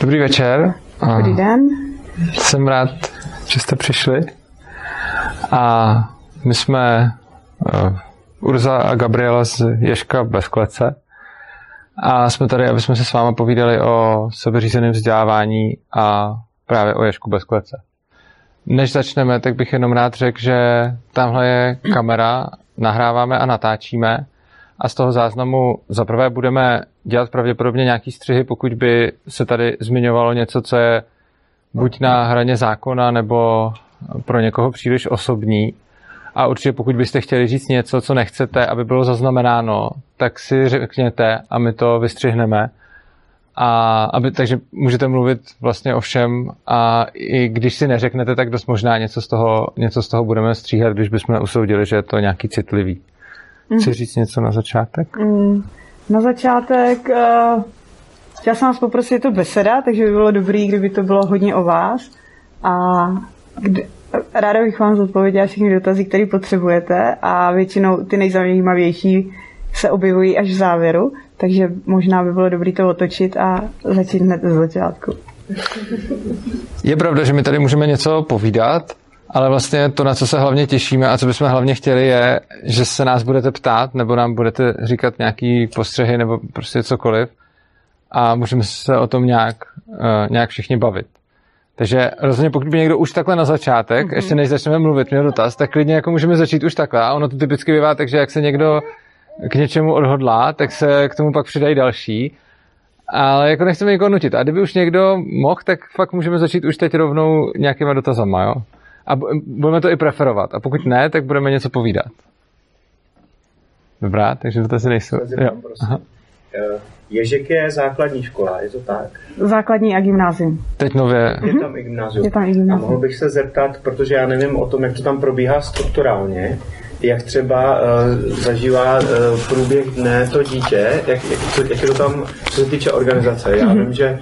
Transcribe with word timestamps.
Dobrý 0.00 0.18
večer. 0.18 0.74
Dobrý 1.16 1.36
den. 1.36 1.68
Jsem 2.32 2.68
rád, 2.68 2.90
že 3.46 3.60
jste 3.60 3.76
přišli. 3.76 4.20
A 5.50 5.94
my 6.44 6.54
jsme 6.54 7.12
uh, 7.74 7.98
Urza 8.40 8.76
a 8.76 8.94
Gabriela 8.94 9.44
z 9.44 9.60
Ješka 9.78 10.24
bez 10.24 10.48
klece. 10.48 10.94
A 12.02 12.30
jsme 12.30 12.48
tady, 12.48 12.68
aby 12.68 12.80
jsme 12.80 12.96
se 12.96 13.04
s 13.04 13.12
vámi 13.12 13.34
povídali 13.34 13.80
o 13.80 14.28
sebeřízeném 14.32 14.90
vzdělávání 14.90 15.76
a 15.96 16.36
právě 16.66 16.94
o 16.94 17.04
Ješku 17.04 17.30
bez 17.30 17.44
klece. 17.44 17.82
Než 18.66 18.92
začneme, 18.92 19.40
tak 19.40 19.54
bych 19.54 19.72
jenom 19.72 19.92
rád 19.92 20.14
řekl, 20.14 20.38
že 20.40 20.56
tamhle 21.12 21.46
je 21.46 21.78
kamera, 21.92 22.46
nahráváme 22.76 23.38
a 23.38 23.46
natáčíme 23.46 24.26
a 24.78 24.88
z 24.88 24.94
toho 24.94 25.12
záznamu 25.12 25.78
zaprvé 25.88 26.30
budeme 26.30 26.82
dělat 27.08 27.30
pravděpodobně 27.30 27.84
nějaký 27.84 28.12
střihy, 28.12 28.44
pokud 28.44 28.74
by 28.74 29.12
se 29.28 29.46
tady 29.46 29.76
zmiňovalo 29.80 30.32
něco, 30.32 30.62
co 30.62 30.76
je 30.76 31.02
buď 31.74 32.00
na 32.00 32.24
hraně 32.24 32.56
zákona, 32.56 33.10
nebo 33.10 33.72
pro 34.24 34.40
někoho 34.40 34.70
příliš 34.70 35.10
osobní. 35.10 35.74
A 36.34 36.46
určitě 36.46 36.72
pokud 36.72 36.96
byste 36.96 37.20
chtěli 37.20 37.46
říct 37.46 37.68
něco, 37.68 38.00
co 38.00 38.14
nechcete, 38.14 38.66
aby 38.66 38.84
bylo 38.84 39.04
zaznamenáno, 39.04 39.90
tak 40.16 40.38
si 40.38 40.68
řekněte 40.68 41.40
a 41.50 41.58
my 41.58 41.72
to 41.72 42.00
vystřihneme. 42.00 42.70
A 43.56 44.04
aby, 44.04 44.30
takže 44.30 44.58
můžete 44.72 45.08
mluvit 45.08 45.40
vlastně 45.60 45.94
o 45.94 46.00
všem 46.00 46.50
a 46.66 47.06
i 47.14 47.48
když 47.48 47.74
si 47.74 47.88
neřeknete, 47.88 48.34
tak 48.34 48.50
dost 48.50 48.66
možná 48.66 48.98
něco 48.98 49.20
z 49.22 49.28
toho, 49.28 49.66
něco 49.76 50.02
z 50.02 50.08
toho 50.08 50.24
budeme 50.24 50.54
stříhat, 50.54 50.92
když 50.92 51.08
bychom 51.08 51.42
usoudili, 51.42 51.86
že 51.86 51.96
je 51.96 52.02
to 52.02 52.18
nějaký 52.18 52.48
citlivý. 52.48 53.00
Chci 53.76 53.92
říct 53.92 54.16
něco 54.16 54.40
na 54.40 54.52
začátek? 54.52 55.16
Mm, 55.16 55.62
na 56.10 56.20
začátek 56.20 57.08
uh, 57.08 57.62
chtěla 58.40 58.56
jsem 58.56 58.68
vás 58.68 58.78
poprosit, 58.78 59.14
je 59.14 59.20
to 59.20 59.30
beseda, 59.30 59.82
takže 59.82 60.04
by 60.04 60.10
bylo 60.10 60.30
dobré, 60.30 60.66
kdyby 60.66 60.90
to 60.90 61.02
bylo 61.02 61.26
hodně 61.26 61.54
o 61.54 61.64
vás. 61.64 62.10
A 62.62 62.72
kdy, 63.60 63.86
ráda 64.34 64.62
bych 64.64 64.80
vám 64.80 64.96
zodpověděla 64.96 65.46
všechny 65.46 65.74
dotazy, 65.74 66.04
které 66.04 66.26
potřebujete 66.26 67.16
a 67.22 67.52
většinou 67.52 68.04
ty 68.04 68.16
nejzajímavější 68.16 69.32
se 69.74 69.90
objevují 69.90 70.38
až 70.38 70.48
v 70.50 70.54
závěru, 70.54 71.12
takže 71.36 71.72
možná 71.86 72.24
by 72.24 72.32
bylo 72.32 72.48
dobré 72.48 72.72
to 72.72 72.88
otočit 72.88 73.36
a 73.36 73.68
začít 73.84 74.22
hned 74.22 74.40
ze 74.42 74.54
začátku. 74.54 75.12
Je 76.84 76.96
pravda, 76.96 77.24
že 77.24 77.32
my 77.32 77.42
tady 77.42 77.58
můžeme 77.58 77.86
něco 77.86 78.22
povídat, 78.22 78.92
ale 79.30 79.48
vlastně 79.48 79.88
to, 79.88 80.04
na 80.04 80.14
co 80.14 80.26
se 80.26 80.38
hlavně 80.38 80.66
těšíme 80.66 81.08
a 81.08 81.18
co 81.18 81.26
bychom 81.26 81.48
hlavně 81.48 81.74
chtěli, 81.74 82.06
je, 82.06 82.40
že 82.64 82.84
se 82.84 83.04
nás 83.04 83.22
budete 83.22 83.50
ptát, 83.50 83.94
nebo 83.94 84.16
nám 84.16 84.34
budete 84.34 84.74
říkat 84.82 85.18
nějaký 85.18 85.66
postřehy, 85.66 86.18
nebo 86.18 86.38
prostě 86.52 86.82
cokoliv 86.82 87.28
a 88.10 88.34
můžeme 88.34 88.62
se 88.62 88.98
o 88.98 89.06
tom 89.06 89.26
nějak, 89.26 89.56
uh, 89.86 89.96
nějak 90.30 90.50
všichni 90.50 90.76
bavit. 90.76 91.06
Takže 91.76 92.10
rozhodně 92.22 92.50
pokud 92.50 92.68
by 92.68 92.78
někdo 92.78 92.98
už 92.98 93.12
takhle 93.12 93.36
na 93.36 93.44
začátek, 93.44 94.06
mm-hmm. 94.06 94.14
ještě 94.14 94.34
než 94.34 94.48
začneme 94.48 94.78
mluvit, 94.78 95.10
měl 95.10 95.24
dotaz, 95.24 95.56
tak 95.56 95.70
klidně 95.70 95.94
jako 95.94 96.10
můžeme 96.10 96.36
začít 96.36 96.64
už 96.64 96.74
takhle. 96.74 97.00
A 97.00 97.12
ono 97.12 97.28
to 97.28 97.36
typicky 97.36 97.72
bývá, 97.72 97.94
takže 97.94 98.18
jak 98.18 98.30
se 98.30 98.40
někdo 98.40 98.80
k 99.50 99.54
něčemu 99.54 99.94
odhodlá, 99.94 100.52
tak 100.52 100.72
se 100.72 101.08
k 101.08 101.14
tomu 101.14 101.32
pak 101.32 101.46
přidají 101.46 101.74
další. 101.74 102.36
Ale 103.08 103.50
jako 103.50 103.64
nechceme 103.64 103.90
někoho 103.90 104.08
nutit. 104.08 104.34
A 104.34 104.42
kdyby 104.42 104.62
už 104.62 104.74
někdo 104.74 105.16
mohl, 105.42 105.60
tak 105.64 105.78
fakt 105.96 106.12
můžeme 106.12 106.38
začít 106.38 106.64
už 106.64 106.76
teď 106.76 106.94
rovnou 106.94 107.52
nějakýma 107.56 107.92
dotazama, 107.92 108.42
jo? 108.44 108.54
A 109.08 109.16
budeme 109.46 109.80
to 109.80 109.90
i 109.90 109.96
preferovat. 109.96 110.54
A 110.54 110.60
pokud 110.60 110.86
ne, 110.86 111.10
tak 111.10 111.24
budeme 111.24 111.50
něco 111.50 111.70
povídat. 111.70 112.12
Dobrá, 114.02 114.34
takže 114.34 114.60
dotazy 114.60 114.88
nejsou. 114.88 115.16
Jo. 115.38 115.50
Aha. 115.80 115.98
Eh, 116.54 116.80
Ježek 117.10 117.50
je 117.50 117.70
základní 117.70 118.22
škola, 118.22 118.60
je 118.60 118.68
to 118.68 118.80
tak? 118.80 119.06
Základní 119.36 119.96
a 119.96 120.00
gymnázium. 120.00 120.64
Teď 120.76 120.94
nově. 120.94 121.40
Je 121.46 121.60
tam 121.60 121.76
i 121.76 121.82
gymnázium. 121.82 122.24
Je 122.24 122.30
tam 122.30 122.44
i 122.44 122.52
gymnázium. 122.52 122.72
A 122.72 122.88
mohl 122.88 122.98
bych 122.98 123.16
se 123.16 123.28
zeptat, 123.28 123.80
protože 123.82 124.14
já 124.14 124.26
nevím 124.26 124.56
o 124.56 124.66
tom, 124.66 124.82
jak 124.82 124.92
to 124.92 125.02
tam 125.02 125.20
probíhá 125.20 125.60
strukturálně, 125.60 126.58
jak 127.00 127.22
třeba 127.22 127.80
uh, 127.80 127.86
zažívá 128.28 128.98
uh, 128.98 129.06
průběh 129.48 129.86
dne 129.86 130.28
to 130.32 130.42
dítě, 130.42 131.02
jak, 131.06 131.24
jak, 131.30 131.40
co, 131.54 131.62
jak 131.62 131.82
je 131.82 131.88
to 131.88 131.94
tam, 131.94 132.26
co 132.50 132.64
se 132.64 132.70
týče 132.70 132.92
organizace. 132.92 133.56
Já 133.58 133.72
vím, 133.74 133.92
že 133.92 134.18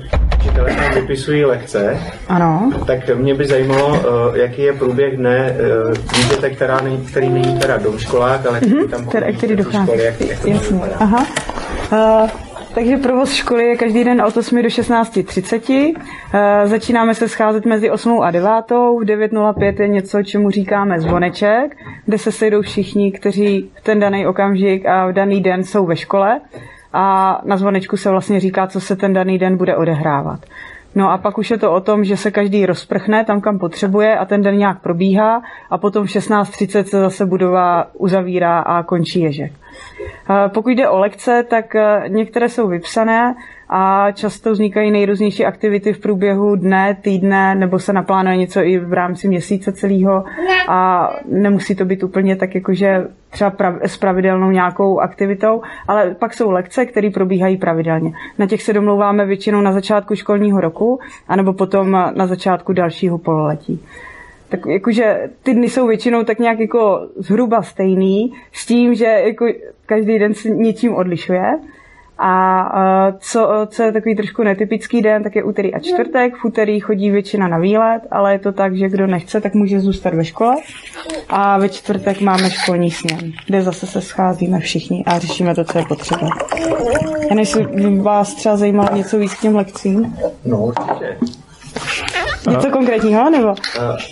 učitelé 0.46 0.74
tam 0.74 0.94
vypisují 0.94 1.44
lekce, 1.44 1.98
Ano. 2.28 2.72
tak 2.86 3.16
mě 3.16 3.34
by 3.34 3.46
zajímalo, 3.46 3.88
uh, 3.88 4.36
jaký 4.36 4.62
je 4.62 4.72
průběh 4.72 5.16
dne 5.16 5.52
uh, 5.86 5.92
dítěte, 6.16 6.50
která 6.50 6.80
není, 6.80 6.98
který 7.06 7.28
není 7.28 7.58
teda 7.58 7.76
domškolák, 7.76 8.46
ale 8.46 8.60
který 8.60 8.88
tam 8.88 9.06
Který, 9.06 9.36
který 9.36 9.56
do 9.56 9.64
dochází. 9.64 9.86
školy, 9.86 10.04
jak, 10.04 10.20
jak 10.20 10.44
Jasně. 10.46 10.80
Aha. 10.98 11.26
Uh, 11.92 12.30
takže 12.74 12.96
provoz 12.96 13.32
školy 13.32 13.64
je 13.64 13.76
každý 13.76 14.04
den 14.04 14.22
od 14.22 14.36
8 14.36 14.62
do 14.62 14.68
16.30. 14.68 15.94
Uh, 15.94 16.00
začínáme 16.64 17.14
se 17.14 17.28
scházet 17.28 17.64
mezi 17.64 17.90
8 17.90 18.20
a 18.22 18.30
9. 18.30 18.48
V 18.70 19.04
9.05 19.04 19.80
je 19.82 19.88
něco, 19.88 20.22
čemu 20.22 20.50
říkáme 20.50 21.00
zvoneček, 21.00 21.76
kde 22.06 22.18
se 22.18 22.32
sejdou 22.32 22.62
všichni, 22.62 23.12
kteří 23.12 23.70
v 23.74 23.80
ten 23.84 24.00
daný 24.00 24.26
okamžik 24.26 24.86
a 24.86 25.06
v 25.06 25.12
daný 25.12 25.40
den 25.40 25.64
jsou 25.64 25.86
ve 25.86 25.96
škole. 25.96 26.40
A 26.98 27.40
na 27.44 27.56
zvonečku 27.56 27.96
se 27.96 28.10
vlastně 28.10 28.40
říká, 28.40 28.66
co 28.66 28.80
se 28.80 28.96
ten 28.96 29.12
daný 29.12 29.38
den 29.38 29.56
bude 29.56 29.76
odehrávat. 29.76 30.40
No 30.94 31.10
a 31.10 31.18
pak 31.18 31.38
už 31.38 31.50
je 31.50 31.58
to 31.58 31.72
o 31.72 31.80
tom, 31.80 32.04
že 32.04 32.16
se 32.16 32.30
každý 32.30 32.66
rozprchne 32.66 33.24
tam, 33.24 33.40
kam 33.40 33.58
potřebuje 33.58 34.18
a 34.18 34.24
ten 34.24 34.42
den 34.42 34.58
nějak 34.58 34.82
probíhá 34.82 35.42
a 35.70 35.78
potom 35.78 36.06
v 36.06 36.10
16.30 36.10 36.84
se 36.84 37.00
zase 37.00 37.26
budova 37.26 37.86
uzavírá 37.98 38.58
a 38.58 38.82
končí 38.82 39.20
ježek. 39.20 39.52
Pokud 40.48 40.70
jde 40.70 40.88
o 40.88 40.98
lekce, 40.98 41.44
tak 41.50 41.74
eh, 41.74 42.04
některé 42.08 42.48
jsou 42.48 42.68
vypsané 42.68 43.34
a 43.68 44.12
často 44.12 44.52
vznikají 44.52 44.90
nejrůznější 44.90 45.44
aktivity 45.44 45.92
v 45.92 45.98
průběhu 45.98 46.56
dne, 46.56 46.96
týdne, 47.02 47.54
nebo 47.54 47.78
se 47.78 47.92
naplánuje 47.92 48.36
něco 48.36 48.60
i 48.60 48.78
v 48.78 48.92
rámci 48.92 49.28
měsíce 49.28 49.72
celého 49.72 50.24
a 50.68 51.10
nemusí 51.28 51.74
to 51.74 51.84
být 51.84 52.02
úplně 52.02 52.36
tak 52.36 52.54
jakože 52.54 53.08
třeba 53.30 53.52
s 53.82 53.96
pravidelnou 53.96 54.50
nějakou 54.50 55.00
aktivitou, 55.00 55.62
ale 55.88 56.14
pak 56.14 56.34
jsou 56.34 56.50
lekce, 56.50 56.86
které 56.86 57.10
probíhají 57.10 57.56
pravidelně. 57.56 58.12
Na 58.38 58.46
těch 58.46 58.62
se 58.62 58.72
domlouváme 58.72 59.26
většinou 59.26 59.60
na 59.60 59.72
začátku 59.72 60.14
školního 60.14 60.60
roku, 60.60 61.00
anebo 61.28 61.52
potom 61.52 61.90
na 61.90 62.26
začátku 62.26 62.72
dalšího 62.72 63.18
pololetí 63.18 63.84
tak 64.48 64.66
jakože 64.66 65.30
ty 65.42 65.54
dny 65.54 65.70
jsou 65.70 65.86
většinou 65.86 66.24
tak 66.24 66.38
nějak 66.38 66.60
jako 66.60 67.08
zhruba 67.16 67.62
stejný, 67.62 68.32
s 68.52 68.66
tím, 68.66 68.94
že 68.94 69.04
jako 69.04 69.46
každý 69.86 70.18
den 70.18 70.34
se 70.34 70.50
něčím 70.50 70.94
odlišuje. 70.94 71.58
A 72.18 73.12
co, 73.18 73.66
co 73.66 73.82
je 73.82 73.92
takový 73.92 74.16
trošku 74.16 74.42
netypický 74.42 75.02
den, 75.02 75.22
tak 75.22 75.36
je 75.36 75.44
úterý 75.44 75.74
a 75.74 75.78
čtvrtek. 75.78 76.36
V 76.36 76.44
úterý 76.44 76.80
chodí 76.80 77.10
většina 77.10 77.48
na 77.48 77.58
výlet, 77.58 78.00
ale 78.10 78.32
je 78.32 78.38
to 78.38 78.52
tak, 78.52 78.76
že 78.76 78.88
kdo 78.88 79.06
nechce, 79.06 79.40
tak 79.40 79.54
může 79.54 79.80
zůstat 79.80 80.14
ve 80.14 80.24
škole. 80.24 80.56
A 81.28 81.58
ve 81.58 81.68
čtvrtek 81.68 82.20
máme 82.20 82.50
školní 82.50 82.90
sněm, 82.90 83.32
kde 83.46 83.62
zase 83.62 83.86
se 83.86 84.00
scházíme 84.00 84.58
všichni 84.58 85.04
a 85.06 85.18
řešíme 85.18 85.54
to, 85.54 85.64
co 85.64 85.78
je 85.78 85.84
potřeba. 85.88 86.28
A 87.30 87.34
než 87.34 87.56
vás 88.02 88.34
třeba 88.34 88.56
zajímalo 88.56 88.96
něco 88.96 89.18
víc 89.18 89.34
k 89.34 89.40
těm 89.40 89.56
lekcím? 89.56 90.16
No 90.44 90.58
určitě. 90.66 91.16
Něco 92.50 92.70
konkrétního, 92.70 93.30
nebo? 93.30 93.54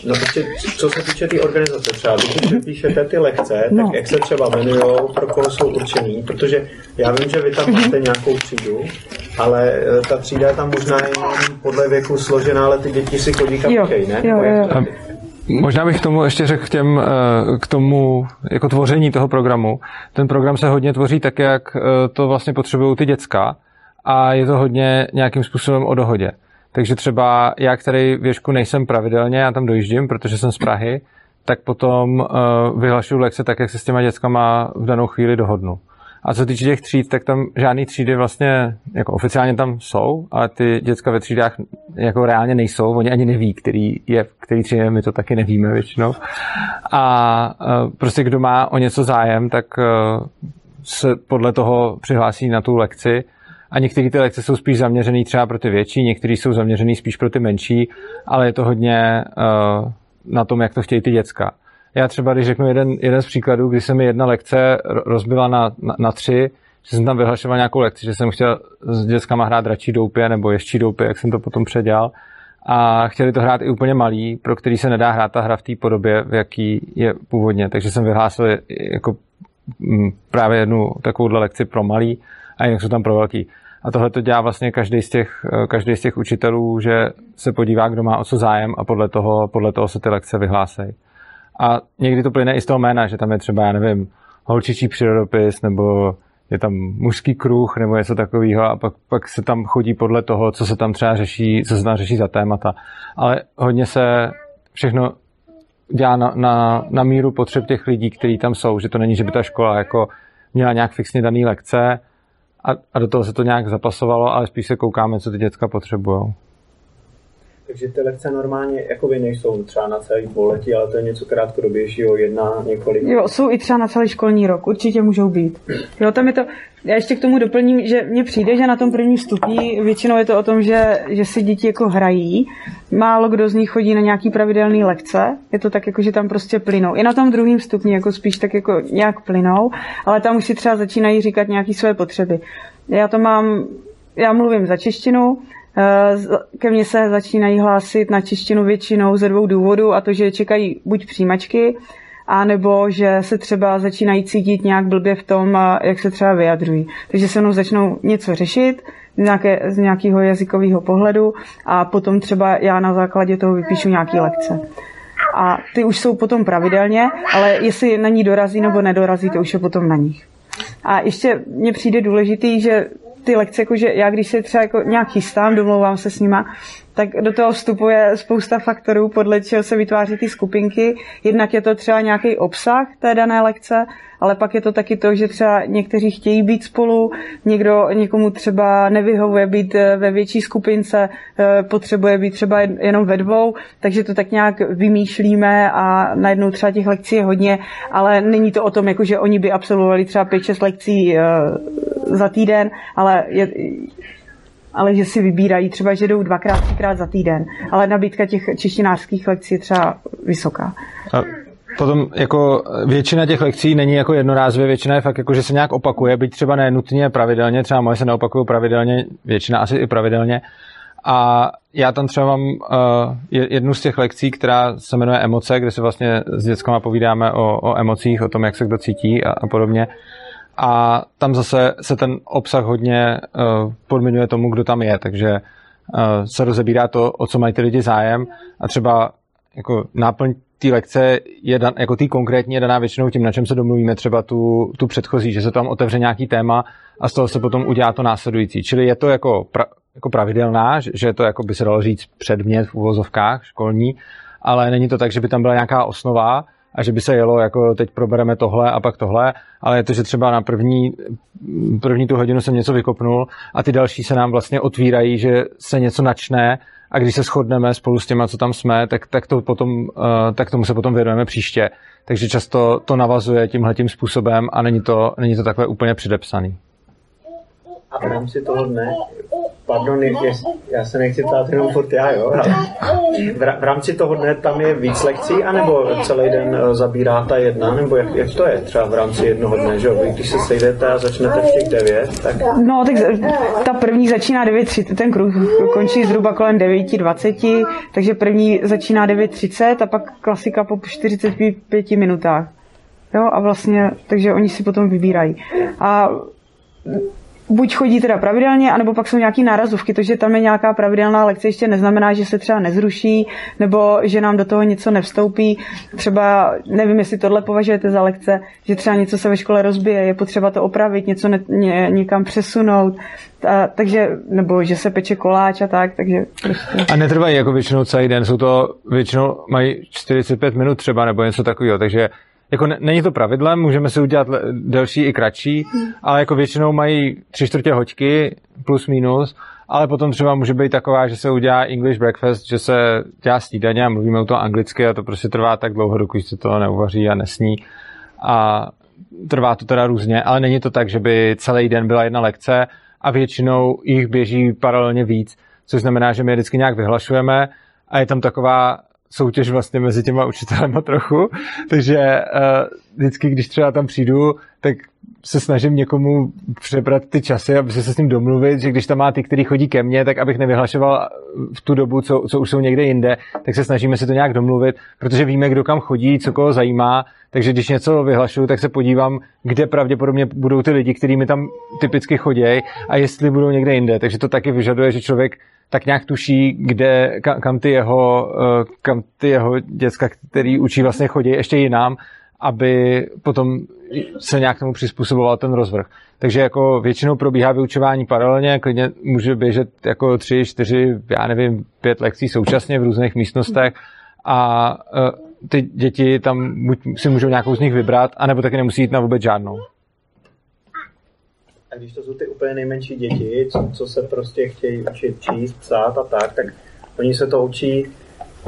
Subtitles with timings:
[0.06, 0.44] No ještě,
[0.76, 3.84] co se týče té organizace třeba, když si píšete ty lekce, No.
[3.86, 4.82] tak jak se třeba jmenují,
[5.14, 8.80] pro koho jsou určený, protože já vím, že vy tam máte nějakou třídu,
[9.38, 13.32] ale eh, ta třída je tam možná jenom podle věku složená, ale ty děti si
[13.32, 14.20] chodí kam Jo, chtějí, ne?
[14.24, 14.84] jo, jo.
[15.48, 19.80] Možná bych k tomu ještě řekl k, těm, eh, k tomu jako tvoření toho programu.
[20.12, 21.80] Ten program se hodně tvoří tak, jak eh,
[22.12, 23.56] to vlastně potřebují ty děcka
[24.04, 26.30] a je to hodně nějakým způsobem o dohodě.
[26.74, 31.00] Takže třeba já, který věšku nejsem pravidelně, já tam dojíždím, protože jsem z Prahy,
[31.44, 35.78] tak potom uh, vyhlašuju lekce tak, jak se s těma dětskama v danou chvíli dohodnu.
[36.22, 40.48] A co týče těch tříd, tak tam žádný třídy vlastně, jako oficiálně tam jsou, ale
[40.48, 41.56] ty děcka ve třídách
[41.94, 46.14] jako reálně nejsou, oni ani neví, který je, který třídě, my to taky nevíme většinou.
[46.92, 50.26] A uh, prostě kdo má o něco zájem, tak uh,
[50.82, 53.24] se podle toho přihlásí na tu lekci
[53.74, 57.16] a některé ty lekce jsou spíš zaměřené třeba pro ty větší, některé jsou zaměřené spíš
[57.16, 57.88] pro ty menší,
[58.26, 59.92] ale je to hodně uh,
[60.24, 61.52] na tom, jak to chtějí ty děcka.
[61.94, 65.48] Já třeba, když řeknu jeden, jeden z příkladů, kdy se mi jedna lekce ro- rozbila
[65.48, 66.50] na, na, na tři,
[66.82, 70.50] že jsem tam vyhlašoval nějakou lekci, že jsem chtěl s dětskama hrát dračí doupě nebo
[70.50, 72.10] ještě doupě, jak jsem to potom předělal.
[72.66, 75.62] A chtěli to hrát i úplně malý, pro který se nedá hrát ta hra v
[75.62, 77.68] té podobě, v jaký je původně.
[77.68, 78.46] Takže jsem vyhlásil
[78.92, 79.16] jako
[79.78, 82.18] mm, právě jednu takovouhle lekci pro malý
[82.58, 83.46] a jinak jsou tam pro velký.
[83.84, 87.88] A tohle to dělá vlastně každý z, těch, každý z těch učitelů, že se podívá,
[87.88, 90.92] kdo má o co zájem a podle toho, podle toho se ty lekce vyhlásejí.
[91.60, 94.08] A někdy to plyne i z toho jména, že tam je třeba, já nevím,
[94.44, 96.14] holčičí přírodopis, nebo
[96.50, 100.52] je tam mužský kruh, nebo něco takového a pak, pak se tam chodí podle toho,
[100.52, 102.74] co se tam třeba řeší, co se tam řeší za témata.
[103.16, 104.30] Ale hodně se
[104.72, 105.12] všechno
[105.94, 109.24] dělá na, na, na míru potřeb těch lidí, kteří tam jsou, že to není, že
[109.24, 110.08] by ta škola jako
[110.54, 112.00] měla nějak fixně daný lekce
[112.64, 115.68] a, a do toho se to nějak zapasovalo, ale spíš se koukáme, co ty děcka
[115.68, 116.34] potřebují.
[117.66, 122.16] Takže ty lekce normálně jakoby nejsou třeba na celý pololetí, ale to je něco krátkodobějšího,
[122.16, 123.02] jedna, několik.
[123.02, 125.60] Jo, jsou i třeba na celý školní rok, určitě můžou být.
[126.00, 126.46] Jo, tam je to,
[126.84, 130.24] já ještě k tomu doplním, že mně přijde, že na tom prvním stupni většinou je
[130.24, 132.46] to o tom, že, že si děti jako hrají,
[132.90, 136.28] málo kdo z nich chodí na nějaký pravidelný lekce, je to tak jako, že tam
[136.28, 136.94] prostě plynou.
[136.94, 139.70] I na tom druhém stupni jako spíš tak jako nějak plynou,
[140.06, 142.40] ale tam už si třeba začínají říkat nějaké své potřeby.
[142.88, 143.64] Já to mám,
[144.16, 145.38] já mluvím za češtinu,
[146.58, 150.80] ke mně se začínají hlásit na češtinu většinou ze dvou důvodů a to, že čekají
[150.84, 151.76] buď přijímačky,
[152.26, 156.86] a nebo že se třeba začínají cítit nějak blbě v tom, jak se třeba vyjadřují.
[157.10, 158.82] Takže se mnou začnou něco řešit
[159.16, 161.34] z, nějaké, z nějakého jazykového pohledu
[161.66, 164.60] a potom třeba já na základě toho vypíšu nějaké lekce.
[165.34, 167.02] A ty už jsou potom pravidelně,
[167.34, 170.26] ale jestli na ní dorazí nebo nedorazí, to už je potom na nich.
[170.84, 172.86] A ještě mně přijde důležitý, že
[173.24, 176.44] ty lekce, jakože já když se třeba jako nějak chystám, domlouvám se s nima,
[176.94, 180.94] tak do toho vstupuje spousta faktorů, podle čeho se vytváří ty skupinky.
[181.24, 183.86] Jednak je to třeba nějaký obsah té dané lekce,
[184.20, 187.10] ale pak je to taky to, že třeba někteří chtějí být spolu,
[187.44, 193.16] někdo někomu třeba nevyhovuje být eh, ve větší skupince, eh, potřebuje být třeba jenom ve
[193.16, 197.58] dvou, takže to tak nějak vymýšlíme a najednou třeba těch lekcí je hodně,
[197.90, 201.22] ale není to o tom, jako že oni by absolvovali třeba 5-6 lekcí eh,
[202.06, 203.48] za týden, ale je,
[204.74, 209.28] ale že si vybírají třeba, že jdou dvakrát, třikrát za týden, ale nabídka těch češtinářských
[209.28, 210.74] lekcí je třeba vysoká.
[211.12, 211.22] A
[211.78, 215.72] potom jako většina těch lekcí není jako jednorázově, většina je fakt jako, že se nějak
[215.72, 220.40] opakuje, byť třeba nenutně pravidelně, třeba moje se neopakují pravidelně, většina asi i pravidelně.
[221.06, 222.56] A já tam třeba mám uh,
[223.30, 227.60] jednu z těch lekcí, která se jmenuje Emoce, kde se vlastně s dětskama povídáme o,
[227.60, 229.86] o emocích, o tom, jak se kdo cítí a, a podobně.
[230.56, 233.20] A tam zase se ten obsah hodně
[233.64, 237.62] uh, podmiňuje tomu, kdo tam je, takže uh, se rozebírá to, o co mají ty
[237.62, 238.26] lidi zájem.
[238.60, 239.10] A třeba
[239.56, 243.46] jako náplň té lekce je dan, jako tý konkrétní je daná většinou tím, na čem
[243.46, 246.64] se domluvíme třeba tu, tu předchozí, že se tam otevře nějaký téma
[247.00, 248.62] a z toho se potom udělá to následující.
[248.62, 249.64] Čili je to jako, pra,
[249.94, 253.96] jako pravidelná, že je to, jako by se dalo říct, předmět v uvozovkách školní,
[254.42, 257.38] ale není to tak, že by tam byla nějaká osnova a že by se jelo,
[257.38, 260.90] jako teď probereme tohle a pak tohle, ale je to, že třeba na první,
[261.82, 265.80] první tu hodinu jsem něco vykopnul a ty další se nám vlastně otvírají, že se
[265.80, 266.58] něco načne
[266.90, 269.88] a když se shodneme spolu s těma, co tam jsme, tak, tak, to potom, uh,
[270.34, 271.70] tak tomu se potom věnujeme příště.
[272.04, 276.56] Takže často to navazuje tímhle tím způsobem a není to, není to takhle úplně předepsaný.
[277.94, 278.94] A v rámci toho dne,
[279.66, 280.12] pardon, je,
[280.70, 282.42] já se nechci ptát jenom furt já, jo, ale
[283.18, 287.36] v, v rámci toho dne tam je víc lekcí, anebo celý den eh, zabírá ta
[287.36, 289.94] jedna, nebo jak, jak to je třeba v rámci jednoho dne, že jo?
[290.02, 292.36] Vy, když se sejdete a začnete v těch devět, tak...
[292.64, 292.94] No, tak
[293.64, 295.34] ta první začíná 9.30, ten kruh
[295.72, 302.48] končí zhruba kolem 9.20, takže první začíná 9.30 a pak klasika po 45 minutách.
[303.14, 305.36] Jo, a vlastně, takže oni si potom vybírají.
[305.80, 306.10] A
[307.48, 309.94] buď chodí teda pravidelně, anebo pak jsou nějaký nárazovky.
[309.94, 313.26] To, že tam je nějaká pravidelná lekce, ještě neznamená, že se třeba nezruší,
[313.60, 315.58] nebo že nám do toho něco nevstoupí.
[315.96, 320.14] Třeba, nevím, jestli tohle považujete za lekce, že třeba něco se ve škole rozbije, je
[320.14, 322.96] potřeba to opravit, něco ne, ně, někam přesunout,
[323.48, 326.92] a, takže, nebo že se peče koláč a tak, takže prostě.
[326.92, 331.44] A netrvají jako většinou celý den, jsou to většinou mají 45 minut třeba, nebo něco
[331.44, 332.08] takového, takže
[332.54, 335.92] jako ne, není to pravidlem, můžeme si udělat delší i kratší, hmm.
[336.02, 339.36] ale jako většinou mají tři čtvrtě hoďky plus minus,
[339.68, 343.84] ale potom třeba může být taková, že se udělá English breakfast, že se dělá snídaně
[343.84, 347.08] a mluvíme o to anglicky a to prostě trvá tak dlouho, dokud se to neuvaří
[347.08, 347.56] a nesní.
[348.22, 348.68] A
[349.30, 352.66] trvá to teda různě, ale není to tak, že by celý den byla jedna lekce
[353.00, 357.48] a většinou jich běží paralelně víc, což znamená, že my je vždycky nějak vyhlašujeme
[357.88, 358.78] a je tam taková
[359.10, 361.28] soutěž vlastně mezi těma učitelema trochu,
[361.70, 364.76] takže uh, vždycky, když třeba tam přijdu, tak
[365.24, 369.12] se snažím někomu přebrat ty časy, aby se s ním domluvit, že když tam má
[369.12, 371.08] ty, který chodí ke mně, tak abych nevyhlašoval
[371.54, 374.32] v tu dobu, co, co už jsou někde jinde, tak se snažíme si to nějak
[374.32, 378.68] domluvit, protože víme, kdo kam chodí, co koho zajímá, takže když něco vyhlašuju, tak se
[378.68, 381.48] podívám, kde pravděpodobně budou ty lidi, kteří mi tam
[381.80, 382.44] typicky chodí
[382.88, 383.98] a jestli budou někde jinde.
[383.98, 385.36] Takže to taky vyžaduje, že člověk
[385.70, 391.06] tak nějak tuší, kde, kam, ty jeho, eh, kam ty jeho děcka, který učí vlastně
[391.06, 391.96] chodí ještě jinam,
[392.40, 393.58] aby potom
[394.18, 395.86] se nějak tomu přizpůsoboval ten rozvrh.
[396.18, 402.00] Takže jako většinou probíhá vyučování paralelně, klidně může běžet jako tři, čtyři, já nevím, pět
[402.00, 403.74] lekcí současně v různých místnostech
[404.24, 405.10] a uh,
[405.48, 406.54] ty děti tam
[406.96, 409.58] si můžou nějakou z nich vybrat, anebo taky nemusí jít na vůbec žádnou.
[411.74, 415.52] A když to jsou ty úplně nejmenší děti, co, co se prostě chtějí učit číst,
[415.52, 416.46] psát a tak, tak
[416.98, 417.86] oni se to učí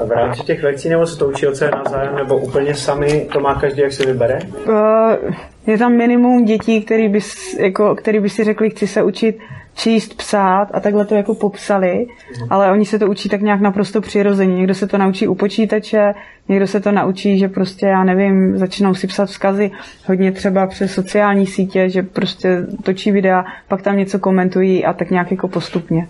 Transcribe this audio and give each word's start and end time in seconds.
v 0.04 0.10
rámci 0.10 0.42
těch 0.42 0.62
lekcí, 0.62 0.88
nebo 0.88 1.06
se 1.06 1.18
to 1.18 1.28
učí 1.28 1.46
od 1.46 1.56
sebe 1.56 1.70
navzájem, 1.70 2.16
nebo 2.16 2.38
úplně 2.38 2.74
sami 2.74 3.28
to 3.32 3.40
má 3.40 3.54
každý, 3.54 3.80
jak 3.80 3.92
si 3.92 4.06
vybere? 4.06 4.38
Uh, 4.68 5.34
je 5.66 5.78
tam 5.78 5.92
minimum 5.92 6.44
dětí, 6.44 6.82
který 6.82 7.08
by, 7.08 7.20
jako, 7.58 7.94
který 7.94 8.20
by 8.20 8.28
si 8.28 8.44
řekli, 8.44 8.70
chci 8.70 8.86
se 8.86 9.02
učit 9.02 9.38
číst, 9.76 10.14
psát 10.14 10.68
a 10.72 10.80
takhle 10.80 11.04
to 11.04 11.14
jako 11.14 11.34
popsali, 11.34 12.06
mm. 12.06 12.46
ale 12.50 12.72
oni 12.72 12.84
se 12.84 12.98
to 12.98 13.06
učí 13.06 13.28
tak 13.28 13.40
nějak 13.40 13.60
naprosto 13.60 14.00
přirozeně. 14.00 14.54
Někdo 14.54 14.74
se 14.74 14.86
to 14.86 14.98
naučí 14.98 15.28
u 15.28 15.34
počítače, 15.34 16.14
někdo 16.48 16.66
se 16.66 16.80
to 16.80 16.92
naučí, 16.92 17.38
že 17.38 17.48
prostě, 17.48 17.86
já 17.86 18.04
nevím, 18.04 18.58
začnou 18.58 18.94
si 18.94 19.06
psat 19.06 19.28
vzkazy 19.28 19.70
hodně 20.06 20.32
třeba 20.32 20.66
přes 20.66 20.92
sociální 20.92 21.46
sítě, 21.46 21.88
že 21.88 22.02
prostě 22.02 22.66
točí 22.82 23.12
videa, 23.12 23.44
pak 23.68 23.82
tam 23.82 23.96
něco 23.96 24.18
komentují 24.18 24.84
a 24.84 24.92
tak 24.92 25.10
nějak 25.10 25.30
jako 25.30 25.48
postupně. 25.48 26.08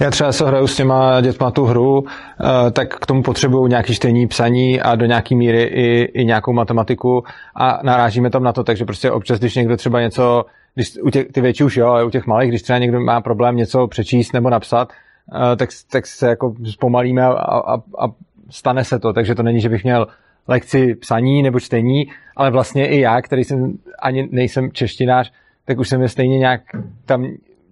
Já 0.00 0.10
třeba 0.10 0.32
se 0.32 0.46
hraju 0.46 0.66
s 0.66 0.76
těma 0.76 1.20
dětma 1.20 1.50
tu 1.50 1.64
hru, 1.64 2.04
eh, 2.06 2.70
tak 2.70 2.94
k 2.94 3.06
tomu 3.06 3.22
potřebují 3.22 3.70
nějaký 3.70 3.94
čtení, 3.94 4.26
psaní 4.26 4.80
a 4.80 4.94
do 4.94 5.06
nějaký 5.06 5.36
míry 5.36 5.62
i, 5.62 6.02
i 6.02 6.24
nějakou 6.24 6.52
matematiku 6.52 7.24
a 7.54 7.80
narážíme 7.82 8.30
tam 8.30 8.42
na 8.42 8.52
to, 8.52 8.64
takže 8.64 8.84
prostě 8.84 9.10
občas, 9.10 9.38
když 9.38 9.54
někdo 9.54 9.76
třeba 9.76 10.00
něco, 10.00 10.44
když 10.74 10.98
u 11.02 11.10
těch, 11.10 11.26
ty 11.32 11.40
větší 11.40 11.64
už 11.64 11.76
jo, 11.76 11.86
ale 11.86 12.04
u 12.04 12.10
těch 12.10 12.26
malých, 12.26 12.50
když 12.50 12.62
třeba 12.62 12.78
někdo 12.78 13.00
má 13.00 13.20
problém 13.20 13.56
něco 13.56 13.86
přečíst 13.86 14.32
nebo 14.32 14.50
napsat, 14.50 14.92
eh, 15.52 15.56
tak, 15.56 15.68
tak 15.90 16.06
se 16.06 16.28
jako 16.28 16.54
zpomalíme 16.64 17.22
a, 17.22 17.32
a, 17.32 17.74
a 17.74 18.08
stane 18.50 18.84
se 18.84 18.98
to, 18.98 19.12
takže 19.12 19.34
to 19.34 19.42
není, 19.42 19.60
že 19.60 19.68
bych 19.68 19.84
měl 19.84 20.06
lekci 20.48 20.94
psaní 20.94 21.42
nebo 21.42 21.60
čtení, 21.60 22.08
ale 22.36 22.50
vlastně 22.50 22.88
i 22.88 23.00
já, 23.00 23.22
který 23.22 23.44
jsem 23.44 23.72
ani 23.98 24.28
nejsem 24.30 24.72
češtinář, 24.72 25.32
tak 25.64 25.78
už 25.78 25.88
jsem 25.88 26.02
je 26.02 26.08
stejně 26.08 26.38
nějak 26.38 26.60
tam 27.06 27.26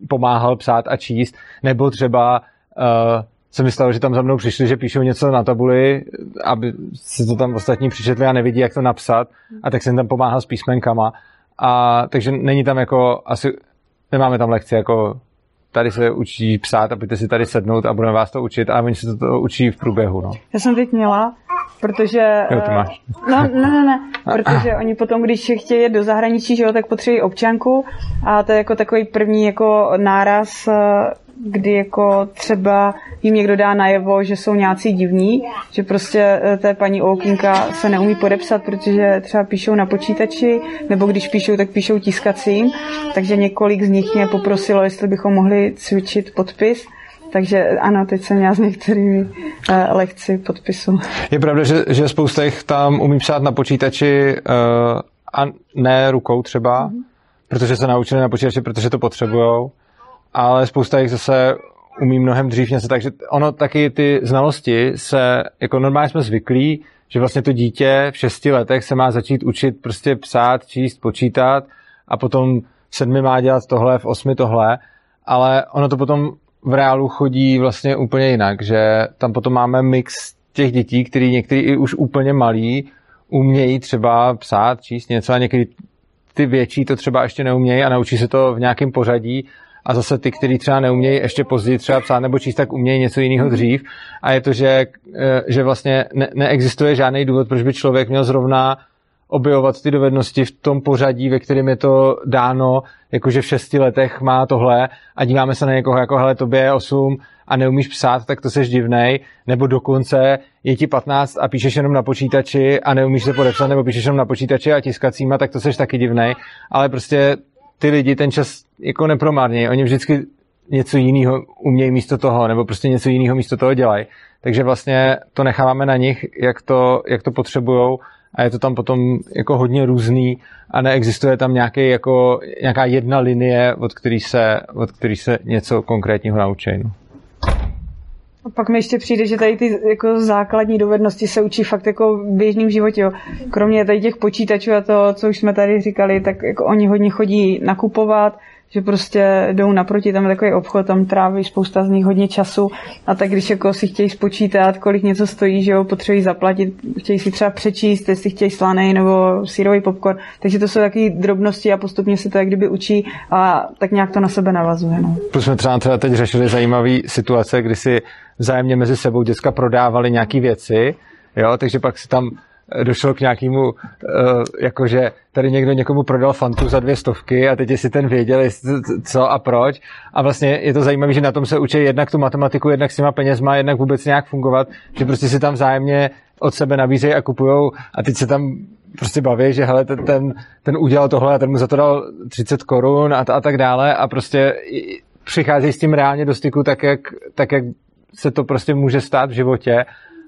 pomáhal 0.09 0.57
psát 0.57 0.85
a 0.88 0.97
číst, 0.97 1.37
nebo 1.62 1.91
třeba 1.91 2.41
uh, 2.41 3.25
jsem 3.50 3.65
myslel, 3.65 3.93
že 3.93 4.00
tam 4.00 4.15
za 4.15 4.23
mnou 4.23 4.37
přišli, 4.37 4.67
že 4.67 4.76
píšou 4.76 5.03
něco 5.03 5.31
na 5.31 5.45
tabuli, 5.45 6.05
aby 6.45 6.73
si 6.95 7.26
to 7.26 7.37
tam 7.37 7.55
ostatní 7.55 7.88
přičetli 7.88 8.26
a 8.26 8.33
nevidí, 8.33 8.61
jak 8.61 8.75
to 8.75 8.83
napsat, 8.83 9.29
a 9.62 9.71
tak 9.71 9.83
jsem 9.83 9.97
tam 9.97 10.09
pomáhal 10.09 10.41
s 10.41 10.47
písmenkama. 10.47 11.12
A 11.59 12.03
takže 12.09 12.33
není 12.33 12.65
tam 12.65 12.79
jako, 12.79 13.23
asi 13.26 13.57
nemáme 14.12 14.38
tam 14.38 14.50
lekci 14.50 14.75
jako 14.75 15.21
tady 15.73 15.91
se 15.91 16.11
učí 16.11 16.59
psát 16.59 16.93
a 16.93 16.97
pojďte 16.97 17.17
si 17.17 17.29
tady 17.29 17.47
sednout 17.47 17.87
a 17.87 17.95
budeme 17.95 18.12
vás 18.12 18.31
to 18.31 18.43
učit 18.43 18.71
a 18.71 18.83
oni 18.83 18.95
se 18.95 19.07
to, 19.07 19.17
to 19.17 19.41
učí 19.41 19.71
v 19.71 19.76
průběhu. 19.76 20.21
No. 20.21 20.31
Já 20.55 20.61
jsem 20.61 20.75
teď 20.75 20.93
měla, 20.93 21.35
protože... 21.81 22.47
Jo, 22.51 22.61
to 22.61 22.71
máš. 22.71 23.01
No, 23.31 23.43
ne, 23.43 23.71
ne, 23.71 23.85
ne, 23.85 24.01
protože 24.25 24.77
oni 24.77 24.95
potom, 24.95 25.23
když 25.23 25.53
chtějí 25.57 25.83
jet 25.83 25.93
do 25.93 26.05
zahraničí, 26.05 26.57
že 26.57 26.65
jo, 26.65 26.73
tak 26.73 26.87
potřebují 26.87 27.23
občanku 27.23 27.85
a 28.27 28.43
to 28.43 28.53
je 28.53 28.59
jako 28.59 28.77
takový 28.77 29.05
první 29.05 29.45
jako 29.45 29.93
náraz 29.97 30.69
kdy 31.45 31.73
jako 31.73 32.29
třeba 32.35 32.95
jim 33.23 33.35
někdo 33.35 33.57
dá 33.57 33.75
najevo, 33.75 34.25
že 34.25 34.37
jsou 34.37 34.55
nějací 34.55 34.93
divní, 34.93 35.43
že 35.71 35.83
prostě 35.83 36.41
eh, 36.43 36.57
té 36.57 36.75
paní 36.75 37.03
Olkinka 37.03 37.55
se 37.55 37.89
neumí 37.89 38.15
podepsat, 38.15 38.63
protože 38.63 39.21
třeba 39.25 39.45
píšou 39.45 39.75
na 39.75 39.87
počítači, 39.87 40.61
nebo 40.89 41.07
když 41.07 41.29
píšou, 41.29 41.57
tak 41.57 41.71
píšou 41.71 41.99
tiskacím, 41.99 42.73
takže 43.15 43.37
několik 43.37 43.83
z 43.83 43.89
nich 43.89 44.15
mě 44.15 44.27
poprosilo, 44.27 44.83
jestli 44.83 45.09
bychom 45.09 45.35
mohli 45.35 45.73
cvičit 45.77 46.35
podpis, 46.35 46.87
takže 47.37 47.69
ano, 47.69 48.07
teď 48.07 48.23
jsem 48.23 48.37
měla 48.37 48.55
s 48.55 48.59
některými 48.59 49.21
uh, 49.21 49.28
lekci 49.90 50.38
podpisu. 50.38 50.99
Je 51.31 51.38
pravda, 51.38 51.64
že, 51.64 51.85
že 51.88 52.09
spousta 52.09 52.45
jich 52.45 52.62
tam 52.62 53.00
umí 53.00 53.19
psát 53.19 53.43
na 53.43 53.52
počítači 53.52 54.37
uh, 54.37 55.00
a 55.35 55.47
ne 55.75 56.11
rukou 56.11 56.43
třeba, 56.43 56.88
mm-hmm. 56.88 57.02
protože 57.49 57.76
se 57.76 57.87
naučili 57.87 58.21
na 58.21 58.28
počítači, 58.28 58.61
protože 58.61 58.90
to 58.90 58.99
potřebujou 58.99 59.71
ale 60.37 60.66
spousta 60.66 60.99
jich 60.99 61.11
zase 61.11 61.55
umí 62.02 62.19
mnohem 62.19 62.49
dřív 62.49 62.71
něco, 62.71 62.88
takže 62.88 63.11
ono 63.31 63.52
taky 63.52 63.90
ty 63.90 64.21
znalosti 64.23 64.93
se, 64.97 65.43
jako 65.61 65.78
normálně 65.78 66.09
jsme 66.09 66.23
zvyklí, 66.23 66.85
že 67.09 67.21
vlastně 67.21 67.43
to 67.43 67.52
dítě 67.52 68.09
v 68.11 68.16
šesti 68.16 68.52
letech 68.52 68.85
se 68.85 68.95
má 68.95 69.11
začít 69.11 69.43
učit 69.43 69.83
prostě 69.83 70.16
psát, 70.16 70.66
číst, 70.66 71.00
počítat 71.00 71.64
a 72.09 72.16
potom 72.16 72.61
v 72.90 72.97
sedmi 72.97 73.23
má 73.23 73.40
dělat 73.40 73.66
tohle, 73.66 73.99
v 73.99 74.07
osmi 74.07 74.35
tohle, 74.35 74.78
ale 75.26 75.66
ono 75.73 75.88
to 75.88 75.97
potom 75.97 76.33
v 76.67 76.75
reálu 76.75 77.09
chodí 77.09 77.59
vlastně 77.59 77.97
úplně 77.97 78.29
jinak, 78.29 78.63
že 78.63 79.09
tam 79.19 79.33
potom 79.33 79.53
máme 79.53 79.83
mix 79.83 80.15
těch 80.53 80.73
dětí, 80.73 81.05
který 81.05 81.33
některý 81.33 81.61
i 81.61 81.77
už 81.77 81.95
úplně 81.95 82.33
malí 82.33 82.89
umějí 83.29 83.79
třeba 83.79 84.35
psát, 84.35 84.83
číst 84.83 85.11
něco 85.11 85.33
a 85.33 85.39
někdy 85.39 85.67
ty 86.35 86.47
větší 86.47 86.85
to 86.85 86.97
třeba 86.97 87.23
ještě 87.23 87.45
neumějí 87.45 87.83
a 87.83 87.89
naučí 87.89 88.19
se 88.19 88.29
to 88.29 88.55
v 88.55 88.61
nějakém 88.61 88.93
pořadí 88.93 89.49
a 89.85 89.95
zase 89.95 90.19
ty, 90.19 90.31
kteří 90.31 90.59
třeba 90.59 90.81
neumějí 90.81 91.17
ještě 91.17 91.45
později 91.45 91.79
třeba 91.79 92.01
psát 92.01 92.21
nebo 92.21 92.39
číst, 92.39 92.55
tak 92.55 92.73
umějí 92.73 93.01
něco 93.01 93.21
jiného 93.21 93.49
dřív. 93.49 93.83
A 94.23 94.33
je 94.33 94.41
to, 94.41 94.53
že, 94.53 94.87
eh, 95.17 95.43
že 95.49 95.63
vlastně 95.63 96.05
ne, 96.15 96.29
neexistuje 96.35 96.95
žádný 96.95 97.25
důvod, 97.25 97.49
proč 97.49 97.63
by 97.63 97.73
člověk 97.73 98.09
měl 98.09 98.25
zrovna 98.25 98.77
objevovat 99.28 99.83
ty 99.83 99.90
dovednosti 99.90 100.45
v 100.45 100.50
tom 100.50 100.80
pořadí, 100.80 101.28
ve 101.28 101.38
kterém 101.38 101.68
je 101.68 101.76
to 101.76 102.16
dáno, 102.25 102.83
jakože 103.12 103.42
v 103.42 103.47
šesti 103.47 103.78
letech 103.78 104.21
má 104.21 104.47
tohle 104.47 104.88
a 105.16 105.25
díváme 105.25 105.54
se 105.54 105.66
na 105.66 105.75
někoho 105.75 105.99
jako, 105.99 106.16
hele, 106.16 106.35
tobě 106.35 106.61
je 106.61 106.73
osm 106.73 107.16
a 107.49 107.56
neumíš 107.56 107.88
psát, 107.88 108.26
tak 108.26 108.40
to 108.40 108.50
seš 108.50 108.68
divnej, 108.68 109.21
nebo 109.47 109.66
dokonce 109.66 110.38
je 110.64 110.76
ti 110.76 110.87
15 110.87 111.38
a 111.40 111.49
píšeš 111.49 111.76
jenom 111.76 111.92
na 111.92 112.02
počítači 112.02 112.80
a 112.80 112.95
neumíš 112.95 113.25
se 113.25 113.33
podepsat, 113.33 113.66
nebo 113.66 113.85
píšeš 113.85 114.04
jenom 114.04 114.16
na 114.16 114.25
počítači 114.25 114.73
a 114.73 114.80
tiskacíma, 114.80 115.38
tak 115.38 115.50
to 115.50 115.61
seš 115.61 115.76
taky 115.76 115.99
divnej, 115.99 116.35
ale 116.71 116.88
prostě 116.88 117.37
ty 117.78 117.90
lidi 117.90 118.16
ten 118.16 118.30
čas 118.30 118.62
jako 118.78 119.06
nepromárnějí. 119.06 119.68
Oni 119.68 119.85
vždycky 119.85 120.26
něco 120.71 120.99
jiného 120.99 121.42
umějí 121.64 121.90
místo 121.90 122.18
toho, 122.18 122.49
nebo 122.49 122.64
prostě 122.64 122.88
něco 122.88 123.09
jiného 123.09 123.37
místo 123.37 123.56
toho 123.56 123.75
dělají. 123.75 124.06
Takže 124.40 124.62
vlastně 124.62 125.16
to 125.33 125.45
necháváme 125.45 125.87
na 125.87 125.97
nich, 125.97 126.26
jak 126.42 126.62
to, 126.62 127.02
jak 127.09 127.23
to 127.23 127.30
potřebujou 127.30 127.99
a 128.37 128.43
je 128.43 128.50
to 128.50 128.59
tam 128.59 128.75
potom 128.75 129.19
jako 129.37 129.59
hodně 129.59 129.87
různý 129.87 130.38
a 130.71 130.83
neexistuje 130.83 131.37
tam 131.37 131.55
nějaký, 131.55 131.88
jako, 131.88 132.40
nějaká 132.62 132.85
jedna 132.85 133.19
linie, 133.19 133.75
od 133.75 133.95
který 133.95 134.21
se, 134.21 134.61
od 134.75 134.93
který 134.93 135.16
se 135.16 135.38
něco 135.45 135.83
konkrétního 135.83 136.38
naučí. 136.38 136.71
No. 136.85 136.90
A 138.45 138.50
pak 138.50 138.69
mi 138.69 138.78
ještě 138.78 138.99
přijde, 138.99 139.26
že 139.26 139.37
tady 139.37 139.57
ty 139.57 139.78
jako 139.88 140.21
základní 140.21 140.78
dovednosti 140.78 141.26
se 141.26 141.43
učí 141.43 141.62
fakt 141.64 141.87
jako 141.87 142.16
v 142.16 142.26
běžném 142.26 142.71
životě. 142.71 143.00
Jo. 143.00 143.11
Kromě 143.50 143.85
tady 143.85 144.00
těch 144.00 144.16
počítačů 144.16 144.73
a 144.73 144.81
to, 144.81 145.14
co 145.14 145.28
už 145.28 145.38
jsme 145.38 145.55
tady 145.55 145.81
říkali, 145.81 146.21
tak 146.21 146.43
jako 146.43 146.64
oni 146.64 146.87
hodně 146.87 147.11
chodí 147.11 147.61
nakupovat, 147.64 148.38
že 148.71 148.81
prostě 148.81 149.49
jdou 149.53 149.73
naproti, 149.73 150.13
tam 150.13 150.23
je 150.23 150.29
takový 150.29 150.53
obchod, 150.53 150.87
tam 150.87 151.05
tráví 151.05 151.45
spousta 151.45 151.85
z 151.85 151.89
nich 151.89 152.05
hodně 152.05 152.29
času 152.29 152.71
a 153.07 153.15
tak 153.15 153.31
když 153.31 153.51
jako 153.51 153.73
si 153.73 153.87
chtějí 153.87 154.11
spočítat, 154.11 154.79
kolik 154.79 155.03
něco 155.03 155.27
stojí, 155.27 155.63
že 155.63 155.73
jo, 155.73 155.85
potřebují 155.85 156.23
zaplatit, 156.23 156.75
chtějí 156.99 157.19
si 157.19 157.31
třeba 157.31 157.51
přečíst, 157.51 158.09
jestli 158.09 158.31
chtějí 158.31 158.51
slaný 158.51 158.93
nebo 158.93 159.47
sírový 159.47 159.81
popcorn, 159.81 160.19
takže 160.41 160.59
to 160.59 160.69
jsou 160.69 160.81
takové 160.81 161.11
drobnosti 161.11 161.73
a 161.73 161.77
postupně 161.77 162.17
se 162.17 162.31
to 162.31 162.39
jak 162.39 162.47
kdyby 162.47 162.69
učí 162.69 163.07
a 163.31 163.69
tak 163.79 163.91
nějak 163.93 164.11
to 164.11 164.21
na 164.21 164.29
sebe 164.29 164.53
navazuje. 164.53 165.01
No. 165.01 165.17
Plus 165.33 165.45
jsme 165.45 165.57
třeba, 165.57 165.79
třeba 165.79 165.99
teď 165.99 166.13
řešili 166.13 166.49
zajímavé 166.49 166.99
situace, 167.07 167.63
kdy 167.63 167.77
si 167.77 168.03
vzájemně 168.39 168.77
mezi 168.77 168.97
sebou 168.97 169.23
děcka 169.23 169.53
prodávali 169.53 170.11
nějaké 170.11 170.41
věci, 170.41 170.95
jo, 171.37 171.57
takže 171.59 171.79
pak 171.79 171.99
si 171.99 172.09
tam 172.09 172.31
došlo 172.85 173.15
k 173.15 173.21
nějakému, 173.21 173.63
uh, 173.63 173.73
jakože 174.61 175.13
tady 175.33 175.51
někdo 175.51 175.73
někomu 175.73 176.03
prodal 176.03 176.33
fantu 176.33 176.69
za 176.69 176.81
dvě 176.81 176.97
stovky 176.97 177.49
a 177.49 177.57
teď 177.57 177.77
si 177.77 177.91
ten 177.91 178.09
věděl, 178.09 178.41
co 179.05 179.31
a 179.31 179.39
proč. 179.39 179.81
A 180.15 180.23
vlastně 180.23 180.61
je 180.63 180.75
to 180.75 180.83
zajímavé, 180.83 181.13
že 181.13 181.21
na 181.21 181.33
tom 181.33 181.47
se 181.47 181.59
učí 181.59 181.79
jednak 181.79 182.11
tu 182.11 182.19
matematiku, 182.19 182.69
jednak 182.69 182.91
s 182.91 182.97
těma 182.97 183.13
penězma, 183.13 183.57
jednak 183.57 183.79
vůbec 183.79 184.05
nějak 184.05 184.27
fungovat, 184.27 184.69
že 184.99 185.05
prostě 185.05 185.29
si 185.29 185.41
tam 185.41 185.55
vzájemně 185.55 186.11
od 186.41 186.55
sebe 186.55 186.77
nabízejí 186.77 187.15
a 187.15 187.23
kupujou 187.23 187.71
a 187.95 188.03
teď 188.03 188.17
se 188.17 188.27
tam 188.27 188.59
prostě 188.99 189.21
baví, 189.21 189.53
že 189.53 189.65
hele, 189.65 189.85
ten, 189.85 190.05
ten, 190.05 190.35
ten 190.63 190.77
udělal 190.77 191.09
tohle 191.09 191.35
a 191.35 191.39
ten 191.39 191.51
mu 191.51 191.57
za 191.57 191.67
to 191.67 191.77
dal 191.77 192.13
30 192.29 192.63
korun 192.63 193.15
a, 193.15 193.25
a 193.33 193.41
tak 193.41 193.57
dále. 193.57 193.95
A 193.95 194.09
prostě 194.09 194.55
přichází 195.25 195.73
s 195.73 195.79
tím 195.79 195.93
reálně 195.93 196.25
do 196.25 196.35
styku 196.35 196.63
tak 196.63 196.83
jak, 196.83 197.01
tak, 197.35 197.53
jak 197.53 197.65
se 198.15 198.31
to 198.31 198.45
prostě 198.45 198.75
může 198.75 199.01
stát 199.01 199.31
v 199.31 199.33
životě 199.33 199.85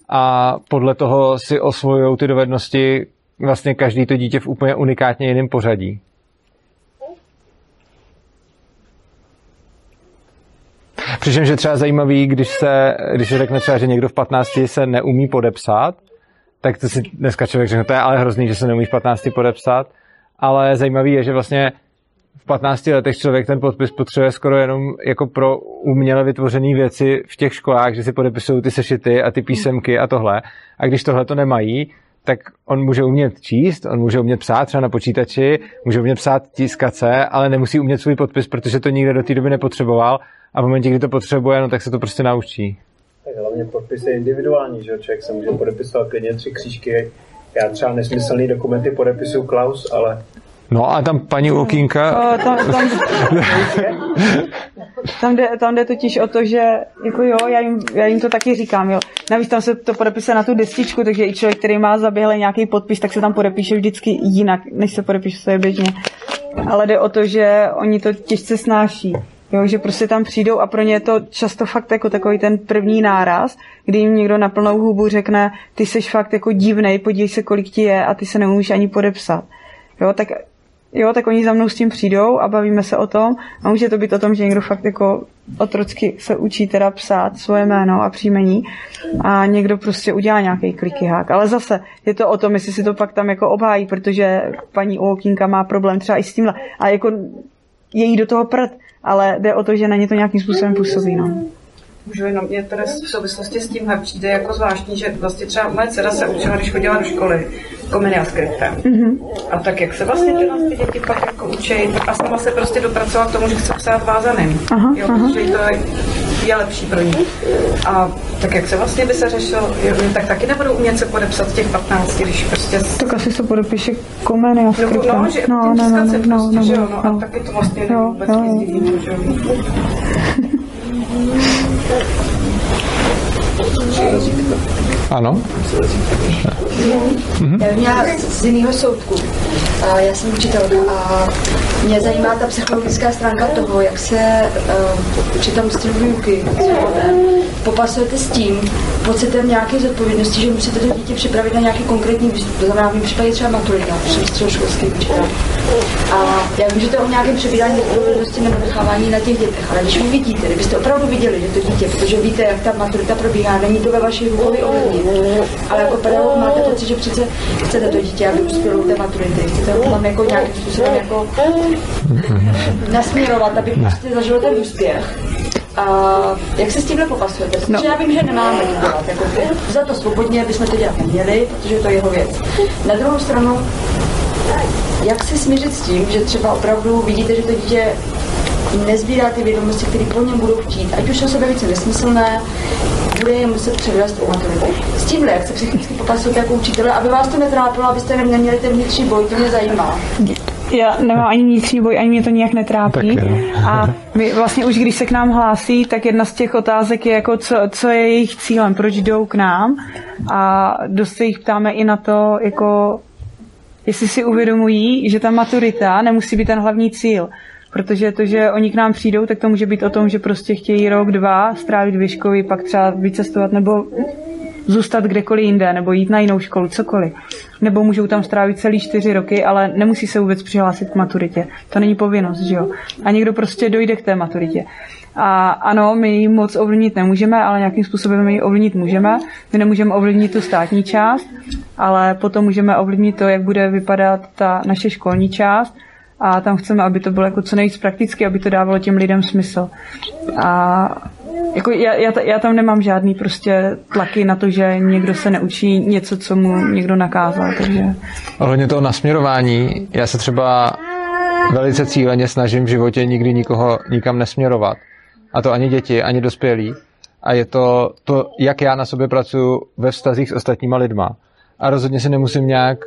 a 0.08 0.56
podle 0.68 0.94
toho 0.94 1.38
si 1.38 1.60
osvojují 1.60 2.16
ty 2.16 2.26
dovednosti 2.26 3.06
vlastně 3.38 3.74
každý 3.74 4.06
to 4.06 4.16
dítě 4.16 4.40
v 4.40 4.46
úplně 4.46 4.74
unikátně 4.74 5.28
jiném 5.28 5.48
pořadí. 5.48 6.00
Přičemž 11.20 11.48
je 11.48 11.56
třeba 11.56 11.76
zajímavý, 11.76 12.26
když 12.26 12.48
se, 12.48 12.96
když 13.14 13.28
se 13.28 13.38
řekne 13.38 13.60
třeba, 13.60 13.78
že 13.78 13.86
někdo 13.86 14.08
v 14.08 14.12
15 14.12 14.48
se 14.66 14.86
neumí 14.86 15.28
podepsat, 15.28 15.94
tak 16.60 16.78
to 16.78 16.88
si 16.88 17.02
dneska 17.02 17.46
člověk 17.46 17.68
řekne, 17.68 17.84
to 17.84 17.92
je 17.92 17.98
ale 17.98 18.18
hrozný, 18.18 18.48
že 18.48 18.54
se 18.54 18.66
neumí 18.66 18.84
v 18.84 18.90
15 18.90 19.28
podepsat, 19.34 19.90
ale 20.38 20.76
zajímavý 20.76 21.12
je, 21.12 21.22
že 21.22 21.32
vlastně 21.32 21.72
v 22.38 22.45
15 22.45 22.87
letech 22.87 23.18
člověk 23.18 23.47
ten 23.47 23.61
podpis 23.61 23.90
potřebuje 23.90 24.33
skoro 24.33 24.57
jenom 24.57 24.83
jako 25.07 25.26
pro 25.26 25.59
uměle 25.61 26.25
vytvořené 26.25 26.75
věci 26.75 27.23
v 27.28 27.37
těch 27.37 27.54
školách, 27.54 27.95
že 27.95 28.02
si 28.02 28.12
podepisují 28.12 28.62
ty 28.62 28.71
sešity 28.71 29.23
a 29.23 29.30
ty 29.30 29.42
písemky 29.42 29.99
a 29.99 30.07
tohle. 30.07 30.42
A 30.78 30.87
když 30.87 31.02
tohle 31.02 31.25
to 31.25 31.35
nemají, 31.35 31.92
tak 32.25 32.38
on 32.66 32.85
může 32.85 33.04
umět 33.04 33.40
číst, 33.40 33.87
on 33.87 33.99
může 33.99 34.21
umět 34.21 34.40
psát 34.40 34.64
třeba 34.64 34.80
na 34.80 34.88
počítači, 34.88 35.59
může 35.85 36.00
umět 36.00 36.14
psát 36.14 36.42
tiskace, 36.52 37.25
ale 37.25 37.49
nemusí 37.49 37.80
umět 37.80 37.99
svůj 37.99 38.16
podpis, 38.16 38.49
protože 38.49 38.80
to 38.80 38.88
nikdo 38.88 39.12
do 39.12 39.23
té 39.23 39.35
doby 39.35 39.50
nepotřeboval 39.50 40.21
a 40.54 40.62
v 40.62 40.64
momentě, 40.64 40.90
kdy 40.90 40.99
to 40.99 41.09
potřebuje, 41.09 41.61
no 41.61 41.68
tak 41.68 41.83
se 41.83 41.90
to 41.90 41.99
prostě 41.99 42.23
naučí. 42.23 42.78
Tak 43.25 43.37
hlavně 43.37 43.64
podpis 43.64 44.07
je 44.07 44.16
individuální, 44.16 44.85
že 44.85 44.99
člověk 44.99 45.23
se 45.23 45.33
může 45.33 45.50
podepisovat 45.50 46.09
klidně 46.09 46.35
tři 46.35 46.50
křížky. 46.50 47.11
Já 47.62 47.68
třeba 47.68 47.92
nesmyslný 47.92 48.49
dokumenty 48.49 48.90
podepisuju 48.90 49.47
Klaus, 49.47 49.92
ale 49.92 50.23
No 50.70 50.90
a 50.90 51.02
tam 51.02 51.20
paní 51.20 51.52
Okýnka... 51.52 52.10
No, 52.10 52.44
tam, 52.44 52.72
tam, 52.72 52.90
tam, 55.20 55.37
jde, 55.37 55.48
tam 55.60 55.75
jde 55.75 55.84
totiž 55.84 56.18
o 56.18 56.26
to, 56.26 56.44
že 56.44 56.62
jako 57.04 57.22
jo, 57.22 57.37
já 57.48 57.60
jim, 57.60 57.80
já 57.94 58.06
jim 58.06 58.20
to 58.20 58.28
taky 58.28 58.54
říkám, 58.54 58.90
jo. 58.90 59.00
Navíc 59.30 59.48
tam 59.48 59.60
se 59.60 59.75
to 59.75 59.94
podepisuje 59.94 60.34
na 60.34 60.42
tu 60.42 60.54
destičku, 60.54 61.04
takže 61.04 61.26
i 61.26 61.32
člověk, 61.32 61.58
který 61.58 61.78
má 61.78 61.98
zaběhlý 61.98 62.38
nějaký 62.38 62.66
podpis, 62.66 63.00
tak 63.00 63.12
se 63.12 63.20
tam 63.20 63.32
podepíše 63.32 63.76
vždycky 63.76 64.10
jinak, 64.22 64.60
než 64.72 64.94
se 64.94 65.02
podepíše 65.02 65.38
své 65.38 65.58
běžně. 65.58 65.92
Ale 66.70 66.87
jde 66.87 67.00
o 67.00 67.08
to, 67.08 67.26
že 67.26 67.68
oni 67.75 68.00
to 68.00 68.12
těžce 68.12 68.56
snáší. 68.56 69.12
Jo, 69.52 69.66
že 69.66 69.78
prostě 69.78 70.08
tam 70.08 70.25
přijdou 70.25 70.58
a 70.58 70.66
pro 70.66 70.82
ně 70.82 70.92
je 70.92 71.00
to 71.00 71.20
často 71.30 71.66
fakt 71.66 71.90
jako 71.90 72.10
takový 72.10 72.38
ten 72.38 72.58
první 72.58 73.02
náraz, 73.02 73.56
kdy 73.84 73.98
jim 73.98 74.14
někdo 74.14 74.38
na 74.38 74.48
plnou 74.48 74.78
hubu 74.78 75.08
řekne, 75.08 75.52
ty 75.75 75.87
jsi 75.87 76.00
fakt 76.00 76.32
jako 76.32 76.52
divnej, 76.52 76.98
podívej 76.98 77.28
se, 77.28 77.42
kolik 77.42 77.68
ti 77.68 77.82
je 77.82 78.04
a 78.04 78.14
ty 78.14 78.26
se 78.26 78.38
neumíš 78.38 78.70
ani 78.70 78.88
podepsat. 78.88 79.44
Jo, 80.00 80.12
tak 80.12 80.28
jo, 80.92 81.12
tak 81.12 81.26
oni 81.26 81.45
za 81.45 81.52
mnou 81.52 81.68
s 81.68 81.75
tím 81.75 81.88
přijdou 81.88 82.38
a 82.38 82.49
bavíme 82.49 82.83
se 82.83 82.97
o 82.97 83.07
tom 83.07 83.37
a 83.62 83.71
může 83.71 83.88
to 83.88 83.99
být 83.99 84.12
o 84.12 84.18
tom, 84.18 84.35
že 84.35 84.45
někdo 84.45 84.61
fakt 84.61 84.85
jako 84.85 85.25
otrocky 85.59 86.14
se 86.18 86.37
učí 86.37 86.68
teda 86.68 86.90
psát 86.90 87.38
svoje 87.38 87.66
jméno 87.66 88.02
a 88.02 88.11
příjmení 88.11 88.62
a 89.21 89.47
někdo 89.47 89.78
prostě 89.78 90.12
udělá 90.12 90.40
nějaký 90.40 90.76
hák. 91.07 91.30
Ale 91.30 91.49
zase 91.49 91.80
je 92.07 92.14
to 92.14 92.28
o 92.28 92.37
tom, 92.37 92.52
jestli 92.52 92.73
si 92.73 92.85
to 92.85 92.95
pak 92.95 93.12
tam 93.12 93.28
jako 93.28 93.50
obhájí, 93.50 93.87
protože 93.87 94.42
paní 94.73 94.99
Okínka 94.99 95.47
má 95.47 95.64
problém 95.64 95.99
třeba 95.99 96.18
i 96.18 96.23
s 96.23 96.35
tímhle. 96.35 96.54
A 96.78 96.88
jako 96.88 97.11
je 97.95 98.04
jí 98.04 98.16
do 98.16 98.26
toho 98.26 98.45
prd, 98.45 98.71
ale 99.04 99.37
jde 99.38 99.54
o 99.54 99.64
to, 99.64 99.76
že 99.76 99.88
na 99.88 99.97
ně 99.97 100.09
to 100.09 100.14
nějakým 100.14 100.40
způsobem 100.40 100.75
působí. 100.75 101.16
No. 101.16 101.45
Můžu 102.08 102.26
jenom, 102.26 102.44
mě 102.48 102.62
teda 102.62 102.84
v 102.84 103.08
souvislosti 103.08 103.60
s 103.60 103.68
tímhle 103.68 103.96
přijde 103.96 104.28
jako 104.28 104.52
zvláštní, 104.52 104.96
že 104.96 105.14
vlastně 105.20 105.46
třeba 105.46 105.68
moje 105.68 105.88
dcera 105.88 106.10
se 106.10 106.28
učila, 106.28 106.56
když 106.56 106.72
chodila 106.72 106.98
do 106.98 107.04
školy, 107.04 107.46
komenia 107.90 108.24
skriptem. 108.24 108.74
Mm-hmm. 108.74 109.18
A 109.50 109.58
tak 109.58 109.80
jak 109.80 109.94
se 109.94 110.04
vlastně 110.04 110.32
tyhle 110.32 110.58
ty 110.68 110.76
děti 110.76 111.00
pak 111.06 111.26
jako 111.26 111.48
učí, 111.48 111.74
tak 111.92 112.08
a 112.08 112.14
sama 112.14 112.38
se 112.38 112.50
prostě 112.50 112.80
dopracovala 112.80 113.30
k 113.30 113.32
tomu, 113.32 113.48
že 113.48 113.54
chce 113.54 113.72
psát 113.74 114.04
vázaným. 114.04 114.60
Aha, 114.70 114.94
jo, 114.96 115.06
aha. 115.08 115.18
protože 115.18 115.50
to 115.50 115.58
je, 115.58 115.80
je 116.46 116.56
lepší 116.56 116.86
pro 116.86 117.00
ní. 117.00 117.14
A 117.86 118.10
tak 118.40 118.54
jak 118.54 118.66
se 118.66 118.76
vlastně 118.76 119.06
by 119.06 119.14
se 119.14 119.30
řešil, 119.30 119.76
jo, 119.82 119.94
tak 120.14 120.26
taky 120.26 120.46
nebudou 120.46 120.72
umět 120.72 120.98
se 120.98 121.06
podepsat 121.06 121.52
těch 121.54 121.68
15, 121.68 122.20
když 122.20 122.44
prostě... 122.44 122.80
Tak 122.98 123.14
asi 123.14 123.33
se 123.33 123.42
podepíše 123.42 123.92
komenia 124.24 124.72
skriptem. 124.72 125.02
No, 125.09 125.22
no, 125.22 125.30
že 125.30 125.44
no, 125.48 125.74
no, 125.74 125.74
no, 125.74 126.04
no, 126.04 126.06
prostě, 126.06 126.28
no, 126.28 126.62
že 126.62 126.72
jo, 126.72 126.88
no, 126.90 127.00
no, 127.04 127.16
a 127.16 127.20
taky 127.20 127.40
to 127.40 127.52
vlastně 127.52 127.87
no, 127.90 128.06
vůbec 128.06 128.28
no, 128.28 128.44
nic 128.44 129.02
že 129.02 129.11
jo. 129.11 129.16
Ano. 135.11 135.40
Já 136.78 137.68
bych 137.68 137.76
měla 137.76 138.04
z 138.28 138.44
jiného 138.44 138.72
soudku. 138.72 139.14
Já 139.98 140.14
jsem 140.14 140.32
učitelka 140.32 140.76
a 140.92 141.28
mě 141.84 142.00
zajímá 142.00 142.34
ta 142.34 142.46
psychologická 142.46 143.12
stránka 143.12 143.46
toho, 143.46 143.80
jak 143.80 143.98
se 143.98 144.50
uh, 145.18 145.36
učitelům 145.36 145.70
stylu 145.70 145.94
výuky 145.94 146.44
popasujete 147.64 148.18
s 148.18 148.30
tím 148.30 148.60
pocitem 149.04 149.48
nějaké 149.48 149.80
zodpovědnosti, 149.80 150.40
že 150.40 150.50
musíte 150.50 150.80
to 150.80 150.94
dítě 150.94 151.14
připravit 151.14 151.54
na 151.54 151.60
nějaký 151.60 151.84
konkrétní, 151.84 152.30
to 152.30 152.66
znamená 152.66 152.88
v 152.88 153.02
případě 153.02 153.32
třeba 153.32 153.50
maturita, 153.50 153.94
jsem 154.06 154.26
středoškolský 154.26 154.86
učitel. 154.86 155.28
A 156.12 156.48
já 156.58 156.68
vím, 156.68 156.80
že 156.80 156.88
to 156.88 156.96
je 156.96 157.00
o 157.00 157.08
nějakém 157.08 157.36
přebírání 157.36 157.80
odpovědnosti 157.80 158.40
nebo 158.40 158.56
nechávání 158.66 159.10
na 159.10 159.20
těch 159.20 159.38
dětech, 159.38 159.70
ale 159.70 159.82
když 159.82 160.02
vy 160.02 160.08
vidíte, 160.08 160.46
kdybyste 160.46 160.76
opravdu 160.78 161.06
viděli, 161.06 161.40
že 161.40 161.60
to 161.60 161.72
dítě, 161.72 161.88
protože 161.88 162.16
víte, 162.16 162.42
jak 162.42 162.60
ta 162.60 162.72
maturita 162.78 163.14
probíhá, 163.14 163.58
není 163.58 163.78
to 163.78 163.92
ve 163.92 164.00
vaší 164.00 164.28
rukovi 164.28 164.62
ovlivnit, 164.62 165.42
ale 165.70 165.82
jako 165.82 165.96
pedagog 165.96 166.36
máte 166.36 166.60
pocit, 166.68 166.87
že 166.87 166.96
přece 166.96 167.22
chcete 167.64 167.88
to 167.88 168.00
dítě, 168.00 168.28
aby 168.28 168.40
uspělo 168.40 168.83
té 168.83 168.96
maturity, 168.96 169.40
chcete 169.48 169.72
ho 169.72 169.83
tam 169.83 170.04
jako 170.04 170.24
nějakým 170.24 170.54
způsobem 170.54 170.94
jako 170.94 171.26
nasměrovat, 172.92 173.59
aby 173.59 173.70
prostě 173.70 174.09
zažilo 174.14 174.40
ten 174.40 174.54
úspěch. 174.54 175.18
A 175.76 175.87
jak 176.57 176.70
se 176.70 176.81
s 176.81 176.85
tímhle 176.85 177.07
popasujete? 177.07 177.59
Protože 177.59 177.72
no. 177.72 177.83
já 177.85 177.96
vím, 177.96 178.12
že 178.12 178.22
nemáme 178.22 178.61
to 178.61 178.81
dělat. 178.81 179.09
Jako, 179.09 179.24
za 179.72 179.85
to 179.85 179.94
svobodně 179.94 180.44
bychom 180.44 180.66
to 180.66 180.76
dělat 180.76 180.98
neměli, 180.98 181.48
protože 181.50 181.74
to 181.74 181.88
je 181.88 181.94
jeho 181.94 182.11
věc. 182.11 182.31
Na 182.87 182.94
druhou 182.94 183.18
stranu, 183.18 183.59
jak 185.02 185.24
se 185.24 185.38
smířit 185.38 185.74
s 185.74 185.81
tím, 185.81 186.07
že 186.11 186.20
třeba 186.20 186.52
opravdu 186.52 187.02
vidíte, 187.02 187.35
že 187.35 187.42
to 187.42 187.52
dítě 187.52 187.87
nezbírá 188.87 189.31
ty 189.31 189.42
vědomosti, 189.42 189.87
které 189.87 190.04
po 190.04 190.22
něm 190.22 190.40
budou 190.40 190.54
chtít, 190.54 190.94
ať 190.98 191.09
už 191.09 191.18
jsou 191.18 191.28
sebe 191.28 191.46
více 191.46 191.66
nesmyslné, 191.66 192.42
bude 193.18 193.33
je 193.33 193.46
muset 193.46 193.76
převést 193.76 194.22
o 194.22 194.26
maturitu. 194.28 194.66
S 194.96 195.04
tímhle, 195.04 195.33
jak 195.33 195.46
se 195.46 195.52
psychicky 195.52 195.94
popasujete 195.94 196.40
jako 196.40 196.54
učitele, 196.54 196.92
aby 196.92 197.09
vás 197.09 197.28
to 197.28 197.38
netrápilo, 197.38 197.88
abyste 197.88 198.16
neměli 198.16 198.59
ten 198.59 198.72
vnitřní 198.72 199.04
boj, 199.04 199.24
to 199.24 199.35
mě 199.35 199.50
zajímá 199.50 199.98
já 200.70 200.96
nemám 201.00 201.26
ani 201.26 201.42
vnitřní 201.42 201.81
boj, 201.81 201.98
ani 201.98 202.09
mě 202.09 202.22
to 202.22 202.31
nijak 202.31 202.52
netrápí. 202.52 203.18
A 203.66 203.94
my 204.14 204.33
vlastně 204.33 204.66
už 204.66 204.78
když 204.78 204.94
se 204.94 205.07
k 205.07 205.11
nám 205.11 205.31
hlásí, 205.31 205.85
tak 205.85 206.07
jedna 206.07 206.24
z 206.24 206.33
těch 206.33 206.54
otázek 206.54 207.07
je 207.07 207.12
jako, 207.12 207.37
co, 207.37 207.57
co 207.70 207.88
je 207.88 208.09
jejich 208.09 208.37
cílem, 208.37 208.74
proč 208.74 208.94
jdou 208.94 209.26
k 209.26 209.35
nám. 209.35 209.76
A 210.33 210.74
dost 210.87 211.12
se 211.12 211.24
jich 211.24 211.38
ptáme 211.38 211.72
i 211.72 211.85
na 211.85 211.96
to, 211.96 212.38
jako 212.42 213.00
jestli 213.87 214.09
si 214.09 214.24
uvědomují, 214.24 215.11
že 215.11 215.20
ta 215.20 215.31
maturita 215.31 216.02
nemusí 216.02 216.37
být 216.37 216.44
ten 216.44 216.61
hlavní 216.61 216.90
cíl. 216.90 217.28
Protože 217.78 218.12
to, 218.12 218.24
že 218.24 218.52
oni 218.52 218.70
k 218.70 218.74
nám 218.74 218.92
přijdou, 218.92 219.26
tak 219.26 219.38
to 219.38 219.48
může 219.48 219.66
být 219.66 219.82
o 219.82 219.90
tom, 219.90 220.08
že 220.08 220.18
prostě 220.18 220.54
chtějí 220.54 220.88
rok, 220.88 221.10
dva 221.10 221.54
strávit 221.54 221.96
vyškový, 221.96 222.42
pak 222.42 222.62
třeba 222.62 222.90
vycestovat 222.90 223.52
nebo 223.52 223.70
zůstat 224.66 225.04
kdekoliv 225.04 225.44
jinde, 225.44 225.72
nebo 225.72 225.92
jít 225.92 226.10
na 226.10 226.18
jinou 226.18 226.38
školu, 226.38 226.68
cokoliv. 226.68 227.12
Nebo 227.60 227.84
můžou 227.84 228.06
tam 228.06 228.22
strávit 228.22 228.58
celý 228.58 228.80
čtyři 228.80 229.12
roky, 229.12 229.44
ale 229.44 229.68
nemusí 229.68 230.06
se 230.06 230.20
vůbec 230.20 230.42
přihlásit 230.42 230.90
k 230.90 230.94
maturitě. 230.94 231.46
To 231.70 231.80
není 231.80 231.94
povinnost, 231.94 232.40
že 232.40 232.54
jo? 232.54 232.70
A 233.04 233.10
někdo 233.10 233.32
prostě 233.32 233.70
dojde 233.70 233.96
k 233.96 234.02
té 234.02 234.14
maturitě. 234.16 234.64
A 235.16 235.50
ano, 235.50 235.94
my 235.94 236.16
ji 236.16 236.28
moc 236.28 236.56
ovlivnit 236.56 236.96
nemůžeme, 236.96 237.42
ale 237.42 237.58
nějakým 237.58 237.84
způsobem 237.84 238.24
my 238.24 238.32
ji 238.32 238.40
ovlivnit 238.40 238.74
můžeme. 238.74 239.18
My 239.52 239.58
nemůžeme 239.58 239.94
ovlivnit 239.94 240.32
tu 240.32 240.40
státní 240.40 240.82
část, 240.82 241.26
ale 241.76 242.14
potom 242.14 242.44
můžeme 242.44 242.76
ovlivnit 242.76 243.16
to, 243.16 243.24
jak 243.24 243.42
bude 243.42 243.70
vypadat 243.70 244.28
ta 244.34 244.62
naše 244.66 244.90
školní 244.90 245.28
část 245.28 245.76
a 246.20 246.40
tam 246.40 246.57
chceme, 246.57 246.83
aby 246.83 247.00
to 247.00 247.11
bylo 247.11 247.26
jako 247.26 247.42
co 247.42 247.57
nejvíc 247.57 247.78
prakticky, 247.78 248.26
aby 248.26 248.38
to 248.38 248.50
dávalo 248.50 248.78
těm 248.78 248.96
lidem 248.96 249.22
smysl. 249.22 249.70
A 250.42 251.09
jako 251.54 251.70
já, 251.70 251.94
já, 251.94 252.20
já 252.20 252.38
tam 252.38 252.57
nemám 252.57 252.83
žádný 252.83 253.14
prostě 253.14 253.76
tlaky 253.92 254.24
na 254.24 254.37
to, 254.37 254.50
že 254.50 254.78
někdo 254.78 255.14
se 255.14 255.31
neučí 255.31 255.78
něco, 255.78 256.16
co 256.16 256.37
mu 256.37 256.57
někdo 256.66 256.96
nakázal, 256.96 257.52
takže... 257.59 257.85
Ohledně 258.38 258.66
toho 258.66 258.81
nasměrování, 258.81 259.88
já 259.92 260.07
se 260.07 260.18
třeba 260.18 260.72
velice 261.52 261.87
cíleně 261.87 262.28
snažím 262.28 262.64
v 262.64 262.68
životě 262.68 263.07
nikdy 263.07 263.35
nikoho 263.35 263.78
nikam 263.90 264.18
nesměrovat. 264.18 264.76
A 265.33 265.42
to 265.42 265.52
ani 265.52 265.68
děti, 265.68 266.02
ani 266.02 266.20
dospělí. 266.20 266.74
A 267.22 267.33
je 267.33 267.44
to 267.44 267.94
to, 268.04 268.31
jak 268.38 268.61
já 268.61 268.74
na 268.74 268.85
sobě 268.85 269.09
pracuji 269.09 269.61
ve 269.76 269.90
vztazích 269.90 270.28
s 270.28 270.33
ostatníma 270.33 270.76
lidma. 270.76 271.16
a 271.59 271.70
rozhodně 271.70 272.00
se 272.00 272.09
nemusím 272.09 272.46
nějak 272.46 272.78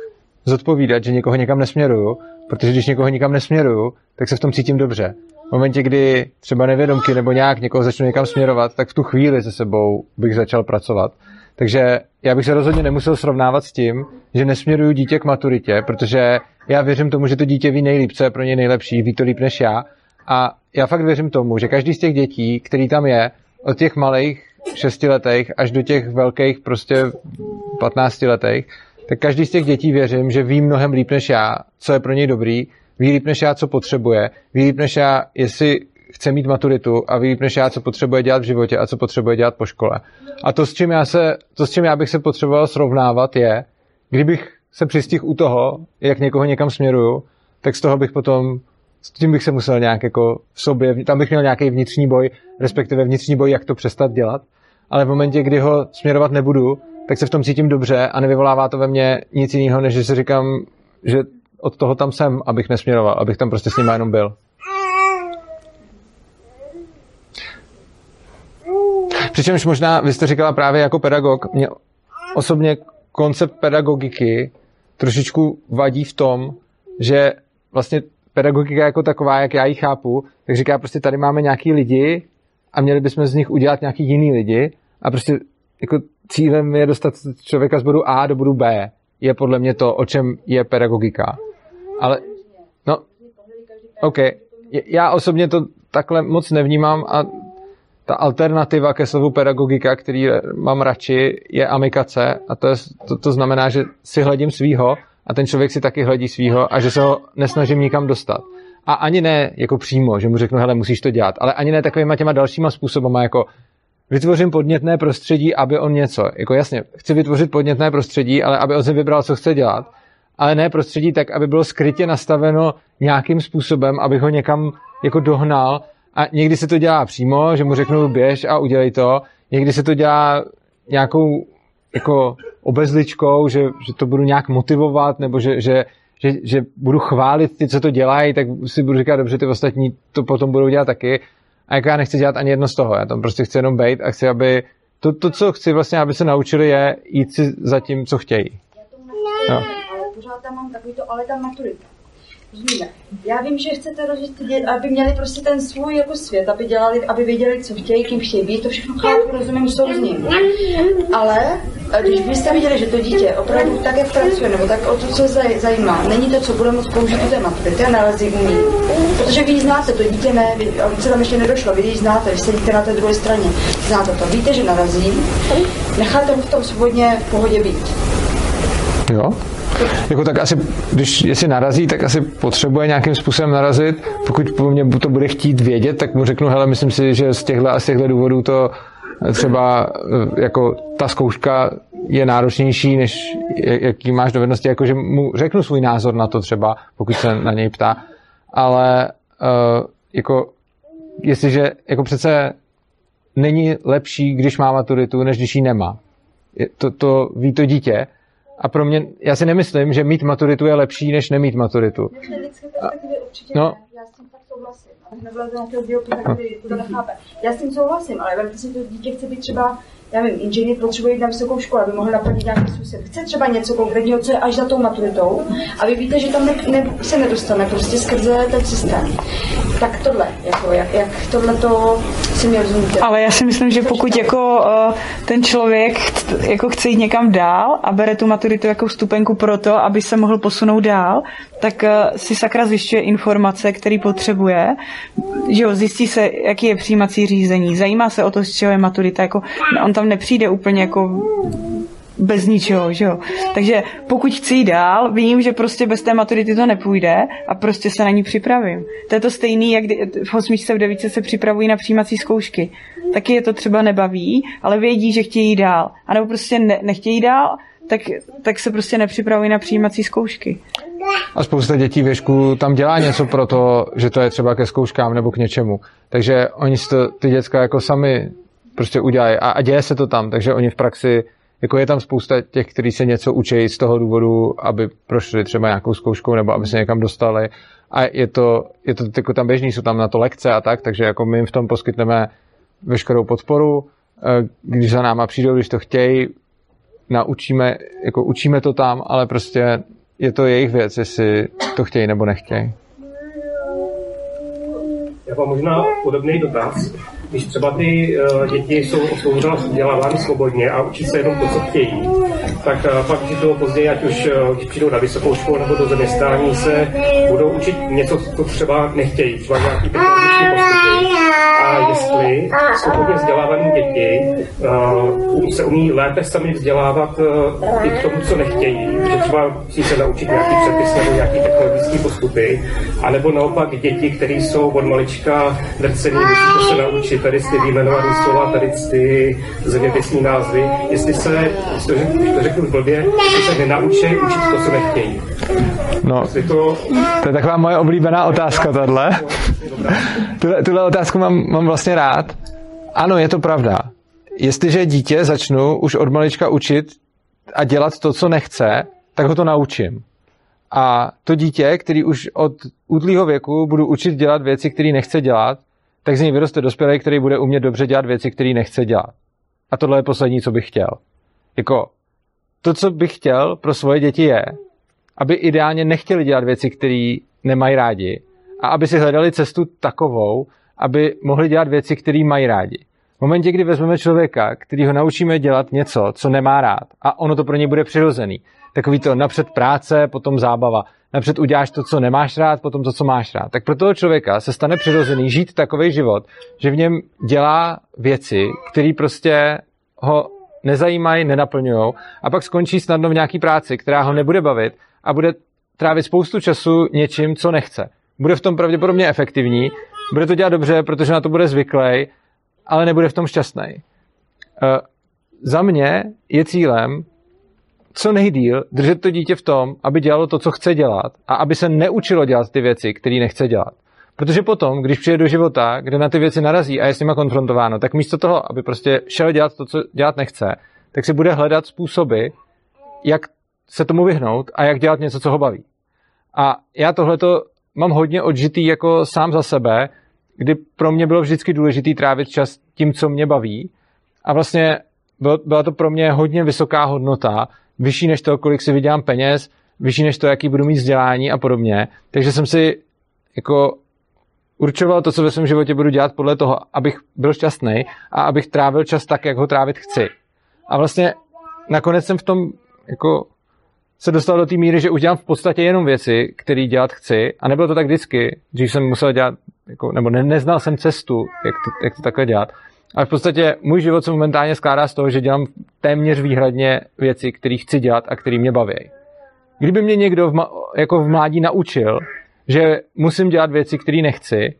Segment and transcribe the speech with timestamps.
[0.44, 2.18] zodpovídat, že někoho někam nesměruju,
[2.52, 5.14] protože když někoho nikam nesměruju, tak se v tom cítím dobře.
[5.48, 9.42] V momentě, kdy třeba nevědomky nebo nějak někoho začnu někam směrovat, tak v tu chvíli
[9.42, 11.12] se sebou bych začal pracovat.
[11.56, 16.38] Takže já bych se rozhodně nemusel srovnávat s tím, že nesměruju dítě k maturitě, protože
[16.68, 19.24] já věřím tomu, že to dítě ví nejlíp, co je pro něj nejlepší, ví to
[19.24, 19.84] líp než já.
[20.26, 23.30] A já fakt věřím tomu, že každý z těch dětí, který tam je,
[23.62, 27.04] od těch malých šestiletých až do těch velkých prostě
[27.80, 28.66] 15 letých,
[29.08, 32.12] tak každý z těch dětí věřím, že ví mnohem líp než já, co je pro
[32.12, 32.66] něj dobrý,
[32.98, 35.80] ví líp než já, co potřebuje, ví líp než já, jestli
[36.12, 38.96] chce mít maturitu a ví líp než já, co potřebuje dělat v životě a co
[38.96, 40.00] potřebuje dělat po škole.
[40.44, 43.64] A to, s čím já, se, to, s čím já bych se potřeboval srovnávat, je,
[44.10, 47.22] kdybych se přistihl u toho, jak někoho někam směruju,
[47.60, 48.58] tak z toho bych potom,
[49.02, 52.30] s tím bych se musel nějak jako v sobě, tam bych měl nějaký vnitřní boj,
[52.60, 54.42] respektive vnitřní boj, jak to přestat dělat.
[54.90, 58.68] Ale v momentě, kdy ho směrovat nebudu, tak se v tom cítím dobře a nevyvolává
[58.68, 60.64] to ve mně nic jiného, než že si říkám,
[61.04, 61.18] že
[61.60, 64.34] od toho tam jsem, abych nesměroval, abych tam prostě s ním jenom byl.
[69.32, 71.68] Přičemž možná, vy jste říkala právě jako pedagog, mě
[72.34, 72.76] osobně
[73.12, 74.50] koncept pedagogiky
[74.96, 76.50] trošičku vadí v tom,
[77.00, 77.32] že
[77.72, 78.02] vlastně
[78.34, 82.22] pedagogika jako taková, jak já ji chápu, tak říká prostě tady máme nějaký lidi
[82.72, 85.38] a měli bychom z nich udělat nějaký jiný lidi a prostě
[85.80, 85.98] jako
[86.32, 87.14] cílem je dostat
[87.44, 88.90] člověka z bodu A do bodu B.
[89.20, 91.38] Je podle mě to, o čem je pedagogika.
[92.00, 92.20] Ale,
[92.86, 92.98] no,
[94.02, 94.18] OK.
[94.86, 97.24] Já osobně to takhle moc nevnímám a
[98.04, 102.74] ta alternativa ke slovu pedagogika, který mám radši, je amikace a to, je,
[103.08, 106.80] to, to znamená, že si hledím svýho a ten člověk si taky hledí svýho a
[106.80, 108.40] že se ho nesnažím nikam dostat.
[108.86, 111.82] A ani ne jako přímo, že mu řeknu, hele, musíš to dělat, ale ani ne
[111.82, 113.44] takovýma těma dalšíma způsobama, jako
[114.12, 118.84] vytvořím podnětné prostředí, aby on něco, jako jasně, chci vytvořit podnětné prostředí, ale aby on
[118.84, 119.90] si vybral, co chce dělat,
[120.38, 124.72] ale ne prostředí tak, aby bylo skrytě nastaveno nějakým způsobem, aby ho někam
[125.04, 125.80] jako dohnal.
[126.14, 129.82] A někdy se to dělá přímo, že mu řeknu běž a udělej to, někdy se
[129.82, 130.44] to dělá
[130.90, 131.46] nějakou
[131.94, 135.84] jako obezličkou, že, že to budu nějak motivovat, nebo že, že,
[136.20, 139.96] že, že budu chválit ty, co to dělají, tak si budu říkat, dobře, ty ostatní
[140.12, 141.20] to potom budou dělat taky.
[141.72, 144.00] A jako já nechci dělat ani jedno z toho, já tam prostě chci jenom být
[144.00, 144.62] a chci, aby
[145.00, 148.60] to, to co chci vlastně, aby se naučili, je jít si za tím, co chtějí.
[148.76, 149.12] Já tomu
[149.48, 149.56] no.
[149.56, 151.91] ale pořád tam mám takový to, ale tam maturita.
[152.52, 152.88] Rozumíme.
[153.24, 157.06] Já vím, že chcete rozjet děti, aby měli prostě ten svůj jako svět, aby dělali,
[157.06, 160.28] aby věděli, co chtějí, kým chtějí být, to všechno chápu, rozumím, souzním.
[161.12, 161.60] Ale
[162.00, 165.22] když byste viděli, že to dítě opravdu tak, jak pracuje, nebo tak o to, co
[165.56, 167.30] zajímá, není to, co bude moc použít u
[167.76, 168.56] té a narazí umí.
[169.18, 172.38] Protože vy znáte, to dítě ne, vy, se tam ještě nedošlo, vy ji znáte, vy
[172.38, 173.50] sedíte na té druhé straně,
[173.88, 175.12] znáte to, víte, že narazí,
[175.98, 177.88] necháte mu v tom svobodně v pohodě být.
[179.12, 179.32] Jo?
[180.10, 180.56] Jako tak asi,
[180.92, 184.02] když jestli narazí, tak asi potřebuje nějakým způsobem narazit.
[184.26, 187.44] Pokud po mně to bude chtít vědět, tak mu řeknu, hele, myslím si, že z
[187.44, 188.70] těchto a z těchto důvodů to
[189.32, 189.86] třeba
[190.36, 191.70] eh, jako ta zkouška
[192.08, 197.12] je náročnější, než jaký máš dovednosti, jakože mu řeknu svůj názor na to třeba, pokud
[197.12, 197.96] se na něj ptá,
[198.52, 199.08] ale
[199.42, 200.50] uh, jako
[201.22, 202.52] jestliže jako přece
[203.36, 205.98] není lepší, když má maturitu, než když ji nemá.
[206.78, 208.06] To, to ví to dítě
[208.62, 212.10] a pro mě, já si nemyslím, že mít maturitu je lepší, než nemít maturitu.
[212.80, 212.90] A,
[213.56, 214.92] no, já s tím fakt souhlasím.
[217.42, 219.78] Já s tím souhlasím, ale vemte si, to dítě chce být třeba
[220.12, 223.00] já vím, inženýr potřebuje jít na vysokou školu, aby mohl naplnit nějaký způsob.
[223.04, 225.42] Chce třeba něco konkrétního, co je až za tou maturitou,
[225.78, 229.16] a vy víte, že tam ne, ne, se nedostane prostě skrze ten systém.
[229.80, 232.02] Tak tohle, jako, jak, jak tohle to
[232.34, 233.00] si mi rozumíte.
[233.00, 234.94] Ale já si myslím, že pokud jako uh,
[235.24, 235.98] ten člověk
[236.48, 240.16] jako chce jít někam dál a bere tu maturitu jako vstupenku pro to, aby se
[240.16, 241.22] mohl posunout dál,
[241.60, 244.76] tak uh, si sakra zjišťuje informace, které potřebuje,
[245.48, 248.78] že jo, zjistí se, jaký je přijímací řízení, zajímá se o to, z čeho je
[248.78, 249.42] maturita, jako
[249.84, 251.22] on tam nepřijde úplně jako
[252.18, 253.18] bez ničeho, že jo.
[253.54, 257.16] Takže pokud chci jít dál, vím, že prostě bez té maturity to nepůjde
[257.48, 258.84] a prostě se na ní připravím.
[259.08, 259.84] To je to stejný, jak
[260.30, 262.70] v osmičce v devíce se připravují na přijímací zkoušky.
[263.14, 265.90] Taky je to třeba nebaví, ale vědí, že chtějí jít dál.
[266.06, 267.56] A nebo prostě ne, nechtějí dál,
[267.88, 268.00] tak,
[268.42, 270.58] tak se prostě nepřipravují na přijímací zkoušky.
[271.34, 275.14] A spousta dětí věšku tam dělá něco pro to, že to je třeba ke zkouškám
[275.14, 275.80] nebo k něčemu.
[276.08, 278.30] Takže oni si to, ty děcka jako sami
[278.74, 281.24] prostě udělají a, a děje se to tam, takže oni v praxi,
[281.62, 285.68] jako je tam spousta těch, kteří se něco učí z toho důvodu, aby prošli třeba
[285.68, 287.48] nějakou zkouškou nebo aby se někam dostali
[287.90, 290.82] a je to, je to jako tam běžný, jsou tam na to lekce a tak,
[290.82, 292.28] takže jako my jim v tom poskytneme
[292.82, 293.84] veškerou podporu,
[294.22, 296.28] eh, když za náma přijdou, když to chtějí,
[297.10, 299.82] naučíme, jako učíme to tam, ale prostě
[300.18, 302.72] je to jejich věc, jestli to chtějí nebo nechtějí.
[305.26, 306.94] Já mám možná podobný dotaz.
[307.32, 311.60] Když třeba ty uh, děti jsou osvobozena vzdělávány svobodně a učí se jenom to, co
[311.60, 312.08] chtějí,
[312.64, 315.86] tak uh, pak to později, ať už uh, když přijdou na vysokou školu nebo do
[315.88, 316.92] zaměstnání, se
[317.30, 321.21] budou učit něco, co třeba nechtějí, třeba nějaký postupy.
[321.64, 324.20] A jestli svobodně vzdělávané děti
[324.58, 329.82] uh, se umí lépe sami vzdělávat uh, i k tomu, co nechtějí, že třeba musí
[329.82, 332.62] se naučit nějaký předpis nebo nějaký technologický postupy,
[333.02, 338.52] anebo naopak děti, které jsou od malička drcený, musíte se naučit tady ty výjmenované slova,
[338.52, 344.16] tady ty zeměpisní názvy, jestli se, jestli to, když to řeknu blbě, jestli se nenaučí
[344.16, 345.22] učit to, co nechtějí.
[346.04, 346.76] No, to,
[347.22, 349.10] to je taková moje oblíbená otázka, tahle.
[350.40, 352.38] tuhle, tuhle otázku mám, mám vlastně rád.
[352.94, 353.78] Ano, je to pravda.
[354.38, 356.86] Jestliže dítě začnu už od malička učit
[357.54, 358.82] a dělat to, co nechce,
[359.14, 360.04] tak ho to naučím.
[360.70, 362.52] A to dítě, který už od
[362.88, 365.58] útlýho věku budu učit dělat věci, které nechce dělat,
[366.02, 369.14] tak z něj vyroste dospělý, který bude umět dobře dělat věci, které nechce dělat.
[369.70, 370.88] A tohle je poslední, co bych chtěl.
[371.56, 371.90] Jako,
[372.62, 374.44] to, co bych chtěl pro svoje děti je,
[375.18, 378.22] aby ideálně nechtěli dělat věci, které nemají rádi
[378.60, 380.46] a aby si hledali cestu takovou,
[380.82, 382.78] aby mohli dělat věci, které mají rádi.
[383.18, 387.36] V momentě, kdy vezmeme člověka, který ho naučíme dělat něco, co nemá rád a ono
[387.36, 388.40] to pro něj bude přirozený,
[388.74, 393.04] takový to napřed práce, potom zábava, napřed uděláš to, co nemáš rád, potom to, co
[393.04, 396.26] máš rád, tak pro toho člověka se stane přirozený žít takový život,
[396.58, 399.58] že v něm dělá věci, které prostě
[399.96, 400.30] ho
[400.64, 401.92] nezajímají, nenaplňují
[402.22, 405.32] a pak skončí snadno v nějaký práci, která ho nebude bavit a bude
[405.76, 407.90] trávit spoustu času něčím, co nechce.
[408.18, 409.70] Bude v tom pravděpodobně efektivní,
[410.12, 412.06] bude to dělat dobře, protože na to bude zvyklý,
[412.66, 413.82] ale nebude v tom šťastný.
[414.62, 414.78] Uh,
[415.42, 417.04] za mě je cílem
[417.94, 421.54] co nejdíl držet to dítě v tom, aby dělalo to, co chce dělat a aby
[421.54, 423.74] se neučilo dělat ty věci, které nechce dělat.
[424.16, 427.14] Protože potom, když přijde do života, kde na ty věci narazí a je s nima
[427.14, 430.56] konfrontováno, tak místo toho, aby prostě šel dělat to, co dělat nechce,
[430.92, 432.26] tak si bude hledat způsoby,
[433.04, 433.26] jak
[433.68, 435.64] se tomu vyhnout a jak dělat něco, co ho baví.
[436.34, 437.42] A já tohleto
[437.74, 439.88] mám hodně odžitý jako sám za sebe,
[440.36, 443.70] kdy pro mě bylo vždycky důležité trávit čas tím, co mě baví.
[444.24, 444.78] A vlastně
[445.44, 450.02] byla to pro mě hodně vysoká hodnota, vyšší než to, kolik si vydělám peněz, vyšší
[450.02, 451.88] než to, jaký budu mít vzdělání a podobně.
[452.10, 452.82] Takže jsem si
[453.36, 453.78] jako
[454.58, 458.46] určoval to, co ve svém životě budu dělat podle toho, abych byl šťastný a abych
[458.46, 460.08] trávil čas tak, jak ho trávit chci.
[460.68, 461.14] A vlastně
[461.70, 462.50] nakonec jsem v tom
[462.88, 463.26] jako
[463.98, 467.34] se dostal do té míry, že už dělám v podstatě jenom věci, které dělat chci.
[467.40, 468.40] A nebylo to tak vždycky.
[468.52, 469.34] Dřív jsem musel dělat,
[469.72, 472.52] jako, nebo ne, neznal jsem cestu, jak to, jak to takhle dělat.
[472.94, 475.46] Ale v podstatě můj život se momentálně skládá z toho, že dělám
[475.80, 478.90] téměř výhradně věci, které chci dělat a které mě baví.
[479.58, 480.34] Kdyby mě někdo v,
[480.76, 481.98] jako v mládí naučil,
[482.48, 484.54] že musím dělat věci, které nechci,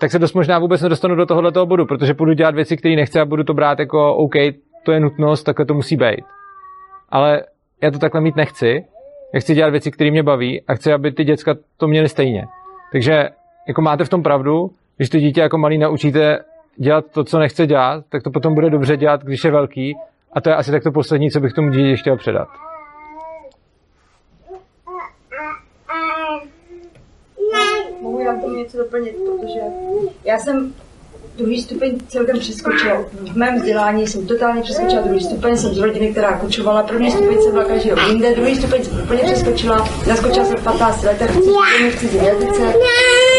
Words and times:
tak 0.00 0.10
se 0.10 0.18
dost 0.18 0.34
možná 0.34 0.58
vůbec 0.58 0.82
nedostanu 0.82 1.14
do 1.14 1.26
tohoto 1.26 1.66
bodu, 1.66 1.86
protože 1.86 2.14
budu 2.14 2.32
dělat 2.32 2.54
věci, 2.54 2.76
které 2.76 2.96
nechci 2.96 3.20
a 3.20 3.24
budu 3.24 3.44
to 3.44 3.54
brát 3.54 3.78
jako 3.78 4.14
OK, 4.14 4.34
to 4.84 4.92
je 4.92 5.00
nutnost, 5.00 5.42
takhle 5.42 5.66
to 5.66 5.74
musí 5.74 5.96
být. 5.96 6.24
Ale 7.08 7.42
já 7.82 7.90
to 7.90 7.98
takhle 7.98 8.20
mít 8.20 8.36
nechci. 8.36 8.84
Já 9.34 9.40
chci 9.40 9.54
dělat 9.54 9.70
věci, 9.70 9.90
které 9.90 10.10
mě 10.10 10.22
baví 10.22 10.62
a 10.62 10.74
chci, 10.74 10.92
aby 10.92 11.12
ty 11.12 11.24
děcka 11.24 11.54
to 11.76 11.88
měly 11.88 12.08
stejně. 12.08 12.46
Takže 12.92 13.28
jako 13.68 13.82
máte 13.82 14.04
v 14.04 14.08
tom 14.08 14.22
pravdu, 14.22 14.70
když 14.96 15.08
ty 15.08 15.20
dítě 15.20 15.40
jako 15.40 15.58
malý 15.58 15.78
naučíte 15.78 16.38
dělat 16.76 17.04
to, 17.10 17.24
co 17.24 17.38
nechce 17.38 17.66
dělat, 17.66 18.04
tak 18.08 18.22
to 18.22 18.30
potom 18.30 18.54
bude 18.54 18.70
dobře 18.70 18.96
dělat, 18.96 19.24
když 19.24 19.44
je 19.44 19.50
velký. 19.50 19.96
A 20.32 20.40
to 20.40 20.48
je 20.48 20.56
asi 20.56 20.70
tak 20.70 20.82
to 20.82 20.92
poslední, 20.92 21.30
co 21.30 21.40
bych 21.40 21.52
tomu 21.52 21.70
dítě 21.70 21.96
chtěl 21.96 22.16
předat. 22.16 22.48
Mohu 28.00 28.20
já 28.20 28.34
něco 28.56 28.78
doplnit, 28.78 29.16
protože 29.16 29.60
já 30.24 30.38
jsem 30.38 30.74
druhý 31.38 31.62
stupeň 31.62 31.98
celkem 32.08 32.38
přeskočila. 32.38 33.04
V 33.32 33.36
mém 33.36 33.56
vzdělání 33.56 34.06
jsem 34.06 34.26
totálně 34.26 34.62
přeskočila 34.62 35.02
druhý 35.02 35.20
stupeň, 35.20 35.56
jsem 35.56 35.74
z 35.74 35.78
rodiny, 35.78 36.08
která 36.08 36.32
kočovala. 36.32 36.82
První 36.82 37.10
stupeň 37.10 37.36
jsem 37.42 37.52
byla 37.52 37.64
každý 37.64 37.90
rok 37.90 37.98
jinde, 38.08 38.34
druhý 38.34 38.56
stupeň 38.56 38.84
jsem 38.84 39.00
úplně 39.02 39.22
přeskočila, 39.22 39.88
naskočila 40.08 40.44
jsem 40.44 40.56
v 40.56 40.64
15 40.64 41.04
letech, 41.04 41.30
chci 41.30 41.90
v 41.90 42.00
cizí 42.00 42.16
jazyce. 42.16 42.62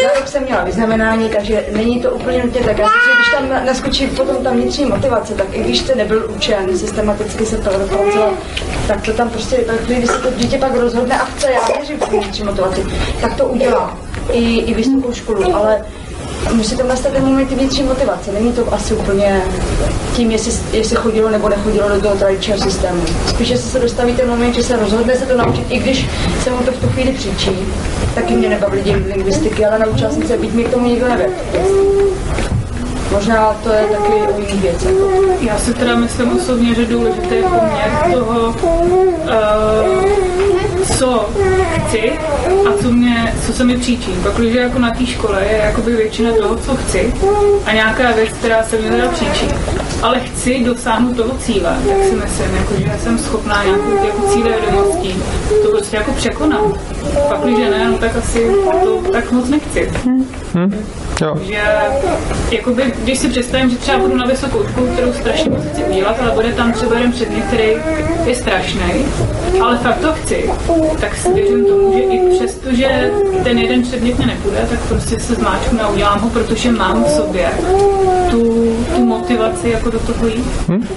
Za 0.04 0.20
rok 0.20 0.28
jsem 0.28 0.44
měla 0.44 0.64
vyznamenání, 0.64 1.30
takže 1.30 1.66
není 1.72 2.02
to 2.02 2.12
úplně 2.12 2.44
nutně 2.44 2.62
tak. 2.62 2.78
Já 2.78 2.88
si 2.88 2.94
myslím, 2.94 3.16
když 3.16 3.58
tam 3.58 3.66
naskočí 3.66 4.08
potom 4.08 4.44
ta 4.44 4.52
vnitřní 4.52 4.86
motivace, 4.86 5.34
tak 5.34 5.48
i 5.52 5.64
když 5.64 5.80
jste 5.80 5.96
nebyl 5.96 6.32
učen, 6.36 6.78
systematicky 6.78 7.46
se 7.46 7.58
to 7.58 7.70
dopracoval, 7.80 8.34
tak 8.88 9.02
to 9.02 9.14
tam 9.14 9.30
prostě, 9.30 9.66
když 9.86 10.10
se 10.10 10.20
to 10.20 10.32
dítě 10.32 10.58
pak 10.58 10.76
rozhodne 10.76 11.20
a 11.20 11.26
chce, 11.26 11.52
já 11.52 11.78
věřím 11.78 12.00
v 12.00 12.10
vnitřní 12.10 12.46
motivaci, 12.46 12.86
tak 13.22 13.38
to 13.38 13.46
udělá. 13.46 13.98
I, 14.32 14.58
i 14.58 14.74
vysokou 14.74 15.14
školu, 15.14 15.56
ale 15.56 15.86
musí 16.54 16.78
tam 16.78 16.88
nastat 16.88 17.13
ten 17.13 17.26
moment 17.26 17.52
vnitřní 17.52 17.84
motivace. 17.84 18.32
Není 18.32 18.52
to 18.54 18.73
asi 18.73 18.93
úplně 18.93 19.41
tím, 20.15 20.32
jestli, 20.32 20.78
jestli 20.78 20.95
chodilo 20.95 21.30
nebo 21.30 21.50
nechodilo 21.50 21.89
do 21.89 22.02
toho 22.02 22.15
tradičního 22.15 22.60
systému. 22.60 23.02
Spíš, 23.28 23.50
jestli 23.50 23.69
se 23.69 23.80
dostaví 23.80 24.13
ten 24.13 24.30
moment, 24.30 24.54
že 24.54 24.63
se 24.63 24.78
rozhodne 24.78 25.15
se 25.15 25.26
to 25.26 25.38
naučit, 25.38 25.65
i 25.69 25.80
když 25.80 26.06
se 26.43 26.50
mu 26.52 26.58
to 26.58 26.71
v 26.71 26.82
tu 26.82 26.88
chvíli 26.88 27.12
příčí. 27.12 27.52
Taky 28.15 28.36
mě 28.36 28.50
nebaví 28.50 28.82
dějiny 28.82 29.08
lingvistiky, 29.08 29.65
ale 29.65 29.80
naučila 29.80 30.12
jsem 30.12 30.28
se 30.28 30.38
být, 30.38 30.54
mi 30.54 30.63
k 30.63 30.71
tomu 30.71 30.88
nikdo 30.88 31.08
nevěděl. 31.08 31.38
Možná 33.12 33.54
to 33.63 33.69
je 33.69 33.82
taky 33.82 34.13
o 34.13 34.39
jiných 34.39 34.62
věcech. 34.62 34.95
Já 35.41 35.58
si 35.58 35.73
teda 35.73 35.95
myslím 35.95 36.38
osobně, 36.38 36.76
že 36.76 36.86
důležité 36.86 37.36
je 37.36 37.43
poměr 37.43 38.13
toho, 38.13 38.47
uh, 38.47 40.37
co 40.97 41.30
chci 41.76 42.12
a 42.69 42.82
co, 42.82 42.91
mě, 42.91 43.34
co 43.45 43.54
se 43.54 43.63
mi 43.63 43.78
příčí. 43.78 44.12
Protože 44.23 44.60
jako 44.60 44.80
na 44.80 44.91
té 44.91 45.06
škole 45.06 45.45
je 45.52 45.58
jakoby 45.58 45.95
většina 45.95 46.32
toho, 46.41 46.56
co 46.56 46.76
chci 46.76 47.13
a 47.65 47.73
nějaká 47.73 48.12
věc, 48.12 48.30
která 48.30 48.63
se 48.63 48.78
mi 48.78 48.89
teda 48.89 49.08
příčí. 49.08 49.47
ale 50.02 50.19
chci 50.19 50.63
dosáhnout 50.63 51.17
toho 51.17 51.38
cíle, 51.39 51.78
tak 51.88 52.04
si 52.10 52.15
myslím, 52.15 52.56
jako, 52.56 52.73
že 52.78 52.91
jsem 53.04 53.17
schopná 53.19 53.63
nějakou 53.63 54.06
jako 54.06 54.21
cíle 54.34 54.50
vědomostí 54.62 55.23
to 55.64 55.72
prostě 55.72 55.98
jako 55.98 56.12
překonat. 56.12 56.62
Pak, 57.30 57.42
když 57.42 57.58
ne, 57.58 57.88
no 57.92 57.98
tak 57.98 58.16
asi 58.16 58.52
to 58.84 59.12
tak 59.12 59.32
moc 59.32 59.50
nechci. 59.50 59.92
Hm? 60.06 60.86
Jo. 61.22 61.38
Že, 61.42 61.62
jakoby, 62.52 62.94
když 63.04 63.20
si 63.20 63.30
představím, 63.30 63.70
že 63.70 63.78
třeba 63.78 63.98
budu 63.98 64.18
na 64.18 64.26
vysokou 64.26 64.68
školu, 64.72 64.88
kterou 64.88 65.14
strašně 65.14 65.50
moc 65.50 65.66
chci 65.66 65.84
udělat, 65.84 66.20
ale 66.22 66.32
bude 66.32 66.54
tam 66.54 66.72
třeba 66.72 66.96
jeden 66.96 67.12
předmět, 67.12 67.46
který 67.46 67.70
je 68.26 68.36
strašný, 68.36 69.06
ale 69.62 69.78
fakt 69.78 69.98
to 69.98 70.14
chci, 70.14 70.50
tak 71.02 71.18
si 71.18 71.34
věřím 71.34 71.66
tomu, 71.66 71.94
že 71.94 72.00
i 72.00 72.36
přesto, 72.36 72.74
že 72.74 73.12
ten 73.44 73.58
jeden 73.58 73.82
předmět 73.82 74.18
mě 74.18 74.28
nepůjde, 74.28 74.68
tak 74.70 74.80
prostě 74.80 75.20
se 75.20 75.34
zmáčknu 75.34 75.82
a 75.82 75.88
udělám 75.88 76.20
ho, 76.20 76.30
protože 76.30 76.72
mám 76.72 77.04
v 77.04 77.10
sobě 77.10 77.50
tu, 78.32 78.76
tu 78.96 79.06
motivaci 79.06 79.70
jako 79.70 79.90
do 79.90 80.00
toho 80.00 80.28
jít. 80.28 80.46
Hm? 80.68 80.88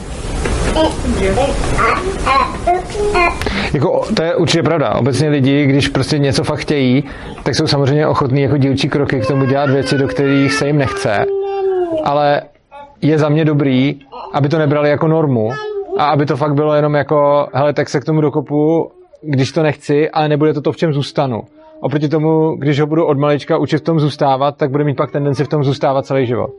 Jako, 3.74 4.02
to 4.16 4.22
je 4.22 4.34
určitě 4.34 4.62
pravda. 4.62 4.94
Obecně 4.94 5.28
lidi, 5.28 5.66
když 5.66 5.88
prostě 5.88 6.18
něco 6.18 6.44
fakt 6.44 6.58
chtějí, 6.58 7.04
tak 7.42 7.54
jsou 7.54 7.66
samozřejmě 7.66 8.06
ochotní 8.06 8.42
jako 8.42 8.56
dílčí 8.56 8.88
kroky 8.88 9.20
k 9.20 9.26
tomu 9.26 9.44
dělat 9.44 9.70
věci, 9.70 9.98
do 9.98 10.08
kterých 10.08 10.52
se 10.52 10.66
jim 10.66 10.78
nechce. 10.78 11.24
Ale 12.04 12.42
je 13.02 13.18
za 13.18 13.28
mě 13.28 13.44
dobrý, 13.44 14.00
aby 14.32 14.48
to 14.48 14.58
nebrali 14.58 14.90
jako 14.90 15.08
normu 15.08 15.50
a 15.98 16.04
aby 16.04 16.26
to 16.26 16.36
fakt 16.36 16.54
bylo 16.54 16.74
jenom 16.74 16.94
jako, 16.94 17.48
hele, 17.52 17.72
tak 17.72 17.88
se 17.88 18.00
k 18.00 18.04
tomu 18.04 18.20
dokopu, 18.20 18.90
když 19.22 19.52
to 19.52 19.62
nechci, 19.62 20.10
ale 20.10 20.28
nebude 20.28 20.54
to 20.54 20.60
to, 20.60 20.72
v 20.72 20.76
čem 20.76 20.92
zůstanu. 20.92 21.42
Oproti 21.80 22.08
tomu, 22.08 22.56
když 22.56 22.80
ho 22.80 22.86
budu 22.86 23.06
od 23.06 23.18
malička 23.18 23.58
učit 23.58 23.78
v 23.78 23.84
tom 23.84 24.00
zůstávat, 24.00 24.56
tak 24.56 24.70
bude 24.70 24.84
mít 24.84 24.96
pak 24.96 25.10
tendenci 25.10 25.44
v 25.44 25.48
tom 25.48 25.64
zůstávat 25.64 26.06
celý 26.06 26.26
život. 26.26 26.50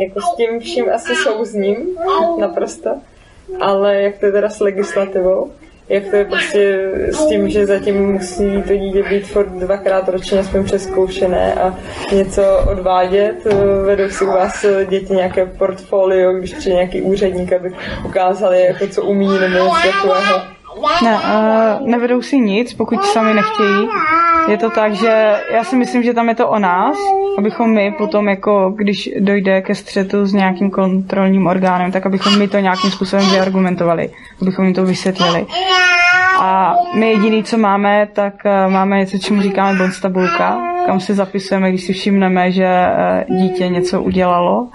Jako 0.00 0.20
s 0.20 0.36
tím 0.36 0.60
vším 0.60 0.84
asi 0.94 1.14
souzním, 1.14 1.76
naprosto. 2.40 2.90
Ale 3.60 4.02
jak 4.02 4.18
to 4.18 4.26
je 4.26 4.32
teda 4.32 4.48
s 4.48 4.60
legislativou? 4.60 5.50
Jak 5.88 6.10
to 6.10 6.16
je 6.16 6.24
prostě 6.24 6.90
s 7.12 7.26
tím, 7.26 7.48
že 7.48 7.66
zatím 7.66 8.12
musí 8.12 8.62
to 8.62 8.76
dítě 8.76 9.02
být 9.02 9.26
furt 9.26 9.48
dvakrát 9.48 10.08
ročně 10.08 10.38
aspoň 10.38 10.64
přeskoušené 10.64 11.54
a 11.54 11.78
něco 12.12 12.42
odvádět? 12.70 13.44
Vedou 13.84 14.08
si 14.08 14.24
u 14.24 14.28
vás 14.28 14.66
děti 14.88 15.12
nějaké 15.12 15.46
portfolio, 15.46 16.32
když 16.32 16.54
přijde 16.54 16.74
nějaký 16.74 17.02
úředník, 17.02 17.52
aby 17.52 17.72
ukázali, 18.06 18.62
jako 18.62 18.86
co 18.86 19.02
umí 19.02 19.38
nebo 19.38 19.54
něco 19.54 19.92
takového? 19.92 20.59
Ne, 21.02 21.14
uh, 21.14 21.88
nevedou 21.88 22.22
si 22.22 22.38
nic, 22.38 22.74
pokud 22.74 23.04
sami 23.04 23.34
nechtějí. 23.34 23.88
Je 24.48 24.56
to 24.56 24.70
tak, 24.70 24.92
že 24.92 25.34
já 25.52 25.64
si 25.64 25.76
myslím, 25.76 26.02
že 26.02 26.14
tam 26.14 26.28
je 26.28 26.34
to 26.34 26.48
o 26.48 26.58
nás, 26.58 26.96
abychom 27.38 27.74
my 27.74 27.94
potom, 27.98 28.28
jako 28.28 28.72
když 28.76 29.10
dojde 29.18 29.62
ke 29.62 29.74
střetu 29.74 30.26
s 30.26 30.32
nějakým 30.32 30.70
kontrolním 30.70 31.46
orgánem, 31.46 31.92
tak 31.92 32.06
abychom 32.06 32.38
my 32.38 32.48
to 32.48 32.58
nějakým 32.58 32.90
způsobem 32.90 33.30
vyargumentovali, 33.30 34.10
abychom 34.42 34.64
jim 34.64 34.74
to 34.74 34.84
vysvětlili. 34.84 35.46
A 36.40 36.74
my 36.94 37.10
jediný, 37.10 37.44
co 37.44 37.58
máme, 37.58 38.08
tak 38.12 38.34
uh, 38.44 38.72
máme 38.72 38.98
něco, 38.98 39.18
čemu 39.18 39.42
říkáme 39.42 39.78
bonus 39.78 40.00
tabulka, 40.00 40.58
kam 40.86 41.00
si 41.00 41.14
zapisujeme, 41.14 41.68
když 41.68 41.84
si 41.84 41.92
všimneme, 41.92 42.52
že 42.52 42.86
uh, 43.28 43.36
dítě 43.36 43.68
něco 43.68 44.02
udělalo, 44.02 44.68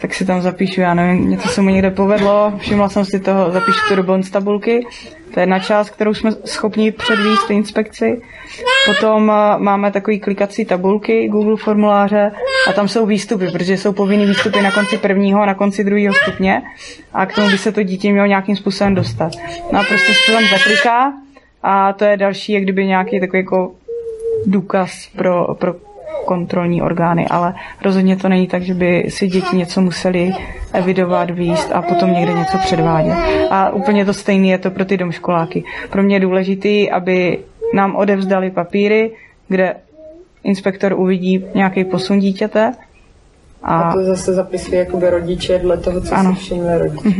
tak 0.00 0.14
si 0.14 0.24
tam 0.24 0.40
zapíšu, 0.40 0.80
já 0.80 0.94
nevím, 0.94 1.30
něco 1.30 1.48
se 1.48 1.62
mu 1.62 1.68
někde 1.68 1.90
povedlo, 1.90 2.52
všimla 2.58 2.88
jsem 2.88 3.04
si 3.04 3.20
toho, 3.20 3.50
zapíšu 3.50 3.80
to 3.88 3.96
do 3.96 4.02
bonus 4.02 4.30
tabulky. 4.30 4.86
To 5.34 5.40
je 5.40 5.42
jedna 5.42 5.58
část, 5.58 5.90
kterou 5.90 6.14
jsme 6.14 6.30
schopni 6.44 6.92
předvíst 6.92 7.50
inspekci. 7.50 8.22
Potom 8.86 9.28
uh, 9.28 9.62
máme 9.62 9.92
takový 9.92 10.20
klikací 10.20 10.64
tabulky, 10.64 11.28
Google 11.28 11.56
formuláře 11.56 12.32
a 12.68 12.72
tam 12.72 12.88
jsou 12.88 13.06
výstupy, 13.06 13.46
protože 13.52 13.76
jsou 13.76 13.92
povinný 13.92 14.26
výstupy 14.26 14.62
na 14.62 14.70
konci 14.70 14.98
prvního 14.98 15.42
a 15.42 15.46
na 15.46 15.54
konci 15.54 15.84
druhého 15.84 16.14
stupně 16.14 16.62
a 17.12 17.26
k 17.26 17.34
tomu 17.34 17.50
by 17.50 17.58
se 17.58 17.72
to 17.72 17.82
dítě 17.82 18.12
mělo 18.12 18.26
nějakým 18.26 18.56
způsobem 18.56 18.94
dostat. 18.94 19.32
No 19.72 19.78
a 19.78 19.84
prostě 19.84 20.12
se 20.12 20.20
to 20.26 20.32
tam 20.32 20.44
zakliká 20.58 21.12
a 21.62 21.92
to 21.92 22.04
je 22.04 22.16
další, 22.16 22.52
jak 22.52 22.62
kdyby 22.62 22.86
nějaký 22.86 23.20
takový 23.20 23.38
jako 23.38 23.74
důkaz 24.46 25.08
pro, 25.16 25.54
pro 25.54 25.74
kontrolní 26.24 26.82
orgány, 26.82 27.26
ale 27.30 27.54
rozhodně 27.84 28.16
to 28.16 28.28
není 28.28 28.46
tak, 28.46 28.62
že 28.62 28.74
by 28.74 29.04
si 29.08 29.26
děti 29.28 29.56
něco 29.56 29.80
museli 29.80 30.32
evidovat, 30.72 31.30
výst 31.30 31.72
a 31.72 31.82
potom 31.82 32.12
někde 32.12 32.32
něco 32.32 32.58
předvádět. 32.58 33.16
A 33.50 33.70
úplně 33.70 34.04
to 34.04 34.14
stejné 34.14 34.46
je 34.46 34.58
to 34.58 34.70
pro 34.70 34.84
ty 34.84 34.96
domškoláky. 34.96 35.64
Pro 35.90 36.02
mě 36.02 36.16
je 36.16 36.20
důležité, 36.20 36.88
aby 36.92 37.38
nám 37.74 37.96
odevzdali 37.96 38.50
papíry, 38.50 39.10
kde 39.48 39.74
inspektor 40.44 40.92
uvidí 40.92 41.44
nějaký 41.54 41.84
posun 41.84 42.18
dítěte. 42.18 42.72
A, 43.62 43.80
A 43.80 43.92
to 43.92 44.04
zase 44.04 44.32
zapisují 44.34 44.78
jakoby 44.78 45.10
rodiče 45.10 45.58
dle 45.58 45.76
toho, 45.76 46.00
co 46.00 46.14
Ano. 46.14 46.34
si 46.34 46.40
všimli 46.40 46.78
rodiče. 46.78 47.10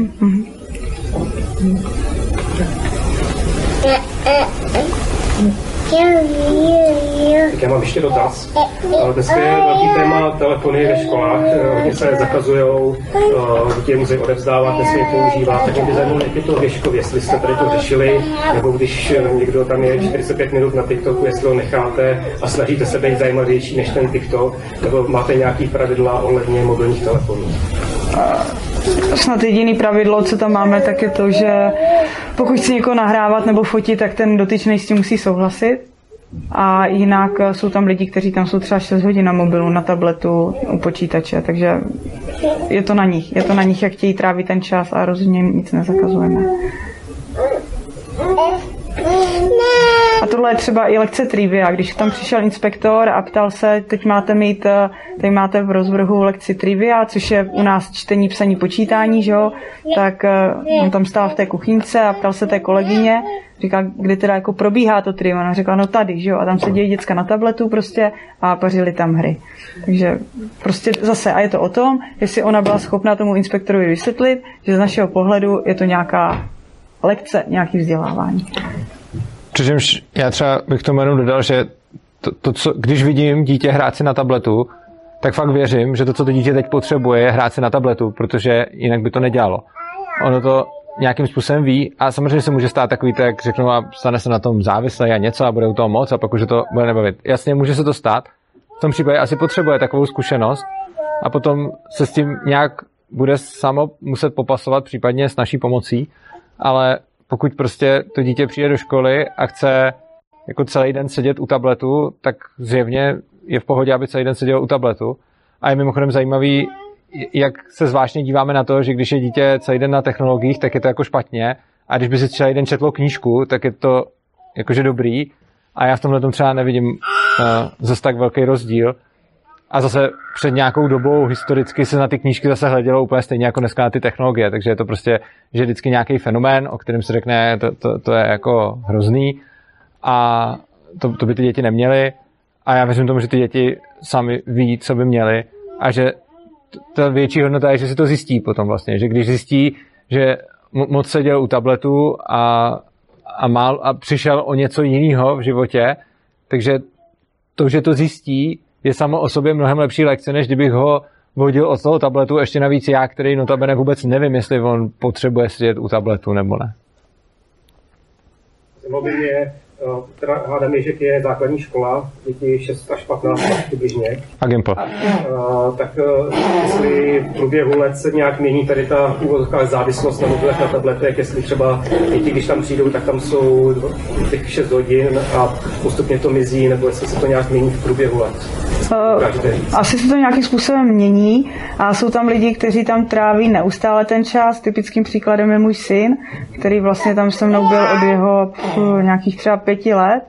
Tak 7.50 7.62
já 7.62 7.68
mám 7.68 7.80
ještě 7.82 8.00
dotaz. 8.00 8.48
Eh, 8.56 9.12
Dneska 9.12 9.36
je 9.36 9.56
velký 9.56 9.88
téma 9.94 10.30
telefony 10.30 10.86
ve 10.86 11.04
školách, 11.04 11.40
eh, 11.44 11.74
hodně 11.74 11.96
se 11.96 12.16
zakazují, 12.18 12.94
děti 13.76 13.90
je 13.90 13.96
musí 13.96 14.18
odevzdávat, 14.18 14.80
je 14.80 15.06
používat, 15.10 15.64
tak 15.64 15.74
mě 15.74 15.82
by 15.84 15.94
zajímalo, 15.94 16.20
jak 16.20 16.36
je 16.36 16.42
to 16.42 16.52
věškově, 16.60 17.00
jestli 17.00 17.20
jste 17.20 17.38
tady 17.38 17.54
to 17.56 17.70
řešili, 17.78 18.24
nebo 18.54 18.70
když 18.70 19.10
eh, 19.10 19.34
někdo 19.34 19.64
tam 19.64 19.84
je 19.84 19.98
45 19.98 20.52
minut 20.52 20.74
na 20.74 20.82
TikToku, 20.86 21.26
jestli 21.26 21.48
ho 21.48 21.54
necháte 21.54 22.24
a 22.42 22.48
snažíte 22.48 22.86
se 22.86 22.98
být 22.98 23.18
zajímavější 23.18 23.76
než 23.76 23.90
ten 23.90 24.08
TikTok, 24.08 24.56
nebo 24.82 25.04
máte 25.08 25.34
nějaký 25.34 25.66
pravidla 25.66 26.22
ohledně 26.22 26.64
mobilních 26.64 27.04
telefonů. 27.04 27.46
Snad 29.14 29.42
jediný 29.42 29.74
pravidlo, 29.74 30.22
co 30.22 30.38
tam 30.38 30.52
máme, 30.52 30.80
tak 30.80 31.02
je 31.02 31.10
to, 31.10 31.30
že 31.30 31.70
pokud 32.36 32.56
chci 32.56 32.74
někoho 32.74 32.94
nahrávat 32.94 33.46
nebo 33.46 33.62
fotit, 33.62 33.98
tak 33.98 34.14
ten 34.14 34.36
dotyčný 34.36 34.78
s 34.78 34.86
tím 34.86 34.96
musí 34.96 35.18
souhlasit. 35.18 35.78
A 36.52 36.86
jinak 36.86 37.30
eh, 37.40 37.54
jsou 37.54 37.70
tam 37.70 37.86
lidi, 37.86 38.06
kteří 38.06 38.32
tam 38.32 38.46
jsou 38.46 38.58
třeba 38.58 38.80
6 38.80 39.02
hodin 39.02 39.24
na 39.24 39.32
mobilu, 39.32 39.70
na 39.70 39.82
tabletu, 39.82 40.54
u 40.72 40.78
počítače, 40.78 41.42
takže 41.42 41.80
je 42.68 42.82
to 42.82 42.94
na 42.94 43.04
nich. 43.04 43.36
Je 43.36 43.42
to 43.42 43.54
na 43.54 43.62
nich, 43.62 43.82
jak 43.82 43.92
chtějí 43.92 44.14
trávit 44.14 44.46
ten 44.46 44.62
čas 44.62 44.88
a 44.92 45.04
rozhodně 45.04 45.42
nic 45.42 45.72
nezakazujeme. 45.72 46.44
Tohle 50.30 50.50
je 50.50 50.56
třeba 50.56 50.88
i 50.88 50.98
lekce 50.98 51.26
trivia. 51.26 51.70
Když 51.70 51.94
tam 51.94 52.10
přišel 52.10 52.42
inspektor 52.42 53.08
a 53.08 53.22
ptal 53.22 53.50
se, 53.50 53.84
teď 53.88 54.04
máte 54.04 54.34
mít, 54.34 54.66
eh, 54.66 54.90
teď 55.20 55.30
máte 55.30 55.62
v 55.62 55.70
rozvrhu 55.70 56.22
lekci 56.22 56.54
trivia, 56.54 57.04
což 57.04 57.30
je 57.30 57.44
u 57.52 57.62
nás 57.62 57.92
čtení, 57.92 58.28
psaní, 58.28 58.56
počítání, 58.56 59.22
že 59.22 59.32
jo? 59.32 59.52
Tak 59.94 60.24
eh, 60.24 60.54
on 60.82 60.90
tam 60.90 61.04
stál 61.04 61.28
v 61.28 61.34
té 61.34 61.46
kuchyňce 61.46 62.00
a 62.00 62.12
ptal 62.12 62.32
se 62.32 62.46
té 62.46 62.60
kolegyně, 62.60 63.22
říká, 63.60 63.82
kdy 63.96 64.16
teda 64.16 64.34
jako 64.34 64.52
probíhá 64.52 65.02
to 65.02 65.12
trivia. 65.12 65.40
Ona 65.40 65.52
řekla, 65.52 65.76
no 65.76 65.86
tady, 65.86 66.20
že 66.20 66.30
jo? 66.30 66.38
A 66.38 66.44
tam 66.44 66.58
sedějí 66.58 66.88
děcka 66.90 67.14
na 67.14 67.24
tabletu 67.24 67.68
prostě 67.68 68.12
a 68.40 68.56
pařili 68.56 68.92
tam 68.92 69.14
hry. 69.14 69.36
Takže 69.84 70.18
prostě 70.62 70.90
zase, 71.00 71.32
a 71.32 71.40
je 71.40 71.48
to 71.48 71.60
o 71.60 71.68
tom, 71.68 71.98
jestli 72.20 72.42
ona 72.42 72.62
byla 72.62 72.78
schopna 72.78 73.16
tomu 73.16 73.34
inspektorovi 73.34 73.86
vysvětlit, 73.86 74.42
že 74.62 74.76
z 74.76 74.78
našeho 74.78 75.08
pohledu 75.08 75.62
je 75.66 75.74
to 75.74 75.84
nějaká 75.84 76.48
lekce, 77.02 77.44
nějaký 77.48 77.78
vzdělávání. 77.78 78.46
Přičemž 79.58 80.02
já 80.14 80.30
třeba 80.30 80.60
bych 80.68 80.82
tomu 80.82 81.00
jenom 81.00 81.18
dodal, 81.18 81.42
že 81.42 81.64
to, 82.20 82.30
to, 82.32 82.52
co, 82.52 82.72
když 82.72 83.04
vidím 83.04 83.44
dítě 83.44 83.70
hrát 83.70 83.96
si 83.96 84.04
na 84.04 84.14
tabletu, 84.14 84.68
tak 85.20 85.34
fakt 85.34 85.50
věřím, 85.50 85.96
že 85.96 86.04
to, 86.04 86.12
co 86.12 86.24
to 86.24 86.32
dítě 86.32 86.54
teď 86.54 86.66
potřebuje, 86.70 87.22
je 87.22 87.30
hrát 87.30 87.52
si 87.52 87.60
na 87.60 87.70
tabletu, 87.70 88.10
protože 88.10 88.66
jinak 88.70 89.02
by 89.02 89.10
to 89.10 89.20
nedělalo. 89.20 89.58
Ono 90.24 90.40
to 90.40 90.66
nějakým 91.00 91.26
způsobem 91.26 91.64
ví 91.64 91.92
a 91.98 92.12
samozřejmě 92.12 92.42
se 92.42 92.50
může 92.50 92.68
stát 92.68 92.90
takový, 92.90 93.12
to, 93.12 93.22
jak 93.22 93.42
řeknu, 93.42 93.70
a 93.70 93.90
stane 93.92 94.18
se 94.18 94.28
na 94.28 94.38
tom 94.38 94.62
závislý 94.62 95.10
a 95.10 95.16
něco 95.16 95.44
a 95.44 95.52
bude 95.52 95.66
u 95.66 95.74
toho 95.74 95.88
moc 95.88 96.12
a 96.12 96.18
pak 96.18 96.34
už 96.34 96.42
to 96.48 96.64
bude 96.72 96.86
nebavit. 96.86 97.18
Jasně, 97.24 97.54
může 97.54 97.74
se 97.74 97.84
to 97.84 97.94
stát. 97.94 98.28
V 98.78 98.80
tom 98.80 98.90
případě 98.90 99.18
asi 99.18 99.36
potřebuje 99.36 99.78
takovou 99.78 100.06
zkušenost 100.06 100.64
a 101.22 101.30
potom 101.30 101.70
se 101.96 102.06
s 102.06 102.12
tím 102.12 102.36
nějak 102.46 102.72
bude 103.10 103.38
samo 103.38 103.90
muset 104.00 104.34
popasovat, 104.34 104.84
případně 104.84 105.28
s 105.28 105.36
naší 105.36 105.58
pomocí, 105.58 106.08
ale 106.58 106.98
pokud 107.28 107.54
prostě 107.54 108.04
to 108.14 108.22
dítě 108.22 108.46
přijde 108.46 108.68
do 108.68 108.76
školy 108.76 109.28
a 109.28 109.46
chce 109.46 109.92
jako 110.48 110.64
celý 110.64 110.92
den 110.92 111.08
sedět 111.08 111.40
u 111.40 111.46
tabletu, 111.46 112.14
tak 112.20 112.36
zjevně 112.58 113.16
je 113.46 113.60
v 113.60 113.64
pohodě, 113.64 113.94
aby 113.94 114.08
celý 114.08 114.24
den 114.24 114.34
seděl 114.34 114.62
u 114.62 114.66
tabletu. 114.66 115.16
A 115.60 115.70
je 115.70 115.76
mimochodem 115.76 116.10
zajímavý, 116.10 116.68
jak 117.32 117.54
se 117.70 117.86
zvláštně 117.86 118.22
díváme 118.22 118.52
na 118.52 118.64
to, 118.64 118.82
že 118.82 118.94
když 118.94 119.12
je 119.12 119.20
dítě 119.20 119.58
celý 119.60 119.78
den 119.78 119.90
na 119.90 120.02
technologiích, 120.02 120.58
tak 120.58 120.74
je 120.74 120.80
to 120.80 120.88
jako 120.88 121.04
špatně. 121.04 121.56
A 121.88 121.96
když 121.96 122.08
by 122.08 122.18
si 122.18 122.28
celý 122.28 122.54
den 122.54 122.66
četlo 122.66 122.92
knížku, 122.92 123.44
tak 123.48 123.64
je 123.64 123.72
to 123.72 124.04
jakože 124.56 124.82
dobrý. 124.82 125.30
A 125.74 125.86
já 125.86 125.96
v 125.96 126.00
tomhle 126.00 126.20
tom 126.20 126.30
třeba 126.30 126.52
nevidím 126.52 126.84
uh, 126.84 126.96
zase 127.78 128.02
tak 128.02 128.16
velký 128.16 128.44
rozdíl. 128.44 128.96
A 129.70 129.80
zase 129.80 130.10
před 130.34 130.50
nějakou 130.50 130.88
dobou 130.88 131.26
historicky 131.26 131.84
se 131.84 131.98
na 131.98 132.08
ty 132.08 132.18
knížky 132.18 132.48
zase 132.48 132.68
hledělo 132.68 133.02
úplně 133.02 133.22
stejně 133.22 133.46
jako 133.46 133.60
dneska 133.60 133.82
na 133.82 133.90
ty 133.90 134.00
technologie, 134.00 134.50
takže 134.50 134.70
je 134.70 134.76
to 134.76 134.84
prostě, 134.84 135.20
že 135.54 135.62
vždycky 135.62 135.90
nějaký 135.90 136.18
fenomén, 136.18 136.68
o 136.70 136.78
kterém 136.78 137.02
se 137.02 137.12
řekne, 137.12 137.58
to, 137.58 137.74
to, 137.74 137.98
to 137.98 138.12
je 138.12 138.26
jako 138.26 138.82
hrozný. 138.86 139.40
A 140.02 140.56
to, 141.00 141.16
to 141.16 141.26
by 141.26 141.34
ty 141.34 141.42
děti 141.42 141.62
neměly. 141.62 142.12
A 142.66 142.74
já 142.74 142.84
věřím 142.84 143.06
tomu, 143.06 143.20
že 143.20 143.28
ty 143.28 143.38
děti 143.38 143.76
sami 144.02 144.42
ví, 144.46 144.78
co 144.78 144.94
by 144.94 145.04
měli 145.04 145.44
a 145.80 145.90
že 145.90 146.12
ta 146.94 147.08
větší 147.08 147.42
hodnota 147.42 147.70
je, 147.70 147.78
že 147.78 147.86
si 147.86 147.94
to 147.94 148.06
zjistí 148.06 148.40
potom 148.40 148.68
vlastně, 148.68 148.98
že 148.98 149.08
když 149.08 149.26
zjistí, 149.26 149.76
že 150.10 150.36
moc 150.72 151.08
seděl 151.08 151.42
u 151.42 151.46
tabletu 151.46 152.16
a, 152.28 152.70
a, 153.36 153.48
mal, 153.48 153.80
a 153.82 153.94
přišel 153.94 154.42
o 154.46 154.54
něco 154.54 154.82
jiného 154.82 155.36
v 155.36 155.40
životě, 155.40 155.96
takže 156.48 156.78
to, 157.54 157.68
že 157.68 157.82
to 157.82 157.94
zjistí, 157.94 158.60
je 158.84 158.94
samo 158.94 159.20
o 159.20 159.28
sobě 159.28 159.54
mnohem 159.54 159.78
lepší 159.78 160.04
lekce, 160.04 160.32
než 160.32 160.46
kdybych 160.46 160.72
ho 160.72 161.02
vodil 161.36 161.68
od 161.68 161.82
toho 161.82 161.98
tabletu, 161.98 162.38
ještě 162.38 162.60
navíc 162.60 162.88
já, 162.88 163.08
který 163.08 163.36
notabene 163.36 163.74
vůbec 163.74 164.04
nevím, 164.04 164.34
jestli 164.34 164.60
on 164.60 164.88
potřebuje 164.98 165.48
sedět 165.48 165.78
u 165.78 165.88
tabletu 165.88 166.32
nebo 166.32 166.56
ne. 166.56 166.74
Zajímalo 168.80 169.04
mě, 169.80 169.86
Eh, 169.86 170.02
teda 170.20 170.44
hádám 170.48 170.74
je, 170.74 170.82
že 170.82 170.92
je 171.00 171.20
základní 171.20 171.58
škola, 171.58 172.10
děti 172.26 172.58
6 172.58 172.90
až 172.90 173.04
15 173.04 173.40
let 173.40 173.64
přibližně. 173.66 174.22
A 174.40 174.46
Gimple. 174.46 174.74
Uh, 174.74 175.76
tak 175.76 175.90
uh, 175.96 176.34
jestli 176.62 177.20
v 177.20 177.36
průběhu 177.36 177.78
let 177.78 177.96
se 177.96 178.10
nějak 178.10 178.40
mění 178.40 178.66
tady 178.66 178.86
ta 178.86 179.16
úvodovká 179.22 179.66
závislost 179.66 180.20
na 180.20 180.28
mobilech, 180.28 180.60
na 180.60 180.68
tabletech, 180.68 181.18
jestli 181.18 181.42
třeba 181.42 181.84
děti, 182.10 182.30
když 182.30 182.46
tam 182.46 182.62
přijdou, 182.62 182.90
tak 182.90 183.04
tam 183.04 183.20
jsou 183.20 183.74
těch 184.30 184.50
6 184.50 184.70
hodin 184.70 185.20
a 185.36 185.58
postupně 185.82 186.18
to 186.18 186.30
mizí, 186.30 186.68
nebo 186.68 186.86
jestli 186.86 187.08
se 187.08 187.20
to 187.20 187.26
nějak 187.26 187.50
mění 187.50 187.70
v 187.70 187.82
průběhu 187.82 188.20
let. 188.20 188.34
Uh, 188.92 189.78
asi 189.78 189.98
se 189.98 190.08
to 190.08 190.16
nějakým 190.16 190.42
způsobem 190.42 190.88
mění 190.88 191.50
a 191.78 191.94
jsou 191.94 192.10
tam 192.10 192.28
lidi, 192.28 192.54
kteří 192.54 192.84
tam 192.84 193.06
tráví 193.06 193.48
neustále 193.48 194.04
ten 194.04 194.24
čas. 194.24 194.60
Typickým 194.60 195.04
příkladem 195.04 195.50
je 195.50 195.58
můj 195.58 195.74
syn, 195.74 196.16
který 196.58 196.80
vlastně 196.80 197.14
tam 197.14 197.30
se 197.30 197.46
mnou 197.46 197.68
byl 197.68 197.82
od 197.96 198.02
jeho 198.02 198.52
nějakých 199.02 199.36
třeba 199.36 199.56
pěti 199.68 199.94
let 199.94 200.22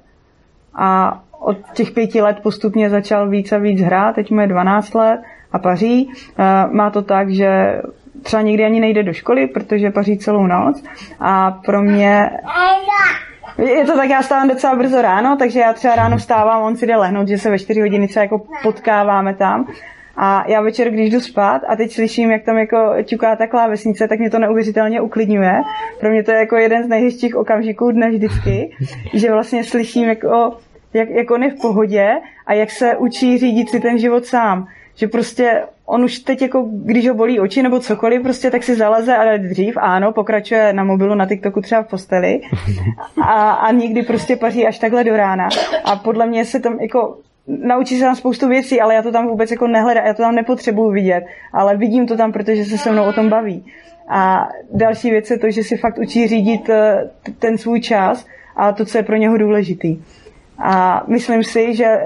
a 0.75 1.19
od 1.39 1.57
těch 1.73 1.91
pěti 1.91 2.21
let 2.21 2.39
postupně 2.43 2.89
začal 2.89 3.29
víc 3.29 3.51
a 3.51 3.57
víc 3.57 3.81
hrát, 3.81 4.15
teď 4.15 4.31
mu 4.31 4.41
je 4.41 4.47
12 4.47 4.93
let 4.93 5.21
a 5.51 5.59
paří. 5.59 6.11
Eh, 6.11 6.67
má 6.71 6.89
to 6.89 7.01
tak, 7.01 7.29
že 7.29 7.81
třeba 8.23 8.41
někdy 8.41 8.65
ani 8.65 8.79
nejde 8.79 9.03
do 9.03 9.13
školy, 9.13 9.47
protože 9.47 9.91
paří 9.91 10.17
celou 10.17 10.47
noc. 10.47 10.83
A 11.19 11.51
pro 11.51 11.81
mě 11.81 12.29
je 13.57 13.85
to 13.85 13.95
tak, 13.95 14.09
já 14.09 14.21
stávám 14.21 14.47
docela 14.47 14.75
brzo 14.75 15.01
ráno, 15.01 15.35
takže 15.39 15.59
já 15.59 15.73
třeba 15.73 15.95
ráno 15.95 16.17
vstávám, 16.17 16.63
on 16.63 16.75
si 16.75 16.87
jde 16.87 16.95
lehnout, 16.95 17.27
že 17.27 17.37
se 17.37 17.49
ve 17.49 17.59
4 17.59 17.81
hodiny 17.81 18.07
třeba 18.07 18.23
jako 18.23 18.41
potkáváme 18.63 19.33
tam 19.33 19.67
a 20.18 20.43
já 20.47 20.62
večer, 20.62 20.89
když 20.89 21.10
jdu 21.10 21.20
spát 21.20 21.62
a 21.68 21.76
teď 21.76 21.91
slyším, 21.91 22.32
jak 22.32 22.43
tam 22.43 22.57
jako 22.57 22.78
ťuká 23.03 23.36
ta 23.36 23.47
klávesnice, 23.47 24.07
tak 24.07 24.20
mě 24.20 24.30
to 24.30 24.39
neuvěřitelně 24.39 25.01
uklidňuje. 25.01 25.62
Pro 25.99 26.10
mě 26.10 26.24
to 26.24 26.32
je 26.32 26.38
jako 26.38 26.55
jeden 26.55 26.84
z 26.84 26.88
nejhezčích 26.88 27.36
okamžiků 27.36 27.91
dne 27.91 28.10
vždycky, 28.10 28.72
že 29.14 29.32
vlastně 29.32 29.64
slyším, 29.64 30.07
jako, 30.07 30.57
jak, 30.93 31.10
jak 31.10 31.32
on 31.32 31.43
je 31.43 31.51
v 31.51 31.62
pohodě 31.62 32.10
a 32.47 32.53
jak 32.53 32.72
se 32.72 32.97
učí 32.97 33.38
řídit 33.38 33.70
si 33.70 33.80
ten 33.80 33.97
život 33.97 34.26
sám. 34.26 34.68
Že 34.95 35.07
prostě 35.07 35.62
on 35.86 36.03
už 36.03 36.20
teď, 36.20 36.41
jako, 36.41 36.68
když 36.72 37.07
ho 37.07 37.16
bolí 37.16 37.39
oči 37.39 37.64
nebo 37.64 37.80
cokoliv, 37.80 38.22
prostě 38.22 38.51
tak 38.51 38.64
si 38.64 38.76
zaleze, 38.76 39.16
ale 39.16 39.38
dřív, 39.38 39.78
ano, 39.78 40.12
pokračuje 40.12 40.74
na 40.74 40.84
mobilu, 40.84 41.16
na 41.16 41.26
TikToku 41.26 41.62
třeba 41.62 41.84
v 41.84 41.88
posteli 41.88 42.41
a, 43.22 43.51
a 43.51 43.72
nikdy 43.72 44.03
prostě 44.03 44.36
paří 44.36 44.68
až 44.68 44.80
takhle 44.80 45.03
do 45.03 45.18
rána. 45.18 45.49
A 45.86 45.95
podle 45.95 46.28
mě 46.28 46.45
se 46.45 46.60
tam 46.60 46.80
jako 46.80 47.18
naučí 47.50 47.95
se 47.95 48.04
tam 48.06 48.16
spoustu 48.16 48.47
věcí, 48.47 48.82
ale 48.82 48.95
já 48.95 49.02
to 49.02 49.12
tam 49.12 49.28
vůbec 49.28 49.52
jako 49.52 49.68
nehledám, 49.68 50.06
já 50.06 50.14
to 50.14 50.22
tam 50.22 50.36
nepotřebuju 50.36 50.91
vidět, 50.91 51.24
ale 51.54 51.78
vidím 51.78 52.08
to 52.08 52.18
tam, 52.18 52.32
protože 52.32 52.66
se 52.66 52.78
se 52.78 52.91
mnou 52.91 53.04
o 53.04 53.14
tom 53.14 53.30
baví. 53.30 53.66
A 54.08 54.50
další 54.74 55.10
věc 55.10 55.32
je 55.32 55.39
to, 55.39 55.52
že 55.52 55.64
si 55.64 55.78
fakt 55.78 55.97
učí 55.97 56.28
řídit 56.28 56.70
eh, 56.70 57.10
ten 57.39 57.58
svůj 57.58 57.82
čas 57.82 58.26
a 58.56 58.72
to, 58.72 58.86
co 58.86 58.97
je 58.97 59.04
pro 59.04 59.16
něho 59.16 59.38
důležitý. 59.38 60.02
A 60.58 61.04
myslím 61.08 61.43
si, 61.43 61.76
že 61.76 62.00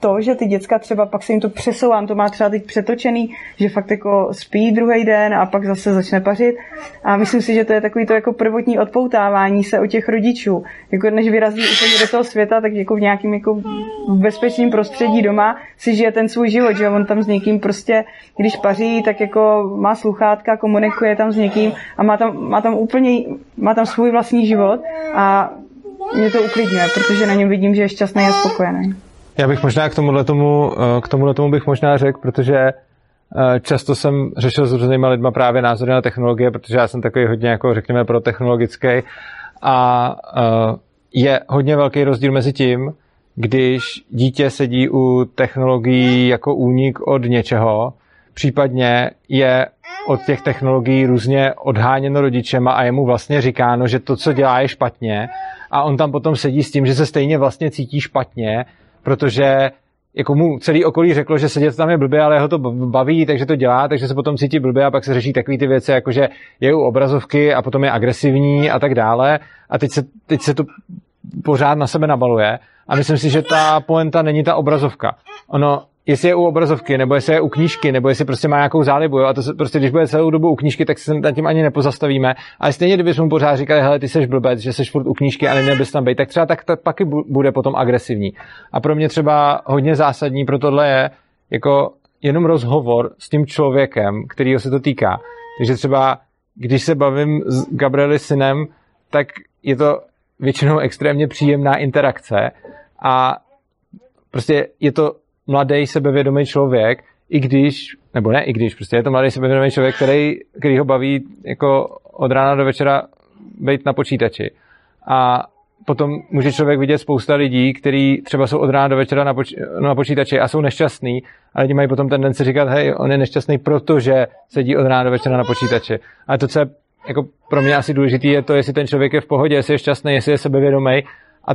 to, 0.00 0.20
že 0.20 0.34
ty 0.34 0.46
děcka 0.46 0.78
třeba 0.78 1.06
pak 1.06 1.22
se 1.22 1.32
jim 1.32 1.40
to 1.40 1.48
přesouvá, 1.48 2.06
to 2.06 2.14
má 2.14 2.28
třeba 2.28 2.50
teď 2.50 2.66
přetočený, 2.66 3.34
že 3.56 3.68
fakt 3.68 3.90
jako 3.90 4.28
spí 4.32 4.72
druhý 4.72 5.04
den 5.04 5.34
a 5.34 5.46
pak 5.46 5.66
zase 5.66 5.92
začne 5.92 6.20
pařit. 6.20 6.56
A 7.04 7.16
myslím 7.16 7.42
si, 7.42 7.54
že 7.54 7.64
to 7.64 7.72
je 7.72 7.80
takový 7.80 8.06
to 8.06 8.12
jako 8.12 8.32
prvotní 8.32 8.78
odpoutávání 8.78 9.64
se 9.64 9.80
o 9.80 9.86
těch 9.86 10.08
rodičů. 10.08 10.64
Jako 10.92 11.10
než 11.10 11.28
vyrazí 11.28 11.60
úplně 11.60 11.98
do 12.00 12.08
toho 12.10 12.24
světa, 12.24 12.60
tak 12.60 12.72
jako 12.72 12.94
v 12.96 13.00
nějakým 13.00 13.34
jako 13.34 13.62
bezpečném 14.08 14.70
prostředí 14.70 15.22
doma 15.22 15.56
si 15.78 15.94
žije 15.94 16.12
ten 16.12 16.28
svůj 16.28 16.50
život, 16.50 16.76
že 16.76 16.88
on 16.88 17.06
tam 17.06 17.22
s 17.22 17.26
někým 17.26 17.60
prostě, 17.60 18.04
když 18.36 18.56
paří, 18.56 19.02
tak 19.02 19.20
jako 19.20 19.72
má 19.76 19.94
sluchátka, 19.94 20.56
komunikuje 20.56 21.16
tam 21.16 21.32
s 21.32 21.36
někým 21.36 21.72
a 21.96 22.02
má 22.02 22.16
tam, 22.16 22.48
má 22.48 22.60
tam 22.60 22.74
úplně, 22.74 23.24
má 23.56 23.74
tam 23.74 23.86
svůj 23.86 24.10
vlastní 24.10 24.46
život 24.46 24.80
a 25.14 25.50
mě 26.16 26.30
to 26.30 26.42
uklidňuje, 26.42 26.86
protože 26.94 27.26
na 27.26 27.34
něm 27.34 27.48
vidím, 27.48 27.74
že 27.74 27.82
je 27.82 27.88
šťastný 27.88 28.22
a 28.22 28.32
spokojený. 28.32 29.05
Já 29.38 29.48
bych 29.48 29.62
možná 29.62 29.88
k 29.88 29.94
tomuhle 29.94 30.24
tomu, 30.24 30.72
eh, 30.72 31.00
k 31.00 31.08
tomuhle 31.08 31.34
tomu 31.34 31.50
bych 31.50 31.66
možná 31.66 31.96
řekl, 31.96 32.20
protože 32.20 32.56
eh, 32.56 33.60
často 33.60 33.94
jsem 33.94 34.30
řešil 34.36 34.66
s 34.66 34.72
různými 34.72 35.06
lidmi 35.06 35.28
právě 35.34 35.62
názory 35.62 35.90
na 35.90 36.02
technologie, 36.02 36.50
protože 36.50 36.76
já 36.76 36.88
jsem 36.88 37.02
takový 37.02 37.26
hodně, 37.26 37.48
jako 37.48 37.74
řekněme, 37.74 38.04
pro 38.04 38.20
technologický 38.20 38.88
a 39.62 40.16
eh, 40.36 40.40
je 41.14 41.40
hodně 41.48 41.76
velký 41.76 42.04
rozdíl 42.04 42.32
mezi 42.32 42.52
tím, 42.52 42.92
když 43.34 44.04
dítě 44.10 44.50
sedí 44.50 44.88
u 44.88 45.24
technologií 45.24 46.28
jako 46.28 46.54
únik 46.54 47.06
od 47.06 47.22
něčeho, 47.24 47.92
případně 48.34 49.10
je 49.28 49.66
od 50.08 50.20
těch 50.26 50.42
technologií 50.42 51.06
různě 51.06 51.54
odháněno 51.54 52.20
rodičema 52.20 52.72
a 52.72 52.82
je 52.82 52.92
mu 52.92 53.04
vlastně 53.04 53.40
říkáno, 53.40 53.86
že 53.86 53.98
to, 53.98 54.16
co 54.16 54.32
dělá, 54.32 54.60
je 54.60 54.68
špatně. 54.68 55.28
A 55.70 55.82
on 55.82 55.96
tam 55.96 56.12
potom 56.12 56.36
sedí 56.36 56.62
s 56.62 56.70
tím, 56.70 56.86
že 56.86 56.94
se 56.94 57.06
stejně 57.06 57.38
vlastně 57.38 57.70
cítí 57.70 58.00
špatně 58.00 58.64
protože 59.06 59.70
jako 60.14 60.34
mu 60.34 60.58
celý 60.58 60.84
okolí 60.84 61.14
řeklo, 61.14 61.38
že 61.38 61.48
sedět 61.48 61.76
tam 61.76 61.90
je 61.90 61.98
blbě, 61.98 62.20
ale 62.20 62.40
ho 62.40 62.48
to 62.48 62.58
baví, 62.90 63.26
takže 63.26 63.46
to 63.46 63.56
dělá, 63.56 63.88
takže 63.88 64.08
se 64.08 64.14
potom 64.14 64.36
cítí 64.36 64.58
blbě 64.58 64.84
a 64.84 64.90
pak 64.90 65.04
se 65.04 65.14
řeší 65.14 65.32
takové 65.32 65.58
ty 65.58 65.66
věci, 65.66 65.92
jako 65.92 66.10
že 66.12 66.28
je 66.60 66.74
u 66.74 66.80
obrazovky 66.80 67.54
a 67.54 67.62
potom 67.62 67.84
je 67.84 67.90
agresivní 67.90 68.70
a 68.70 68.78
tak 68.78 68.94
dále. 68.94 69.38
A 69.70 69.78
teď 69.78 69.90
se, 69.90 70.02
teď 70.26 70.40
se 70.40 70.54
to 70.54 70.64
pořád 71.44 71.78
na 71.78 71.86
sebe 71.86 72.06
nabaluje. 72.06 72.58
A 72.88 72.96
myslím 72.96 73.16
si, 73.16 73.30
že 73.30 73.42
ta 73.42 73.80
poenta 73.80 74.22
není 74.22 74.44
ta 74.44 74.54
obrazovka. 74.54 75.16
Ono, 75.48 75.82
jestli 76.06 76.28
je 76.28 76.34
u 76.34 76.44
obrazovky, 76.44 76.98
nebo 76.98 77.14
jestli 77.14 77.32
je 77.32 77.40
u 77.40 77.48
knížky, 77.48 77.92
nebo 77.92 78.08
jestli 78.08 78.24
prostě 78.24 78.48
má 78.48 78.56
nějakou 78.56 78.82
zálibu. 78.82 79.18
Jo? 79.18 79.26
A 79.26 79.34
to 79.34 79.42
se, 79.42 79.54
prostě, 79.54 79.78
když 79.78 79.90
bude 79.90 80.06
celou 80.06 80.30
dobu 80.30 80.50
u 80.50 80.56
knížky, 80.56 80.84
tak 80.84 80.98
se 80.98 81.14
nad 81.14 81.32
tím 81.32 81.46
ani 81.46 81.62
nepozastavíme. 81.62 82.34
Ale 82.60 82.72
stejně, 82.72 82.94
kdybychom 82.94 83.24
mu 83.24 83.30
pořád 83.30 83.56
říkali, 83.56 83.80
hele, 83.80 83.98
ty 83.98 84.08
jsi 84.08 84.26
blbec, 84.26 84.60
že 84.60 84.72
jsi 84.72 84.84
furt 84.84 85.06
u 85.06 85.12
knížky 85.12 85.48
a 85.48 85.54
neměl 85.54 85.76
bys 85.76 85.92
tam 85.92 86.04
být, 86.04 86.14
tak 86.14 86.28
třeba 86.28 86.46
tak, 86.46 86.64
tak 86.64 86.82
pak 86.82 86.96
bude 87.28 87.52
potom 87.52 87.76
agresivní. 87.76 88.32
A 88.72 88.80
pro 88.80 88.94
mě 88.94 89.08
třeba 89.08 89.60
hodně 89.64 89.94
zásadní 89.94 90.44
pro 90.44 90.58
tohle 90.58 90.88
je 90.88 91.10
jako 91.50 91.92
jenom 92.22 92.44
rozhovor 92.44 93.10
s 93.18 93.28
tím 93.28 93.46
člověkem, 93.46 94.26
kterýho 94.28 94.60
se 94.60 94.70
to 94.70 94.80
týká. 94.80 95.20
Takže 95.58 95.74
třeba, 95.74 96.18
když 96.54 96.82
se 96.82 96.94
bavím 96.94 97.42
s 97.46 97.66
Gabrieli 97.70 98.18
synem, 98.18 98.66
tak 99.10 99.26
je 99.62 99.76
to 99.76 100.00
většinou 100.40 100.78
extrémně 100.78 101.28
příjemná 101.28 101.76
interakce 101.76 102.50
a 103.02 103.36
prostě 104.30 104.68
je 104.80 104.92
to 104.92 105.12
mladý 105.46 105.86
sebevědomý 105.86 106.46
člověk, 106.46 107.04
i 107.30 107.40
když, 107.40 107.96
nebo 108.14 108.32
ne 108.32 108.44
i 108.44 108.52
když, 108.52 108.74
prostě 108.74 108.96
je 108.96 109.02
to 109.02 109.10
mladý 109.10 109.30
sebevědomý 109.30 109.70
člověk, 109.70 109.96
který, 109.96 110.36
který 110.58 110.78
ho 110.78 110.84
baví 110.84 111.24
jako 111.44 111.98
od 112.12 112.32
rána 112.32 112.54
do 112.54 112.64
večera 112.64 113.02
být 113.60 113.86
na 113.86 113.92
počítači. 113.92 114.50
A 115.08 115.46
potom 115.86 116.10
může 116.30 116.52
člověk 116.52 116.80
vidět 116.80 116.98
spousta 116.98 117.34
lidí, 117.34 117.72
kteří 117.72 118.22
třeba 118.24 118.46
jsou 118.46 118.58
od 118.58 118.70
rána 118.70 118.88
do 118.88 118.96
večera 118.96 119.24
na, 119.24 119.34
poč- 119.34 119.80
na 119.80 119.94
počítači 119.94 120.40
a 120.40 120.48
jsou 120.48 120.60
nešťastní, 120.60 121.22
a 121.54 121.62
lidi 121.62 121.74
mají 121.74 121.88
potom 121.88 122.08
tendenci 122.08 122.44
říkat, 122.44 122.68
hej, 122.68 122.94
on 122.98 123.12
je 123.12 123.18
nešťastný, 123.18 123.58
protože 123.58 124.26
sedí 124.48 124.76
od 124.76 124.86
rána 124.86 125.04
do 125.04 125.10
večera 125.10 125.36
na 125.36 125.44
počítači. 125.44 125.98
A 126.28 126.38
to, 126.38 126.48
co 126.48 126.60
je 126.60 126.66
jako 127.08 127.26
pro 127.50 127.62
mě 127.62 127.76
asi 127.76 127.94
důležité, 127.94 128.28
je 128.28 128.42
to, 128.42 128.54
jestli 128.54 128.72
ten 128.72 128.86
člověk 128.86 129.12
je 129.12 129.20
v 129.20 129.26
pohodě, 129.26 129.54
jestli 129.54 129.74
je 129.74 129.78
šťastný, 129.78 130.12
jestli 130.12 130.32
je 130.32 130.38
sebevědomý. 130.38 131.04
A 131.48 131.50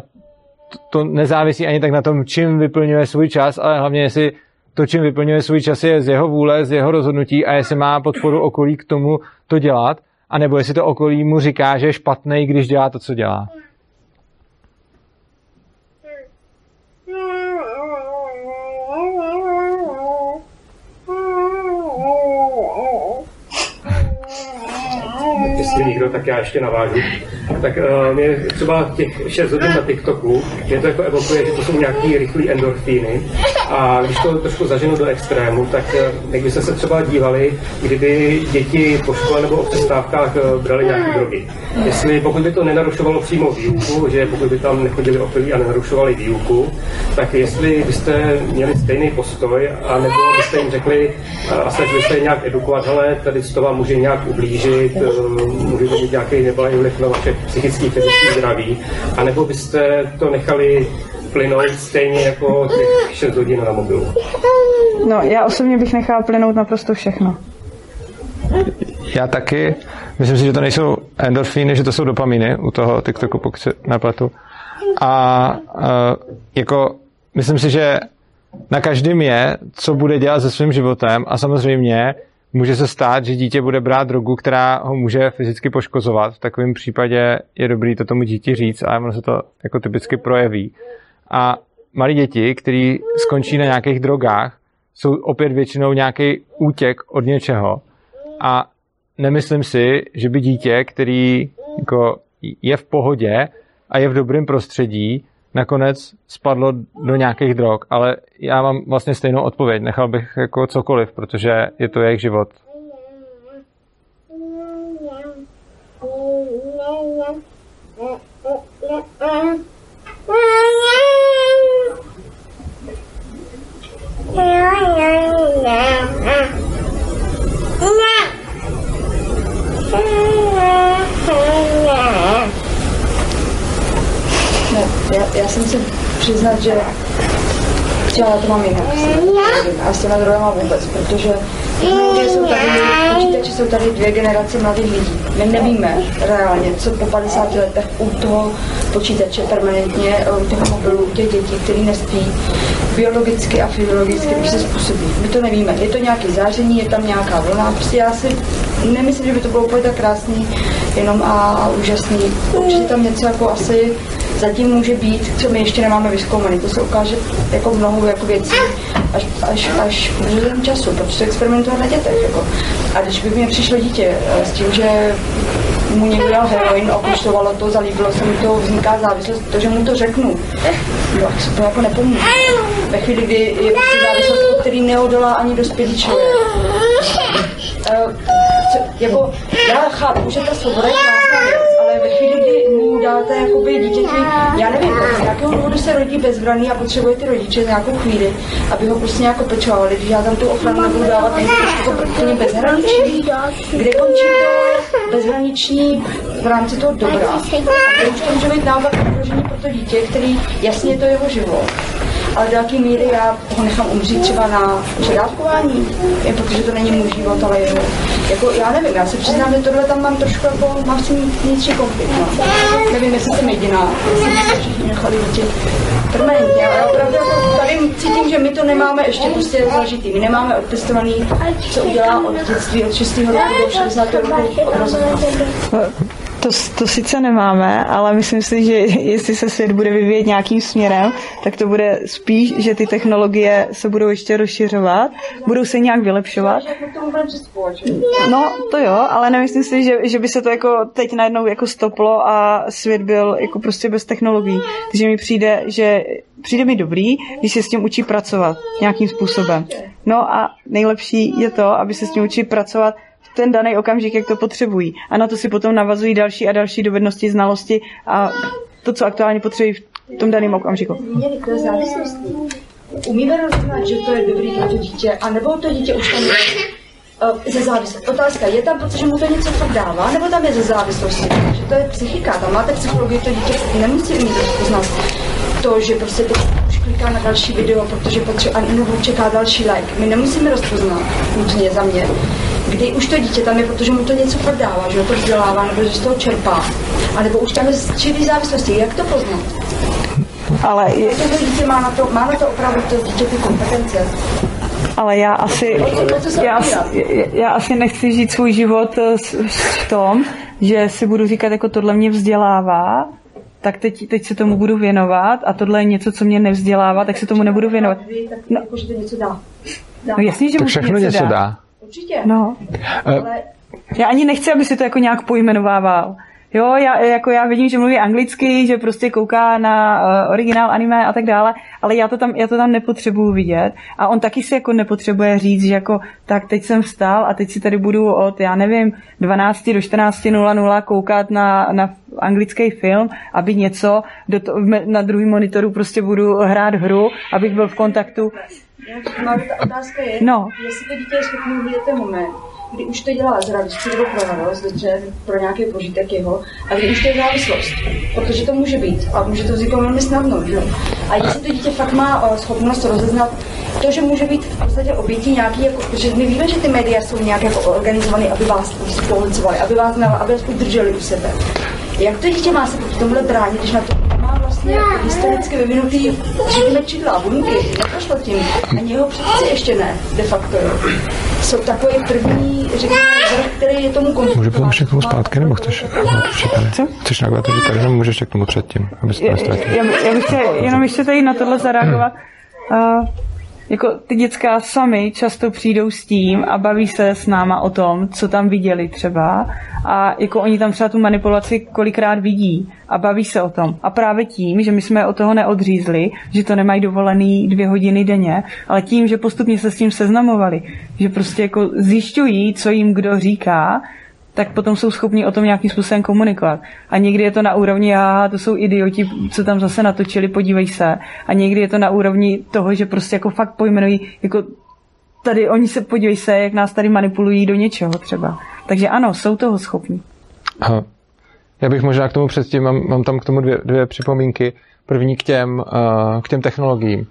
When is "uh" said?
27.77-28.15, 75.75-75.81, 188.05-188.13, 277.33-277.53, 330.01-330.31, 392.71-393.05, 435.59-436.21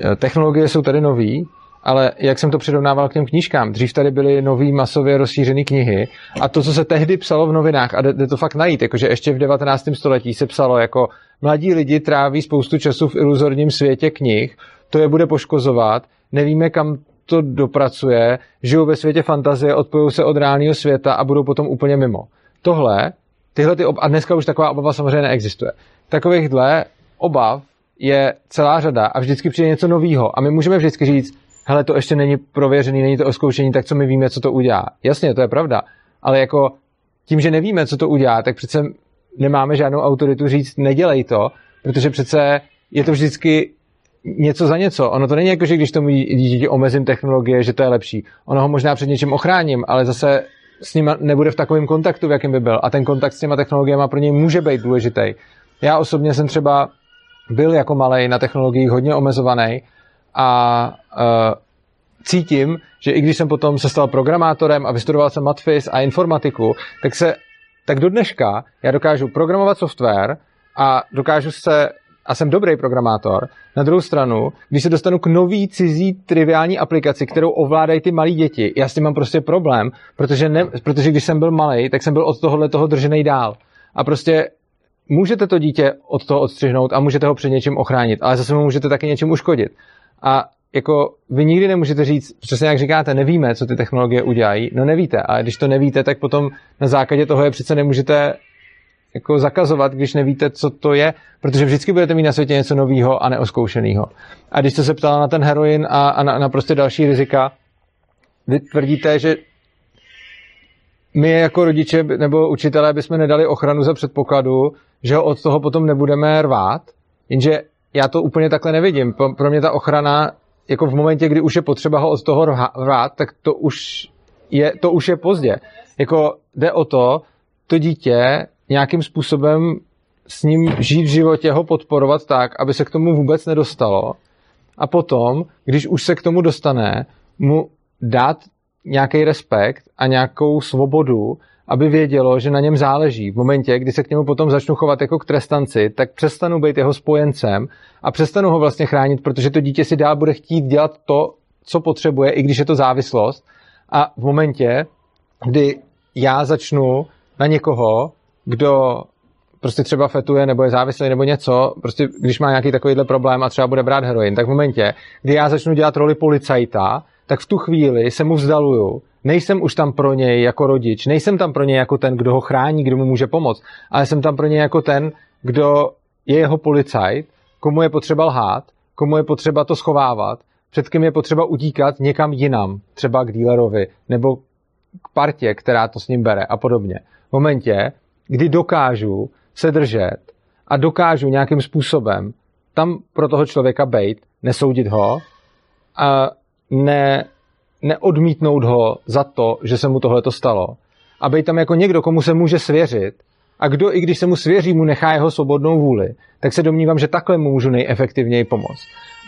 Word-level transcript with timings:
Eh, 0.00 0.16
Technologie 0.16 0.68
jsou 0.68 0.82
tady 0.82 1.00
nový, 1.00 1.48
ale 1.88 2.12
jak 2.18 2.38
jsem 2.38 2.50
to 2.50 2.58
přirovnával 2.58 3.08
k 3.08 3.12
těm 3.12 3.26
knížkám, 3.26 3.72
dřív 3.72 3.92
tady 3.92 4.10
byly 4.10 4.42
nový 4.42 4.72
masově 4.72 5.18
rozšířené 5.18 5.64
knihy 5.64 6.08
a 6.40 6.48
to, 6.48 6.62
co 6.62 6.72
se 6.72 6.84
tehdy 6.84 7.16
psalo 7.16 7.46
v 7.46 7.52
novinách, 7.52 7.94
a 7.94 8.02
jde, 8.02 8.26
to 8.26 8.36
fakt 8.36 8.54
najít, 8.54 8.82
jakože 8.82 9.08
ještě 9.08 9.32
v 9.32 9.38
19. 9.38 9.88
století 9.94 10.34
se 10.34 10.46
psalo 10.46 10.78
jako 10.78 11.08
mladí 11.42 11.74
lidi 11.74 12.00
tráví 12.00 12.42
spoustu 12.42 12.78
času 12.78 13.08
v 13.08 13.16
iluzorním 13.16 13.70
světě 13.70 14.10
knih, 14.10 14.56
to 14.90 14.98
je 14.98 15.08
bude 15.08 15.26
poškozovat, 15.26 16.02
nevíme, 16.32 16.70
kam 16.70 16.98
to 17.26 17.40
dopracuje, 17.40 18.38
žijou 18.62 18.86
ve 18.86 18.96
světě 18.96 19.22
fantazie, 19.22 19.74
odpojují 19.74 20.10
se 20.10 20.24
od 20.24 20.36
reálného 20.36 20.74
světa 20.74 21.12
a 21.14 21.24
budou 21.24 21.44
potom 21.44 21.66
úplně 21.66 21.96
mimo. 21.96 22.24
Tohle, 22.62 23.12
tyhle 23.54 23.76
ty 23.76 23.84
ob- 23.84 23.98
a 24.00 24.08
dneska 24.08 24.34
už 24.34 24.44
taková 24.44 24.70
obava 24.70 24.92
samozřejmě 24.92 25.22
neexistuje. 25.22 25.72
Takovýchhle 26.08 26.84
obav 27.18 27.62
je 27.98 28.34
celá 28.48 28.80
řada 28.80 29.06
a 29.06 29.20
vždycky 29.20 29.50
přijde 29.50 29.68
něco 29.68 29.88
nového. 29.88 30.38
A 30.38 30.40
my 30.40 30.50
můžeme 30.50 30.78
vždycky 30.78 31.04
říct, 31.04 31.47
hele, 31.68 31.84
to 31.84 31.96
ještě 31.96 32.16
není 32.16 32.36
prověřený, 32.36 33.02
není 33.02 33.16
to 33.16 33.26
oskoušení, 33.26 33.72
tak 33.72 33.84
co 33.84 33.94
my 33.94 34.06
víme, 34.06 34.30
co 34.30 34.40
to 34.40 34.52
udělá. 34.52 34.84
Jasně, 35.02 35.34
to 35.34 35.40
je 35.40 35.48
pravda. 35.48 35.82
Ale 36.22 36.40
jako 36.40 36.70
tím, 37.24 37.40
že 37.40 37.50
nevíme, 37.50 37.86
co 37.86 37.96
to 37.96 38.08
udělá, 38.08 38.42
tak 38.42 38.56
přece 38.56 38.82
nemáme 39.38 39.76
žádnou 39.76 40.00
autoritu 40.00 40.48
říct, 40.48 40.76
nedělej 40.76 41.24
to, 41.24 41.48
protože 41.82 42.10
přece 42.10 42.60
je 42.90 43.04
to 43.04 43.12
vždycky 43.12 43.70
něco 44.24 44.66
za 44.66 44.76
něco. 44.76 45.10
Ono 45.10 45.28
to 45.28 45.36
není 45.36 45.48
jako, 45.48 45.64
že 45.64 45.76
když 45.76 45.90
tomu 45.92 46.08
dítěti 46.08 46.68
omezím 46.68 47.04
technologie, 47.04 47.62
že 47.62 47.72
to 47.72 47.82
je 47.82 47.88
lepší. 47.88 48.24
Ono 48.46 48.60
ho 48.60 48.68
možná 48.68 48.94
před 48.94 49.08
něčím 49.08 49.32
ochráním, 49.32 49.84
ale 49.88 50.04
zase 50.04 50.44
s 50.82 50.94
ním 50.94 51.10
nebude 51.20 51.50
v 51.50 51.56
takovém 51.56 51.86
kontaktu, 51.86 52.28
v 52.28 52.30
jakém 52.30 52.52
by 52.52 52.60
byl. 52.60 52.80
A 52.82 52.90
ten 52.90 53.04
kontakt 53.04 53.32
s 53.32 53.40
těma 53.40 53.56
technologiemi 53.56 54.02
pro 54.10 54.18
něj 54.18 54.32
může 54.32 54.60
být 54.60 54.80
důležitý. 54.80 55.34
Já 55.82 55.98
osobně 55.98 56.34
jsem 56.34 56.46
třeba 56.46 56.88
byl 57.50 57.72
jako 57.72 57.94
malej 57.94 58.28
na 58.28 58.38
technologiích 58.38 58.90
hodně 58.90 59.14
omezovaný 59.14 59.82
a 60.34 60.88
uh, 61.16 61.24
cítím, 62.24 62.78
že 63.00 63.12
i 63.12 63.20
když 63.20 63.36
jsem 63.36 63.48
potom 63.48 63.78
se 63.78 63.88
stal 63.88 64.08
programátorem 64.08 64.86
a 64.86 64.92
vystudoval 64.92 65.30
jsem 65.30 65.44
matfis 65.44 65.88
a 65.92 66.00
informatiku, 66.00 66.74
tak 67.02 67.14
se 67.14 67.34
tak 67.86 68.00
do 68.00 68.10
dneška 68.10 68.64
já 68.82 68.90
dokážu 68.90 69.28
programovat 69.28 69.78
software 69.78 70.36
a 70.76 71.02
dokážu 71.12 71.50
se 71.50 71.88
a 72.26 72.34
jsem 72.34 72.50
dobrý 72.50 72.76
programátor. 72.76 73.48
Na 73.76 73.82
druhou 73.82 74.00
stranu, 74.00 74.52
když 74.68 74.82
se 74.82 74.88
dostanu 74.88 75.18
k 75.18 75.26
nový 75.26 75.68
cizí 75.68 76.14
triviální 76.14 76.78
aplikaci, 76.78 77.26
kterou 77.26 77.50
ovládají 77.50 78.00
ty 78.00 78.12
malí 78.12 78.34
děti, 78.34 78.72
já 78.76 78.88
s 78.88 78.94
tím 78.94 79.04
mám 79.04 79.14
prostě 79.14 79.40
problém, 79.40 79.90
protože, 80.16 80.48
ne, 80.48 80.64
protože 80.84 81.10
když 81.10 81.24
jsem 81.24 81.38
byl 81.38 81.50
malý, 81.50 81.90
tak 81.90 82.02
jsem 82.02 82.14
byl 82.14 82.24
od 82.24 82.40
tohohle 82.40 82.68
toho 82.68 82.86
držený 82.86 83.24
dál. 83.24 83.56
A 83.94 84.04
prostě 84.04 84.50
můžete 85.08 85.46
to 85.46 85.58
dítě 85.58 85.92
od 86.08 86.26
toho 86.26 86.40
odstřihnout 86.40 86.92
a 86.92 87.00
můžete 87.00 87.26
ho 87.26 87.34
před 87.34 87.48
něčím 87.48 87.78
ochránit, 87.78 88.18
ale 88.22 88.36
zase 88.36 88.54
mu 88.54 88.62
můžete 88.62 88.88
taky 88.88 89.06
něčím 89.06 89.30
uškodit. 89.30 89.68
A 90.22 90.48
jako 90.72 91.14
vy 91.30 91.44
nikdy 91.44 91.68
nemůžete 91.68 92.04
říct, 92.04 92.32
přesně 92.40 92.68
jak 92.68 92.78
říkáte, 92.78 93.14
nevíme, 93.14 93.54
co 93.54 93.66
ty 93.66 93.76
technologie 93.76 94.22
udělají. 94.22 94.70
No 94.74 94.84
nevíte, 94.84 95.22
ale 95.22 95.42
když 95.42 95.56
to 95.56 95.68
nevíte, 95.68 96.04
tak 96.04 96.18
potom 96.18 96.50
na 96.80 96.86
základě 96.88 97.26
toho 97.26 97.44
je 97.44 97.50
přece 97.50 97.74
nemůžete 97.74 98.34
jako 99.14 99.38
zakazovat, 99.38 99.92
když 99.92 100.14
nevíte, 100.14 100.50
co 100.50 100.70
to 100.70 100.92
je, 100.94 101.14
protože 101.40 101.64
vždycky 101.64 101.92
budete 101.92 102.14
mít 102.14 102.22
na 102.22 102.32
světě 102.32 102.54
něco 102.54 102.74
nového 102.74 103.22
a 103.22 103.28
neoskoušeného. 103.28 104.06
A 104.52 104.60
když 104.60 104.72
jste 104.72 104.82
se 104.82 104.94
ptala 104.94 105.20
na 105.20 105.28
ten 105.28 105.44
heroin 105.44 105.86
a, 105.90 106.08
a 106.08 106.22
na, 106.22 106.38
na 106.38 106.48
prostě 106.48 106.74
další 106.74 107.06
rizika, 107.06 107.52
vy 108.46 108.60
tvrdíte, 108.60 109.18
že 109.18 109.36
my 111.14 111.30
jako 111.30 111.64
rodiče 111.64 112.02
nebo 112.02 112.48
učitelé 112.48 112.92
bychom 112.92 113.18
nedali 113.18 113.46
ochranu 113.46 113.82
za 113.82 113.94
předpokladu, 113.94 114.72
že 115.02 115.16
ho 115.16 115.24
od 115.24 115.42
toho 115.42 115.60
potom 115.60 115.86
nebudeme 115.86 116.42
rvát, 116.42 116.82
jenže 117.28 117.62
já 117.98 118.08
to 118.08 118.22
úplně 118.22 118.50
takhle 118.50 118.72
nevidím. 118.72 119.12
Pro, 119.36 119.50
mě 119.50 119.60
ta 119.60 119.72
ochrana, 119.72 120.30
jako 120.68 120.86
v 120.86 120.94
momentě, 120.94 121.28
kdy 121.28 121.40
už 121.40 121.56
je 121.56 121.62
potřeba 121.62 121.98
ho 121.98 122.10
od 122.10 122.22
toho 122.22 122.44
rvát, 122.84 123.12
tak 123.16 123.28
to 123.42 123.54
už 123.54 124.08
je, 124.50 124.72
to 124.80 124.92
už 124.92 125.08
je 125.08 125.16
pozdě. 125.16 125.56
Jako 125.98 126.36
jde 126.54 126.72
o 126.72 126.84
to, 126.84 127.22
to 127.66 127.78
dítě 127.78 128.46
nějakým 128.68 129.02
způsobem 129.02 129.78
s 130.26 130.42
ním 130.42 130.72
žít 130.78 131.02
v 131.02 131.06
životě, 131.06 131.52
ho 131.52 131.64
podporovat 131.64 132.26
tak, 132.26 132.60
aby 132.60 132.74
se 132.74 132.84
k 132.84 132.90
tomu 132.90 133.16
vůbec 133.16 133.46
nedostalo. 133.46 134.12
A 134.78 134.86
potom, 134.86 135.44
když 135.64 135.86
už 135.86 136.02
se 136.02 136.14
k 136.14 136.22
tomu 136.22 136.40
dostane, 136.40 137.06
mu 137.38 137.70
dát 138.00 138.36
nějaký 138.84 139.24
respekt 139.24 139.84
a 139.98 140.06
nějakou 140.06 140.60
svobodu, 140.60 141.38
aby 141.68 141.88
vědělo, 141.88 142.38
že 142.38 142.50
na 142.50 142.60
něm 142.60 142.76
záleží. 142.76 143.30
V 143.30 143.36
momentě, 143.36 143.78
kdy 143.78 143.92
se 143.92 144.02
k 144.02 144.10
němu 144.10 144.24
potom 144.24 144.50
začnu 144.50 144.74
chovat 144.74 145.00
jako 145.00 145.18
k 145.18 145.24
trestanci, 145.24 145.90
tak 145.90 146.12
přestanu 146.12 146.60
být 146.60 146.78
jeho 146.78 146.94
spojencem 146.94 147.66
a 148.02 148.10
přestanu 148.10 148.50
ho 148.50 148.58
vlastně 148.58 148.86
chránit, 148.86 149.22
protože 149.22 149.50
to 149.50 149.60
dítě 149.60 149.84
si 149.84 149.96
dál 149.96 150.16
bude 150.16 150.32
chtít 150.32 150.64
dělat 150.64 150.98
to, 151.04 151.34
co 151.64 151.80
potřebuje, 151.80 152.30
i 152.30 152.42
když 152.42 152.58
je 152.58 152.64
to 152.64 152.74
závislost. 152.74 153.44
A 153.92 154.12
v 154.16 154.24
momentě, 154.24 154.86
kdy 155.46 155.78
já 156.14 156.44
začnu 156.44 157.06
na 157.38 157.46
někoho, 157.46 158.12
kdo 158.44 159.02
prostě 159.60 159.82
třeba 159.82 160.08
fetuje 160.08 160.46
nebo 160.46 160.62
je 160.64 160.70
závislý 160.70 161.08
nebo 161.08 161.24
něco, 161.24 161.74
prostě 161.82 162.08
když 162.20 162.40
má 162.40 162.50
nějaký 162.50 162.72
takovýhle 162.72 163.04
problém 163.04 163.42
a 163.42 163.48
třeba 163.48 163.66
bude 163.66 163.82
brát 163.82 164.04
heroin, 164.04 164.34
tak 164.34 164.46
v 164.46 164.48
momentě, 164.48 164.94
kdy 165.22 165.34
já 165.34 165.48
začnu 165.48 165.74
dělat 165.74 165.96
roli 165.96 166.14
policajta, 166.14 167.04
tak 167.26 167.40
v 167.40 167.46
tu 167.46 167.56
chvíli 167.56 168.10
se 168.10 168.24
mu 168.24 168.34
vzdaluju. 168.34 169.02
Nejsem 169.24 169.62
už 169.62 169.74
tam 169.74 169.92
pro 169.92 170.14
něj 170.14 170.42
jako 170.42 170.66
rodič, 170.66 171.06
nejsem 171.06 171.38
tam 171.38 171.52
pro 171.52 171.64
něj 171.64 171.76
jako 171.76 171.98
ten, 171.98 172.16
kdo 172.16 172.32
ho 172.32 172.40
chrání, 172.40 172.84
kdo 172.84 172.96
mu 172.96 173.04
může 173.04 173.26
pomoct, 173.26 173.62
ale 173.90 174.06
jsem 174.06 174.22
tam 174.22 174.36
pro 174.36 174.46
něj 174.46 174.58
jako 174.58 174.82
ten, 174.82 175.12
kdo 175.42 175.90
je 176.26 176.38
jeho 176.38 176.58
policajt, 176.58 177.26
komu 177.60 177.82
je 177.82 177.88
potřeba 177.88 178.24
lhát, 178.24 178.64
komu 178.94 179.16
je 179.16 179.22
potřeba 179.22 179.64
to 179.64 179.76
schovávat, 179.76 180.38
před 180.70 180.88
kým 180.88 181.04
je 181.04 181.12
potřeba 181.12 181.44
utíkat 181.44 182.00
někam 182.00 182.32
jinam, 182.32 182.80
třeba 182.94 183.24
k 183.24 183.32
dílerovi, 183.32 183.86
nebo 184.08 184.36
k 184.36 185.08
partě, 185.14 185.54
která 185.54 185.88
to 185.88 186.00
s 186.00 186.08
ním 186.08 186.22
bere 186.22 186.44
a 186.44 186.56
podobně. 186.56 187.00
V 187.28 187.32
momentě, 187.32 187.92
kdy 188.26 188.48
dokážu 188.48 189.30
se 189.54 189.72
držet 189.72 190.18
a 190.68 190.76
dokážu 190.76 191.28
nějakým 191.28 191.60
způsobem 191.60 192.32
tam 192.74 192.98
pro 193.12 193.28
toho 193.28 193.46
člověka 193.46 193.86
bejt, 193.86 194.18
nesoudit 194.42 194.86
ho 194.86 195.18
a 195.96 196.30
ne, 196.70 197.24
neodmítnout 197.82 198.64
ho 198.64 198.96
za 199.06 199.24
to, 199.24 199.58
že 199.62 199.78
se 199.78 199.88
mu 199.88 200.00
tohle 200.00 200.22
to 200.22 200.30
stalo. 200.30 200.66
A 201.20 201.28
být 201.28 201.46
tam 201.46 201.58
jako 201.58 201.74
někdo, 201.74 202.02
komu 202.02 202.22
se 202.22 202.34
může 202.34 202.58
svěřit 202.58 203.14
a 203.60 203.68
kdo, 203.68 203.96
i 203.96 204.00
když 204.00 204.18
se 204.18 204.26
mu 204.26 204.36
svěří, 204.36 204.74
mu 204.74 204.84
nechá 204.84 205.12
jeho 205.12 205.30
svobodnou 205.30 205.80
vůli, 205.80 206.14
tak 206.40 206.52
se 206.52 206.62
domnívám, 206.62 206.98
že 206.98 207.08
takhle 207.08 207.38
mu 207.38 207.50
můžu 207.50 207.70
nejefektivněji 207.70 208.44
pomoct. 208.44 208.82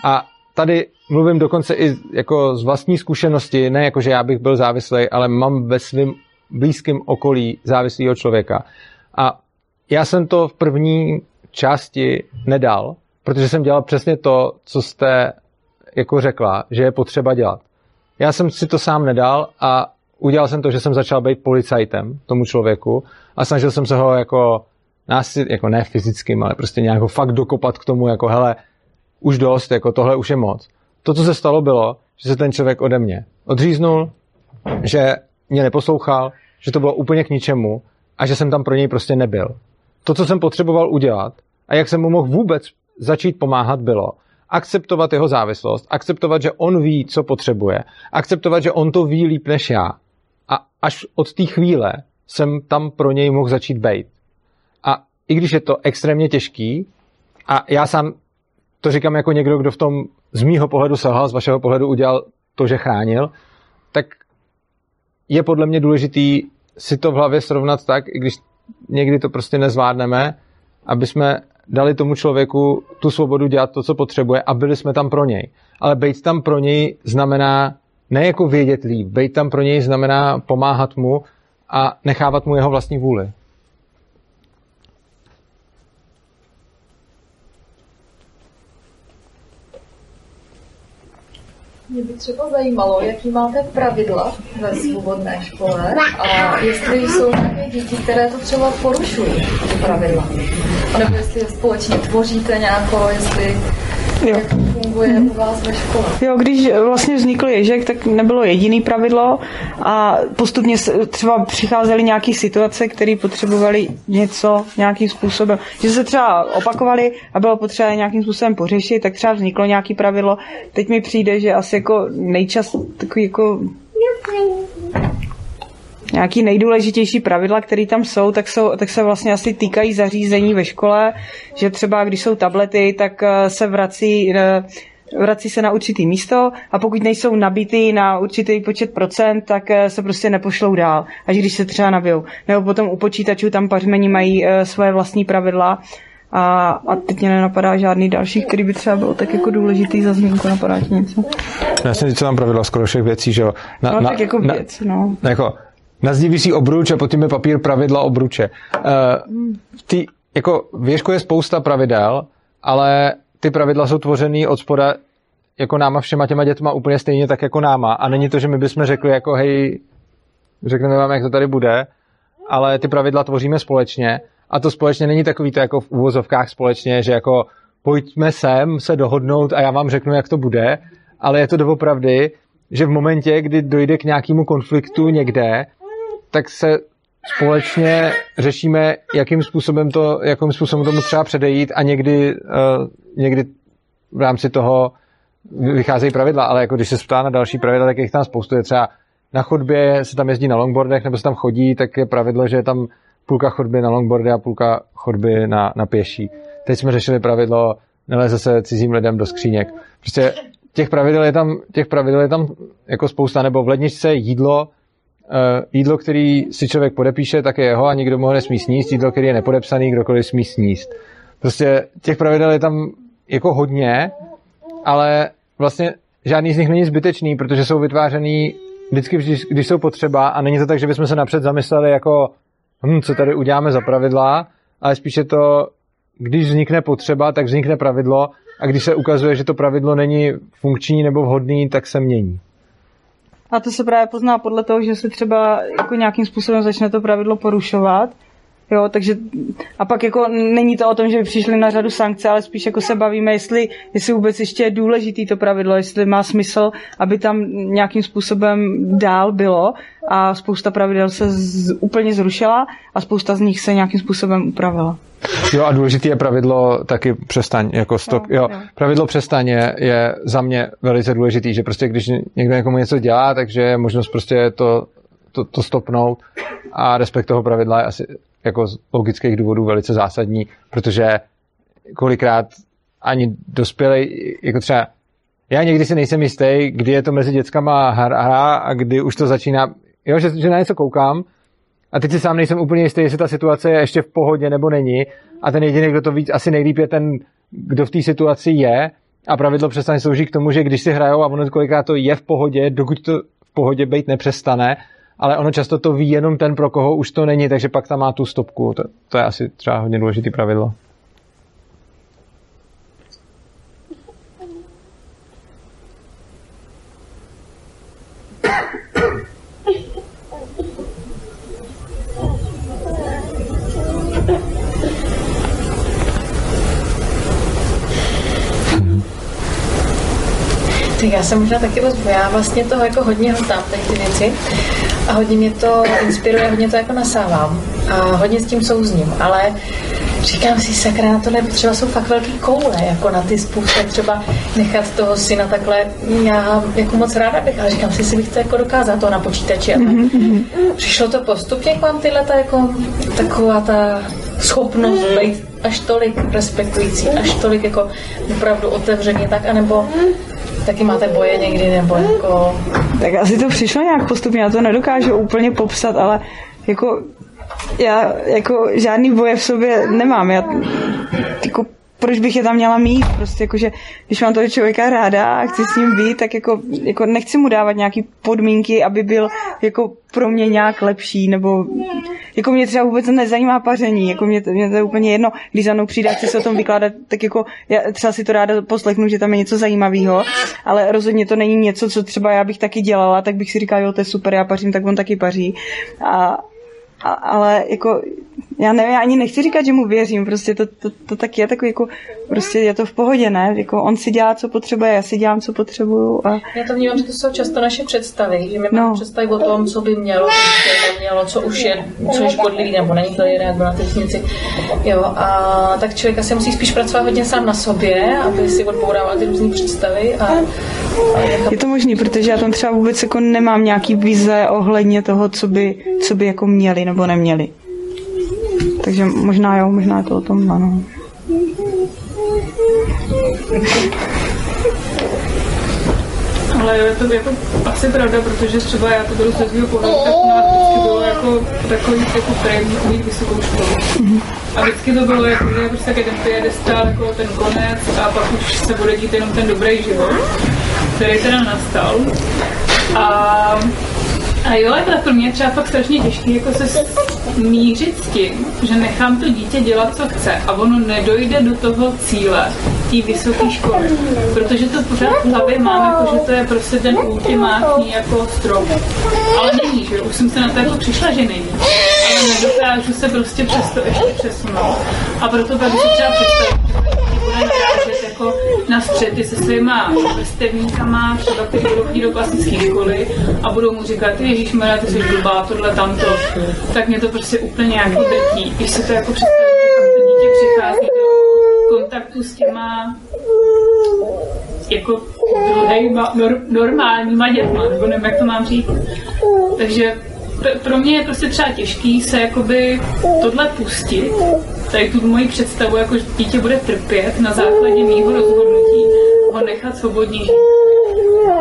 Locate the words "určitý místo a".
135.72-136.78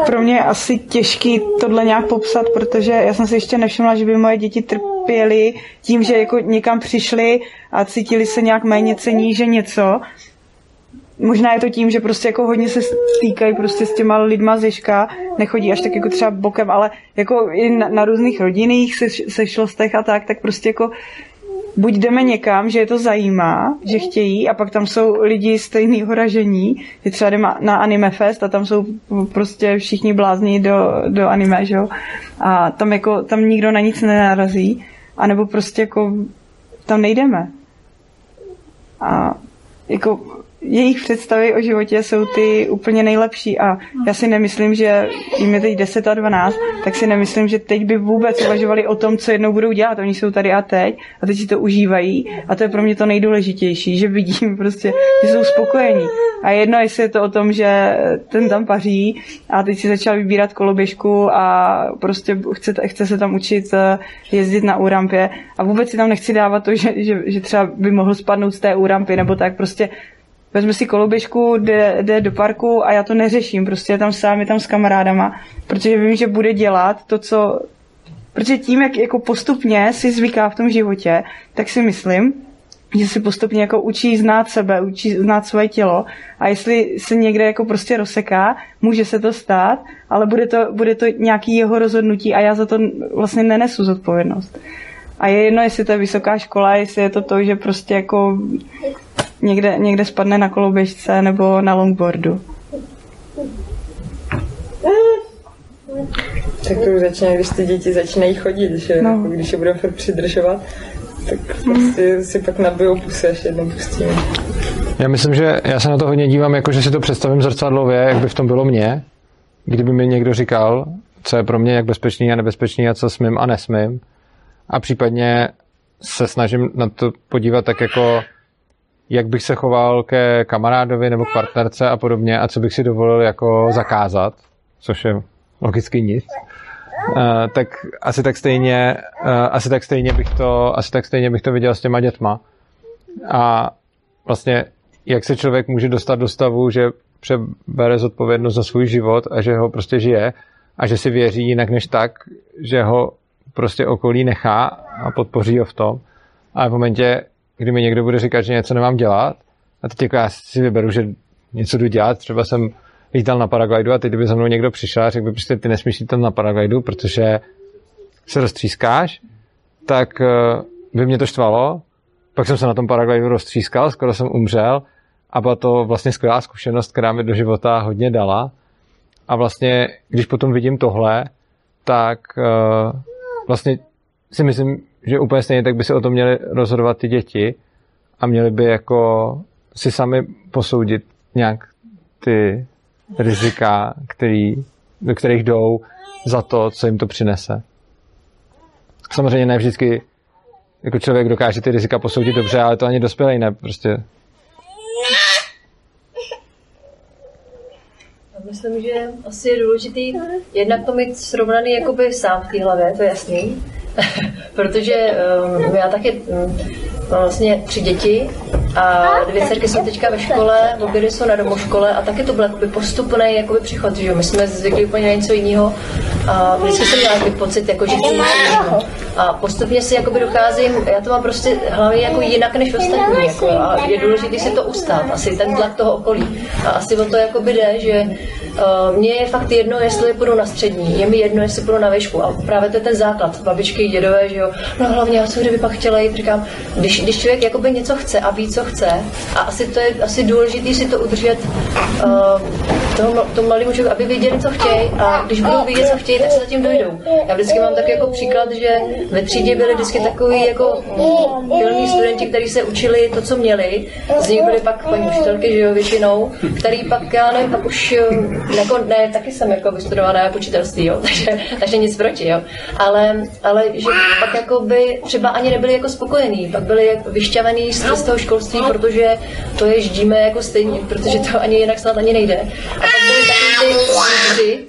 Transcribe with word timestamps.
Pro 0.06 0.22
mě 0.22 0.34
je 0.34 0.44
asi 0.44 0.78
těžký 0.78 1.42
tohle 1.60 1.86
nějak 1.86 2.08
popsat, 2.08 2.46
protože 2.54 2.92
já 2.92 3.14
jsem 3.14 3.28
si 3.28 3.36
ještě 3.36 3.58
nevšimla, 3.58 3.96
že 3.96 4.06
by 4.06 4.18
moje 4.18 4.38
děti 4.38 4.62
trpěly 4.62 5.54
tím, 5.82 6.04
že 6.04 6.18
jako 6.18 6.40
někam 6.40 6.80
přišli 6.80 7.40
a 7.72 7.86
cítili 7.86 8.26
se 8.26 8.42
nějak 8.42 8.64
méně 8.64 8.96
cení, 8.96 9.36
že 9.36 9.46
něco. 9.46 10.00
Možná 11.20 11.54
je 11.54 11.60
to 11.60 11.70
tím, 11.70 11.90
že 11.90 12.00
prostě 12.00 12.28
jako 12.28 12.44
hodně 12.44 12.70
se 12.70 12.82
stýkají 13.18 13.56
prostě 13.56 13.86
s 13.86 13.94
těma 13.94 14.18
lidma 14.18 14.58
z 14.58 14.64
Ježka, 14.64 15.08
nechodí 15.38 15.72
až 15.72 15.82
tak 15.82 15.96
jako 15.96 16.10
třeba 16.10 16.32
bokem, 16.32 16.72
ale 16.72 16.92
jako 17.16 17.50
i 17.54 17.70
na, 17.70 17.90
na 17.90 18.06
různých 18.06 18.42
rodinných 18.42 18.96
se, 18.96 19.06
sešlostech 19.28 19.96
a 19.96 20.04
tak, 20.04 20.26
tak 20.26 20.42
prostě 20.42 20.70
jako 20.70 20.92
buď 21.78 21.94
jdeme 21.94 22.24
někam, 22.24 22.70
že 22.70 22.80
je 22.80 22.86
to 22.86 22.98
zajímá, 22.98 23.78
že 23.86 24.00
chtějí 24.00 24.50
a 24.50 24.54
pak 24.54 24.70
tam 24.70 24.88
jsou 24.88 25.22
lidi 25.22 25.60
stejného 25.60 26.16
ražení, 26.16 26.86
že 27.06 27.12
třeba 27.12 27.30
jdeme 27.30 27.48
na 27.60 27.76
Anime 27.76 28.12
Fest 28.12 28.44
a 28.44 28.48
tam 28.48 28.66
jsou 28.66 28.86
prostě 29.34 29.78
všichni 29.78 30.14
blázni 30.14 30.60
do, 30.60 31.04
do 31.08 31.28
anime, 31.28 31.66
že 31.66 31.76
jo? 31.76 31.90
A 32.40 32.72
tam 32.72 32.94
jako, 32.94 33.24
tam 33.24 33.50
nikdo 33.50 33.72
na 33.72 33.80
nic 33.80 34.02
nenarazí, 34.02 34.86
anebo 35.18 35.46
prostě 35.46 35.82
jako 35.82 36.14
tam 36.86 37.02
nejdeme. 37.02 37.52
A 39.02 39.36
jako 39.90 40.20
jejich 40.62 41.02
představy 41.04 41.54
o 41.54 41.62
životě 41.62 42.04
jsou 42.04 42.26
ty 42.26 42.70
úplně 42.70 43.04
nejlepší 43.04 43.60
a 43.60 43.78
já 44.08 44.14
si 44.14 44.28
nemyslím, 44.28 44.76
že 44.76 45.10
jim 45.38 45.54
je 45.54 45.62
teď 45.62 45.78
10 45.78 46.08
a 46.08 46.14
12, 46.14 46.56
tak 46.84 46.96
si 46.96 47.08
nemyslím, 47.08 47.48
že 47.48 47.60
teď 47.60 47.86
by 47.86 47.98
vůbec 47.98 48.46
uvažovali 48.46 48.88
o 48.88 48.96
tom, 48.96 49.18
co 49.18 49.32
jednou 49.32 49.54
budou 49.54 49.72
dělat. 49.72 50.00
Oni 50.00 50.14
jsou 50.14 50.32
tady 50.32 50.52
a 50.52 50.62
teď 50.62 50.98
a 51.22 51.26
teď 51.26 51.38
si 51.38 51.48
to 51.48 51.60
užívají 51.60 52.26
a 52.48 52.56
to 52.56 52.64
je 52.64 52.70
pro 52.70 52.82
mě 52.82 52.96
to 52.96 53.06
nejdůležitější, 53.06 53.98
že 53.98 54.08
vidím 54.08 54.58
prostě, 54.58 54.94
že 55.24 55.32
jsou 55.32 55.44
spokojení. 55.44 56.08
A 56.44 56.50
jedno, 56.52 56.80
jestli 56.80 57.04
je 57.04 57.10
to 57.10 57.24
o 57.24 57.30
tom, 57.30 57.54
že 57.54 57.98
ten 58.28 58.50
tam 58.50 58.66
paří 58.66 59.22
a 59.50 59.64
teď 59.64 59.80
si 59.80 59.88
začal 59.88 60.18
vybírat 60.18 60.54
koloběžku 60.54 61.32
a 61.32 61.86
prostě 62.00 62.38
chce, 62.54 62.74
chce 62.86 63.08
se 63.08 63.18
tam 63.18 63.36
učit 63.36 63.66
eh, 63.74 64.00
jezdit 64.32 64.64
na 64.64 64.78
úrampě 64.78 65.30
a 65.58 65.64
vůbec 65.64 65.90
si 65.90 65.98
tam 65.98 66.10
nechci 66.10 66.34
dávat 66.34 66.64
to, 66.64 66.76
že, 66.76 66.94
že, 67.04 67.24
že 67.26 67.42
třeba 67.42 67.72
by 67.76 67.92
mohl 67.92 68.16
spadnout 68.16 68.54
z 68.54 68.60
té 68.60 68.76
úrampy 68.76 69.16
nebo 69.16 69.36
tak 69.36 69.58
prostě 69.58 69.90
vezme 70.54 70.74
si 70.74 70.86
koloběžku, 70.86 71.58
jde, 71.58 71.98
jde 72.02 72.22
do 72.22 72.32
parku 72.32 72.86
a 72.86 72.94
já 72.94 73.04
to 73.04 73.14
neřeším, 73.14 73.66
prostě 73.66 73.94
je 73.94 73.98
tam 73.98 74.14
sám, 74.14 74.40
je 74.40 74.46
tam 74.46 74.60
s 74.60 74.68
kamarádama, 74.68 75.40
protože 75.68 75.98
vím, 75.98 76.16
že 76.16 76.28
bude 76.28 76.54
dělat 76.54 77.06
to, 77.08 77.18
co... 77.18 77.60
Protože 78.34 78.58
tím, 78.58 78.82
jak 78.82 78.98
jako 78.98 79.20
postupně 79.20 79.94
si 79.94 80.12
zvyká 80.12 80.50
v 80.50 80.56
tom 80.56 80.70
životě, 80.70 81.24
tak 81.54 81.70
si 81.70 81.82
myslím, 81.82 82.34
že 82.96 83.08
si 83.08 83.20
postupně 83.20 83.62
jako 83.62 83.82
učí 83.82 84.18
znát 84.18 84.50
sebe, 84.50 84.82
učí 84.82 85.16
znát 85.16 85.46
svoje 85.46 85.68
tělo 85.68 86.06
a 86.40 86.48
jestli 86.48 87.00
se 87.00 87.16
někde 87.16 87.44
jako 87.44 87.66
prostě 87.66 87.98
rozseká, 87.98 88.58
může 88.82 89.06
se 89.06 89.20
to 89.20 89.34
stát, 89.34 89.80
ale 90.10 90.26
bude 90.26 90.48
to, 90.48 90.68
bude 90.72 90.96
to 90.96 91.06
nějaký 91.18 91.56
jeho 91.56 91.80
rozhodnutí 91.80 92.34
a 92.34 92.40
já 92.40 92.56
za 92.56 92.66
to 92.66 92.78
vlastně 93.14 93.44
nenesu 93.44 93.84
zodpovědnost. 93.84 94.60
A 95.20 95.28
je 95.28 95.44
jedno, 95.44 95.62
jestli 95.62 95.86
to 95.86 95.92
je 95.92 95.98
vysoká 95.98 96.38
škola, 96.38 96.76
jestli 96.76 97.02
je 97.02 97.10
to 97.10 97.22
to, 97.22 97.44
že 97.44 97.56
prostě 97.56 97.94
jako 97.94 98.38
někde, 99.42 99.78
někde 99.78 100.06
spadne 100.06 100.38
na 100.38 100.50
koloběžce 100.50 101.22
nebo 101.22 101.62
na 101.62 101.76
longboardu. 101.76 102.42
Tak 106.68 106.78
to 106.78 106.92
už 106.96 107.02
začíná, 107.02 107.36
když 107.36 107.50
ty 107.50 107.66
děti 107.66 107.94
začínají 107.94 108.34
chodit, 108.34 108.78
že 108.78 109.02
no. 109.02 109.10
jako 109.10 109.28
když 109.28 109.52
je 109.52 109.58
budeme 109.58 109.80
fakt 109.80 109.96
přidržovat, 109.96 110.62
tak 111.30 111.40
prostě 111.64 112.24
si 112.24 112.40
pak 112.40 112.60
nabijou 112.60 113.00
pusy, 113.00 113.28
až 113.28 113.46
jednou 113.46 113.70
pustíme. 113.70 114.14
Já 115.00 115.08
myslím, 115.08 115.34
že 115.34 115.62
já 115.64 115.80
se 115.80 115.90
na 115.90 115.98
to 115.98 116.08
hodně 116.08 116.28
dívám, 116.28 116.54
jako 116.54 116.72
že 116.72 116.82
si 116.82 116.92
to 116.92 117.00
představím 117.00 117.42
zrcadlově, 117.42 117.98
jak 117.98 118.18
by 118.18 118.30
v 118.30 118.34
tom 118.34 118.48
bylo 118.48 118.66
mě, 118.66 119.04
kdyby 119.66 119.94
mi 119.94 120.08
někdo 120.08 120.34
říkal, 120.34 120.86
co 121.24 121.38
je 121.38 121.44
pro 121.44 121.60
mě 121.60 121.74
jak 121.74 121.86
bezpečný 121.86 122.32
a 122.32 122.36
nebezpečný 122.36 122.90
a 122.90 122.94
co 122.94 123.10
smím 123.10 123.38
a 123.38 123.46
nesmím. 123.46 124.00
A 124.70 124.80
případně 124.80 125.50
se 126.02 126.28
snažím 126.28 126.70
na 126.76 126.90
to 126.90 127.12
podívat 127.30 127.66
tak 127.66 127.82
jako, 127.82 128.22
jak 129.10 129.28
bych 129.28 129.44
se 129.44 129.56
choval 129.56 130.04
ke 130.04 130.46
kamarádovi 130.46 131.10
nebo 131.10 131.26
k 131.26 131.34
partnerce 131.34 131.90
a 131.90 131.98
podobně 131.98 132.40
a 132.40 132.48
co 132.48 132.60
bych 132.60 132.74
si 132.74 132.84
dovolil 132.84 133.22
jako 133.22 133.68
zakázat, 133.72 134.34
což 134.80 135.06
je 135.06 135.22
logicky 135.62 136.02
nic. 136.02 136.26
Uh, 137.10 137.24
tak 137.56 137.68
asi 138.02 138.24
tak 138.24 138.38
stejně 138.38 138.98
uh, 139.24 139.30
asi 139.30 139.70
tak 139.70 139.84
stejně 139.84 140.14
bych 140.14 140.30
to 140.30 140.78
asi 140.78 140.92
tak 140.92 141.06
stejně 141.06 141.30
bych 141.30 141.42
to 141.42 141.52
viděl 141.52 141.76
s 141.76 141.82
těma 141.82 142.00
dětma. 142.00 142.40
A 143.32 143.72
vlastně 144.26 144.66
jak 145.06 145.24
se 145.24 145.36
člověk 145.36 145.68
může 145.68 145.90
dostat 145.90 146.16
do 146.16 146.28
stavu, 146.28 146.70
že 146.70 146.90
přebere 147.20 147.98
zodpovědnost 147.98 148.56
za 148.56 148.64
svůj 148.64 148.88
život 148.88 149.28
a 149.32 149.42
že 149.42 149.58
ho 149.58 149.70
prostě 149.70 150.00
žije 150.00 150.34
a 150.78 150.88
že 150.88 150.98
si 150.98 151.10
věří 151.10 151.48
jinak 151.48 151.70
než 151.70 151.88
tak, 151.88 152.12
že 152.62 152.84
ho 152.84 153.12
prostě 153.54 153.88
okolí 153.88 154.24
nechá 154.24 154.66
a 155.04 155.12
podpoří 155.12 155.60
ho 155.60 155.66
v 155.66 155.74
tom. 155.74 156.00
A 156.56 156.68
v 156.68 156.72
momentě, 156.72 157.24
kdy 157.60 157.72
mi 157.72 157.82
někdo 157.82 158.04
bude 158.04 158.20
říkat, 158.20 158.42
že 158.42 158.54
něco 158.54 158.74
nemám 158.74 158.96
dělat, 158.96 159.38
a 159.84 159.90
teď 159.90 160.02
jako 160.02 160.16
já 160.16 160.30
si 160.30 160.62
vyberu, 160.62 160.92
že 160.92 161.08
něco 161.54 161.78
jdu 161.78 161.88
dělat, 161.88 162.18
třeba 162.18 162.44
jsem 162.44 162.70
lítal 163.14 163.40
na 163.40 163.48
paraglidu 163.48 163.94
a 163.94 163.98
teď 163.98 164.10
kdyby 164.10 164.28
za 164.28 164.36
mnou 164.36 164.48
někdo 164.48 164.72
přišel 164.72 165.04
a 165.04 165.10
řekl 165.10 165.26
by, 165.26 165.32
prostě 165.32 165.56
ty 165.56 165.70
nesmíš 165.70 166.00
lítat 166.00 166.20
na 166.20 166.32
paraglidu, 166.32 166.82
protože 166.82 167.40
se 168.26 168.42
roztřískáš, 168.42 169.22
tak 169.86 170.10
by 170.94 171.06
mě 171.06 171.18
to 171.18 171.26
štvalo. 171.26 171.82
Pak 172.34 172.48
jsem 172.48 172.58
se 172.58 172.68
na 172.68 172.74
tom 172.74 172.88
paraglidu 172.88 173.28
roztřískal, 173.28 173.92
skoro 173.92 174.14
jsem 174.14 174.28
umřel 174.32 174.82
a 175.30 175.42
byla 175.42 175.56
to 175.56 175.86
vlastně 175.86 176.12
skvělá 176.12 176.42
zkušenost, 176.42 176.92
která 176.92 177.12
mi 177.12 177.24
do 177.24 177.34
života 177.34 177.80
hodně 177.80 178.12
dala. 178.12 178.52
A 179.28 179.36
vlastně, 179.36 179.88
když 180.10 180.26
potom 180.26 180.54
vidím 180.54 180.78
tohle, 180.78 181.26
tak 181.84 182.20
uh, 182.38 183.00
vlastně 183.48 183.80
si 184.32 184.44
myslím, 184.44 184.84
že 185.04 185.20
úplně 185.20 185.44
stejně 185.44 185.64
tak 185.64 185.76
by 185.76 185.84
se 185.84 185.96
o 185.96 186.02
tom 186.02 186.14
měli 186.14 186.38
rozhodovat 186.42 186.98
ty 186.98 187.08
děti 187.08 187.56
a 188.20 188.28
měli 188.28 188.52
by 188.52 188.64
jako 188.64 189.42
si 189.76 189.92
sami 189.92 190.28
posoudit 190.52 191.04
nějak 191.36 191.68
ty 192.20 192.66
rizika, 193.20 193.94
který, 194.08 194.56
do 195.02 195.16
kterých 195.16 195.44
jdou 195.44 195.80
za 196.26 196.42
to, 196.42 196.72
co 196.72 196.88
jim 196.88 196.98
to 196.98 197.08
přinese. 197.08 197.64
Samozřejmě 199.12 199.46
ne 199.46 199.58
vždycky 199.58 200.02
jako 200.84 201.00
člověk 201.00 201.30
dokáže 201.30 201.62
ty 201.62 201.72
rizika 201.72 202.00
posoudit 202.00 202.36
dobře, 202.36 202.60
ale 202.60 202.78
to 202.78 202.86
ani 202.86 203.00
dospělý 203.00 203.40
ne, 203.40 203.52
prostě 203.52 203.98
Myslím, 208.50 208.82
že 208.82 209.08
asi 209.26 209.50
je 209.50 209.64
důležitý 209.64 210.14
jednak 210.54 210.86
to 210.86 210.94
mít 210.94 211.18
srovnaný 211.18 211.74
jakoby 211.74 212.14
sám 212.14 212.42
v 212.42 212.52
té 212.52 212.64
hlavě, 212.64 212.94
to 212.98 213.04
je 213.04 213.10
jasný. 213.10 213.64
Protože 214.56 215.12
um, 215.68 215.76
já 215.76 215.88
taky 215.88 216.12
um, 216.12 216.58
mám 217.12 217.22
vlastně 217.22 217.64
tři 217.66 217.82
děti 217.82 218.30
a 218.76 219.16
dvě 219.30 219.46
dcerky 219.48 219.68
jsou 219.68 219.86
teďka 219.86 220.10
ve 220.10 220.20
škole, 220.20 220.78
obě 220.80 221.12
jsou 221.12 221.26
na 221.26 221.36
domoškole 221.36 221.94
a 221.94 222.02
taky 222.02 222.24
to 222.24 222.34
byl 222.34 222.44
jakoby 222.44 222.68
postupný 222.68 223.36
jakoby 223.36 223.60
příchod, 223.60 223.96
že 223.96 224.08
jo? 224.08 224.16
My 224.16 224.24
jsme 224.24 224.48
zvykli 224.48 224.86
úplně 224.86 225.08
na 225.08 225.14
něco 225.14 225.34
jiného 225.34 225.74
a 226.28 226.58
vždycky 226.58 226.86
jsem 226.86 227.00
měla 227.00 227.14
takový 227.14 227.36
pocit, 227.36 227.70
jako, 227.70 227.86
že 227.86 227.96
chci 227.96 228.14
něco 228.16 228.88
A 229.18 229.34
postupně 229.34 229.82
si 229.82 229.96
jakoby 229.96 230.20
docházím, 230.20 230.72
já 230.94 231.02
to 231.02 231.10
mám 231.10 231.22
prostě 231.22 231.58
hlavě 231.70 232.02
jako 232.02 232.22
jinak 232.22 232.56
než 232.56 232.74
ostatní. 232.74 233.26
Jako, 233.28 233.50
a 233.50 233.86
je 233.88 233.98
důležité 233.98 234.40
si 234.40 234.52
to 234.52 234.64
ustát, 234.64 235.06
asi 235.12 235.38
ten 235.38 235.56
tlak 235.56 235.76
toho 235.76 235.96
okolí. 235.96 236.48
A 236.66 236.70
asi 236.70 236.98
o 236.98 237.06
to 237.06 237.18
jakoby 237.18 237.54
jde, 237.54 237.80
že 237.80 238.04
uh, 238.04 238.98
mně 238.98 239.14
je 239.14 239.26
fakt 239.26 239.52
jedno, 239.52 239.80
jestli 239.80 240.14
půjdu 240.14 240.36
na 240.36 240.46
střední, 240.46 241.00
je 241.00 241.08
mi 241.08 241.18
jedno, 241.18 241.42
jestli 241.42 241.62
půjdu 241.62 241.78
na 241.78 241.90
výšku. 241.90 242.24
A 242.24 242.36
právě 242.46 242.70
to 242.70 242.78
je 242.78 242.82
ten 242.82 242.96
základ. 242.96 243.42
Babičky, 243.42 243.88
dědové, 243.88 244.30
že 244.30 244.36
jo. 244.36 244.52
No 244.80 244.94
hlavně, 244.94 245.24
a 245.24 245.28
co 245.28 245.40
kdyby 245.40 245.58
pak 245.58 245.72
chtěla 245.72 246.00
jít, 246.00 246.16
říkám, 246.16 246.46
když, 246.76 247.02
když 247.02 247.20
člověk 247.20 247.44
jakoby 247.44 247.72
něco 247.72 247.96
chce 247.96 248.20
a 248.20 248.32
ví, 248.32 248.50
co 248.50 248.64
chce, 248.64 248.88
a 249.36 249.40
asi 249.40 249.68
to 249.68 249.80
je 249.80 249.96
asi 250.04 250.24
důležité 250.24 250.74
si 250.74 250.86
to 250.86 251.00
udržet 251.00 251.38
uh, 252.04 252.42
tomu, 252.98 253.22
tomu 253.36 253.48
malému 253.48 253.72
člověku, 253.72 253.96
aby 253.96 254.06
věděli, 254.06 254.40
co 254.40 254.50
chtějí 254.50 254.90
a 255.00 255.24
když 255.26 255.42
budou 255.42 255.66
vědět, 255.66 255.90
co 255.92 255.98
chtějí, 255.98 256.09
tak 256.20 256.32
se 256.32 256.40
zatím 256.40 256.64
dojdou. 256.64 257.02
Já 257.28 257.34
vždycky 257.34 257.60
mám 257.60 257.76
tak 257.76 257.90
jako 257.90 258.08
příklad, 258.08 258.52
že 258.52 258.78
ve 259.12 259.22
třídě 259.22 259.56
byli 259.56 259.74
vždycky 259.74 260.00
takový 260.00 260.46
jako 260.46 260.84
pilní 261.60 261.88
studenti, 261.88 262.26
kteří 262.26 262.50
se 262.50 262.64
učili 262.64 263.12
to, 263.14 263.22
co 263.22 263.38
měli. 263.38 263.88
Z 264.20 264.28
nich 264.30 264.44
byly 264.44 264.60
pak 264.60 264.90
paní 264.90 265.08
učitelky, 265.08 265.52
že 265.52 265.60
jo, 265.60 265.74
většinou, 265.74 266.32
který 266.60 266.84
pak, 266.84 267.14
já 267.14 267.32
nevím, 267.32 267.52
pak 267.52 267.66
už 267.66 267.96
jako, 268.58 268.78
ne, 268.78 269.10
taky 269.14 269.32
jsem 269.32 269.52
jako 269.52 269.72
vystudovaná 269.72 270.30
počítelství, 270.30 270.86
jo, 270.86 271.00
takže, 271.02 271.40
takže 271.60 271.78
nic 271.78 271.98
proti, 271.98 272.28
jo. 272.28 272.42
Ale, 272.78 273.24
ale 273.44 273.64
že 273.74 273.88
pak 274.20 274.34
jako 274.36 274.60
by 274.60 275.02
třeba 275.06 275.30
ani 275.30 275.50
nebyli 275.50 275.74
jako 275.74 275.90
spokojení, 275.90 276.50
pak 276.52 276.64
byli 276.64 277.00
vyšťavený 277.06 277.74
z, 277.74 277.96
z 277.96 278.04
toho 278.04 278.18
školství, 278.18 278.62
protože 278.68 279.18
to 279.58 279.66
je 279.66 279.82
ždíme 279.82 280.20
jako 280.20 280.42
stejně, 280.42 280.80
protože 280.90 281.20
to 281.20 281.42
ani 281.42 281.56
jinak 281.56 281.80
snad 281.80 281.98
ani 281.98 282.14
nejde. 282.14 282.40
A 282.76 282.80
pak 282.80 283.02
byly 283.08 283.28
takový 283.28 283.76
ty 284.38 284.69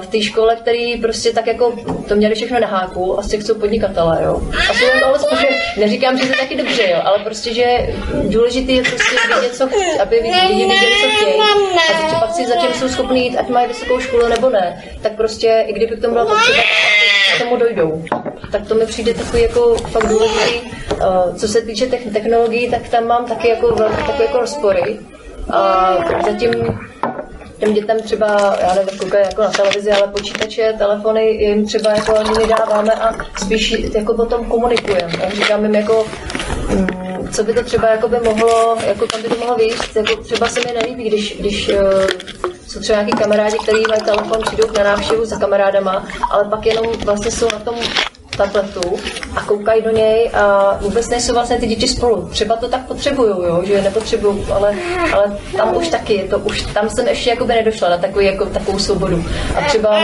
v 0.00 0.06
té 0.06 0.22
škole, 0.22 0.56
který 0.56 0.96
prostě 0.96 1.32
tak 1.32 1.46
jako 1.46 1.74
to 2.08 2.14
měli 2.14 2.34
všechno 2.34 2.60
na 2.60 2.66
háku, 2.66 3.18
asi 3.18 3.38
chcou 3.38 3.54
podnikatele, 3.54 4.18
jo. 4.24 4.40
A 4.70 4.74
jsou 4.74 4.86
to 5.00 5.06
alespoň, 5.06 5.38
neříkám, 5.76 6.18
že 6.18 6.26
to 6.26 6.38
taky 6.38 6.56
dobře, 6.56 6.90
jo, 6.90 6.98
ale 7.04 7.18
prostě, 7.18 7.54
že 7.54 7.94
důležité 8.22 8.72
je 8.72 8.82
prostě 8.82 9.16
vědět, 9.28 9.54
co 9.54 9.66
chci, 9.66 10.00
aby 10.02 10.16
lidi 10.16 10.64
věděli, 10.64 10.92
co 11.02 11.08
chtějí. 11.08 11.40
A 12.04 12.08
že 12.08 12.16
pak 12.20 12.32
si 12.34 12.46
zatím 12.46 12.74
jsou 12.74 12.88
schopni 12.88 13.20
jít, 13.20 13.38
ať 13.38 13.48
mají 13.48 13.68
vysokou 13.68 14.00
školu 14.00 14.28
nebo 14.28 14.50
ne, 14.50 14.84
tak 15.02 15.12
prostě, 15.12 15.64
i 15.66 15.72
kdyby 15.72 15.96
k 15.96 16.02
tomu 16.02 16.14
bylo 16.14 16.26
potřeba, 16.26 16.62
k 17.36 17.38
tomu 17.38 17.56
dojdou. 17.56 18.04
Tak 18.52 18.68
to 18.68 18.74
mi 18.74 18.86
přijde 18.86 19.14
takový 19.14 19.42
jako 19.42 19.74
fakt 19.74 20.08
důležitý. 20.08 20.60
Uh, 20.60 21.36
co 21.36 21.48
se 21.48 21.60
týče 21.60 21.86
technologií, 21.86 22.70
tak 22.70 22.88
tam 22.88 23.06
mám 23.06 23.26
taky 23.26 23.48
jako 23.48 23.74
velké 23.74 23.96
takové 23.96 24.24
jako 24.24 24.38
rozpory. 24.38 24.98
A 25.50 25.94
zatím 26.26 26.50
těm 27.64 27.74
dětem 27.74 28.00
třeba, 28.00 28.56
já 28.60 28.74
nevím, 28.74 28.98
koukají 28.98 29.24
jako 29.24 29.42
na 29.42 29.50
televizi, 29.50 29.92
ale 29.92 30.08
počítače, 30.12 30.74
telefony 30.78 31.30
jim 31.30 31.66
třeba 31.66 31.90
jako 31.90 32.16
ani 32.16 32.38
nedáváme 32.38 32.92
a 32.92 33.12
spíš 33.44 33.70
jako 33.94 34.12
o 34.12 34.26
tom 34.26 34.44
komunikujeme. 34.44 35.30
Říkám 35.34 35.64
jim 35.64 35.74
jako, 35.74 36.06
mm, 36.68 37.28
co 37.32 37.44
by 37.44 37.54
to 37.54 37.64
třeba 37.64 37.88
jako 37.88 38.08
by 38.08 38.20
mohlo, 38.20 38.76
jako 38.86 39.06
tam 39.06 39.22
by 39.22 39.28
to 39.28 39.36
mohlo 39.36 39.54
vyjít, 39.54 39.96
jako 39.96 40.22
třeba 40.22 40.48
se 40.48 40.60
mi 40.60 40.72
nelíbí, 40.74 41.08
když, 41.08 41.36
když 41.40 41.68
eh, 41.68 42.06
jsou 42.68 42.80
třeba 42.80 43.02
nějaký 43.02 43.22
kamarádi, 43.22 43.56
kteří 43.58 43.82
mají 43.88 44.00
telefon, 44.00 44.42
přijdou 44.46 44.64
na 44.76 44.84
návštěvu 44.84 45.24
za 45.24 45.38
kamarádama, 45.38 46.06
ale 46.30 46.44
pak 46.44 46.66
jenom 46.66 46.86
vlastně 47.04 47.30
jsou 47.30 47.48
na 47.52 47.58
tom 47.58 47.74
tabletu 48.36 48.80
a 49.36 49.42
koukají 49.42 49.82
do 49.82 49.90
něj 49.90 50.30
a 50.34 50.76
vůbec 50.80 51.08
nejsou 51.08 51.34
vlastně 51.34 51.56
ty 51.56 51.66
děti 51.66 51.88
spolu. 51.88 52.28
Třeba 52.28 52.56
to 52.56 52.68
tak 52.68 52.86
potřebují, 52.86 53.30
jo, 53.30 53.62
že 53.64 53.82
nepotřebují, 53.82 54.46
ale, 54.52 54.74
ale 55.12 55.38
tam 55.56 55.76
už 55.76 55.88
taky 55.88 56.14
je 56.14 56.24
to, 56.24 56.38
už 56.38 56.62
tam 56.62 56.90
jsem 56.90 57.08
ještě 57.08 57.30
jakoby 57.30 57.54
nedošla 57.54 57.88
na 57.88 57.98
takový, 57.98 58.26
jako, 58.26 58.46
takovou 58.46 58.78
svobodu. 58.78 59.24
A 59.56 59.60
třeba 59.60 59.98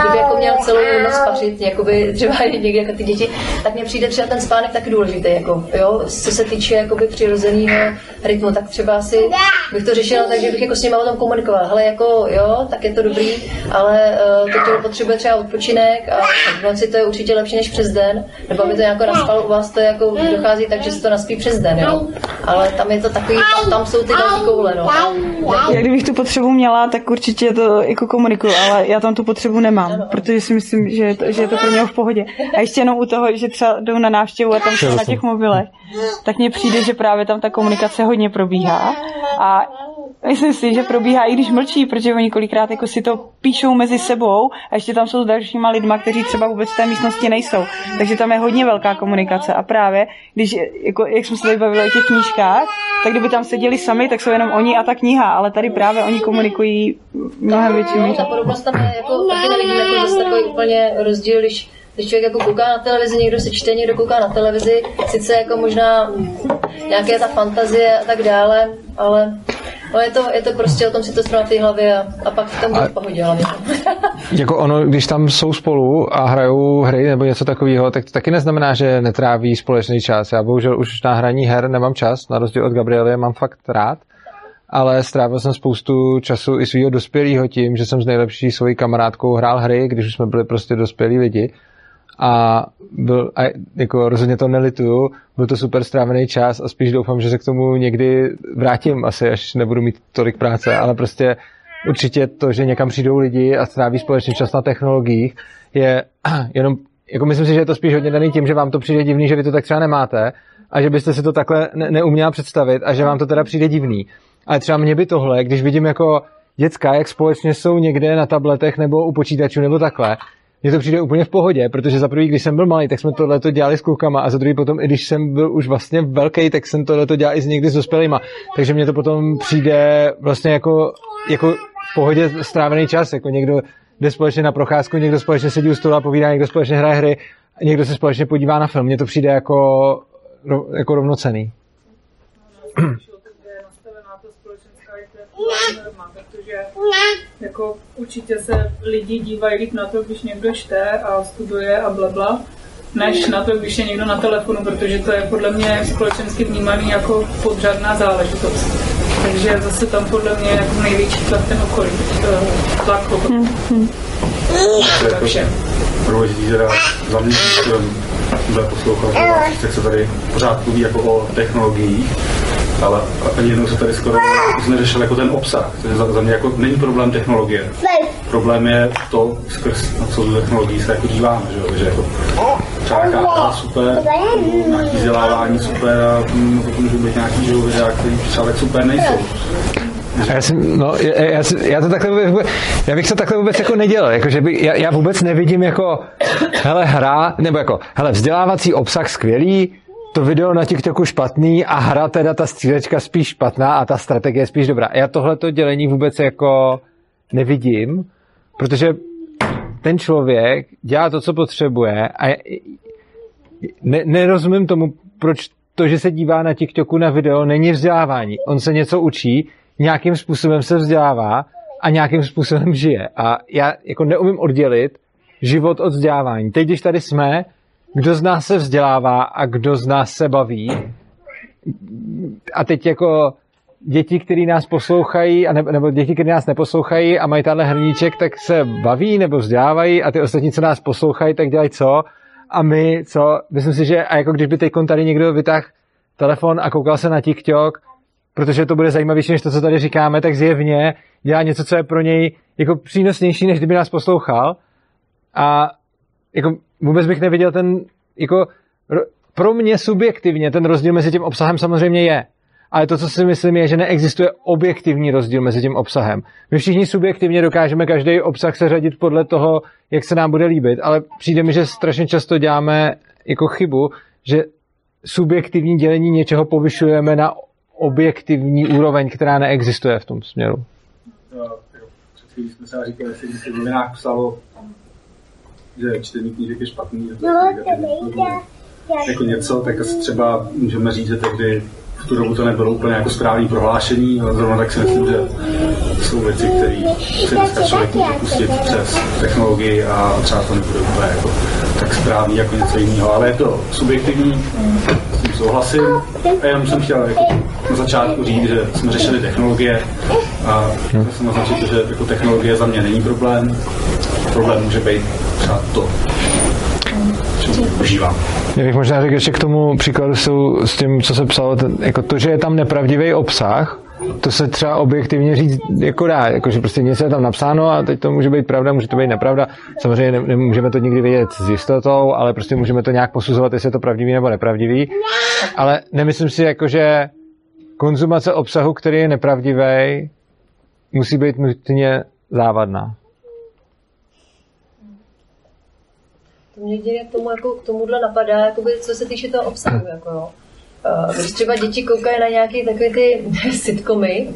kdyby 0.00 0.18
jako 0.18 0.36
měl 0.36 0.54
celou 0.64 0.80
noc 1.02 1.18
pařit, 1.24 1.60
jakoby 1.60 2.12
třeba 2.14 2.34
někdy 2.52 2.76
jako 2.76 2.92
ty 2.96 3.04
děti, 3.04 3.30
tak 3.62 3.74
mně 3.74 3.84
přijde 3.84 4.08
třeba 4.08 4.28
ten 4.28 4.40
spánek 4.40 4.72
taky 4.72 4.90
důležitý, 4.90 5.32
jako, 5.32 5.64
jo, 5.74 6.02
co 6.08 6.30
se 6.30 6.44
týče 6.44 6.74
jakoby 6.74 7.06
přirozeného 7.06 7.96
rytmu, 8.24 8.52
tak 8.52 8.68
třeba 8.68 8.96
asi 8.96 9.30
bych 9.72 9.84
to 9.84 9.94
řešila 9.94 10.24
tak, 10.24 10.40
že 10.40 10.50
bych 10.50 10.62
jako 10.62 10.74
s 10.74 10.82
nimi 10.82 10.96
o 10.96 11.04
tom 11.04 11.16
komunikovala. 11.16 11.68
Hele, 11.68 11.84
jako 11.84 12.26
jo, 12.30 12.66
tak 12.70 12.84
je 12.84 12.94
to 12.94 13.02
dobrý, 13.02 13.50
ale 13.70 14.18
uh, 14.42 14.50
to 14.50 14.64
tělo 14.64 14.82
potřebuje 14.82 15.16
třeba 15.16 15.34
odpočinek 15.34 16.08
a 16.08 16.26
v 16.60 16.62
noci 16.62 16.88
to 16.88 16.96
je 16.96 17.04
určitě 17.04 17.34
lepší 17.40 17.56
než 17.56 17.70
přes 17.70 17.88
den, 17.92 18.24
nebo 18.48 18.64
aby 18.64 18.72
to 18.72 18.80
nějak 18.80 18.98
naspalo, 18.98 19.42
u 19.42 19.48
vás 19.48 19.70
to 19.70 19.80
jako 19.80 20.16
dochází 20.36 20.66
tak, 20.66 20.82
že 20.82 20.92
se 20.92 21.02
to 21.02 21.10
naspí 21.10 21.36
přes 21.36 21.60
den, 21.60 21.78
jo. 21.78 22.02
Ale 22.44 22.68
tam 22.68 22.90
je 22.90 23.00
to 23.00 23.10
takový, 23.10 23.38
tam, 23.60 23.70
tam 23.70 23.86
jsou 23.86 24.02
ty 24.02 24.08
další 24.08 24.44
koule, 24.44 24.74
no. 24.74 24.88
Já 25.72 25.80
kdybych 25.80 26.02
tu 26.02 26.14
potřebu 26.14 26.50
měla, 26.50 26.88
tak 26.88 27.10
určitě 27.10 27.54
to 27.54 27.82
jako 27.82 28.06
komunikuju, 28.06 28.52
ale 28.70 28.86
já 28.86 29.00
tam 29.00 29.14
tu 29.14 29.24
potřebu 29.24 29.60
nemám, 29.60 30.08
protože 30.10 30.40
si 30.40 30.54
myslím, 30.54 30.90
že 30.90 31.04
je 31.04 31.16
to, 31.16 31.32
že 31.32 31.42
je 31.42 31.48
to 31.48 31.56
pro 31.56 31.70
něho 31.70 31.86
v 31.86 31.92
pohodě. 31.92 32.24
A 32.54 32.60
ještě 32.60 32.80
jenom 32.80 32.98
u 32.98 33.06
toho, 33.06 33.36
že 33.36 33.48
třeba 33.48 33.76
jdou 33.80 33.98
na 33.98 34.08
návštěvu 34.08 34.54
a 34.54 34.60
tam 34.60 34.76
jsou 34.76 34.96
na 34.96 35.04
těch 35.04 35.22
mobilech, 35.22 35.68
tak 36.24 36.38
mně 36.38 36.50
přijde, 36.50 36.84
že 36.84 36.94
právě 36.94 37.26
tam 37.26 37.40
ta 37.40 37.50
komunikace 37.50 38.04
hodně 38.04 38.30
probíhá 38.30 38.94
a 39.40 39.66
Myslím 40.26 40.52
si, 40.52 40.74
že 40.74 40.82
probíhá, 40.82 41.24
i 41.24 41.32
když 41.32 41.50
mlčí, 41.50 41.86
protože 41.86 42.14
oni 42.14 42.30
kolikrát 42.30 42.70
jako 42.70 42.86
si 42.86 43.02
to 43.02 43.28
píšou 43.40 43.74
mezi 43.74 43.98
sebou 43.98 44.50
a 44.70 44.74
ještě 44.74 44.94
tam 44.94 45.06
jsou 45.06 45.22
s 45.22 45.26
dalšíma 45.26 45.70
lidma, 45.70 45.98
kteří 45.98 46.24
třeba 46.24 46.48
vůbec 46.48 46.70
v 46.70 46.76
té 46.76 46.86
místnosti 46.86 47.28
nejsou. 47.28 47.64
Takže 47.98 48.16
tam 48.16 48.32
je 48.32 48.38
hodně 48.38 48.64
velká 48.64 48.94
komunikace 48.94 49.54
a 49.54 49.62
právě, 49.62 50.06
když, 50.34 50.56
jako, 50.82 51.06
jak 51.06 51.26
jsme 51.26 51.36
se 51.36 51.42
tady 51.42 51.56
bavili 51.56 51.88
o 51.88 51.90
těch 51.90 52.06
knížkách, 52.06 52.68
tak 53.04 53.12
kdyby 53.12 53.28
tam 53.28 53.44
seděli 53.44 53.78
sami, 53.78 54.08
tak 54.08 54.20
jsou 54.20 54.30
jenom 54.30 54.52
oni 54.52 54.76
a 54.76 54.82
ta 54.82 54.94
kniha, 54.94 55.24
ale 55.24 55.50
tady 55.50 55.70
právě 55.70 56.04
oni 56.04 56.20
komunikují 56.20 56.98
mnohem 57.40 57.74
větší 57.74 57.98
míře. 57.98 58.16
Ta 58.16 58.24
podobnost 58.24 58.60
tam 58.60 58.74
je, 58.74 58.92
jako, 58.96 59.24
taky 59.28 59.48
nevidím 59.48 59.76
jako 59.76 60.06
zase 60.06 60.24
takový 60.24 60.44
úplně 60.44 60.94
rozdíl, 60.98 61.40
když 61.40 61.70
když 61.94 62.08
člověk 62.08 62.32
jako 62.32 62.44
kouká 62.44 62.68
na 62.68 62.78
televizi, 62.78 63.16
někdo 63.16 63.40
se 63.40 63.50
čte, 63.50 63.74
někdo 63.74 63.94
kouká 63.94 64.20
na 64.20 64.28
televizi, 64.28 64.82
sice 65.06 65.34
jako 65.34 65.56
možná 65.56 66.12
nějaké 66.88 67.18
ta 67.18 67.28
fantazie 67.28 67.98
a 67.98 68.04
tak 68.04 68.22
dále, 68.22 68.70
ale 68.98 69.38
ale 69.92 70.04
je 70.04 70.10
to, 70.10 70.30
je 70.34 70.42
to 70.42 70.52
prostě 70.52 70.88
o 70.88 70.90
tom 70.90 71.02
si 71.02 71.14
to 71.14 71.22
strana 71.22 71.46
v 71.46 71.48
té 71.48 71.60
hlavě 71.60 71.98
a, 71.98 72.06
a 72.24 72.30
pak 72.30 72.46
v 72.46 72.60
tom 72.60 72.72
bude 72.72 72.86
v 72.86 72.92
pohodě 72.92 73.24
hlavně. 73.24 73.44
jako 74.32 74.58
ono, 74.58 74.84
když 74.84 75.06
tam 75.06 75.28
jsou 75.28 75.52
spolu 75.52 76.16
a 76.16 76.28
hrajou 76.28 76.82
hry 76.82 77.08
nebo 77.08 77.24
něco 77.24 77.44
takového, 77.44 77.90
tak 77.90 78.04
to 78.04 78.10
taky 78.10 78.30
neznamená, 78.30 78.74
že 78.74 79.00
netráví 79.00 79.56
společný 79.56 80.00
čas. 80.00 80.32
Já 80.32 80.42
bohužel 80.42 80.80
už 80.80 81.02
na 81.02 81.14
hraní 81.14 81.46
her 81.46 81.68
nemám 81.68 81.94
čas, 81.94 82.28
na 82.28 82.38
rozdíl 82.38 82.66
od 82.66 82.72
Gabriely 82.72 83.16
mám 83.16 83.32
fakt 83.32 83.68
rád, 83.68 83.98
ale 84.68 85.02
strávil 85.02 85.40
jsem 85.40 85.52
spoustu 85.52 86.20
času 86.20 86.60
i 86.60 86.66
svého 86.66 86.90
dospělého 86.90 87.48
tím, 87.48 87.76
že 87.76 87.86
jsem 87.86 88.02
s 88.02 88.06
nejlepší 88.06 88.50
svojí 88.50 88.76
kamarádkou 88.76 89.34
hrál 89.34 89.58
hry, 89.58 89.88
když 89.88 90.06
už 90.06 90.14
jsme 90.14 90.26
byli 90.26 90.44
prostě 90.44 90.76
dospělí 90.76 91.18
lidi 91.18 91.52
a, 92.20 92.66
byl, 92.92 93.30
a 93.36 93.42
jako 93.76 94.08
rozhodně 94.08 94.36
to 94.36 94.48
nelituju, 94.48 95.10
byl 95.36 95.46
to 95.46 95.56
super 95.56 95.84
strávený 95.84 96.26
čas 96.26 96.60
a 96.60 96.68
spíš 96.68 96.92
doufám, 96.92 97.20
že 97.20 97.30
se 97.30 97.38
k 97.38 97.44
tomu 97.44 97.76
někdy 97.76 98.30
vrátím 98.56 99.04
asi, 99.04 99.30
až 99.30 99.54
nebudu 99.54 99.82
mít 99.82 100.00
tolik 100.12 100.36
práce, 100.36 100.76
ale 100.76 100.94
prostě 100.94 101.36
určitě 101.88 102.26
to, 102.26 102.52
že 102.52 102.66
někam 102.66 102.88
přijdou 102.88 103.18
lidi 103.18 103.56
a 103.56 103.66
stráví 103.66 103.98
společný 103.98 104.34
čas 104.34 104.52
na 104.52 104.62
technologiích, 104.62 105.34
je 105.74 106.04
jenom, 106.54 106.76
jako 107.12 107.26
myslím 107.26 107.46
si, 107.46 107.54
že 107.54 107.60
je 107.60 107.66
to 107.66 107.74
spíš 107.74 107.94
hodně 107.94 108.10
daný 108.10 108.30
tím, 108.30 108.46
že 108.46 108.54
vám 108.54 108.70
to 108.70 108.78
přijde 108.78 109.04
divný, 109.04 109.28
že 109.28 109.36
vy 109.36 109.42
to 109.42 109.52
tak 109.52 109.64
třeba 109.64 109.80
nemáte 109.80 110.32
a 110.70 110.82
že 110.82 110.90
byste 110.90 111.14
si 111.14 111.22
to 111.22 111.32
takhle 111.32 111.68
ne- 111.74 111.90
neuměla 111.90 112.30
představit 112.30 112.82
a 112.84 112.94
že 112.94 113.04
vám 113.04 113.18
to 113.18 113.26
teda 113.26 113.44
přijde 113.44 113.68
divný. 113.68 114.06
Ale 114.46 114.60
třeba 114.60 114.78
mě 114.78 114.94
by 114.94 115.06
tohle, 115.06 115.44
když 115.44 115.62
vidím 115.62 115.84
jako 115.84 116.22
děcka, 116.56 116.94
jak 116.94 117.08
společně 117.08 117.54
jsou 117.54 117.78
někde 117.78 118.16
na 118.16 118.26
tabletech 118.26 118.78
nebo 118.78 119.06
u 119.06 119.12
počítačů 119.12 119.60
nebo 119.60 119.78
takhle, 119.78 120.16
mně 120.62 120.72
to 120.72 120.78
přijde 120.78 121.00
úplně 121.00 121.24
v 121.24 121.28
pohodě, 121.28 121.68
protože 121.68 121.98
za 121.98 122.08
prvý, 122.08 122.28
když 122.28 122.42
jsem 122.42 122.56
byl 122.56 122.66
malý, 122.66 122.88
tak 122.88 123.00
jsme 123.00 123.10
tohle 123.16 123.40
to 123.40 123.50
dělali 123.50 123.78
s 123.78 123.80
klukama 123.80 124.20
a 124.20 124.30
za 124.30 124.38
druhý 124.38 124.54
potom, 124.54 124.80
i 124.80 124.84
když 124.84 125.06
jsem 125.06 125.34
byl 125.34 125.52
už 125.52 125.68
vlastně 125.68 126.02
velký, 126.02 126.50
tak 126.50 126.66
jsem 126.66 126.84
tohle 126.84 127.06
to 127.06 127.16
dělal 127.16 127.36
i 127.36 127.40
s 127.42 127.46
někdy 127.46 127.70
s 127.70 127.74
dospělýma. 127.74 128.20
Takže 128.56 128.74
mně 128.74 128.86
to 128.86 128.92
potom 128.92 129.38
přijde 129.38 130.12
vlastně 130.20 130.52
jako, 130.52 130.92
jako 131.30 131.52
v 131.92 131.94
pohodě 131.94 132.30
strávený 132.42 132.86
čas, 132.86 133.12
jako 133.12 133.28
někdo 133.28 133.60
jde 134.00 134.10
společně 134.10 134.42
na 134.42 134.52
procházku, 134.52 134.96
někdo 134.96 135.20
společně 135.20 135.50
sedí 135.50 135.68
u 135.68 135.74
stolu 135.74 135.94
a 135.94 136.00
povídá, 136.00 136.30
někdo 136.30 136.46
společně 136.46 136.76
hraje 136.76 136.94
hry, 136.94 137.16
někdo 137.62 137.84
se 137.84 137.94
společně 137.94 138.26
podívá 138.26 138.58
na 138.58 138.66
film. 138.66 138.86
Mně 138.86 138.98
to 138.98 139.04
přijde 139.04 139.28
jako, 139.28 140.02
jako 140.78 140.94
rovnocený. 140.94 141.52
Protože 146.50 146.90
jako 147.40 147.76
určitě 147.96 148.38
se 148.38 148.72
lidi 148.82 149.18
dívají 149.18 149.58
líp 149.58 149.72
na 149.72 149.86
to, 149.86 150.02
když 150.02 150.22
někdo 150.22 150.52
čte 150.52 150.90
a 150.90 151.24
studuje 151.24 151.80
a 151.80 151.90
blabla, 151.90 152.40
než 152.94 153.26
na 153.26 153.44
to, 153.44 153.58
když 153.58 153.78
je 153.78 153.84
někdo 153.84 154.04
na 154.04 154.20
telefonu, 154.20 154.64
protože 154.64 154.98
to 154.98 155.12
je 155.12 155.22
podle 155.22 155.50
mě 155.50 155.80
společensky 155.94 156.44
vnímaný 156.44 156.90
jako 156.90 157.28
podřadná 157.42 157.96
záležitost. 157.96 158.66
Takže 159.22 159.60
zase 159.62 159.86
tam 159.86 160.04
podle 160.04 160.36
mě 160.40 160.50
jako 160.50 160.82
největší 160.82 161.24
tlak 161.24 161.48
ten 161.48 161.62
okolí, 161.62 161.90
tlak 162.84 163.12
okolí. 163.12 163.48
Hmm. 163.70 163.90
že 166.46 166.58
za 167.10 167.20
mě, 167.20 167.36
když 167.36 168.68
poslouchal, 168.70 169.12
tak 169.62 169.72
se 169.72 169.80
tady 169.80 170.10
pořád 170.32 170.66
mluví 170.66 170.80
jako 170.80 171.02
o 171.02 171.28
technologiích, 171.34 172.12
ale 172.82 173.00
ani 173.38 173.50
jednou 173.50 173.66
se 173.66 173.76
tady 173.76 173.94
skoro 173.94 174.18
neřešil 174.68 175.02
jako 175.02 175.16
ten 175.16 175.30
obsah. 175.30 175.70
Takže 175.82 175.96
za, 175.96 176.12
za 176.12 176.20
mě 176.20 176.32
jako 176.32 176.52
není 176.56 176.76
problém 176.76 177.10
technologie. 177.10 177.72
Problém 178.30 178.66
je 178.66 178.90
to, 179.10 179.38
skrz 179.48 179.98
na 180.00 180.06
co 180.06 180.24
do 180.24 180.40
technologií 180.40 180.80
se 180.80 180.92
jako 180.92 181.06
díváme, 181.06 181.42
že, 181.50 181.78
že 181.78 181.84
jako 181.84 182.04
třeba 182.84 183.06
nějaká 183.06 183.52
super, 183.52 183.98
nějaký 184.66 184.96
vzdělávání 184.96 185.58
super 185.58 186.00
a 186.00 186.24
mm, 186.34 186.62
potom 186.62 186.84
můžou 186.84 186.98
být 186.98 187.14
nějaký 187.14 187.46
že, 187.46 187.54
videa, 187.54 187.90
který 187.90 188.18
třeba 188.18 188.46
tak 188.46 188.56
super 188.56 188.84
nejsou. 188.84 189.14
Já, 190.34 190.40
si, 190.40 190.54
no, 190.54 190.94
já, 191.00 191.24
já, 191.24 191.42
já, 191.62 191.80
to 191.80 191.88
takhle 191.88 192.26
vůbec, 192.26 192.46
já 192.86 192.94
bych 192.94 193.08
to 193.08 193.14
takhle 193.14 193.36
vůbec 193.36 193.58
jako 193.58 193.76
nedělal, 193.76 194.10
jako, 194.10 194.30
že 194.30 194.40
by, 194.40 194.64
já, 194.64 194.74
já 194.74 194.90
vůbec 194.90 195.22
nevidím 195.22 195.62
jako, 195.62 196.00
hele, 196.62 196.84
hra, 196.84 197.34
nebo 197.38 197.58
jako, 197.58 197.80
hele, 197.94 198.12
vzdělávací 198.12 198.74
obsah 198.74 199.08
skvělý, 199.08 199.72
to 200.12 200.24
video 200.24 200.54
na 200.54 200.64
TikToku 200.64 201.04
špatný 201.04 201.64
a 201.64 201.78
hra 201.78 202.08
teda 202.08 202.34
ta 202.34 202.46
střílečka 202.46 203.00
spíš 203.00 203.28
špatná 203.28 203.74
a 203.74 203.84
ta 203.84 203.98
strategie 203.98 204.46
spíš 204.46 204.66
dobrá. 204.66 204.88
Já 204.94 205.08
tohleto 205.08 205.50
dělení 205.50 205.86
vůbec 205.86 206.18
jako 206.18 206.80
nevidím, 207.32 208.04
protože 208.58 208.88
ten 209.82 209.98
člověk 209.98 210.66
dělá 210.82 211.10
to, 211.10 211.20
co 211.20 211.34
potřebuje 211.34 212.08
a 212.08 212.36
ne, 213.82 214.02
nerozumím 214.04 214.66
tomu, 214.66 214.92
proč 215.18 215.48
to, 215.74 215.88
že 215.88 215.98
se 215.98 216.10
dívá 216.10 216.42
na 216.42 216.54
TikToku 216.54 216.98
na 216.98 217.10
video, 217.10 217.44
není 217.44 217.70
vzdělávání. 217.70 218.36
On 218.46 218.60
se 218.60 218.72
něco 218.72 219.00
učí, 219.00 219.48
nějakým 219.78 220.16
způsobem 220.16 220.62
se 220.62 220.76
vzdělává 220.76 221.44
a 221.80 221.90
nějakým 221.90 222.22
způsobem 222.22 222.74
žije. 222.74 223.08
A 223.16 223.38
já 223.52 223.72
jako 223.84 224.04
neumím 224.04 224.38
oddělit 224.38 224.98
život 225.42 225.80
od 225.80 225.88
vzdělávání. 225.88 226.50
Teď, 226.50 226.66
když 226.66 226.80
tady 226.80 227.00
jsme, 227.00 227.44
kdo 227.94 228.14
z 228.14 228.22
nás 228.22 228.46
se 228.46 228.56
vzdělává 228.56 229.22
a 229.22 229.46
kdo 229.46 229.76
z 229.76 229.86
nás 229.86 230.10
se 230.10 230.28
baví. 230.28 230.70
A 232.54 232.64
teď 232.64 232.86
jako 232.86 233.32
děti, 233.86 234.20
které 234.20 234.46
nás 234.46 234.66
poslouchají, 234.66 235.48
a 235.48 235.52
ne, 235.52 235.62
nebo 235.62 235.90
děti, 235.90 236.14
které 236.14 236.30
nás 236.30 236.46
neposlouchají 236.46 237.18
a 237.18 237.26
mají 237.26 237.42
tenhle 237.42 237.64
hrníček, 237.64 238.16
tak 238.16 238.32
se 238.38 238.64
baví 238.64 239.18
nebo 239.18 239.36
vzdělávají 239.36 240.02
a 240.02 240.10
ty 240.10 240.20
ostatní, 240.20 240.52
co 240.52 240.60
nás 240.60 240.80
poslouchají, 240.80 241.34
tak 241.34 241.50
dělají 241.50 241.70
co? 241.70 242.02
A 242.50 242.62
my 242.62 243.04
co? 243.04 243.40
Myslím 243.50 243.74
si, 243.74 243.84
že 243.84 244.04
a 244.04 244.16
jako 244.16 244.32
když 244.32 244.46
by 244.46 244.58
teď 244.58 244.72
tady 244.88 245.04
někdo 245.04 245.32
vytáhl 245.32 245.66
telefon 246.16 246.60
a 246.60 246.70
koukal 246.70 246.96
se 246.96 247.08
na 247.08 247.20
TikTok, 247.20 247.82
protože 248.34 248.66
to 248.66 248.76
bude 248.76 248.90
zajímavější 248.90 249.32
než 249.32 249.42
to, 249.42 249.50
co 249.50 249.60
tady 249.60 249.78
říkáme, 249.78 250.20
tak 250.20 250.34
zjevně 250.34 250.94
dělá 251.22 251.42
něco, 251.42 251.64
co 251.64 251.76
je 251.76 251.82
pro 251.82 252.00
něj 252.00 252.36
jako 252.58 252.76
přínosnější, 252.76 253.46
než 253.46 253.58
kdyby 253.58 253.74
nás 253.74 253.88
poslouchal. 253.88 254.56
A 255.34 255.70
jako 256.34 256.56
vůbec 256.80 257.06
bych 257.06 257.20
neviděl 257.20 257.52
ten, 257.52 257.80
jako 258.16 258.46
pro 259.34 259.54
mě 259.54 259.78
subjektivně 259.78 260.50
ten 260.50 260.64
rozdíl 260.64 260.92
mezi 260.92 261.10
tím 261.10 261.22
obsahem 261.22 261.58
samozřejmě 261.58 262.02
je. 262.02 262.26
Ale 262.72 262.86
to, 262.86 262.98
co 262.98 263.08
si 263.08 263.24
myslím, 263.24 263.56
je, 263.56 263.68
že 263.68 263.76
neexistuje 263.76 264.30
objektivní 264.44 265.10
rozdíl 265.10 265.42
mezi 265.42 265.60
tím 265.60 265.76
obsahem. 265.76 266.22
My 266.50 266.58
všichni 266.58 266.86
subjektivně 266.86 267.42
dokážeme 267.42 267.86
každý 267.86 268.20
obsah 268.20 268.56
seřadit 268.56 268.98
podle 268.98 269.24
toho, 269.24 269.62
jak 269.90 270.04
se 270.04 270.14
nám 270.14 270.30
bude 270.30 270.46
líbit, 270.46 270.78
ale 270.82 271.02
přijde 271.18 271.42
mi, 271.42 271.52
že 271.52 271.66
strašně 271.66 272.06
často 272.06 272.38
děláme 272.38 272.94
jako 273.26 273.46
chybu, 273.46 273.90
že 274.22 274.44
subjektivní 275.04 275.76
dělení 275.76 276.10
něčeho 276.10 276.44
povyšujeme 276.44 277.16
na 277.16 277.34
objektivní 277.76 278.66
úroveň, 278.66 279.10
která 279.10 279.38
neexistuje 279.38 279.98
v 279.98 280.04
tom 280.04 280.22
směru. 280.22 280.64
Před 282.14 282.32
chvílí 282.32 282.50
jsme 282.50 282.66
se 282.66 282.76
říkali, 282.86 283.14
že 283.14 283.38
se 283.38 283.52
v 283.52 283.58
novinách 283.58 283.92
psalo 283.92 284.38
že 285.78 286.00
čtení 286.02 286.30
knížek 286.30 286.60
je 286.60 286.66
špatný, 286.66 287.08
že 287.08 287.14
to 287.14 287.26
je 287.26 287.32
negativní, 287.32 288.14
jako 289.08 289.24
něco, 289.24 289.60
tak 289.60 289.80
asi 289.80 289.98
třeba 289.98 290.46
můžeme 290.56 290.92
říct, 290.92 291.06
že 291.06 291.16
tehdy 291.16 291.62
v 291.96 292.06
tu 292.06 292.16
dobu 292.16 292.34
to 292.34 292.44
nebylo 292.44 292.72
úplně 292.72 292.94
jako 292.94 293.10
správné 293.10 293.48
prohlášení, 293.48 294.20
ale 294.20 294.34
zrovna 294.34 294.56
tak 294.56 294.72
si 294.72 294.78
myslím, 294.78 295.06
že 295.06 295.28
jsou 296.02 296.20
věci, 296.20 296.48
které 296.48 296.76
si 297.28 297.34
dneska 297.34 297.62
člověk 297.62 297.94
může 297.94 298.12
pustit 298.12 298.50
přes 298.50 298.98
technologii 299.20 299.84
a 299.84 300.20
třeba 300.22 300.42
to 300.42 300.54
nebude 300.54 300.78
úplně 300.78 301.06
jako 301.16 301.30
tak 301.80 301.94
správný 301.94 302.36
jako 302.36 302.56
něco 302.56 302.78
jiného, 302.78 303.14
ale 303.14 303.28
je 303.28 303.34
to 303.34 303.60
subjektivní, 303.72 304.44
s 305.18 305.22
tím 305.22 305.32
souhlasím. 305.34 305.84
A 306.42 306.46
jenom 306.46 306.66
jsem 306.66 306.82
chtěl 306.82 307.02
jako 307.02 307.24
na 307.70 307.76
začátku 307.76 308.24
říct, 308.24 308.48
že 308.48 308.66
jsme 308.74 308.92
řešili 308.92 309.20
technologie 309.20 309.82
a 310.44 310.70
já 310.92 311.04
jsem 311.16 311.26
naznačit, 311.26 311.68
že 311.68 311.82
jako 311.90 312.04
technologie 312.04 312.56
za 312.56 312.66
mě 312.66 312.82
není 312.82 313.02
problém. 313.02 313.56
Problém 314.32 314.64
může 314.64 314.80
být 314.80 315.02
třeba 315.50 315.62
to, 315.74 315.88
užívám. 317.80 318.16
Já 318.56 318.64
bych 318.64 318.74
možná 318.74 319.00
řekl 319.00 319.14
ještě 319.14 319.30
k 319.30 319.38
tomu 319.38 319.76
příkladu 319.76 320.14
s 320.64 320.76
tím, 320.76 321.02
co 321.02 321.14
se 321.14 321.26
psalo, 321.26 321.56
ten, 321.56 321.76
jako 321.80 322.02
to, 322.02 322.18
že 322.18 322.30
je 322.30 322.38
tam 322.38 322.56
nepravdivý 322.56 323.14
obsah, 323.14 323.80
to 324.20 324.30
se 324.30 324.48
třeba 324.48 324.76
objektivně 324.76 325.36
říct 325.36 325.58
jako 325.78 326.06
dá, 326.06 326.26
jako 326.26 326.50
že 326.50 326.60
prostě 326.60 326.82
něco 326.82 327.04
je 327.04 327.10
tam 327.10 327.22
napsáno 327.22 327.70
a 327.70 327.82
teď 327.82 328.00
to 328.00 328.10
může 328.10 328.30
být 328.30 328.46
pravda, 328.46 328.72
může 328.72 328.88
to 328.88 328.96
být 328.96 329.06
nepravda. 329.06 329.46
Samozřejmě 329.78 330.12
ne, 330.12 330.20
nemůžeme 330.20 330.70
to 330.70 330.78
nikdy 330.78 331.00
vědět 331.00 331.32
s 331.32 331.50
jistotou, 331.50 332.12
ale 332.12 332.32
prostě 332.32 332.56
můžeme 332.56 332.82
to 332.82 332.90
nějak 332.90 333.12
posuzovat, 333.12 333.52
jestli 333.52 333.66
je 333.66 333.72
to 333.72 333.80
pravdivý 333.80 334.12
nebo 334.12 334.30
nepravdivý. 334.30 334.90
Ale 335.56 335.80
nemyslím 335.92 336.30
si, 336.30 336.44
jako, 336.44 336.68
že 336.68 337.08
konzumace 337.76 338.34
obsahu, 338.34 338.72
který 338.72 338.98
je 338.98 339.08
nepravdivý, 339.08 340.10
musí 340.92 341.18
být 341.18 341.38
nutně 341.38 342.04
závadná. 342.30 342.94
Mě 346.60 346.74
jedině 346.74 347.04
k 347.04 347.12
tomu, 347.12 347.30
jako, 347.30 347.54
k 347.54 347.66
tomuhle 347.66 348.00
napadá, 348.00 348.38
jakoby, 348.46 348.80
co 348.80 348.94
se 348.94 349.06
týče 349.06 349.28
toho 349.28 349.44
obsahu. 349.48 349.86
Jako, 349.86 350.10
jo. 350.10 350.32
Uh, 350.84 351.14
když 351.14 351.32
třeba 351.32 351.56
děti 351.56 351.82
koukají 351.82 352.20
na 352.20 352.28
nějaké 352.28 352.64
takové 352.64 352.90
ty 352.90 353.22
sitcomy, 353.52 354.28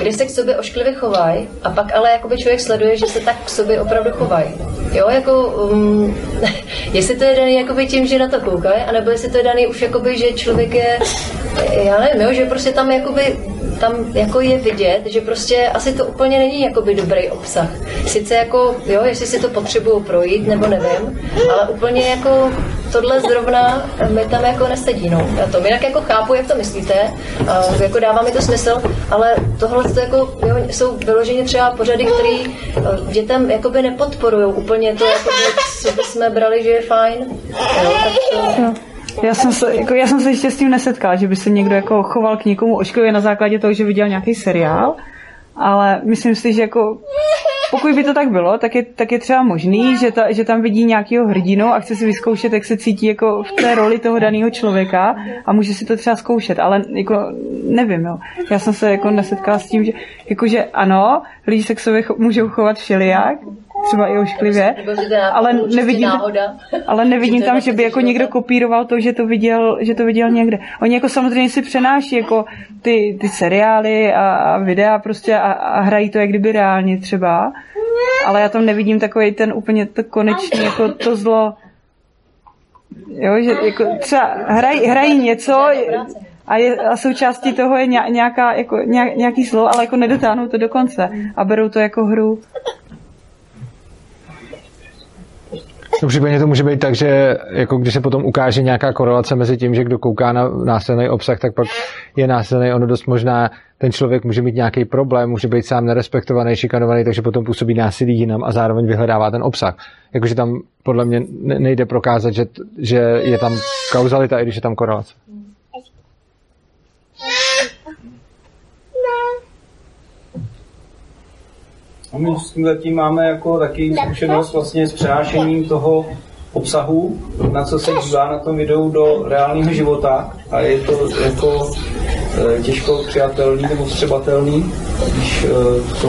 kde 0.00 0.12
se 0.12 0.26
k 0.26 0.30
sobě 0.30 0.58
ošklivě 0.58 0.94
chovají, 0.94 1.48
a 1.62 1.70
pak 1.70 1.94
ale 1.94 2.10
jakoby 2.10 2.38
člověk 2.38 2.60
sleduje, 2.60 2.96
že 2.96 3.06
se 3.06 3.20
tak 3.20 3.36
k 3.44 3.48
sobě 3.48 3.80
opravdu 3.80 4.10
chovají. 4.10 4.54
Jo, 4.92 5.10
jako, 5.10 5.48
um, 5.48 6.16
jestli 6.92 7.16
to 7.16 7.24
je 7.24 7.36
daný 7.36 7.54
jakoby 7.54 7.86
tím, 7.86 8.06
že 8.06 8.18
na 8.18 8.28
to 8.28 8.40
koukají, 8.40 8.82
anebo 8.82 9.10
jestli 9.10 9.30
to 9.30 9.36
je 9.36 9.44
daný 9.44 9.66
už 9.66 9.82
jakoby, 9.82 10.18
že 10.18 10.32
člověk 10.32 10.74
je, 10.74 10.98
já 11.72 12.00
nevím, 12.00 12.22
jo, 12.22 12.32
že 12.32 12.44
prostě 12.44 12.72
tam 12.72 12.90
jakoby 12.90 13.36
tam 13.82 13.94
jako 14.14 14.40
je 14.40 14.58
vidět, 14.58 15.02
že 15.06 15.20
prostě 15.20 15.68
asi 15.74 15.92
to 15.92 16.06
úplně 16.06 16.38
není 16.38 16.62
jakoby 16.62 16.94
dobrý 16.94 17.30
obsah. 17.30 17.68
Sice 18.06 18.34
jako, 18.34 18.76
jo, 18.86 19.00
jestli 19.04 19.26
si 19.26 19.40
to 19.40 19.48
potřebuju 19.48 20.00
projít, 20.00 20.46
nebo 20.46 20.66
nevím, 20.66 21.20
ale 21.50 21.68
úplně 21.68 22.02
jako 22.02 22.50
tohle 22.92 23.20
zrovna 23.20 23.90
mi 24.08 24.24
tam 24.24 24.44
jako 24.44 24.68
nesedí, 24.68 25.10
no. 25.10 25.28
Já 25.36 25.46
to 25.46 25.64
jinak 25.64 25.82
jako 25.92 26.12
chápu, 26.12 26.34
jak 26.34 26.46
to 26.46 26.54
myslíte, 26.56 26.94
a 27.48 27.82
jako 27.82 27.98
dává 27.98 28.22
mi 28.22 28.30
to 28.30 28.42
smysl, 28.42 28.82
ale 29.10 29.34
tohle 29.60 29.84
to 29.84 30.00
jako, 30.00 30.16
jo, 30.16 30.56
jsou 30.70 30.96
vyloženě 30.96 31.44
třeba 31.44 31.70
pořady, 31.70 32.04
které 32.04 32.38
dětem 33.12 33.50
jakoby 33.50 33.82
nepodporují 33.82 34.54
úplně 34.54 34.94
to, 34.94 35.04
jako, 35.04 35.30
co 35.82 35.92
bychom 35.92 36.32
brali, 36.32 36.62
že 36.62 36.68
je 36.68 36.82
fajn. 36.82 37.26
Jo, 37.82 37.92
tak 38.04 38.12
to, 39.14 39.26
Já 39.26 39.34
jsem, 39.34 39.52
se, 39.52 39.76
jako, 39.76 39.94
já 39.94 40.06
jsem 40.06 40.20
se 40.20 40.30
ještě 40.30 40.50
s 40.50 40.56
tím 40.56 40.70
nesetkala, 40.70 41.16
že 41.16 41.28
by 41.28 41.36
se 41.36 41.50
někdo 41.50 41.74
jako 41.74 42.02
choval 42.02 42.36
k 42.36 42.44
někomu 42.44 42.76
ošklivě 42.76 43.12
na 43.12 43.20
základě 43.20 43.58
toho, 43.58 43.72
že 43.72 43.84
viděl 43.84 44.08
nějaký 44.08 44.34
seriál, 44.34 44.94
ale 45.56 46.00
myslím 46.04 46.34
si, 46.34 46.52
že 46.52 46.62
jako 46.62 46.98
pokud 47.72 47.94
by 47.94 48.04
to 48.04 48.14
tak 48.14 48.30
bylo, 48.30 48.58
tak 48.58 48.74
je, 48.74 48.82
tak 48.82 49.12
je 49.12 49.18
třeba 49.18 49.42
možný, 49.42 49.96
že, 49.96 50.12
ta, 50.12 50.32
že 50.32 50.44
tam 50.44 50.62
vidí 50.62 50.84
nějakého 50.84 51.28
hrdinu 51.28 51.66
a 51.66 51.80
chce 51.80 51.96
si 51.96 52.06
vyzkoušet, 52.06 52.52
jak 52.52 52.64
se 52.64 52.76
cítí 52.76 53.06
jako 53.06 53.42
v 53.42 53.52
té 53.52 53.74
roli 53.74 53.98
toho 53.98 54.18
daného 54.18 54.50
člověka 54.50 55.16
a 55.46 55.52
může 55.52 55.74
si 55.74 55.84
to 55.84 55.96
třeba 55.96 56.16
zkoušet, 56.16 56.58
ale 56.58 56.84
jako 56.88 57.32
nevím, 57.68 58.04
jo. 58.04 58.18
Já 58.50 58.58
jsem 58.58 58.72
se 58.72 58.90
jako 58.90 59.10
nesetkala 59.10 59.58
s 59.58 59.68
tím, 59.68 59.84
že, 59.84 59.92
jako, 60.28 60.46
že 60.46 60.64
ano, 60.64 61.22
lidi 61.46 61.62
se 61.62 61.74
k 61.74 61.80
sobě 61.80 62.02
cho, 62.02 62.14
můžou 62.18 62.48
chovat 62.48 62.76
všelijak, 62.76 63.38
třeba 63.84 64.06
i 64.06 64.18
ošklivě, 64.18 64.74
ale 65.32 65.52
nevidím, 65.52 66.10
ale 66.86 67.04
nevidím 67.04 67.42
tam, 67.42 67.60
že 67.60 67.72
by 67.72 67.82
jako 67.82 68.00
někdo 68.00 68.28
kopíroval 68.28 68.84
to, 68.84 69.00
že 69.00 69.12
to 69.12 69.26
viděl, 69.26 69.78
že 69.80 69.94
to 69.94 70.04
viděl 70.04 70.30
někde. 70.30 70.58
Oni 70.82 70.94
jako 70.94 71.08
samozřejmě 71.08 71.50
si 71.50 71.62
přenáší 71.62 72.16
jako 72.16 72.44
ty, 72.82 73.18
ty 73.20 73.28
seriály 73.28 74.12
a, 74.12 74.34
a 74.34 74.58
videa 74.58 74.98
prostě 74.98 75.36
a, 75.36 75.52
a 75.52 75.80
hrají 75.80 76.10
to 76.10 76.18
jak 76.18 76.28
kdyby 76.28 76.52
reálně 76.52 76.98
třeba, 76.98 77.52
ale 78.26 78.40
já 78.40 78.48
tam 78.48 78.64
nevidím 78.64 79.00
takový 79.00 79.32
ten 79.32 79.52
úplně 79.52 79.86
to 79.86 80.04
konečný, 80.04 80.64
jako 80.64 80.88
to 80.88 81.16
zlo, 81.16 81.54
jo, 83.08 83.42
že 83.42 83.50
jako 83.66 83.84
třeba 83.98 84.34
hrají, 84.46 84.86
hrají 84.86 85.18
něco 85.18 85.54
a, 86.46 86.56
je, 86.56 86.76
a 86.76 86.96
součástí 86.96 87.52
toho 87.52 87.76
je 87.76 87.86
nějaká, 87.86 88.52
jako, 88.52 88.78
nějaký 89.16 89.44
zlo, 89.44 89.74
ale 89.74 89.84
jako 89.84 89.96
nedotáhnou 89.96 90.48
to 90.48 90.58
do 90.58 90.68
konce 90.68 91.10
a 91.36 91.44
berou 91.44 91.68
to 91.68 91.78
jako 91.78 92.04
hru. 92.04 92.38
No 96.02 96.08
případně 96.08 96.38
to 96.38 96.46
může 96.46 96.64
být 96.64 96.80
tak, 96.80 96.94
že 96.94 97.36
jako 97.50 97.76
když 97.76 97.94
se 97.94 98.00
potom 98.00 98.24
ukáže 98.24 98.62
nějaká 98.62 98.92
korelace 98.92 99.36
mezi 99.36 99.56
tím, 99.56 99.74
že 99.74 99.84
kdo 99.84 99.98
kouká 99.98 100.32
na 100.32 100.48
násilný 100.48 101.08
obsah, 101.08 101.38
tak 101.38 101.54
pak 101.54 101.66
je 102.16 102.26
násilný, 102.26 102.72
ono 102.72 102.86
dost 102.86 103.06
možná 103.06 103.50
ten 103.78 103.92
člověk 103.92 104.24
může 104.24 104.42
mít 104.42 104.54
nějaký 104.54 104.84
problém, 104.84 105.30
může 105.30 105.48
být 105.48 105.66
sám 105.66 105.84
nerespektovaný, 105.84 106.56
šikanovaný, 106.56 107.04
takže 107.04 107.22
potom 107.22 107.44
působí 107.44 107.74
násilí 107.74 108.18
jinam 108.18 108.44
a 108.44 108.52
zároveň 108.52 108.86
vyhledává 108.86 109.30
ten 109.30 109.42
obsah. 109.42 109.76
Jakože 110.14 110.34
tam 110.34 110.60
podle 110.82 111.04
mě 111.04 111.22
nejde 111.58 111.86
prokázat, 111.86 112.34
že, 112.34 112.46
že 112.78 112.96
je 113.22 113.38
tam 113.38 113.52
kauzalita, 113.92 114.38
i 114.38 114.42
když 114.42 114.54
je 114.56 114.62
tam 114.62 114.74
korelace. 114.74 115.14
A 122.12 122.18
my 122.18 122.28
s 122.38 122.50
tím 122.50 122.64
zatím 122.64 122.96
máme 122.96 123.28
jako 123.28 123.58
taky 123.58 123.94
zkušenost 124.04 124.52
vlastně 124.52 124.86
s 124.86 124.92
přenášením 124.92 125.64
toho 125.64 126.06
obsahu, 126.52 127.18
na 127.52 127.64
co 127.64 127.78
se 127.78 127.90
dívá 128.04 128.32
na 128.32 128.38
tom 128.38 128.56
videu 128.56 128.90
do 128.90 129.22
reálného 129.28 129.72
života. 129.72 130.32
A 130.50 130.60
je 130.60 130.78
to 130.78 131.08
jako 131.24 131.70
e, 132.58 132.62
těžko 132.62 133.02
přijatelný 133.08 133.62
nebo 133.62 133.84
vstřebatelný, 133.84 134.72
když 135.12 135.44
e, 135.44 135.48
to 136.00 136.08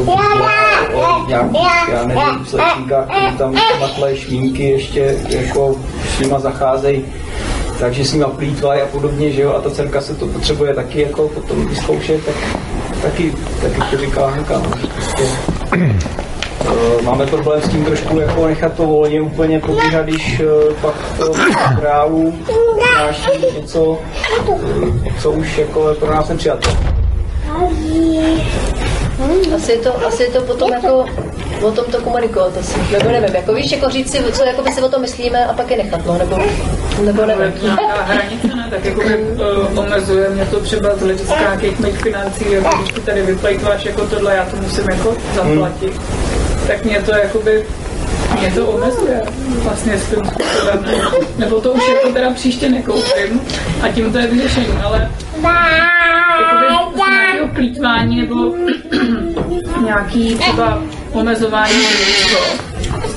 o 0.93 1.27
nějakých, 1.27 1.89
já 1.91 2.05
nevím, 2.05 2.45
slečníkách, 2.45 3.05
který 3.05 3.37
tam 3.37 3.55
matlé 3.79 4.17
šmínky 4.17 4.63
ještě 4.63 5.19
jako 5.29 5.75
s 6.15 6.19
nima 6.19 6.39
zacházejí 6.39 7.05
takže 7.79 8.05
s 8.05 8.13
nima 8.13 8.27
plítvají 8.27 8.81
a 8.81 8.85
podobně, 8.85 9.31
že 9.31 9.41
jo, 9.41 9.53
a 9.53 9.61
ta 9.61 9.69
dcerka 9.69 10.01
se 10.01 10.15
to 10.15 10.27
potřebuje 10.27 10.73
taky 10.73 11.01
jako 11.01 11.27
potom 11.27 11.67
vyzkoušet, 11.67 12.25
tak 12.25 12.35
taky, 13.01 13.33
taky 13.61 13.81
to 13.91 13.97
říká 13.97 14.27
Hanka, 14.27 14.59
no, 14.59 14.69
prostě, 14.95 15.52
máme 17.03 17.25
problém 17.25 17.61
s 17.61 17.69
tím 17.69 17.85
trošku 17.85 18.19
jako 18.19 18.47
nechat 18.47 18.73
to 18.73 18.85
volně 18.85 19.21
úplně 19.21 19.59
pobíhat, 19.59 20.05
když 20.05 20.39
uh, 20.39 20.73
pak 20.81 20.93
to 21.17 21.33
králu 21.79 22.33
náší 22.97 23.31
něco, 23.59 23.99
co 25.21 25.31
už 25.31 25.57
jako 25.57 25.95
pro 25.99 26.11
nás 26.13 26.29
nepřijatelné. 26.29 26.93
Asi 29.55 29.77
to, 29.77 30.07
asi 30.07 30.31
to 30.31 30.41
potom 30.41 30.73
jako 30.73 31.05
o 31.63 31.71
tom 31.71 31.85
to 31.85 32.01
komunikovat 32.01 32.57
asi. 32.59 32.79
Nebo 32.91 33.11
nevím, 33.11 33.35
jako 33.35 33.53
víš, 33.53 33.71
jako 33.71 33.89
říct 33.89 34.11
si, 34.11 34.23
co 34.31 34.43
jako 34.43 34.61
by 34.61 34.71
si 34.71 34.81
o 34.81 34.89
tom 34.89 35.01
myslíme 35.01 35.45
a 35.45 35.53
pak 35.53 35.71
je 35.71 35.77
nechat, 35.77 36.05
no, 36.05 36.17
nebo, 36.17 36.37
nebo 37.05 37.25
nevím. 37.25 37.53
Nějaká 37.61 38.01
hranice, 38.01 38.47
ne? 38.47 38.67
Tak 38.69 38.85
jako 38.85 39.01
by 39.01 39.17
uh, 39.17 39.79
omezuje 39.79 40.29
mě 40.29 40.45
to 40.45 40.59
třeba 40.59 40.95
z 40.95 41.01
hlediska 41.01 41.39
nějakých 41.39 41.79
mých 41.79 41.97
financí, 41.97 42.51
jako 42.51 42.77
když 42.77 42.91
ty 42.91 43.01
tady 43.01 43.21
vyplejtváš 43.21 43.85
jako 43.85 44.07
tohle, 44.07 44.35
já 44.35 44.45
to 44.45 44.57
musím 44.57 44.89
jako 44.89 45.17
zaplatit. 45.35 45.93
Hmm. 45.93 46.67
Tak 46.67 46.85
mě 46.85 47.01
to 47.01 47.11
jakoby 47.11 47.65
mě 48.39 48.51
to 48.51 48.65
omezuje 48.65 49.21
vlastně 49.63 49.97
s 49.97 50.09
tím 50.09 50.25
způsobem. 50.25 50.85
Nebo 51.37 51.61
to 51.61 51.71
už 51.71 51.81
jako 51.87 52.13
teda 52.13 52.33
příště 52.33 52.69
nekoupím 52.69 53.41
a 53.81 53.87
tím 53.87 54.11
to 54.11 54.17
je 54.17 54.27
vyřešení, 54.27 54.77
ale 54.83 55.11
jakoby 56.39 56.65
z 56.93 56.97
nějakého 56.97 57.47
plítvání 57.47 58.21
nebo 58.21 58.53
nějaký 59.83 60.35
třeba 60.35 60.83
omezování 61.11 61.73
něčeho, 61.73 62.45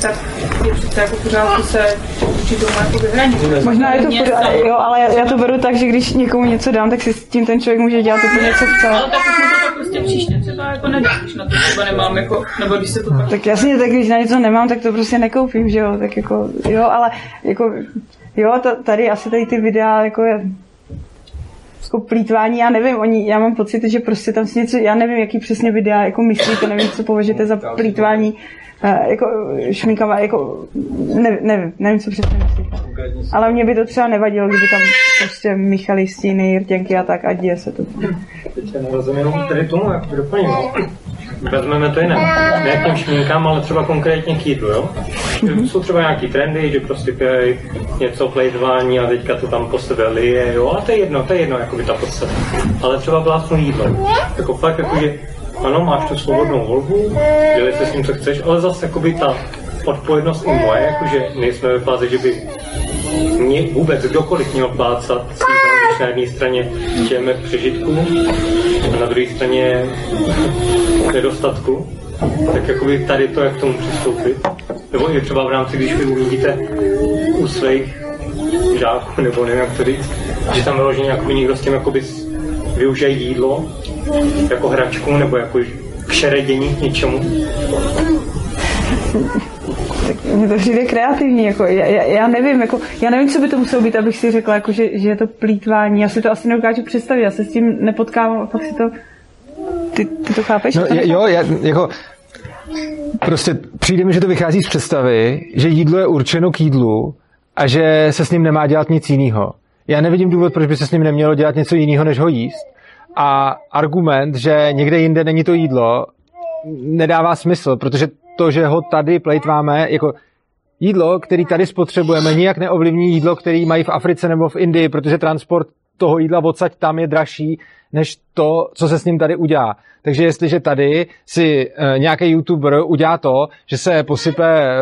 tak 0.00 0.14
je 0.66 0.74
přece 0.74 1.00
jako 1.00 1.16
pořádku 1.16 1.62
se 1.62 1.96
tomu 2.60 2.72
jako. 2.78 3.64
Možná 3.64 3.94
je 3.94 4.02
to 4.02 4.08
pořád, 4.24 4.52
jo, 4.52 4.76
ale 4.78 5.00
já, 5.00 5.12
já 5.12 5.24
to 5.24 5.38
beru 5.38 5.58
tak, 5.58 5.76
že 5.76 5.86
když 5.86 6.12
někomu 6.12 6.44
něco 6.44 6.72
dám, 6.72 6.90
tak 6.90 7.02
si 7.02 7.12
s 7.12 7.24
tím 7.24 7.46
ten 7.46 7.60
člověk 7.60 7.80
může 7.80 8.02
dělat 8.02 8.20
úplně 8.32 8.52
co 8.58 8.64
chce. 8.64 8.88
Ale 8.88 9.10
tak 9.10 9.20
už 9.20 9.68
to 9.68 9.74
prostě 9.74 10.00
příště 10.00 10.40
třeba 10.42 10.64
jako 10.64 10.88
nedám, 10.88 11.20
když 11.22 11.34
na 11.34 11.44
to 11.44 11.50
třeba 11.50 11.84
nemám 11.84 12.16
jako, 12.16 12.44
nebo 12.60 12.76
když 12.76 12.90
se 12.90 13.02
to 13.02 13.10
pak... 13.10 13.28
Tak 13.30 13.46
jasně, 13.46 13.78
tak 13.78 13.88
když 13.88 14.08
na 14.08 14.18
něco 14.18 14.38
nemám, 14.38 14.68
tak 14.68 14.80
to 14.80 14.92
prostě 14.92 15.18
nekoupím, 15.18 15.68
že 15.68 15.78
jo, 15.78 15.96
tak 15.98 16.16
jako, 16.16 16.48
jo, 16.68 16.84
ale 16.84 17.10
jako, 17.44 17.72
jo, 18.36 18.60
tady 18.84 19.10
asi 19.10 19.30
tady 19.30 19.46
ty 19.46 19.60
videa, 19.60 20.04
jako 20.04 20.22
je, 20.22 20.40
jako 21.86 22.00
plítvání, 22.00 22.58
já 22.58 22.70
nevím, 22.70 22.98
oni, 22.98 23.28
já 23.28 23.38
mám 23.38 23.54
pocit, 23.54 23.84
že 23.84 24.00
prostě 24.00 24.32
tam 24.32 24.46
si 24.46 24.58
něco, 24.58 24.76
já 24.76 24.94
nevím, 24.94 25.16
jaký 25.16 25.38
přesně 25.38 25.72
videa 25.72 26.04
jako 26.04 26.22
myslíte, 26.22 26.66
nevím, 26.66 26.88
co 26.88 27.02
považujete 27.02 27.46
za 27.46 27.56
plítvání, 27.56 28.34
uh, 28.84 28.90
jako 29.10 29.26
šmíkava, 29.70 30.18
jako, 30.18 30.64
ne, 31.14 31.38
nevím, 31.40 31.72
nevím, 31.78 32.00
co 32.00 32.10
přesně 32.10 32.38
myslíte. 32.38 32.76
Ale 33.32 33.52
mě 33.52 33.64
by 33.64 33.74
to 33.74 33.84
třeba 33.84 34.08
nevadilo, 34.08 34.48
kdyby 34.48 34.68
tam 34.70 34.80
prostě 35.22 35.56
Michali 35.56 36.08
stíny, 36.08 36.50
Jirtěnky 36.50 36.96
a 36.96 37.02
tak 37.02 37.24
a 37.24 37.32
děje 37.32 37.56
se 37.56 37.72
to. 37.72 37.84
Teď 38.54 38.74
já 38.74 38.82
nerozumím 38.82 39.32
tady 39.48 39.68
tomu, 39.68 39.92
jak 39.92 40.06
to 40.06 40.16
doplním. 40.16 40.50
Vezmeme 41.42 41.90
to 41.90 42.00
jinak. 42.00 42.18
Ne 42.64 42.76
k 42.76 42.84
těm 42.84 42.96
šmínkám, 42.96 43.46
ale 43.46 43.60
třeba 43.60 43.84
konkrétně 43.84 44.34
k 44.34 44.46
jídlu, 44.46 44.68
jo? 44.68 44.88
Že 45.46 45.68
Jsou 45.68 45.80
třeba 45.80 46.00
nějaký 46.00 46.28
trendy, 46.28 46.70
že 46.70 46.80
prostě 46.80 47.12
pěj 47.12 47.58
něco 48.00 48.28
plejtvání 48.28 49.00
a 49.00 49.06
teďka 49.06 49.34
to 49.34 49.46
tam 49.46 49.66
po 49.66 49.78
sebe 49.78 50.08
lije, 50.08 50.52
jo? 50.54 50.74
A 50.78 50.80
to 50.80 50.92
je 50.92 50.98
jedno, 50.98 51.22
to 51.22 51.32
je 51.32 51.40
jedno, 51.40 51.58
jako 51.58 51.76
by 51.76 51.84
ta 51.84 51.94
podstata. 51.94 52.32
Ale 52.82 52.98
třeba 52.98 53.18
vlásnu 53.18 53.56
jídlo. 53.56 54.06
Jako 54.38 54.54
fakt, 54.54 54.78
jako 54.78 54.96
že 54.96 55.14
ano, 55.64 55.84
máš 55.84 56.08
tu 56.08 56.18
svobodnou 56.18 56.66
volbu, 56.66 57.16
dělej 57.56 57.72
se 57.72 57.86
s 57.86 57.92
tím, 57.92 58.04
co 58.04 58.14
chceš, 58.14 58.40
ale 58.44 58.60
zase 58.60 58.86
jako 58.86 59.00
by 59.00 59.14
ta 59.14 59.34
odpovědnost 59.84 60.44
i 60.46 60.52
moje, 60.52 60.82
jakože 60.82 61.28
nejsme 61.40 61.68
ve 61.68 61.80
fázi, 61.80 62.08
že 62.10 62.18
by 62.18 62.42
mě 63.38 63.62
vůbec 63.72 64.02
kdokoliv 64.02 64.54
měl 64.54 64.68
plácat 64.68 65.22
slíbem, 65.36 65.75
na 66.00 66.06
jedné 66.06 66.26
straně 66.26 66.70
žijeme 67.08 67.32
v 67.32 67.44
přežitku 67.44 67.98
a 68.94 69.00
na 69.00 69.06
druhé 69.06 69.26
straně 69.34 69.86
v 71.08 71.12
nedostatku, 71.12 71.86
tak 72.52 72.68
jakoby 72.68 73.04
tady 73.06 73.28
to, 73.28 73.40
jak 73.40 73.56
k 73.56 73.60
tomu 73.60 73.72
přistoupit. 73.72 74.36
Nebo 74.92 75.16
i 75.16 75.20
třeba 75.20 75.46
v 75.46 75.50
rámci, 75.50 75.76
když 75.76 75.94
vy 75.94 76.04
uvidíte 76.04 76.58
u 77.38 77.48
svých 77.48 78.02
žáků, 78.78 79.20
nebo 79.20 79.44
nevím, 79.44 79.60
jak 79.60 79.76
to 79.76 79.84
říct, 79.84 80.10
že 80.54 80.64
tam 80.64 80.76
vyloženě 80.76 81.08
jakoby 81.08 81.34
někdo 81.34 81.56
s 81.56 81.60
tím 81.60 81.72
jakoby 81.72 82.02
využije 82.76 83.10
jídlo 83.10 83.64
jako 84.50 84.68
hračku 84.68 85.16
nebo 85.16 85.36
jako 85.36 85.58
k 86.06 86.12
šeredění 86.12 86.74
k 86.74 86.80
něčemu. 86.80 87.20
Mně 90.36 90.48
to 90.48 90.56
přijde 90.56 90.84
kreativní, 90.84 91.44
jako, 91.44 91.64
já, 91.64 91.86
já, 91.86 92.02
já, 92.02 92.28
nevím, 92.28 92.60
jako, 92.60 92.78
já 93.02 93.10
nevím, 93.10 93.28
co 93.28 93.40
by 93.40 93.48
to 93.48 93.58
muselo 93.58 93.82
být, 93.82 93.96
abych 93.96 94.16
si 94.16 94.30
řekla, 94.30 94.54
jako, 94.54 94.72
že, 94.72 94.98
že 94.98 95.08
je 95.08 95.16
to 95.16 95.26
plítvání, 95.26 96.00
já 96.00 96.08
si 96.08 96.22
to 96.22 96.30
asi 96.30 96.48
nedokážu 96.48 96.82
představit, 96.82 97.22
já 97.22 97.30
se 97.30 97.44
s 97.44 97.52
tím 97.52 97.76
nepotkávám 97.80 98.42
a 98.42 98.46
pak 98.46 98.62
si 98.62 98.74
to, 98.74 98.84
ty, 99.94 100.04
ty 100.04 100.34
to 100.34 100.42
chápeš? 100.42 100.74
No, 100.74 100.86
je, 100.92 101.08
jo, 101.08 101.26
já, 101.26 101.42
jako, 101.62 101.88
prostě 103.20 103.58
přijde 103.78 104.04
mi, 104.04 104.12
že 104.12 104.20
to 104.20 104.28
vychází 104.28 104.62
z 104.62 104.68
představy, 104.68 105.40
že 105.54 105.68
jídlo 105.68 105.98
je 105.98 106.06
určeno 106.06 106.50
k 106.50 106.60
jídlu 106.60 107.14
a 107.56 107.66
že 107.66 108.08
se 108.10 108.24
s 108.24 108.30
ním 108.30 108.42
nemá 108.42 108.66
dělat 108.66 108.90
nic 108.90 109.10
jiného. 109.10 109.52
Já 109.88 110.00
nevidím 110.00 110.30
důvod, 110.30 110.52
proč 110.52 110.66
by 110.66 110.76
se 110.76 110.86
s 110.86 110.90
ním 110.90 111.02
nemělo 111.02 111.34
dělat 111.34 111.54
něco 111.54 111.76
jiného, 111.76 112.04
než 112.04 112.18
ho 112.18 112.28
jíst. 112.28 112.66
A 113.16 113.56
argument, 113.72 114.34
že 114.34 114.68
někde 114.72 114.98
jinde 114.98 115.24
není 115.24 115.44
to 115.44 115.52
jídlo, 115.52 116.06
nedává 116.82 117.36
smysl, 117.36 117.76
protože 117.76 118.08
to, 118.38 118.50
že 118.50 118.66
ho 118.66 118.80
tady 118.90 119.18
plejtváme, 119.18 119.86
jako 119.90 120.12
jídlo, 120.80 121.20
který 121.20 121.44
tady 121.46 121.66
spotřebujeme, 121.66 122.34
nijak 122.34 122.58
neovlivní 122.58 123.12
jídlo, 123.14 123.36
který 123.36 123.66
mají 123.66 123.84
v 123.84 123.88
Africe 123.88 124.28
nebo 124.28 124.48
v 124.48 124.56
Indii, 124.56 124.88
protože 124.88 125.18
transport 125.18 125.68
toho 125.96 126.18
jídla 126.18 126.44
odsaď 126.44 126.74
tam 126.78 126.98
je 126.98 127.06
dražší, 127.06 127.60
než 127.96 128.16
to, 128.34 128.68
co 128.74 128.88
se 128.88 128.98
s 128.98 129.04
ním 129.04 129.18
tady 129.18 129.36
udělá. 129.36 129.76
Takže 130.06 130.24
jestliže 130.24 130.60
tady 130.60 131.06
si 131.26 131.70
e, 131.76 131.98
nějaký 131.98 132.30
youtuber 132.30 132.74
udělá 132.86 133.18
to, 133.18 133.48
že 133.66 133.78
se 133.78 134.02
posype 134.02 134.44
e, 134.44 134.80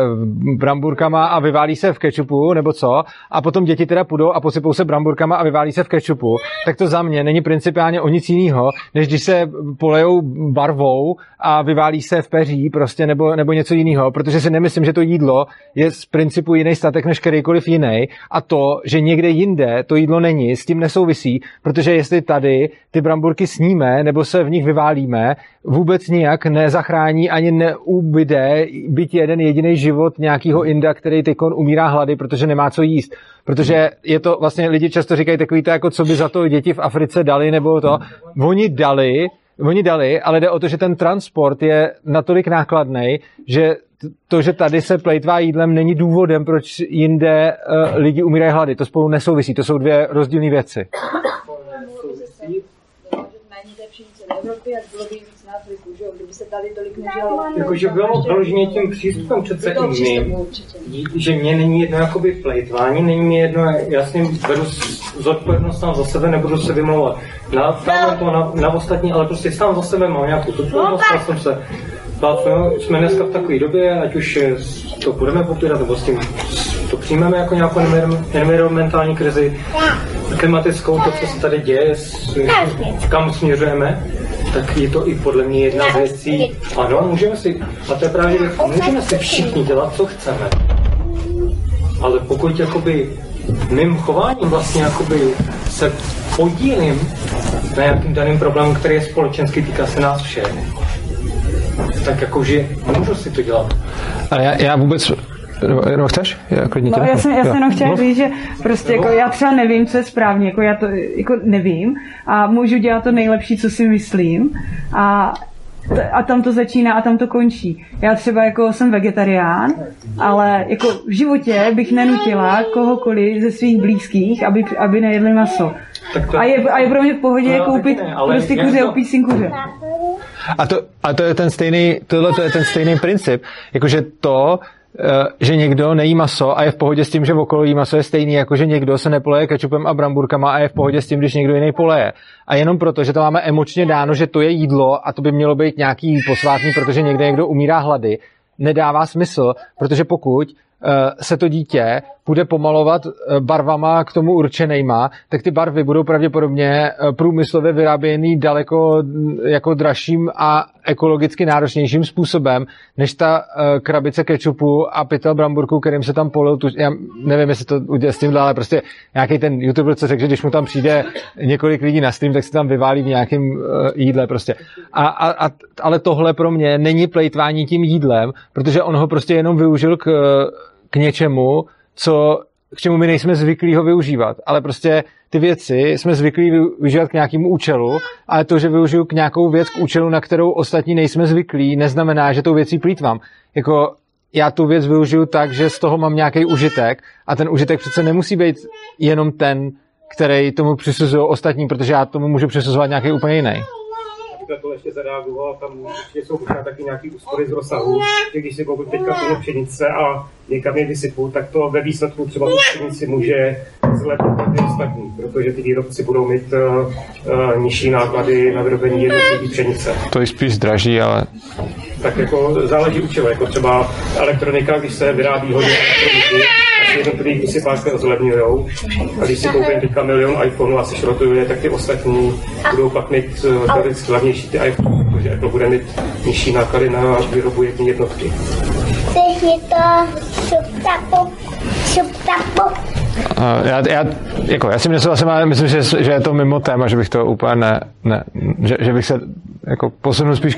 bramburkama 0.57 1.25
a 1.25 1.39
vyválí 1.39 1.75
se 1.75 1.93
v 1.93 1.99
kečupu, 1.99 2.53
nebo 2.53 2.73
co, 2.73 3.03
a 3.31 3.41
potom 3.41 3.65
děti 3.65 3.85
teda 3.85 4.03
půjdou 4.03 4.31
a 4.31 4.41
posypou 4.41 4.73
se 4.73 4.85
bramburkama 4.85 5.35
a 5.35 5.43
vyválí 5.43 5.71
se 5.71 5.83
v 5.83 5.87
kečupu, 5.87 6.35
tak 6.65 6.77
to 6.77 6.87
za 6.87 7.01
mě 7.01 7.23
není 7.23 7.41
principiálně 7.41 8.01
o 8.01 8.07
nic 8.07 8.29
jiného, 8.29 8.69
než 8.93 9.07
když 9.07 9.23
se 9.23 9.49
polejou 9.79 10.21
barvou 10.51 11.15
a 11.39 11.61
vyválí 11.61 12.01
se 12.01 12.21
v 12.21 12.29
peří 12.29 12.69
prostě 12.69 13.07
nebo, 13.07 13.35
nebo 13.35 13.53
něco 13.53 13.73
jiného, 13.73 14.11
protože 14.11 14.41
si 14.41 14.49
nemyslím, 14.49 14.85
že 14.85 14.93
to 14.93 15.01
jídlo 15.01 15.45
je 15.75 15.91
z 15.91 16.05
principu 16.05 16.55
jiný 16.55 16.75
statek 16.75 17.05
než 17.05 17.19
kterýkoliv 17.19 17.67
jiný 17.67 18.05
a 18.31 18.41
to, 18.41 18.81
že 18.85 19.01
někde 19.01 19.29
jinde 19.29 19.83
to 19.87 19.95
jídlo 19.95 20.19
není, 20.19 20.55
s 20.55 20.65
tím 20.65 20.79
nesouvisí, 20.79 21.41
protože 21.63 21.93
jestli 21.95 22.21
tady 22.21 22.69
ty 22.91 23.01
bramburky 23.05 23.47
sníme 23.47 24.03
nebo 24.03 24.25
se 24.25 24.43
v 24.43 24.49
nich 24.49 24.65
vyválíme, 24.65 25.35
vůbec 25.63 26.07
nijak 26.07 26.45
nezachrání 26.45 27.29
ani 27.29 27.51
neubyde 27.51 28.65
byť 28.89 29.13
jeden 29.13 29.39
jediný 29.39 29.77
život 29.77 30.19
nějakého 30.19 30.65
Inda, 30.65 30.93
který 30.93 31.23
tykon 31.23 31.53
umírá 31.53 31.87
hlady, 31.87 32.15
protože 32.15 32.47
nemá 32.47 32.69
co 32.69 32.81
jíst. 32.81 33.15
Protože 33.45 33.89
je 34.03 34.19
to 34.19 34.37
vlastně, 34.39 34.69
lidi 34.69 34.89
často 34.89 35.15
říkají 35.15 35.37
takový 35.37 35.63
to, 35.63 35.69
jako 35.69 35.89
co 35.89 36.05
by 36.05 36.15
za 36.15 36.29
to 36.29 36.47
děti 36.47 36.73
v 36.73 36.79
Africe 36.79 37.23
dali, 37.23 37.51
nebo 37.51 37.81
to. 37.81 37.97
Oni 38.41 38.69
dali, 38.69 39.27
Oni 39.59 39.83
dali, 39.83 40.21
ale 40.21 40.39
jde 40.39 40.49
o 40.49 40.59
to, 40.59 40.67
že 40.67 40.77
ten 40.77 40.95
transport 40.95 41.63
je 41.63 41.93
natolik 42.05 42.47
nákladný, 42.47 43.19
že 43.47 43.75
to, 44.27 44.41
že 44.41 44.53
tady 44.53 44.81
se 44.81 44.97
plejtvá 44.97 45.39
jídlem, 45.39 45.73
není 45.73 45.95
důvodem, 45.95 46.45
proč 46.45 46.79
jinde 46.79 47.53
uh, 47.53 47.95
lidi 47.95 48.23
umírají 48.23 48.51
hlady. 48.51 48.75
To 48.75 48.85
spolu 48.85 49.07
nesouvisí, 49.07 49.53
to 49.53 49.63
jsou 49.63 49.77
dvě 49.77 50.07
rozdílné 50.11 50.49
věci. 50.49 50.87
Méně 54.29 54.41
té 54.41 54.41
pšenice 54.41 54.41
v 54.41 54.45
Evropě, 54.45 54.73
jak 54.73 54.83
bylo 54.91 55.03
by 55.03 55.15
víc 55.15 55.45
na 55.47 55.53
Afriku, 55.53 55.89
že 55.97 56.03
jo? 56.03 56.11
Kdyby 56.15 56.33
se 56.33 56.45
tady 56.45 56.69
tolik 56.69 56.97
nežalo. 56.97 57.43
Jakože 57.57 57.89
bylo 57.89 58.21
vyloženě 58.21 58.67
tím 58.67 58.91
přístupem 58.91 59.43
přece 59.43 59.71
i 59.71 59.87
mým, 59.87 60.47
že 61.15 61.31
mě 61.31 61.55
není 61.55 61.81
jedno 61.81 61.97
jakoby 61.97 62.31
plejtvání, 62.31 63.01
není 63.01 63.21
mi 63.21 63.37
jedno, 63.37 63.63
já 63.87 64.05
s 64.05 64.13
ním 64.13 64.39
beru 64.47 64.63
zodpovědnost 65.19 65.79
sám 65.79 65.95
za 65.95 66.03
sebe, 66.03 66.27
nebudu 66.27 66.57
se 66.57 66.73
vymlouvat. 66.73 67.19
Na 67.55 67.71
tamhle 67.71 68.17
to, 68.17 68.25
na, 68.25 68.51
na 68.55 68.73
ostatní, 68.73 69.11
ale 69.11 69.25
prostě 69.25 69.51
sám 69.51 69.75
za 69.75 69.81
sebe 69.81 70.07
mám 70.07 70.27
nějakou 70.27 70.51
zodpovědnost, 70.51 71.03
já 71.13 71.25
jsem 71.25 71.39
se 71.39 71.63
plácnu, 72.19 72.79
jsme 72.79 72.99
dneska 72.99 73.23
v 73.23 73.29
takové 73.31 73.59
době, 73.59 73.99
ať 74.01 74.15
už 74.15 74.39
to 75.03 75.13
budeme 75.13 75.43
popírat, 75.43 75.79
nebo 75.79 75.95
s 75.95 76.03
tím 76.03 76.19
to 76.89 76.97
přijmeme 76.97 77.37
jako 77.37 77.55
nějakou 77.55 77.79
envir- 77.79 78.23
environmentální 78.33 79.15
krizi, 79.15 79.59
klimatickou, 80.37 80.99
to, 80.99 81.11
co 81.11 81.27
se 81.27 81.39
tady 81.39 81.59
děje, 81.61 81.95
s, 81.95 82.37
kam 83.09 83.33
směřujeme, 83.33 84.03
tak 84.53 84.77
je 84.77 84.89
to 84.89 85.07
i 85.07 85.15
podle 85.15 85.43
mě 85.43 85.59
jedna 85.59 85.85
z 85.91 85.95
věcí. 85.95 86.55
Ano, 86.77 87.07
můžeme 87.09 87.35
si, 87.35 87.61
a 87.91 87.95
to 87.95 88.05
je 88.05 88.09
právě 88.09 88.39
věc, 88.39 88.51
můžeme 88.75 89.01
si 89.01 89.17
všichni 89.17 89.63
dělat, 89.63 89.95
co 89.95 90.05
chceme. 90.05 90.49
Ale 92.01 92.19
pokud 92.19 92.59
jakoby 92.59 93.09
mým 93.69 93.97
chováním 93.97 94.49
vlastně 94.49 94.81
jakoby 94.81 95.19
se 95.69 95.93
podílím 96.35 97.11
na 97.77 97.83
nějakým 97.83 98.13
daným 98.13 98.39
problému, 98.39 98.75
který 98.75 98.95
je 98.95 99.01
společenský, 99.01 99.61
týká 99.61 99.87
se 99.87 99.99
nás 99.99 100.21
všech, 100.21 100.53
tak 102.05 102.21
jakože 102.21 102.67
můžu 102.97 103.15
si 103.15 103.31
to 103.31 103.41
dělat. 103.41 103.73
Ale 104.31 104.43
já, 104.43 104.61
já 104.61 104.75
vůbec... 104.75 105.11
Nebo, 105.67 105.81
nebo 105.81 106.07
chceš? 106.07 106.37
Já, 106.51 106.67
klidně 106.67 106.91
tě 106.91 106.99
No, 106.99 107.05
já 107.05 107.17
jsem, 107.17 107.31
já 107.31 107.37
jsem 107.43 107.47
Jo. 107.47 107.53
jenom 107.55 107.71
chtěla 107.71 107.89
No. 107.89 107.97
říct, 107.97 108.17
že 108.17 108.27
prostě 108.63 108.93
jako 108.93 109.07
já 109.07 109.29
třeba 109.29 109.51
nevím, 109.51 109.85
co 109.85 109.97
je 109.97 110.03
správně, 110.03 110.47
jako 110.47 110.61
já 110.61 110.75
to 110.75 110.85
jako 111.15 111.33
nevím 111.43 111.95
a 112.25 112.47
můžu 112.47 112.77
dělat 112.77 113.03
to 113.03 113.11
nejlepší, 113.11 113.57
co 113.57 113.69
si 113.69 113.87
myslím 113.87 114.49
a 114.95 115.33
t- 115.95 116.09
a 116.09 116.23
tam 116.23 116.41
to 116.41 116.51
začíná 116.53 116.93
a 116.93 117.01
tam 117.01 117.17
to 117.17 117.27
končí. 117.27 117.85
Já 118.01 118.15
třeba 118.15 118.43
jako 118.43 118.73
jsem 118.73 118.91
vegetarián, 118.91 119.73
ale 120.19 120.65
jako 120.67 120.87
v 121.07 121.09
životě 121.11 121.71
bych 121.73 121.91
nenutila 121.91 122.63
kohokoliv 122.73 123.41
ze 123.43 123.51
svých 123.51 123.81
blízkých, 123.81 124.43
aby, 124.43 124.63
aby 124.77 125.01
nejedli 125.01 125.33
maso. 125.33 125.73
to- 126.31 126.37
A 126.39 126.43
je, 126.43 126.57
a 126.63 126.79
je 126.79 126.89
pro 126.89 127.01
mě 127.03 127.13
v 127.13 127.17
pohodě 127.17 127.57
No, 127.57 127.65
koupit 127.65 127.97
taky 127.97 128.09
ne, 128.09 128.15
prostě 128.27 128.55
kuře, 128.63 128.79
to- 128.79 128.89
opít 128.89 129.07
kuře. 129.29 129.51
A 130.57 130.67
to, 130.67 130.81
a 131.03 131.13
to 131.13 131.23
je 131.23 131.33
ten 131.33 131.49
stejný, 131.49 131.99
tohle 132.07 132.33
to 132.33 132.41
je 132.41 132.49
ten 132.51 132.63
stejný 132.63 132.99
princip. 132.99 133.43
Jakože 133.73 134.01
to, 134.19 134.59
že 135.39 135.55
někdo 135.55 135.93
nejí 135.93 136.15
maso 136.15 136.57
a 136.57 136.63
je 136.63 136.71
v 136.71 136.77
pohodě 136.77 137.05
s 137.05 137.09
tím, 137.09 137.25
že 137.25 137.33
okolo 137.33 137.63
jí 137.63 137.75
maso 137.75 137.97
je 137.97 138.03
stejný, 138.03 138.33
jako 138.33 138.55
že 138.55 138.65
někdo 138.65 138.97
se 138.97 139.09
nepoleje 139.09 139.47
kečupem 139.47 139.87
a 139.87 139.93
bramburkama 139.93 140.51
a 140.51 140.59
je 140.59 140.67
v 140.67 140.73
pohodě 140.73 141.01
s 141.01 141.07
tím, 141.07 141.19
když 141.19 141.33
někdo 141.33 141.55
jiný 141.55 141.71
poleje. 141.71 142.13
A 142.47 142.55
jenom 142.55 142.77
proto, 142.77 143.03
že 143.03 143.13
to 143.13 143.19
máme 143.19 143.41
emočně 143.41 143.85
dáno, 143.85 144.13
že 144.13 144.27
to 144.27 144.41
je 144.41 144.49
jídlo 144.49 145.07
a 145.07 145.13
to 145.13 145.21
by 145.21 145.31
mělo 145.31 145.55
být 145.55 145.77
nějaký 145.77 146.21
posvátný, 146.27 146.71
protože 146.73 147.01
někde 147.01 147.25
někdo 147.25 147.47
umírá 147.47 147.79
hlady, 147.79 148.17
nedává 148.59 149.05
smysl, 149.05 149.53
protože 149.79 150.03
pokud 150.03 150.47
se 151.21 151.37
to 151.37 151.47
dítě 151.47 152.01
bude 152.25 152.45
pomalovat 152.45 153.01
eh, 153.05 153.39
barvama 153.39 154.03
k 154.03 154.13
tomu 154.13 154.33
určenýma, 154.33 155.11
tak 155.29 155.41
ty 155.41 155.51
barvy 155.51 155.83
budou 155.83 156.03
pravděpodobně 156.03 156.69
eh, 156.69 157.11
průmyslově 157.11 157.73
vyráběný 157.73 158.39
daleko 158.39 158.99
mm, 159.03 159.37
jako 159.45 159.73
dražším 159.73 160.29
a 160.35 160.65
ekologicky 160.85 161.45
náročnějším 161.45 162.03
způsobem, 162.03 162.65
než 162.97 163.13
ta 163.13 163.41
eh, 163.41 163.79
krabice 163.79 164.23
kečupu 164.23 164.97
a 164.97 165.05
pytel 165.05 165.35
bramburku, 165.35 165.79
kterým 165.79 166.03
se 166.03 166.13
tam 166.13 166.29
polil 166.29 166.57
tu, 166.57 166.67
já 166.77 166.89
nevím, 167.25 167.49
jestli 167.49 167.65
to 167.65 167.75
udělá 167.87 168.13
s 168.13 168.17
tímhle, 168.17 168.41
ale 168.41 168.53
prostě 168.53 168.81
nějaký 169.13 169.39
ten 169.39 169.61
youtuber, 169.61 169.95
co 169.95 170.07
řekl, 170.07 170.21
že 170.21 170.27
když 170.27 170.43
mu 170.43 170.49
tam 170.51 170.65
přijde 170.65 171.03
několik 171.43 171.81
lidí 171.81 172.01
na 172.01 172.11
stream, 172.11 172.33
tak 172.33 172.43
se 172.43 172.51
tam 172.51 172.67
vyválí 172.67 173.01
v 173.01 173.05
nějakém 173.07 173.41
jídle 173.95 174.27
prostě. 174.27 174.55
A, 174.93 175.07
a, 175.07 175.45
a, 175.47 175.51
ale 175.81 175.99
tohle 175.99 176.33
pro 176.33 176.51
mě 176.51 176.77
není 176.77 177.07
plejtvání 177.07 177.65
tím 177.65 177.83
jídlem, 177.83 178.31
protože 178.53 178.83
on 178.83 178.95
ho 178.95 179.07
prostě 179.07 179.33
jenom 179.33 179.57
využil 179.57 179.97
k, 179.97 180.07
k 180.95 180.97
něčemu, 180.97 181.65
co 181.95 182.39
k 182.75 182.79
čemu 182.79 182.97
my 182.97 183.07
nejsme 183.07 183.35
zvyklí 183.35 183.75
ho 183.75 183.83
využívat, 183.83 184.37
ale 184.45 184.61
prostě 184.61 185.03
ty 185.29 185.39
věci 185.39 185.79
jsme 185.79 186.15
zvyklí 186.15 186.51
využívat 186.51 187.09
k 187.09 187.13
nějakému 187.13 187.49
účelu, 187.49 187.97
ale 188.27 188.45
to, 188.45 188.59
že 188.59 188.69
využiju 188.69 189.05
k 189.05 189.13
nějakou 189.13 189.49
věc 189.49 189.69
k 189.69 189.77
účelu, 189.77 190.09
na 190.09 190.21
kterou 190.21 190.51
ostatní 190.51 190.95
nejsme 190.95 191.27
zvyklí, 191.27 191.75
neznamená, 191.75 192.33
že 192.33 192.41
tou 192.41 192.53
věcí 192.53 192.79
plítvám. 192.79 193.19
Jako 193.55 193.95
já 194.33 194.51
tu 194.51 194.67
věc 194.67 194.87
využiju 194.87 195.25
tak, 195.25 195.51
že 195.51 195.69
z 195.69 195.79
toho 195.79 195.97
mám 195.97 196.15
nějaký 196.15 196.45
užitek 196.45 197.03
a 197.27 197.35
ten 197.35 197.49
užitek 197.49 197.79
přece 197.79 198.03
nemusí 198.03 198.35
být 198.35 198.55
jenom 198.99 199.31
ten, 199.31 199.71
který 200.15 200.51
tomu 200.51 200.75
přisuzují 200.75 201.27
ostatní, 201.27 201.67
protože 201.67 201.93
já 201.93 202.05
tomu 202.05 202.27
můžu 202.27 202.47
přisuzovat 202.47 202.89
nějaký 202.89 203.11
úplně 203.11 203.35
jiný 203.35 203.63
na 204.49 204.57
to 204.61 204.73
ještě 204.73 204.91
zareagoval, 204.91 205.57
tam 205.59 205.79
určitě 205.79 206.25
jsou 206.25 206.39
možná 206.39 206.63
taky 206.63 206.83
nějaký 206.83 207.09
úspory 207.09 207.47
z 207.47 207.51
rozsahu, 207.51 208.01
že 208.33 208.39
když 208.39 208.55
si 208.55 208.65
koupím 208.65 208.91
teďka 208.91 209.13
půl 209.13 209.35
pšenice 209.35 209.87
a 209.87 210.29
někam 210.49 210.77
je 210.77 210.85
vysypu, 210.85 211.29
tak 211.29 211.49
to 211.49 211.69
ve 211.69 211.81
výsledku 211.81 212.25
třeba 212.25 212.49
tu 212.49 212.57
pšenici 212.57 213.07
může 213.07 213.65
zlepit 213.93 214.55
ty 214.55 214.63
ostatní, 214.63 215.13
protože 215.17 215.53
ty 215.53 215.61
výrobci 215.61 216.03
budou 216.03 216.27
mít 216.27 216.53
uh, 216.53 216.93
uh, 217.33 217.63
nižší 217.63 217.89
náklady 217.89 218.51
na 218.55 218.61
vyrobení 218.61 219.03
jednotlivé 219.03 219.47
pšenice. 219.51 219.95
To 220.11 220.19
je 220.19 220.27
spíš 220.27 220.57
draží, 220.57 221.01
ale... 221.01 221.25
Tak 222.01 222.17
jako 222.17 222.67
záleží 222.67 223.01
u 223.01 223.07
čeho, 223.07 223.29
jako 223.29 223.45
třeba 223.47 223.93
elektronika, 224.17 224.79
když 224.79 224.93
se 224.93 225.13
vyrábí 225.13 225.53
hodně 225.53 225.77
elektroniky, 225.77 226.47
jednotlivý 226.97 227.39
ty 227.39 227.47
si 227.47 227.61
pak 227.61 227.79
zlevňujou. 227.99 228.67
A 229.21 229.25
když 229.25 229.39
si 229.39 229.47
koupím 229.47 229.79
teďka 229.81 230.03
milion 230.03 230.43
iPhone 230.45 230.75
a 230.75 230.83
se 230.83 230.95
šrotuje, 230.95 231.45
tak 231.45 231.59
ty 231.59 231.69
ostatní 231.69 232.41
budou 232.71 232.89
pak 232.89 233.11
mít 233.11 233.45
uh, 233.45 233.73
teoreticky 233.73 234.11
levnější 234.11 234.49
ty 234.49 234.57
iPhone, 234.57 235.05
protože 235.11 235.33
Apple 235.33 235.49
bude 235.49 235.69
mít 235.69 235.81
nižší 236.25 236.51
náklady 236.51 236.89
na 236.89 237.17
výrobu 237.33 237.63
jedné 237.63 237.87
jednotky. 237.87 238.33
Chceš 239.09 239.41
mi 239.41 239.59
to 239.69 240.07
šuptapu, 240.31 241.33
šuptapu. 241.93 242.75
Uh, 243.37 243.67
já, 243.67 243.83
já, 243.89 244.05
jako, 244.45 244.69
já 244.69 244.79
si 244.79 244.89
nesouhlasím, 244.89 245.29
ale 245.29 245.45
myslím, 245.45 245.67
že, 245.67 245.81
že 245.81 246.11
je 246.11 246.19
to 246.19 246.33
mimo 246.33 246.59
téma, 246.59 246.87
že 246.87 246.97
bych 246.97 247.09
to 247.09 247.25
úplně 247.25 247.55
ne, 247.55 247.79
ne 248.03 248.23
že, 248.63 248.77
že 248.79 248.93
bych 248.93 249.05
se 249.05 249.19
jako 249.67 249.89
posunul 249.89 250.35
spíš, 250.35 250.57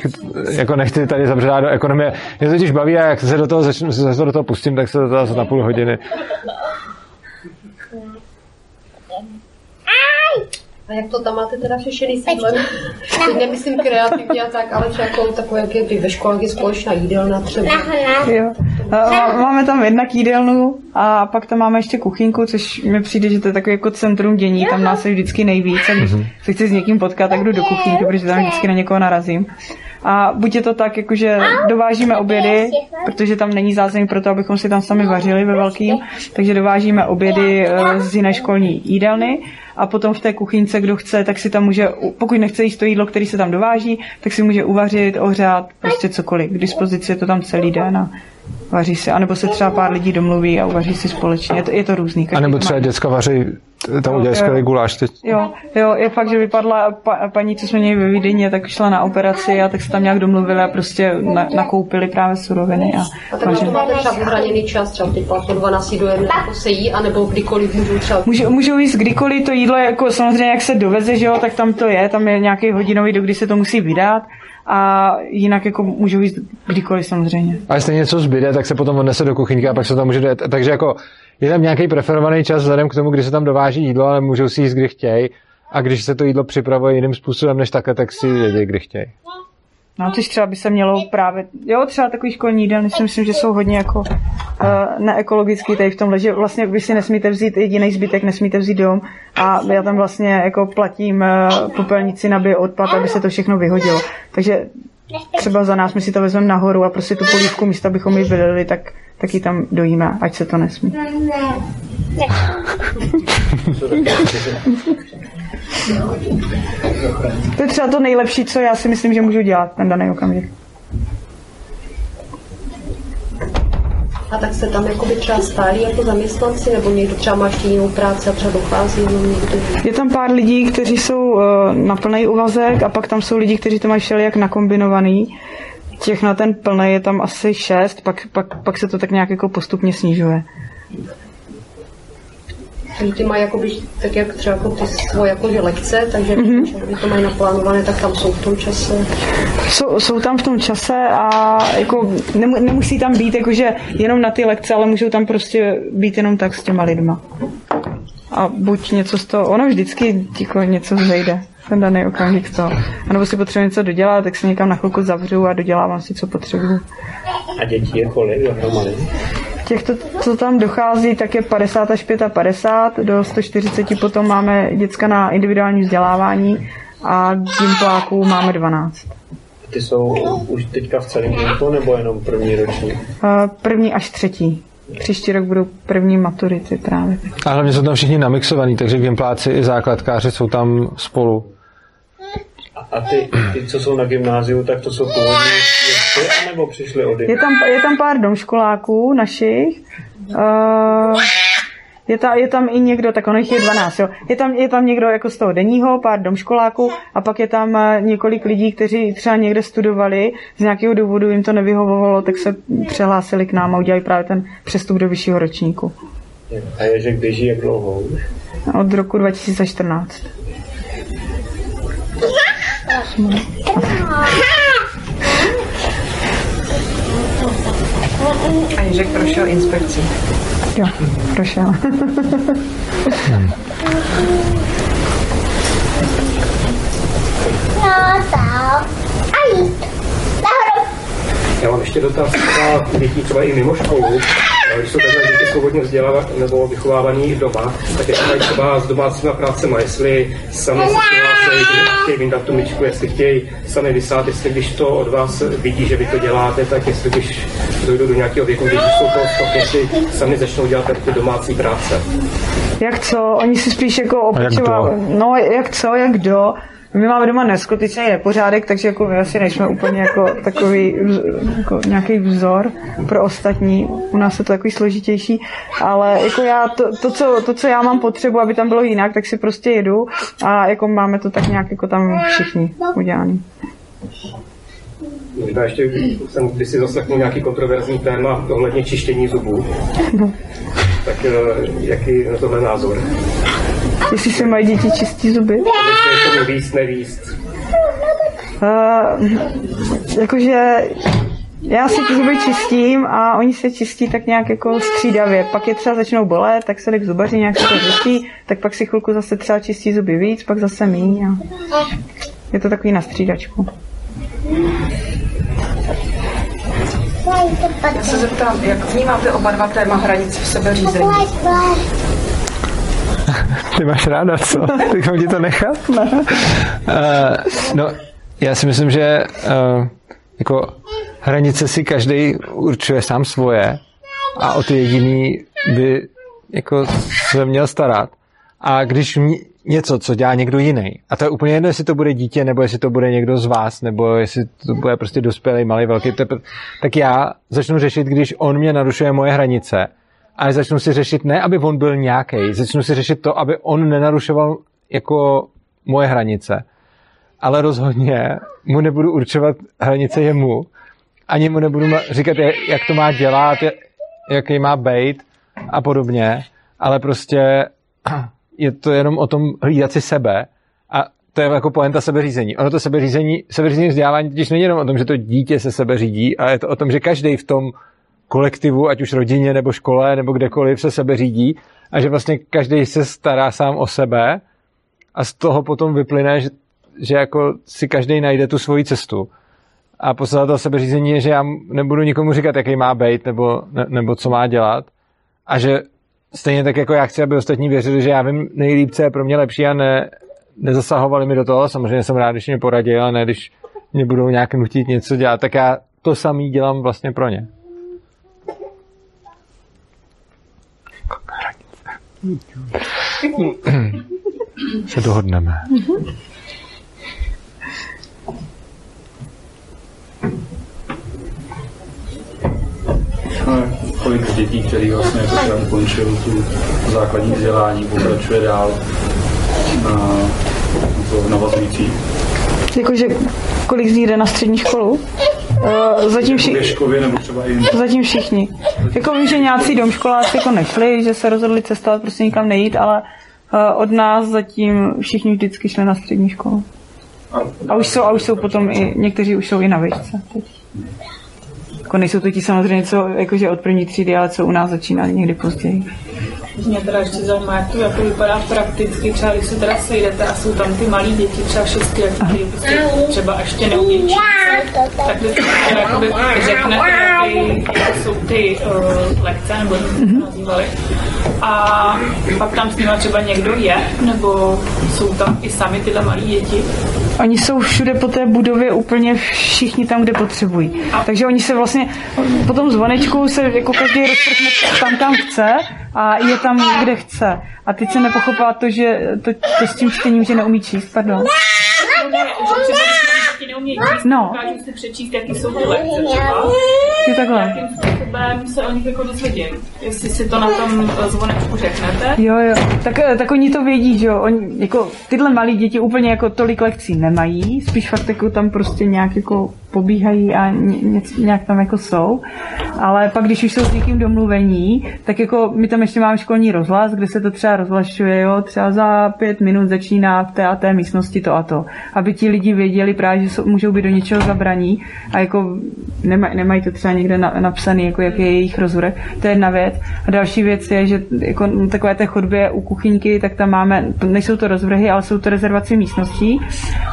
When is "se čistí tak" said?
303.53-304.25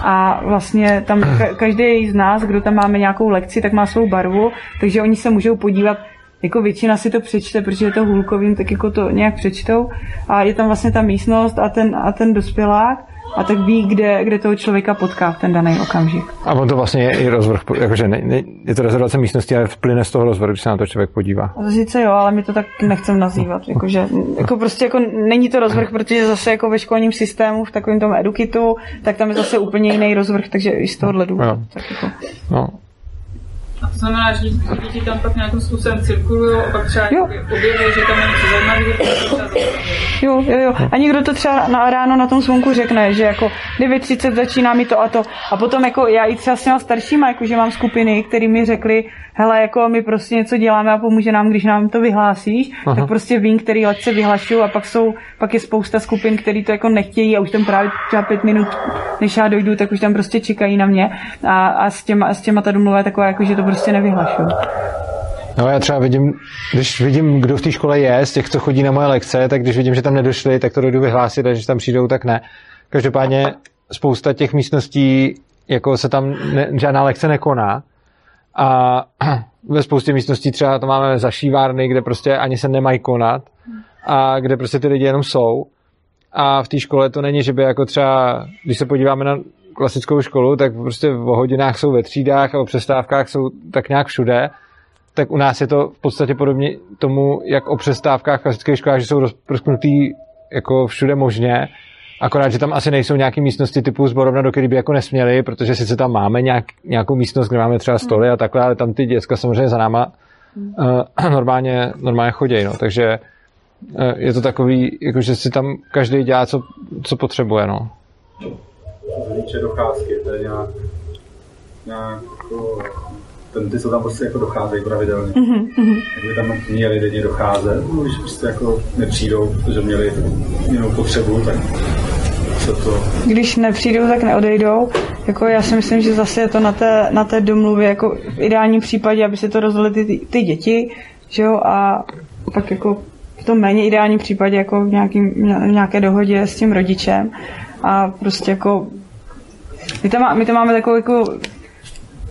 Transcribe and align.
a 0.05 0.41
vlastně 0.45 1.03
tam 1.07 1.21
ka- 1.21 1.55
každý 1.57 2.11
z 2.11 2.15
nás, 2.15 2.43
kdo 2.43 2.61
tam 2.61 2.74
máme 2.75 2.99
nějakou 2.99 3.29
lekci, 3.29 3.63
tak 3.63 3.73
má 3.73 3.87
svou 3.87 4.09
barvu, 4.09 4.53
takže 4.81 5.03
oni 5.03 5.17
se 5.17 5.31
můžou 5.31 5.57
podívat 5.57 5.99
jako 6.43 6.63
většina 6.63 6.97
si 6.97 7.11
to 7.11 7.21
přečte, 7.21 7.63
protože 7.63 7.85
je 7.85 7.93
to 7.93 8.05
hůlkovým, 8.05 8.57
tak 8.57 8.71
jako 8.71 8.91
to 8.91 9.11
nějak 9.11 9.35
přečtou. 9.35 9.89
A 10.29 10.43
je 10.43 10.55
tam 10.55 10.67
vlastně 10.67 10.93
ta 10.93 11.03
místnost 11.03 11.59
a 11.59 11.69
ten, 11.69 11.97
a 11.97 12.13
ten 12.13 12.33
dospělák 12.35 13.14
a 13.37 13.45
tak 13.45 13.59
ví, 13.59 13.87
kde, 13.87 14.25
kde 14.25 14.39
toho 14.39 14.57
člověka 14.57 14.95
potká 14.95 15.33
v 15.33 15.39
ten 15.41 15.53
daný 15.53 15.81
okamžik. 15.81 16.25
A 16.45 16.53
on 16.53 16.69
to 16.69 16.77
vlastně 16.77 17.03
je 17.03 17.19
i 17.19 17.29
rozvrh, 17.29 17.61
jakože 17.81 18.09
ne, 18.09 18.21
ne, 18.25 18.43
je 18.65 18.75
to 18.75 18.83
rezervace 18.83 19.19
místnosti, 19.19 19.57
ale 19.57 19.67
vplyne 19.67 20.05
z 20.05 20.11
toho 20.11 20.25
rozvrhu, 20.25 20.53
když 20.53 20.61
se 20.61 20.69
na 20.69 20.77
to 20.77 20.87
člověk 20.87 21.11
podívá. 21.11 21.45
A 21.45 21.71
sice 21.71 22.03
jo, 22.03 22.11
ale 22.11 22.33
my 22.33 22.43
to 22.43 22.53
tak 22.53 22.67
nechcem 22.83 23.19
nazývat. 23.19 23.69
Jakože, 23.69 24.09
jako 24.39 24.57
prostě 24.57 24.85
jako 24.85 24.99
není 25.29 25.49
to 25.49 25.61
rozvrh, 25.61 25.91
protože 25.91 26.27
zase 26.27 26.51
jako 26.51 26.71
ve 26.71 26.79
školním 26.79 27.13
systému, 27.13 27.65
v 27.65 27.71
takovém 27.71 28.01
tom 28.01 28.15
edukitu, 28.15 28.77
tak 29.03 29.17
tam 29.17 29.29
je 29.29 29.35
zase 29.35 29.59
úplně 29.59 29.93
jiný 29.93 30.15
rozvrh, 30.15 30.49
takže 30.49 30.71
i 30.71 30.89
z 30.89 30.97
tohohle 30.97 31.27
důvodu. 31.27 31.49
Jo. 31.49 31.59
Tak 31.73 31.91
jako. 31.91 32.07
No, 32.51 32.69
A 33.85 33.87
to 33.93 33.99
znamená, 33.99 34.33
že 34.33 34.49
děti 34.83 35.01
tam 35.01 35.19
pak 35.19 35.37
nějakým 35.37 35.61
způsobem 35.61 36.01
cirkulují 36.05 36.61
a 36.61 36.73
pak 36.73 36.87
třeba 36.87 37.07
objeví, 37.53 37.85
že 37.95 38.01
tam 38.07 38.19
je 38.19 38.27
něco 38.27 38.47
zajímavého. 38.51 38.95
Jo, 40.23 40.43
jo, 40.47 40.59
jo. 40.59 40.75
A 40.93 40.97
někdo 40.97 41.23
to 41.23 41.35
třeba 41.35 41.69
na 41.69 41.91
ráno 41.91 42.17
na 42.17 42.27
tom 42.27 42.43
zvonku 42.43 42.75
řekne, 42.75 43.15
že 43.15 43.23
jako 43.23 43.51
9.30 43.81 44.35
začíná 44.35 44.75
mi 44.75 44.85
to 44.85 45.01
a 45.01 45.09
to. 45.09 45.23
A 45.53 45.57
potom 45.57 45.85
jako 45.85 46.07
já 46.07 46.25
i 46.25 46.37
třeba 46.37 46.57
s 46.57 46.65
těma 46.65 46.79
staršíma, 46.79 47.29
jako 47.29 47.47
že 47.47 47.57
mám 47.57 47.71
skupiny, 47.71 48.23
který 48.23 48.49
mi 48.49 48.65
řekli, 48.65 49.05
hele, 49.35 49.61
jako 49.61 49.89
my 49.89 50.03
prostě 50.03 50.35
něco 50.35 50.57
děláme 50.57 50.93
a 50.93 50.99
pomůže 50.99 51.33
nám, 51.33 51.51
když 51.51 51.65
nám 51.65 51.89
to 51.89 52.01
vyhlásíš, 52.01 52.71
Aha. 52.87 52.97
Tak 52.97 53.09
prostě 53.09 53.39
vím, 53.39 53.59
který 53.59 53.87
lekce 53.87 54.13
vyhlašují 54.13 54.61
a 54.61 54.69
pak 54.69 54.87
jsou, 54.87 55.15
pak 55.39 55.55
je 55.55 55.61
spousta 55.61 56.01
skupin, 56.01 56.37
který 56.37 56.65
to 56.65 56.73
jako 56.73 56.89
nechtějí 56.89 57.37
a 57.37 57.41
už 57.41 57.51
tam 57.51 57.65
právě 57.65 57.91
třeba 58.09 58.23
pět 58.23 58.45
minut, 58.45 58.69
než 59.21 59.37
já 59.37 59.49
dojdu, 59.49 59.77
tak 59.77 59.93
už 59.93 60.01
tam 60.01 60.13
prostě 60.13 60.41
čekají 60.41 60.77
na 60.77 60.87
mě 60.87 61.11
a, 61.45 61.67
a 61.67 61.91
s 61.91 62.05
těma, 62.05 62.35
s 62.35 62.41
těma 62.41 62.63
ta 62.63 62.73
domluva 62.73 62.99
je 62.99 63.05
taková, 63.05 63.27
jako, 63.27 63.45
že 63.45 63.57
to 63.57 63.63
prostě 63.63 63.74
nevyhlašují. 63.93 64.49
No 65.59 65.69
já 65.69 65.79
třeba 65.79 65.99
vidím, 65.99 66.33
když 66.73 67.01
vidím, 67.01 67.41
kdo 67.41 67.57
v 67.57 67.63
té 67.63 67.73
škole 67.73 68.01
je, 68.01 68.27
z 68.27 68.33
těch, 68.33 68.49
co 68.49 68.61
chodí 68.61 68.83
na 68.83 68.91
moje 68.91 69.07
lekce, 69.07 69.49
tak 69.49 69.63
když 69.63 69.77
vidím, 69.77 69.95
že 69.95 70.03
tam 70.03 70.15
nedošli, 70.15 70.59
tak 70.59 70.73
to 70.73 70.81
dojdu 70.81 71.01
vyhlásit 71.01 71.47
a 71.47 71.51
když 71.51 71.67
tam 71.67 71.79
přijdou, 71.79 72.09
tak 72.09 72.25
ne. 72.25 72.41
Každopádně 72.89 73.55
spousta 73.93 74.33
těch 74.33 74.53
místností, 74.53 75.35
jako 75.69 75.97
se 75.97 76.09
tam 76.09 76.35
ne, 76.55 76.69
žádná 76.73 77.03
lekce 77.03 77.29
nekoná 77.29 77.83
a 78.57 79.01
ve 79.69 79.83
spoustě 79.83 80.13
místností 80.13 80.51
třeba 80.51 80.79
to 80.79 80.87
máme 80.87 81.19
zašívárny, 81.19 81.89
kde 81.89 82.03
prostě 82.03 82.37
ani 82.37 82.59
se 82.59 82.69
nemají 82.69 82.99
konat 82.99 83.43
a 84.07 84.41
kde 84.41 84.57
prostě 84.57 84.79
ty 84.79 84.89
lidi 84.89 85.05
jenom 85.05 85.23
jsou. 85.23 85.65
A 86.33 86.63
v 86.63 86.69
té 86.69 86.81
škole 86.81 87.11
to 87.11 87.23
není, 87.23 87.43
že 87.43 87.53
by 87.53 87.63
jako 87.63 87.85
třeba, 87.85 88.45
když 88.65 88.79
se 88.79 88.87
podíváme 88.87 89.25
na 89.25 89.37
klasickou 89.75 90.23
školu, 90.23 90.57
tak 90.57 90.73
prostě 90.73 91.11
o 91.11 91.37
hodinách 91.37 91.79
jsou 91.79 91.93
ve 91.93 92.03
třídách 92.03 92.55
a 92.55 92.61
o 92.61 92.65
přestávkách 92.65 93.29
jsou 93.29 93.51
tak 93.73 93.89
nějak 93.89 94.07
všude. 94.07 94.51
Tak 95.15 95.31
u 95.31 95.37
nás 95.37 95.61
je 95.61 95.67
to 95.67 95.89
v 95.89 95.99
podstatě 95.99 96.35
podobně 96.35 96.77
tomu, 96.99 97.41
jak 97.45 97.67
o 97.69 97.77
přestávkách 97.77 98.41
v 98.41 98.43
klasických 98.43 98.79
školách, 98.79 99.01
že 99.01 99.07
jsou 99.07 99.21
roz- 99.21 99.37
rozpnutý 99.49 100.11
jako 100.53 100.87
všude 100.87 101.15
možně, 101.15 101.69
akorát, 102.21 102.49
že 102.49 102.59
tam 102.59 102.73
asi 102.73 102.91
nejsou 102.91 103.17
nějaké 103.17 103.41
místnosti 103.41 103.83
typu 103.83 104.07
zborovna, 104.07 104.43
do 104.43 104.51
které 104.51 104.69
by 104.69 104.77
jako 104.77 104.93
nesměli, 104.93 105.43
protože 105.43 105.75
sice 105.75 105.97
tam 105.97 106.13
máme 106.13 106.43
nějak, 106.43 106.65
nějakou 106.85 107.15
místnost, 107.15 107.49
kde 107.49 107.59
máme 107.59 107.79
třeba 107.79 107.99
stoly 107.99 108.31
a 108.31 108.37
takhle, 108.37 108.63
ale 108.63 108.77
tam 108.77 108.95
ty 108.95 109.07
děcka 109.07 109.37
samozřejmě 109.37 109.69
za 109.69 109.79
náma 109.79 110.13
uh, 110.57 111.31
normálně, 111.31 111.93
normálně 112.03 112.33
chodějí, 112.33 112.65
no, 112.65 112.77
takže 112.77 113.19
uh, 113.93 114.03
je 114.17 114.33
to 114.33 114.41
takový, 114.41 114.99
jako 115.03 115.21
že 115.21 115.37
si 115.37 115.51
tam 115.51 115.77
každý 115.91 116.23
dělá, 116.23 116.47
co, 116.47 116.63
co 117.03 117.17
potřebuje, 117.17 117.67
no. 117.67 117.91
Co 119.05 119.29
se 119.29 119.43
týče 119.43 119.59
docházky, 119.59 120.15
to 120.25 120.35
je 120.35 120.41
nějak, 120.41 120.71
nějak 121.87 122.23
jako, 122.23 122.83
ten, 123.53 123.71
ty, 123.71 123.81
co 123.81 123.91
tam 123.91 124.03
prostě 124.03 124.25
jako 124.25 124.39
docházejí 124.39 124.85
pravidelně. 124.85 125.33
Mhm, 125.37 125.69
mhm. 125.77 125.95
By 126.29 126.35
tam 126.35 126.53
měli 126.71 127.01
denně 127.01 127.23
docházet, 127.23 127.85
no, 127.93 128.03
když 128.03 128.19
prostě 128.19 128.47
jako 128.47 128.83
nepřijdou, 128.97 129.55
protože 129.55 129.81
měli 129.81 130.13
jinou 130.71 130.91
potřebu, 130.93 131.41
tak 131.45 131.57
se 132.59 132.73
to 132.73 133.05
když 133.27 133.57
nepřijdou, 133.57 134.09
tak 134.09 134.23
neodejdou. 134.23 134.89
Jako 135.27 135.47
já 135.47 135.63
si 135.63 135.77
myslím, 135.77 136.01
že 136.01 136.15
zase 136.15 136.41
je 136.41 136.49
to 136.49 136.61
na 136.61 136.73
té, 136.73 137.09
na 137.11 137.25
té 137.25 137.41
domluvě, 137.41 137.89
jako 137.89 138.19
v 138.37 138.41
ideálním 138.41 138.81
případě, 138.81 139.25
aby 139.25 139.37
se 139.37 139.49
to 139.49 139.61
rozhodly 139.61 139.91
ty, 139.91 140.21
ty 140.31 140.43
děti, 140.43 140.91
že 141.29 141.43
jo, 141.43 141.61
a 141.65 142.05
pak 142.55 142.71
jako 142.71 143.03
v 143.39 143.45
tom 143.45 143.59
méně 143.59 143.87
ideálním 143.87 144.19
případě, 144.19 144.57
jako 144.57 144.85
v, 144.85 144.89
nějakým, 144.89 145.31
v 145.45 145.73
nějaké 145.73 146.01
dohodě 146.01 146.43
s 146.43 146.57
tím 146.57 146.73
rodičem 146.73 147.31
a 147.85 148.09
prostě 148.19 148.51
jako 148.51 148.87
my 150.03 150.11
tam, 150.11 150.23
má, 150.23 150.35
my 150.35 150.47
tam 150.47 150.55
máme 150.55 150.73
takovou 150.73 150.97
jako 150.97 151.25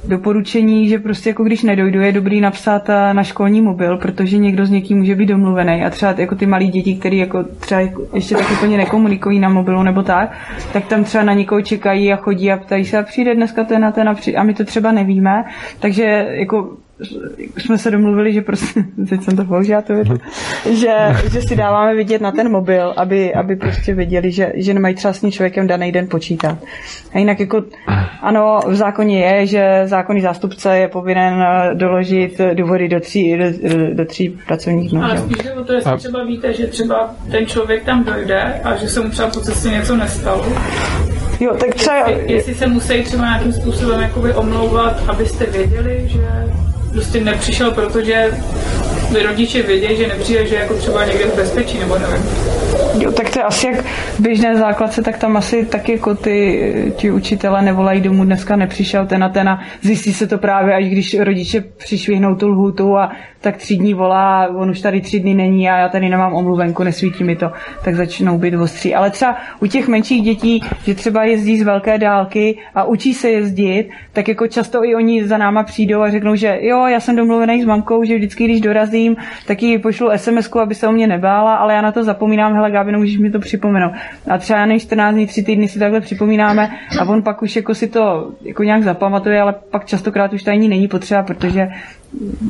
doporučení, 0.07 0.89
že 0.89 0.99
prostě 0.99 1.29
jako 1.29 1.43
když 1.43 1.63
nedojdu, 1.63 2.01
je 2.01 2.11
dobrý 2.11 2.41
napsat 2.41 2.89
eh, 2.89 3.13
na 3.13 3.23
školní 3.23 3.61
mobil, 3.61 3.97
protože 3.97 4.37
někdo 4.37 4.65
s 4.65 4.69
někým 4.69 4.97
může 4.97 5.15
být 5.15 5.25
domluvený. 5.25 5.85
A 5.85 5.89
třeba 5.89 6.15
jako 6.17 6.35
ty 6.35 6.45
malí 6.45 6.67
děti, 6.67 6.95
který 6.95 7.17
jako 7.17 7.43
třeba 7.43 7.81
jako 7.81 8.07
ještě 8.13 8.35
tak 8.35 8.51
úplně 8.51 8.77
nekomunikují 8.77 9.39
na 9.39 9.49
mobilu 9.49 9.83
nebo 9.83 10.03
tak, 10.03 10.37
tak 10.73 10.85
tam 10.85 11.03
třeba 11.03 11.23
na 11.23 11.33
někoho 11.33 11.61
čekají 11.61 12.13
a 12.13 12.15
chodí 12.15 12.51
a 12.51 12.57
ptají 12.57 12.85
se 12.85 12.97
a 12.97 13.03
přijde 13.03 13.35
dneska 13.35 13.63
ten 13.63 13.85
a 13.85 13.91
ten 13.91 14.09
a, 14.09 14.13
přijde, 14.13 14.37
a 14.37 14.43
my 14.43 14.53
to 14.53 14.63
třeba 14.63 14.91
nevíme, 14.91 15.45
takže 15.79 16.27
jako 16.29 16.77
jsme 17.57 17.77
se 17.77 17.91
domluvili, 17.91 18.33
že 18.33 18.41
prostě, 18.41 18.83
teď 19.09 19.23
jsem 19.23 19.35
to 19.35 19.45
použila, 19.45 19.81
to 19.81 19.93
větu, 19.93 20.17
že, 20.71 20.95
že 21.31 21.41
si 21.41 21.55
dáváme 21.55 21.95
vidět 21.95 22.21
na 22.21 22.31
ten 22.31 22.51
mobil, 22.51 22.93
aby, 22.97 23.33
aby 23.33 23.55
prostě 23.55 23.93
věděli, 23.93 24.31
že, 24.31 24.51
že 24.55 24.73
nemají 24.73 24.95
třeba 24.95 25.13
s 25.13 25.19
tím 25.19 25.31
člověkem 25.31 25.67
daný 25.67 25.91
den 25.91 26.07
počítat. 26.07 26.57
A 27.13 27.19
jinak 27.19 27.39
jako, 27.39 27.63
ano, 28.21 28.59
v 28.67 28.75
zákoně 28.75 29.25
je, 29.25 29.47
že 29.47 29.81
zákonný 29.85 30.21
zástupce 30.21 30.77
je 30.77 30.87
povinen 30.87 31.41
eh, 31.41 31.75
doložit 31.75 32.41
důvody 32.53 32.87
do 32.87 32.99
tří, 32.99 33.37
do, 33.37 33.45
do 33.93 34.05
tří 34.05 34.29
pracovních 34.47 34.91
dnů. 34.91 35.03
Ale 35.03 35.17
spíš 35.17 35.37
o 35.61 35.63
to, 35.63 35.73
jestli 35.73 35.97
třeba 35.97 36.23
víte, 36.23 36.53
že 36.53 36.67
třeba 36.67 37.15
ten 37.31 37.45
člověk 37.45 37.83
tam 37.83 38.03
dojde 38.03 38.41
a 38.63 38.75
že 38.75 38.87
se 38.87 39.01
mu 39.01 39.09
třeba 39.09 39.29
po 39.29 39.39
cestě 39.39 39.69
něco 39.69 39.95
nestalo. 39.95 40.45
Jo, 41.39 41.55
tak 41.59 41.75
třeba... 41.75 42.09
Jestli, 42.09 42.33
jestli 42.33 42.53
se 42.53 42.67
musí 42.67 43.03
třeba 43.03 43.25
nějakým 43.25 43.53
způsobem 43.53 44.01
jakoby 44.01 44.33
omlouvat, 44.33 45.09
abyste 45.09 45.45
věděli, 45.45 46.03
že 46.07 46.53
prostě 46.93 47.21
nepřišel, 47.21 47.71
protože 47.71 48.31
rodiče 49.25 49.61
vědí, 49.61 49.97
že 49.97 50.07
nepřijde, 50.07 50.47
že 50.47 50.55
jako 50.55 50.73
třeba 50.73 51.05
někde 51.05 51.25
v 51.25 51.35
bezpečí, 51.35 51.79
nebo 51.79 51.97
nevím. 51.99 52.23
Jo, 52.99 53.11
tak 53.11 53.29
to 53.29 53.39
je 53.39 53.43
asi 53.43 53.67
jak 53.67 53.85
v 53.85 54.19
běžné 54.19 54.55
základce, 54.55 55.01
tak 55.01 55.17
tam 55.17 55.37
asi 55.37 55.65
taky 55.65 55.91
jako 55.91 56.15
ty, 56.15 56.93
ti 56.95 57.11
učitele 57.11 57.61
nevolají 57.61 58.01
domů, 58.01 58.25
dneska 58.25 58.55
nepřišel 58.55 59.05
ten 59.05 59.23
a 59.23 59.29
ten 59.29 59.49
a 59.49 59.61
zjistí 59.81 60.13
se 60.13 60.27
to 60.27 60.37
právě, 60.37 60.75
až 60.75 60.85
když 60.85 61.19
rodiče 61.19 61.61
přišvihnou 61.61 62.35
tu 62.35 62.47
lhutu 62.47 62.97
a 62.97 63.11
tak 63.43 63.57
tři 63.57 63.75
dní 63.75 63.93
volá, 63.93 64.47
on 64.55 64.69
už 64.69 64.81
tady 64.81 65.01
tři 65.01 65.19
dny 65.19 65.33
není 65.33 65.69
a 65.69 65.77
já 65.77 65.89
tady 65.89 66.09
nemám 66.09 66.33
omluvenku, 66.33 66.83
nesvítí 66.83 67.23
mi 67.23 67.35
to, 67.35 67.51
tak 67.83 67.95
začnou 67.95 68.37
být 68.37 68.55
ostří. 68.55 68.95
Ale 68.95 69.09
třeba 69.09 69.37
u 69.59 69.67
těch 69.67 69.87
menších 69.87 70.21
dětí, 70.21 70.63
že 70.83 70.95
třeba 70.95 71.23
jezdí 71.23 71.59
z 71.59 71.63
velké 71.63 71.97
dálky 71.97 72.57
a 72.75 72.83
učí 72.83 73.13
se 73.13 73.29
jezdit, 73.29 73.89
tak 74.13 74.27
jako 74.27 74.47
často 74.47 74.83
i 74.83 74.95
oni 74.95 75.27
za 75.27 75.37
náma 75.37 75.63
přijdou 75.63 76.01
a 76.01 76.11
řeknou, 76.11 76.35
že 76.35 76.57
jo, 76.61 76.85
já 76.87 76.99
jsem 76.99 77.15
domluvený 77.15 77.63
s 77.63 77.65
mamkou, 77.65 78.03
že 78.03 78.15
vždycky, 78.15 78.43
když 78.43 78.61
dorazím, 78.61 79.15
tak 79.47 79.63
jí 79.63 79.77
pošlu 79.77 80.09
sms 80.15 80.49
aby 80.61 80.75
se 80.75 80.87
o 80.87 80.91
mě 80.91 81.07
nebála, 81.07 81.55
ale 81.55 81.73
já 81.73 81.81
na 81.81 81.91
to 81.91 82.03
zapomínám, 82.03 82.53
hele 82.53 82.71
Gábino, 82.83 82.99
můžeš 82.99 83.17
mi 83.17 83.31
to 83.31 83.39
připomenout. 83.39 83.91
A 84.27 84.37
třeba 84.37 84.59
já 84.59 84.65
nevím, 84.65 84.79
14 84.79 85.15
dní, 85.15 85.27
3 85.27 85.43
týdny 85.43 85.67
si 85.67 85.79
takhle 85.79 86.01
připomínáme 86.01 86.69
a 86.99 87.05
on 87.05 87.23
pak 87.23 87.41
už 87.41 87.55
jako 87.55 87.75
si 87.75 87.87
to 87.87 88.31
jako 88.41 88.63
nějak 88.63 88.83
zapamatuje, 88.83 89.41
ale 89.41 89.55
pak 89.71 89.85
častokrát 89.85 90.33
už 90.33 90.43
to 90.43 90.51
ani 90.51 90.67
není 90.67 90.87
potřeba, 90.87 91.23
protože 91.23 91.67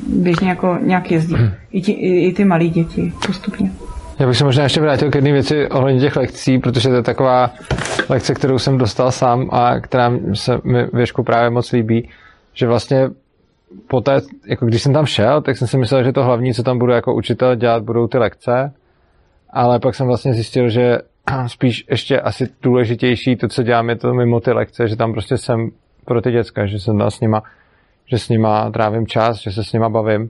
běžně 0.07 0.49
jako 0.49 0.77
nějak 0.81 1.11
jezdí. 1.11 1.35
I, 1.71 1.81
ti, 1.81 1.91
i, 1.91 2.27
i 2.27 2.33
ty 2.33 2.45
malí 2.45 2.69
děti 2.69 3.13
postupně. 3.25 3.71
Já 4.19 4.27
bych 4.27 4.37
se 4.37 4.43
možná 4.43 4.63
ještě 4.63 4.81
vrátil 4.81 5.11
k 5.11 5.15
jedné 5.15 5.31
věci 5.31 5.69
ohledně 5.69 6.01
těch 6.01 6.15
lekcí, 6.15 6.59
protože 6.59 6.89
to 6.89 6.95
je 6.95 7.01
taková 7.01 7.51
lekce, 8.09 8.33
kterou 8.33 8.59
jsem 8.59 8.77
dostal 8.77 9.11
sám 9.11 9.49
a 9.51 9.79
která 9.79 10.11
se 10.33 10.59
mi 10.63 10.85
věšku 10.93 11.23
právě 11.23 11.49
moc 11.49 11.71
líbí, 11.71 12.09
že 12.53 12.67
vlastně 12.67 13.09
poté, 13.87 14.21
jako 14.47 14.65
když 14.65 14.81
jsem 14.81 14.93
tam 14.93 15.05
šel, 15.05 15.41
tak 15.41 15.57
jsem 15.57 15.67
si 15.67 15.77
myslel, 15.77 16.03
že 16.03 16.11
to 16.11 16.23
hlavní, 16.23 16.53
co 16.53 16.63
tam 16.63 16.79
budu 16.79 16.91
jako 16.91 17.13
učitel 17.15 17.55
dělat, 17.55 17.83
budou 17.83 18.07
ty 18.07 18.17
lekce, 18.17 18.71
ale 19.53 19.79
pak 19.79 19.95
jsem 19.95 20.07
vlastně 20.07 20.33
zjistil, 20.33 20.69
že 20.69 20.97
spíš 21.47 21.85
ještě 21.89 22.19
asi 22.19 22.47
důležitější 22.61 23.35
to, 23.35 23.47
co 23.47 23.63
dělám, 23.63 23.89
je 23.89 23.95
to 23.95 24.13
mimo 24.13 24.39
ty 24.39 24.51
lekce, 24.51 24.87
že 24.87 24.95
tam 24.95 25.13
prostě 25.13 25.37
jsem 25.37 25.69
pro 26.05 26.21
ty 26.21 26.31
děcka, 26.31 26.65
že 26.65 26.79
jsem 26.79 26.97
tam 26.97 27.11
s 27.11 27.19
nima, 27.19 27.43
že 28.05 28.19
s 28.19 28.29
nima 28.29 28.71
trávím 28.71 29.07
čas, 29.07 29.41
že 29.41 29.51
se 29.51 29.63
s 29.63 29.73
nima 29.73 29.89
bavím 29.89 30.29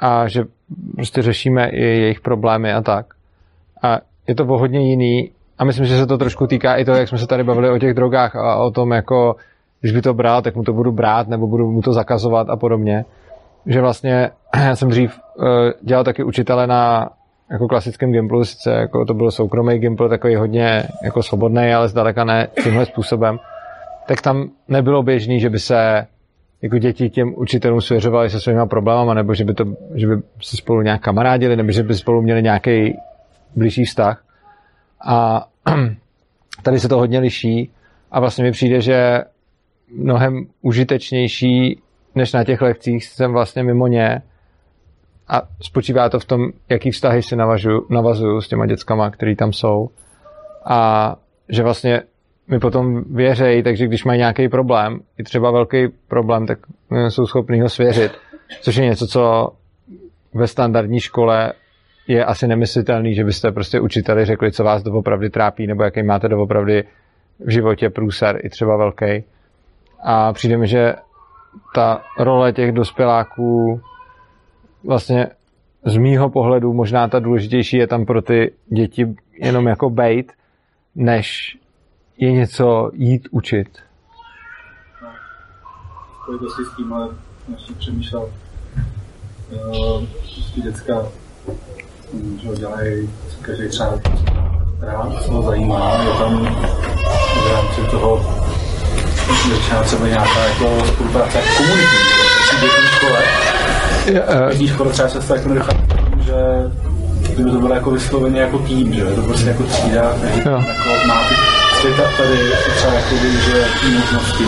a 0.00 0.28
že 0.28 0.44
prostě 0.94 1.22
řešíme 1.22 1.68
i 1.68 1.82
jejich 1.82 2.20
problémy 2.20 2.72
a 2.72 2.82
tak. 2.82 3.06
A 3.82 3.98
je 4.28 4.34
to 4.34 4.44
hodně 4.44 4.88
jiný 4.90 5.30
a 5.58 5.64
myslím, 5.64 5.86
že 5.86 5.96
se 5.96 6.06
to 6.06 6.18
trošku 6.18 6.46
týká 6.46 6.76
i 6.76 6.84
toho, 6.84 6.98
jak 6.98 7.08
jsme 7.08 7.18
se 7.18 7.26
tady 7.26 7.44
bavili 7.44 7.70
o 7.70 7.78
těch 7.78 7.94
drogách 7.94 8.36
a 8.36 8.56
o 8.56 8.70
tom, 8.70 8.92
jako 8.92 9.36
když 9.80 9.92
by 9.92 10.02
to 10.02 10.14
bral, 10.14 10.42
tak 10.42 10.56
mu 10.56 10.62
to 10.62 10.72
budu 10.72 10.92
brát 10.92 11.28
nebo 11.28 11.46
budu 11.46 11.70
mu 11.70 11.82
to 11.82 11.92
zakazovat 11.92 12.50
a 12.50 12.56
podobně. 12.56 13.04
že 13.66 13.80
vlastně 13.80 14.30
já 14.56 14.76
jsem 14.76 14.88
dřív 14.88 15.20
uh, 15.36 15.46
dělal 15.82 16.04
taky 16.04 16.24
učitele 16.24 16.66
na 16.66 17.10
jako 17.50 17.68
klasickém 17.68 18.12
Gimplu, 18.12 18.44
sice 18.44 18.70
jako 18.70 19.04
to 19.04 19.14
byl 19.14 19.30
soukromý 19.30 19.78
Gimpl, 19.78 20.08
takový 20.08 20.34
hodně 20.34 20.82
jako 21.04 21.22
svobodný, 21.22 21.74
ale 21.74 21.88
zdaleka 21.88 22.24
ne 22.24 22.48
tímhle 22.64 22.86
způsobem, 22.86 23.38
tak 24.06 24.20
tam 24.20 24.50
nebylo 24.68 25.02
běžný, 25.02 25.40
že 25.40 25.50
by 25.50 25.58
se 25.58 26.06
jako 26.62 26.78
děti 26.78 27.10
těm 27.10 27.34
učitelům 27.36 27.80
svěřovali 27.80 28.30
se 28.30 28.40
svýma 28.40 28.66
problémama, 28.66 29.14
nebo 29.14 29.34
že 29.34 29.44
by, 29.44 29.54
to, 29.54 29.64
že 29.94 30.06
by 30.06 30.14
se 30.42 30.56
spolu 30.56 30.82
nějak 30.82 31.00
kamarádili, 31.00 31.56
nebo 31.56 31.72
že 31.72 31.82
by 31.82 31.94
spolu 31.94 32.22
měli 32.22 32.42
nějaký 32.42 32.96
blížší 33.56 33.84
vztah. 33.84 34.24
A 35.06 35.46
tady 36.62 36.80
se 36.80 36.88
to 36.88 36.98
hodně 36.98 37.18
liší 37.18 37.70
a 38.10 38.20
vlastně 38.20 38.44
mi 38.44 38.52
přijde, 38.52 38.80
že 38.80 39.22
mnohem 39.96 40.46
užitečnější 40.62 41.80
než 42.14 42.32
na 42.32 42.44
těch 42.44 42.60
lekcích 42.60 43.04
jsem 43.04 43.32
vlastně 43.32 43.62
mimo 43.62 43.86
ně 43.86 44.22
a 45.28 45.42
spočívá 45.62 46.08
to 46.08 46.18
v 46.18 46.24
tom, 46.24 46.48
jaký 46.68 46.90
vztahy 46.90 47.22
si 47.22 47.36
navazuju 47.90 48.40
s 48.40 48.48
těma 48.48 48.66
dětskama, 48.66 49.10
který 49.10 49.36
tam 49.36 49.52
jsou 49.52 49.90
a 50.64 51.16
že 51.48 51.62
vlastně 51.62 52.02
mi 52.48 52.58
potom 52.58 53.04
věřejí, 53.14 53.62
takže 53.62 53.86
když 53.86 54.04
mají 54.04 54.18
nějaký 54.18 54.48
problém, 54.48 55.00
i 55.18 55.22
třeba 55.22 55.50
velký 55.50 55.88
problém, 56.08 56.46
tak 56.46 56.58
jsou 57.08 57.26
schopní 57.26 57.60
ho 57.60 57.68
svěřit, 57.68 58.12
což 58.60 58.76
je 58.76 58.84
něco, 58.84 59.06
co 59.06 59.52
ve 60.34 60.46
standardní 60.46 61.00
škole 61.00 61.52
je 62.08 62.24
asi 62.24 62.46
nemyslitelný, 62.46 63.14
že 63.14 63.24
byste 63.24 63.52
prostě 63.52 63.80
učiteli 63.80 64.24
řekli, 64.24 64.52
co 64.52 64.64
vás 64.64 64.82
doopravdy 64.82 65.30
trápí, 65.30 65.66
nebo 65.66 65.82
jaký 65.82 66.02
máte 66.02 66.28
doopravdy 66.28 66.84
v 67.38 67.50
životě 67.50 67.90
průser, 67.90 68.40
i 68.42 68.48
třeba 68.50 68.76
velký. 68.76 69.24
A 70.02 70.32
přijde 70.32 70.56
mi, 70.56 70.66
že 70.66 70.94
ta 71.74 72.02
role 72.18 72.52
těch 72.52 72.72
dospěláků 72.72 73.80
vlastně 74.84 75.28
z 75.86 75.96
mýho 75.96 76.30
pohledu 76.30 76.72
možná 76.72 77.08
ta 77.08 77.18
důležitější 77.18 77.76
je 77.76 77.86
tam 77.86 78.06
pro 78.06 78.22
ty 78.22 78.52
děti 78.66 79.14
jenom 79.40 79.66
jako 79.66 79.90
bejt, 79.90 80.32
než 80.94 81.58
je 82.18 82.32
něco 82.32 82.90
jít 82.94 83.28
učit. 83.30 83.68
spojitosti 86.22 86.62
s 86.64 86.76
tím, 86.76 86.92
ale 86.92 87.08
ještě 87.52 87.72
přemýšlel, 87.74 88.30
uh, 89.50 90.04
ty 90.54 90.60
děcka, 90.60 90.94
hm, 92.12 92.38
že 92.42 92.48
dělají 92.48 93.10
každý 93.42 93.68
třeba 93.68 94.00
rád, 94.80 95.24
co 95.24 95.32
ho 95.32 95.42
zajímá, 95.42 96.02
je 96.02 96.18
tam 96.18 96.44
v 97.44 97.52
rámci 97.52 97.90
toho 97.90 98.44
většina 99.48 99.82
třeba 99.82 100.06
nějaká 100.06 100.44
jako 100.44 100.84
spolupráce 100.84 101.38
komunitní, 101.56 101.98
děti 102.60 102.80
v 102.80 102.90
škole, 102.90 103.53
v 104.04 104.60
uh, 104.60 104.66
škole 104.66 104.92
třeba 104.92 105.08
často 105.08 105.34
jako 105.34 105.48
nedochází 105.48 105.78
k 105.78 105.94
tomu, 105.94 106.22
že 106.22 106.34
kdyby 107.34 107.50
to 107.50 107.58
bylo 107.58 107.74
jako 107.74 107.90
vysloveně 107.90 108.40
jako 108.40 108.58
tým, 108.58 108.94
že 108.94 109.00
je 109.00 109.14
to 109.14 109.22
prostě 109.22 109.48
jako 109.48 109.62
třída, 109.62 110.14
takže 110.20 110.40
jako 110.50 111.06
má 111.06 111.22
ty, 111.28 111.34
ty 111.82 111.94
tady 112.16 112.38
třeba 112.76 112.92
jako 112.92 113.14
využije 113.14 113.64
ty 113.80 113.86
možnosti, 113.88 114.44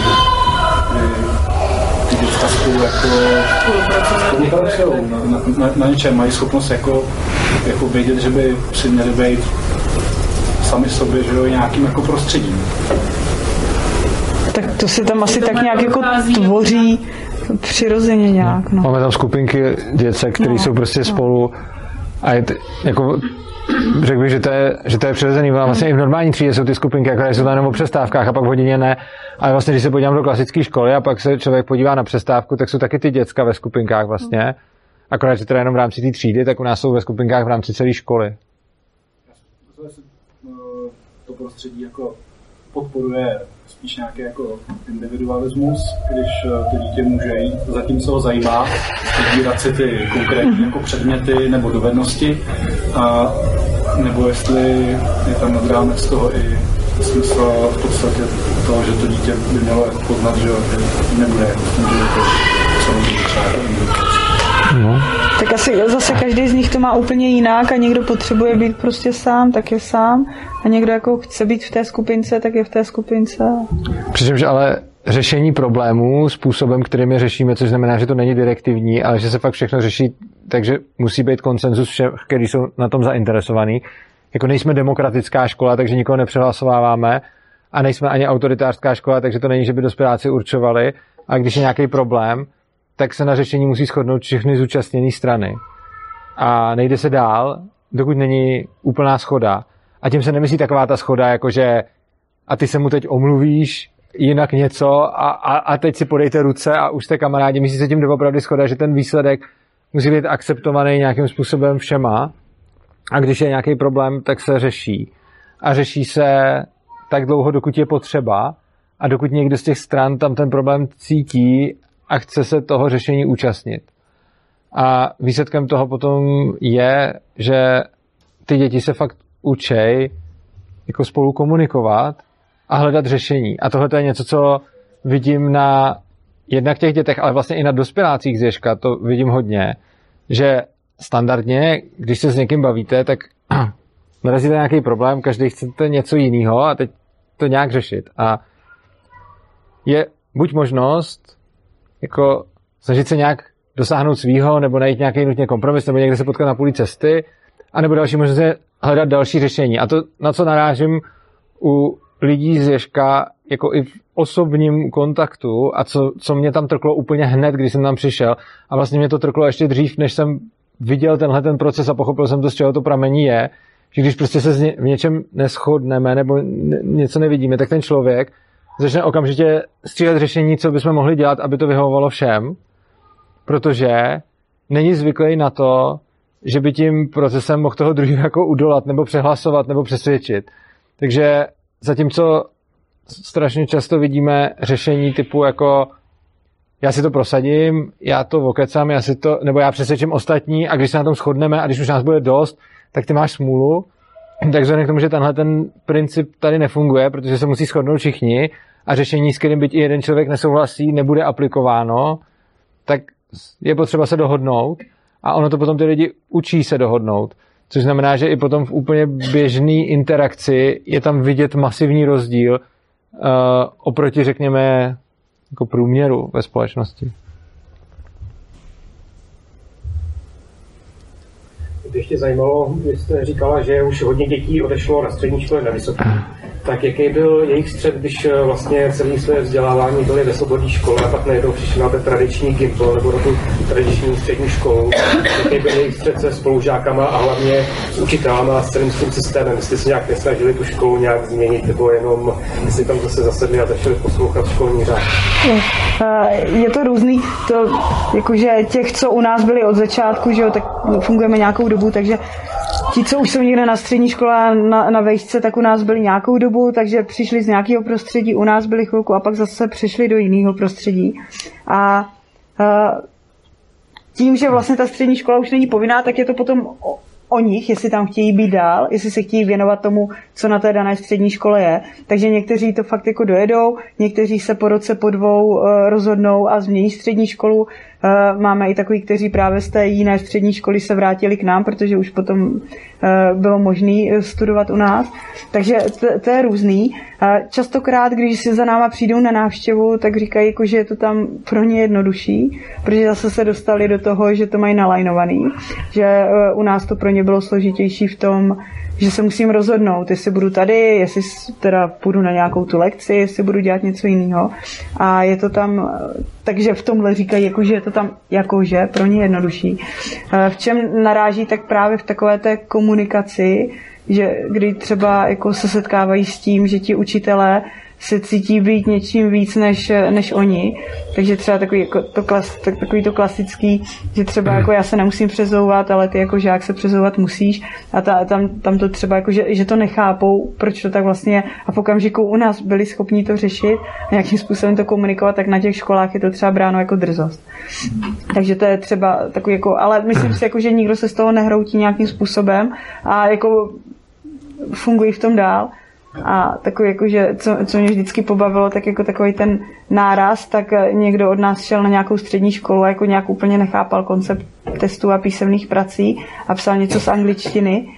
ty 2.09 2.16
děcka 2.16 2.49
spolu 2.49 2.83
jako 2.83 3.09
spolupracují 4.28 5.11
na, 5.11 5.19
na, 5.19 5.41
na, 5.59 5.70
na, 5.77 5.87
něčem, 5.87 6.16
mají 6.16 6.33
schopnost 6.33 6.70
jako, 6.70 7.05
jako 7.66 7.89
vědět, 7.89 8.19
že 8.19 8.31
by 8.31 8.57
si 8.73 8.89
měli 8.89 9.11
být 9.11 9.41
sami 10.62 10.89
sobě, 10.89 11.23
že 11.23 11.37
jo, 11.37 11.47
nějakým 11.47 11.85
jako 11.85 12.03
prostředím. 12.03 12.62
Tak 14.57 14.77
to 14.77 14.89
si 14.89 15.05
tam 15.05 15.23
asi 15.23 15.41
tak 15.41 15.62
nějak 15.62 15.83
jako 15.83 16.01
tvoří 16.35 17.07
přirozeně 17.61 18.33
nějak. 18.33 18.73
No. 18.73 18.83
Máme 18.83 19.01
tam 19.01 19.12
skupinky 19.12 19.77
dětce, 19.93 20.31
které 20.31 20.51
no, 20.51 20.59
jsou 20.59 20.74
prostě 20.74 20.99
no. 20.99 21.05
spolu 21.05 21.51
a 22.23 22.33
je 22.33 22.43
t, 22.43 22.55
jako 22.85 23.20
řekl 24.03 24.20
bych, 24.20 24.31
že 24.31 24.41
to 24.41 24.51
je, 24.51 24.77
že 24.85 24.99
to 24.99 25.07
je 25.07 25.12
přirozený. 25.12 25.51
Vlastně 25.51 25.89
i 25.89 25.93
v 25.93 25.97
normální 25.97 26.31
třídě 26.31 26.55
jsou 26.55 26.65
ty 26.65 26.74
skupinky, 26.74 27.11
které 27.11 27.35
jsou 27.35 27.43
tam 27.43 27.51
jenom 27.51 27.66
o 27.66 27.70
přestávkách 27.70 28.28
a 28.28 28.33
pak 28.33 28.45
v 28.45 28.47
hodině 28.47 28.78
ne. 28.78 28.97
Ale 29.39 29.53
vlastně, 29.53 29.73
když 29.73 29.83
se 29.83 29.91
podívám 29.91 30.15
do 30.15 30.23
klasické 30.23 30.65
školy 30.65 30.95
a 30.95 31.01
pak 31.01 31.20
se 31.20 31.39
člověk 31.39 31.66
podívá 31.66 31.95
na 31.95 32.05
přestávku, 32.05 32.57
tak 32.57 32.69
jsou 32.69 32.78
taky 32.78 32.99
ty 32.99 33.11
děcka 33.11 33.45
ve 33.45 33.55
skupinkách 33.55 34.07
vlastně. 34.07 34.55
Akorát, 35.11 35.35
že 35.35 35.45
teda 35.45 35.59
jenom 35.59 35.74
v 35.74 35.78
rámci 35.78 36.03
té 36.03 36.11
třídy, 36.11 36.45
tak 36.45 36.61
u 36.61 36.62
nás 36.62 36.81
jsou 36.81 36.93
ve 36.93 37.01
skupinkách 37.01 37.45
v 37.45 37.49
rámci 37.49 37.74
celé 37.74 37.93
školy. 37.93 38.37
To 41.27 41.33
prostředí 41.33 41.83
jako 41.83 42.15
podporuje 42.73 43.39
spíš 43.78 43.97
nějaký 43.97 44.20
jako 44.23 44.59
individualismus, 44.89 45.78
když 46.12 46.27
eh, 46.44 46.70
to 46.70 46.82
dítě 46.82 47.03
může 47.03 47.36
jít, 47.39 47.59
zatímco 47.66 48.12
ho 48.12 48.20
zajímá, 48.20 48.66
vybírat 49.31 49.61
si 49.61 49.73
ty 49.73 50.09
konkrétní 50.12 50.62
jako 50.65 50.78
předměty 50.78 51.48
nebo 51.48 51.70
dovednosti, 51.70 52.39
a, 52.94 53.32
nebo 54.03 54.28
jestli 54.28 54.98
je 55.28 55.35
tam 55.40 55.55
nad 55.55 55.66
rámec 55.66 56.07
toho 56.07 56.36
i 56.36 56.59
smysl 57.01 57.70
v 57.73 57.82
podstatě 57.82 58.20
toho, 58.66 58.85
že 58.85 58.93
to 58.93 59.07
dítě 59.07 59.35
by 59.53 59.59
mělo 59.61 59.86
poznat, 60.07 60.36
že, 60.36 60.48
že 60.48 61.19
nebude 61.19 61.47
tom 61.77 61.89
životě 61.89 62.20
samozřejmě 62.86 63.24
třeba 63.24 63.44
jako 63.44 63.59
No. 64.74 65.15
Tak 65.41 65.53
asi 65.53 65.77
zase 65.87 66.13
každý 66.13 66.49
z 66.49 66.55
nich 66.55 66.71
to 66.71 66.81
má 66.81 66.95
úplně 66.95 67.29
jinak 67.29 67.73
a 67.73 67.77
někdo 67.77 68.03
potřebuje 68.03 68.57
být 68.57 68.77
prostě 68.77 69.13
sám, 69.13 69.53
tak 69.53 69.73
je 69.73 69.81
sám 69.81 70.27
a 70.65 70.69
někdo 70.69 70.93
jako 70.93 71.19
chce 71.19 71.47
být 71.47 71.65
v 71.65 71.71
té 71.71 71.85
skupince, 71.85 72.41
tak 72.41 72.55
je 72.55 72.65
v 72.65 72.69
té 72.69 72.85
skupince. 72.85 73.45
Přičemž 74.13 74.43
ale 74.43 74.77
řešení 75.07 75.53
problémů 75.53 76.29
způsobem, 76.29 76.83
kterým 76.83 77.13
je 77.13 77.19
řešíme, 77.19 77.57
což 77.57 77.69
znamená, 77.69 77.99
že 77.99 78.07
to 78.07 78.15
není 78.15 78.35
direktivní, 78.35 79.03
ale 79.03 79.19
že 79.19 79.31
se 79.31 79.39
fakt 79.39 79.53
všechno 79.53 79.81
řeší, 79.81 80.15
takže 80.49 80.79
musí 80.99 81.23
být 81.23 81.41
konsenzus 81.41 81.89
všech, 81.89 82.11
kteří 82.27 82.47
jsou 82.47 82.67
na 82.79 82.89
tom 82.89 83.05
zainteresovaní. 83.05 83.83
Jako 84.35 84.47
nejsme 84.47 84.75
demokratická 84.75 85.49
škola, 85.49 85.77
takže 85.77 85.97
nikoho 85.97 86.17
nepřehlasováváme 86.17 87.21
a 87.73 87.83
nejsme 87.83 88.09
ani 88.09 88.29
autoritářská 88.29 88.95
škola, 88.95 89.21
takže 89.21 89.39
to 89.39 89.49
není, 89.49 89.65
že 89.65 89.73
by 89.73 89.83
dospěláci 89.83 90.31
určovali. 90.31 90.93
A 91.29 91.39
když 91.39 91.57
je 91.57 91.61
nějaký 91.61 91.87
problém, 91.87 92.47
tak 92.97 93.14
se 93.14 93.24
na 93.24 93.35
řešení 93.35 93.66
musí 93.66 93.85
shodnout 93.85 94.23
všechny 94.23 94.56
zúčastněné 94.56 95.10
strany. 95.10 95.55
A 96.36 96.74
nejde 96.74 96.97
se 96.97 97.10
dál, 97.10 97.62
dokud 97.93 98.16
není 98.16 98.64
úplná 98.82 99.18
schoda. 99.18 99.64
A 100.02 100.10
tím 100.10 100.23
se 100.23 100.32
nemyslí 100.32 100.59
taková 100.59 100.86
ta 100.86 100.97
schoda, 100.97 101.28
jakože 101.28 101.82
a 102.48 102.56
ty 102.56 102.66
se 102.66 102.78
mu 102.78 102.89
teď 102.89 103.06
omluvíš, 103.09 103.90
jinak 104.18 104.52
něco 104.52 104.89
a, 105.02 105.31
a, 105.31 105.56
a 105.56 105.77
teď 105.77 105.97
si 105.97 106.05
podejte 106.05 106.43
ruce 106.43 106.73
a 106.73 106.90
už 106.90 107.05
jste 107.05 107.18
kamarádi. 107.18 107.60
Myslí 107.60 107.78
se 107.78 107.89
tím 107.89 108.01
doopravdy 108.01 108.40
schoda, 108.40 108.66
že 108.66 108.77
ten 108.77 108.94
výsledek 108.94 109.40
musí 109.93 110.10
být 110.10 110.27
akceptovaný 110.27 110.98
nějakým 110.98 111.28
způsobem 111.28 111.78
všema 111.78 112.32
a 113.12 113.20
když 113.20 113.40
je 113.40 113.48
nějaký 113.48 113.74
problém, 113.74 114.23
tak 114.23 114.40
se 114.40 114.59
řeší. 114.59 115.12
A 115.60 115.74
řeší 115.74 116.05
se 116.05 116.24
tak 117.10 117.27
dlouho, 117.27 117.51
dokud 117.51 117.78
je 117.78 117.86
potřeba 117.86 118.55
a 119.01 119.09
dokud 119.09 119.31
někdo 119.31 119.56
z 119.56 119.62
těch 119.62 119.78
stran 119.78 120.18
tam 120.18 120.35
ten 120.35 120.51
problém 120.51 120.86
cítí 120.97 121.77
a 122.09 122.19
chce 122.19 122.45
se 122.45 122.61
toho 122.61 122.89
řešení 122.89 123.24
účastnit. 123.27 123.83
A 124.73 125.12
výsledkem 125.20 125.66
toho 125.66 125.87
potom 125.87 126.53
je, 126.61 127.15
že 127.37 127.83
ty 128.47 128.57
děti 128.57 128.81
se 128.81 128.93
fakt 128.93 129.16
učej 129.43 130.11
jako 130.87 131.05
spolu 131.05 131.33
komunikovat 131.33 132.23
a 132.69 132.77
hledat 132.77 133.07
řešení. 133.07 133.61
A 133.61 133.70
tohle 133.70 133.89
je 133.97 134.03
něco, 134.03 134.24
co 134.24 134.61
vidím 135.05 135.53
na 135.53 135.97
jednak 136.49 136.78
těch 136.78 136.95
dětech, 136.95 137.19
ale 137.19 137.33
vlastně 137.33 137.57
i 137.57 137.62
na 137.62 137.73
dospělácích 137.73 138.39
z 138.39 138.43
Ježka, 138.43 138.77
to 138.77 138.97
vidím 138.97 139.28
hodně, 139.28 139.74
že 140.28 140.62
standardně, 141.01 141.83
když 141.99 142.19
se 142.19 142.31
s 142.31 142.37
někým 142.37 142.62
bavíte, 142.62 143.05
tak 143.05 143.19
narazíte 144.24 144.55
nějaký 144.55 144.81
problém, 144.81 145.23
každý 145.23 145.51
chcete 145.51 145.89
něco 145.89 146.16
jiného 146.16 146.61
a 146.61 146.74
teď 146.74 146.91
to 147.37 147.47
nějak 147.47 147.70
řešit. 147.70 148.11
A 148.16 148.39
je 149.87 150.07
buď 150.35 150.53
možnost 150.53 151.36
jako 152.02 152.44
snažit 152.81 153.09
se 153.09 153.16
nějak 153.16 153.43
dosáhnout 153.77 154.14
svýho, 154.14 154.60
nebo 154.60 154.78
najít 154.78 154.98
nějaký 154.98 155.24
nutně 155.24 155.47
kompromis, 155.47 155.86
nebo 155.86 155.98
někde 155.98 156.16
se 156.16 156.24
potkat 156.24 156.47
na 156.47 156.55
půli 156.55 156.73
cesty, 156.73 157.24
anebo 157.73 157.94
další 157.94 158.16
možnost 158.16 158.39
je 158.39 158.56
hledat 158.82 159.09
další 159.09 159.40
řešení. 159.40 159.78
A 159.78 159.86
to, 159.86 160.02
na 160.20 160.32
co 160.32 160.44
narážím 160.44 161.01
u 161.62 161.98
lidí 162.23 162.59
z 162.59 162.68
Ježka, 162.68 163.27
jako 163.51 163.74
i 163.74 163.82
v 163.82 163.93
osobním 164.14 164.90
kontaktu 164.90 165.73
a 165.74 165.85
co, 165.85 166.12
co 166.18 166.35
mě 166.35 166.52
tam 166.52 166.66
trklo 166.66 166.94
úplně 166.94 167.24
hned, 167.27 167.55
když 167.55 167.73
jsem 167.73 167.82
tam 167.82 167.94
přišel 167.94 168.36
a 168.70 168.77
vlastně 168.77 168.98
mě 168.98 169.09
to 169.09 169.18
trklo 169.18 169.47
ještě 169.47 169.68
dřív, 169.68 169.98
než 169.98 170.12
jsem 170.12 170.39
viděl 170.81 171.16
tenhle 171.16 171.43
ten 171.43 171.59
proces 171.59 171.89
a 171.89 171.94
pochopil 171.94 172.27
jsem 172.27 172.43
to, 172.43 172.51
z 172.51 172.55
čeho 172.55 172.73
to 172.73 172.82
pramení 172.82 173.24
je, 173.24 173.51
že 173.90 174.02
když 174.02 174.14
prostě 174.14 174.40
se 174.40 174.52
v 174.73 174.85
něčem 174.85 175.24
neschodneme 175.32 176.14
nebo 176.14 176.39
něco 176.82 177.18
nevidíme, 177.18 177.59
tak 177.59 177.68
ten 177.68 177.82
člověk 177.82 178.32
začne 178.81 179.05
okamžitě 179.05 179.62
střílet 179.86 180.19
řešení, 180.19 180.57
co 180.57 180.70
bychom 180.70 180.93
mohli 180.93 181.16
dělat, 181.16 181.40
aby 181.40 181.59
to 181.59 181.66
vyhovovalo 181.66 182.09
všem, 182.09 182.57
protože 183.44 184.20
není 184.70 184.94
zvyklý 184.94 185.36
na 185.36 185.51
to, 185.51 186.01
že 186.44 186.61
by 186.61 186.73
tím 186.73 187.09
procesem 187.09 187.61
mohl 187.61 187.74
toho 187.74 187.93
druhého 187.93 188.23
jako 188.23 188.47
udolat, 188.47 188.86
nebo 188.86 189.05
přehlasovat, 189.05 189.69
nebo 189.69 189.82
přesvědčit. 189.82 190.51
Takže 190.98 191.47
zatímco 191.81 192.44
strašně 193.09 193.66
často 193.66 193.98
vidíme 193.98 194.51
řešení 194.62 195.12
typu 195.12 195.44
jako 195.44 195.86
já 196.82 196.93
si 196.93 197.03
to 197.03 197.11
prosadím, 197.11 197.93
já 198.01 198.24
to 198.24 198.40
okecám, 198.40 198.90
já 198.90 199.03
si 199.03 199.16
to, 199.16 199.39
nebo 199.44 199.61
já 199.61 199.73
přesvědčím 199.73 200.12
ostatní 200.12 200.69
a 200.69 200.77
když 200.77 200.90
se 200.90 200.98
na 200.98 201.05
tom 201.05 201.15
shodneme 201.15 201.61
a 201.61 201.66
když 201.66 201.81
už 201.81 201.89
nás 201.89 202.03
bude 202.03 202.20
dost, 202.20 202.59
tak 202.93 203.07
ty 203.07 203.12
máš 203.12 203.32
smůlu. 203.32 203.85
Tak 204.53 204.63
vzhledem 204.63 204.85
k 204.85 204.87
tomu, 204.87 204.99
že 204.99 205.09
tenhle 205.09 205.35
ten 205.35 205.71
princip 205.87 206.33
tady 206.41 206.59
nefunguje, 206.59 207.11
protože 207.11 207.39
se 207.39 207.47
musí 207.47 207.65
shodnout 207.65 207.97
všichni 207.97 208.51
a 208.87 208.95
řešení, 208.95 209.33
s 209.33 209.39
kterým 209.39 209.59
byť 209.59 209.75
i 209.75 209.81
jeden 209.81 210.03
člověk 210.03 210.29
nesouhlasí, 210.29 210.93
nebude 210.93 211.23
aplikováno, 211.23 212.19
tak 212.85 213.01
je 213.61 213.75
potřeba 213.75 214.07
se 214.07 214.17
dohodnout 214.17 214.83
a 215.23 215.35
ono 215.35 215.51
to 215.51 215.59
potom 215.59 215.79
ty 215.79 215.85
lidi 215.85 216.13
učí 216.29 216.65
se 216.65 216.79
dohodnout. 216.79 217.35
Což 217.69 217.83
znamená, 217.83 218.17
že 218.17 218.29
i 218.29 218.37
potom 218.37 218.65
v 218.65 218.73
úplně 218.73 219.07
běžné 219.07 219.73
interakci 219.73 220.83
je 220.87 221.01
tam 221.01 221.23
vidět 221.23 221.55
masivní 221.55 222.05
rozdíl 222.05 222.53
uh, 222.53 223.29
oproti, 223.79 224.25
řekněme, 224.25 224.97
jako 225.51 225.67
průměru 225.67 226.31
ve 226.35 226.43
společnosti. 226.43 227.13
Ještě 231.97 232.18
zajímalo, 232.18 232.74
vy 232.90 232.97
jste 232.97 233.24
říkala, 233.24 233.60
že 233.60 233.82
už 233.82 234.02
hodně 234.02 234.27
dětí 234.27 234.62
odešlo 234.62 235.02
na 235.05 235.10
střední 235.10 235.40
škole 235.40 235.62
na 235.62 235.70
vysoké. 235.70 236.05
Tak 236.66 236.85
jaký 236.85 237.09
byl 237.09 237.44
jejich 237.48 237.70
střed, 237.70 237.94
když 237.94 238.24
eh, 238.24 238.43
vlastně 238.43 238.93
celé 238.93 239.18
své 239.18 239.40
vzdělávání 239.40 240.05
byly 240.05 240.24
ve 240.24 240.32
svobodné 240.35 240.68
škole 240.68 240.97
a 241.05 241.09
pak 241.09 241.27
najednou 241.27 241.52
přišli 241.52 241.81
na 241.82 241.89
ten 241.89 242.02
tradiční 242.02 242.55
gimpl 242.55 242.93
nebo 242.94 243.12
na 243.12 243.18
tu 243.18 243.36
tradiční 243.68 244.16
střední 244.16 244.48
školu? 244.48 244.90
Jaký 245.44 245.59
byl 245.59 245.73
jejich 245.73 245.94
střed 245.94 246.20
se 246.20 246.32
spolužákama 246.32 247.05
a 247.06 247.16
hlavně 247.16 247.66
s 247.93 247.98
učitelama 247.98 248.59
a 248.59 248.62
s 248.62 248.70
celým 248.70 248.90
tím 248.90 249.12
systémem? 249.12 249.56
Jestli 249.56 249.78
se 249.78 249.89
nějak 249.89 250.09
nesnažili 250.10 250.55
tu 250.55 250.64
školu 250.64 250.97
nějak 250.97 251.27
změnit 251.27 251.66
nebo 251.66 251.90
jenom 251.90 252.32
jestli 252.64 252.85
tam 252.85 252.98
zase 252.98 253.23
zasedli 253.23 253.60
a 253.60 253.66
začali 253.66 253.94
poslouchat 253.94 254.48
školní 254.48 254.85
řád? 254.85 254.98
Eh, 256.02 256.47
Je 256.59 256.70
to 256.70 256.85
různý, 256.85 257.20
to 257.48 257.70
jakože 258.14 258.51
těch, 258.68 258.93
co 258.93 259.10
u 259.10 259.20
nás 259.20 259.44
byli 259.44 259.64
od 259.64 259.77
začátku, 259.77 260.32
že 260.32 260.43
jo, 260.43 260.51
tak 260.51 260.64
fungujeme 261.01 261.39
nějakou 261.39 261.68
dobu, 261.68 261.86
takže 261.91 262.19
ti, 262.95 263.05
co 263.05 263.19
už 263.19 263.31
jsou 263.31 263.43
někde 263.43 263.67
na 263.67 263.77
střední 263.77 264.09
škole 264.09 264.35
a 264.35 264.55
na, 264.55 264.91
na 264.91 265.01
vejšce, 265.01 265.41
tak 265.41 265.57
u 265.57 265.61
nás 265.61 265.83
byli 265.83 266.01
nějakou 266.01 266.39
dobu, 266.39 266.73
takže 266.73 267.03
přišli 267.03 267.43
z 267.43 267.47
nějakého 267.47 267.83
prostředí, 267.83 268.35
u 268.35 268.45
nás 268.45 268.67
byli 268.67 268.87
chvilku 268.87 269.15
a 269.15 269.21
pak 269.21 269.35
zase 269.35 269.69
přišli 269.69 270.09
do 270.09 270.17
jiného 270.17 270.55
prostředí. 270.55 271.21
A 271.67 272.09
eh, 272.61 273.01
tím, 274.17 274.37
že 274.37 274.51
vlastně 274.51 274.77
ta 274.77 274.87
střední 274.87 275.17
škola 275.17 275.39
už 275.39 275.51
není 275.51 275.67
povinná, 275.67 276.03
tak 276.03 276.19
je 276.19 276.25
to 276.25 276.35
potom 276.35 276.69
o, 277.29 277.41
nich, 277.41 277.69
jestli 277.69 277.91
tam 277.91 278.07
chtějí 278.07 278.33
být 278.33 278.51
dál, 278.51 278.89
jestli 278.91 279.11
se 279.11 279.23
chtějí 279.23 279.45
věnovat 279.45 279.81
tomu, 279.81 280.09
co 280.35 280.49
na 280.49 280.59
té 280.59 280.73
dané 280.73 280.97
střední 280.97 281.31
škole 281.31 281.63
je. 281.63 281.81
Takže 282.07 282.29
někteří 282.29 282.73
to 282.73 282.83
fakt 282.83 283.07
jako 283.07 283.25
dojedou, 283.25 283.77
někteří 283.99 284.41
se 284.41 284.55
po 284.55 284.69
roce, 284.69 284.95
po 284.95 285.11
dvou 285.11 285.67
eh, 285.67 285.91
rozhodnou 285.91 286.49
a 286.49 286.61
změní 286.61 286.91
střední 286.91 287.27
školu. 287.27 287.67
Eh, 288.07 288.39
Máme 288.39 288.70
i 288.70 288.74
takový, 288.74 289.03
kteří 289.03 289.28
právě 289.28 289.61
z 289.61 289.69
té 289.69 289.87
jiné 289.87 290.19
střední 290.19 290.53
školy 290.53 290.81
se 290.81 290.95
vrátili 290.95 291.37
k 291.37 291.43
nám, 291.43 291.65
protože 291.65 291.97
už 291.97 292.11
potom 292.11 292.61
eh, 293.03 293.35
bylo 293.35 293.59
možné 293.59 294.23
studovat 294.23 294.70
u 294.70 294.77
nás. 294.77 295.12
Takže 295.51 295.77
to, 296.01 296.07
to 296.20 296.31
je 296.31 296.43
různý. 296.43 296.95
Eh, 297.23 297.47
Častokrát, 297.51 298.12
když 298.12 298.41
si 298.41 298.55
za 298.55 298.65
náma 298.65 298.89
přijdou 298.89 299.20
na 299.20 299.31
návštěvu, 299.31 299.99
tak 299.99 300.16
říkají, 300.16 300.47
jako, 300.47 300.66
že 300.66 300.77
je 300.77 300.85
to 300.85 300.97
tam 300.97 301.27
pro 301.51 301.65
ně 301.65 301.81
jednodušší, 301.81 302.61
protože 302.85 303.07
zase 303.07 303.31
se 303.31 303.45
dostali 303.45 303.89
do 303.89 303.99
toho, 303.99 304.35
že 304.35 304.47
to 304.47 304.59
mají 304.59 304.74
nalajnovaný, 304.74 305.49
že 305.93 306.05
eh, 306.05 306.53
u 306.55 306.62
nás 306.62 306.87
to 306.87 306.97
pro 306.97 307.11
ně 307.11 307.24
bylo 307.24 307.41
složitější 307.41 308.07
v 308.07 308.19
tom, 308.19 308.57
že 308.98 309.10
se 309.10 309.23
musím 309.23 309.51
rozhodnout, 309.51 310.10
jestli 310.10 310.31
budu 310.31 310.51
tady, 310.51 310.78
jestli 310.78 311.23
teda 311.60 311.89
půjdu 311.89 312.23
na 312.23 312.32
nějakou 312.32 312.64
tu 312.64 312.78
lekci, 312.78 313.14
jestli 313.14 313.43
budu 313.43 313.60
dělat 313.60 313.82
něco 313.82 314.06
jiného. 314.06 314.51
A 314.97 315.23
je 315.23 315.36
to 315.36 315.51
tam, 315.51 315.90
takže 316.44 316.74
v 316.74 316.82
tomhle 316.82 317.14
říkají, 317.14 317.44
jako, 317.44 317.64
že 317.64 317.74
je 317.74 317.81
to 317.81 317.90
tam 317.90 318.10
jakože 318.31 318.86
pro 318.86 319.06
ně 319.06 319.23
jednodušší. 319.23 319.78
Eh, 320.32 320.51
V 320.51 320.56
čem 320.56 321.02
naráží, 321.02 321.47
tak 321.47 321.64
právě 321.64 321.98
v 321.98 322.02
takové 322.02 322.39
té 322.39 322.56
komunikaci, 322.56 323.70
že 324.09 324.36
kdy 324.51 324.74
třeba 324.74 325.28
jako 325.28 325.55
se 325.55 325.68
setkávají 325.68 326.24
s 326.24 326.39
tím, 326.39 326.66
že 326.66 326.78
ti 326.78 326.94
učitelé 326.94 327.62
se 327.98 328.20
cítí 328.20 328.60
být 328.60 328.86
něčím 328.86 329.31
víc 329.31 329.56
než, 329.56 329.93
než 330.10 330.32
oni. 330.32 330.77
Takže 331.14 331.36
třeba 331.36 331.59
takový, 331.59 331.81
jako 331.81 332.02
to 332.02 332.23
klas, 332.23 332.56
tak, 332.56 332.78
takový 332.78 333.02
to 333.02 333.12
klasický, 333.12 333.85
že 334.14 334.24
třeba 334.24 334.52
jako 334.52 334.73
já 334.73 334.82
se 334.82 334.97
nemusím 334.97 335.28
přezouvat, 335.28 335.90
ale 335.90 336.09
ty 336.09 336.18
jako 336.18 336.39
žák 336.39 336.62
se 336.62 336.73
přezouvat 336.73 337.18
musíš. 337.18 337.62
A 337.93 338.01
ta, 338.01 338.24
tam, 338.24 338.48
tam 338.48 338.78
to 338.78 338.89
třeba 338.89 339.16
jako, 339.16 339.31
že, 339.31 339.44
že 339.48 339.64
to 339.64 339.77
nechápou, 339.77 340.55
proč 340.59 340.82
to 340.82 340.90
tak 340.90 341.05
vlastně 341.05 341.35
je. 341.35 341.43
A 341.66 341.73
v 341.73 341.78
okamžiku 341.78 342.23
u 342.23 342.36
nás 342.36 342.60
byli 342.60 342.86
schopni 342.86 343.24
to 343.24 343.36
řešit 343.36 343.78
a 344.09 344.14
nějakým 344.14 344.39
způsobem 344.39 344.77
to 344.77 344.85
komunikovat, 344.85 345.36
tak 345.36 345.47
na 345.47 345.60
těch 345.60 345.77
školách 345.77 346.14
je 346.14 346.20
to 346.20 346.31
třeba 346.31 346.52
bráno 346.52 346.78
jako 346.78 346.97
drzost. 346.97 347.40
Takže 348.35 348.55
to 348.55 348.64
je 348.64 348.78
třeba 348.78 349.20
takový 349.32 349.56
jako, 349.56 349.77
ale 349.77 350.02
myslím 350.02 350.35
si, 350.35 350.44
jako, 350.44 350.60
že 350.60 350.73
nikdo 350.73 350.97
se 350.97 351.09
z 351.09 351.12
toho 351.12 351.32
nehroutí 351.32 351.78
nějakým 351.78 352.06
způsobem 352.06 352.73
a 353.05 353.28
jako 353.28 353.73
fungují 354.73 355.12
v 355.12 355.18
tom 355.18 355.36
dál. 355.36 355.68
A 356.24 356.59
takový 356.62 356.88
jako, 356.88 357.09
že 357.09 357.36
co, 357.38 357.56
co 357.66 357.78
mě 357.78 357.88
vždycky 357.88 358.22
pobavilo, 358.22 358.70
tak 358.70 358.86
jako 358.86 359.05
takový 359.05 359.32
ten 359.32 359.59
náraz, 359.90 360.47
tak 360.47 360.72
eh, 360.72 360.93
někdo 360.93 361.30
od 361.30 361.38
nás 361.38 361.62
šel 361.62 361.82
na 361.82 361.88
nějakou 361.88 362.16
střední 362.16 362.52
školu 362.52 362.82
a 362.82 362.88
jako 362.88 363.05
nějak 363.05 363.30
úplně 363.30 363.59
nechápal 363.59 364.05
koncept 364.05 364.47
testů 364.80 365.12
a 365.12 365.18
písemných 365.18 365.66
prací 365.66 366.24
a 366.48 366.55
psal 366.55 366.76
něco 366.76 367.01
z 367.01 367.09
angličtiny. 367.09 367.88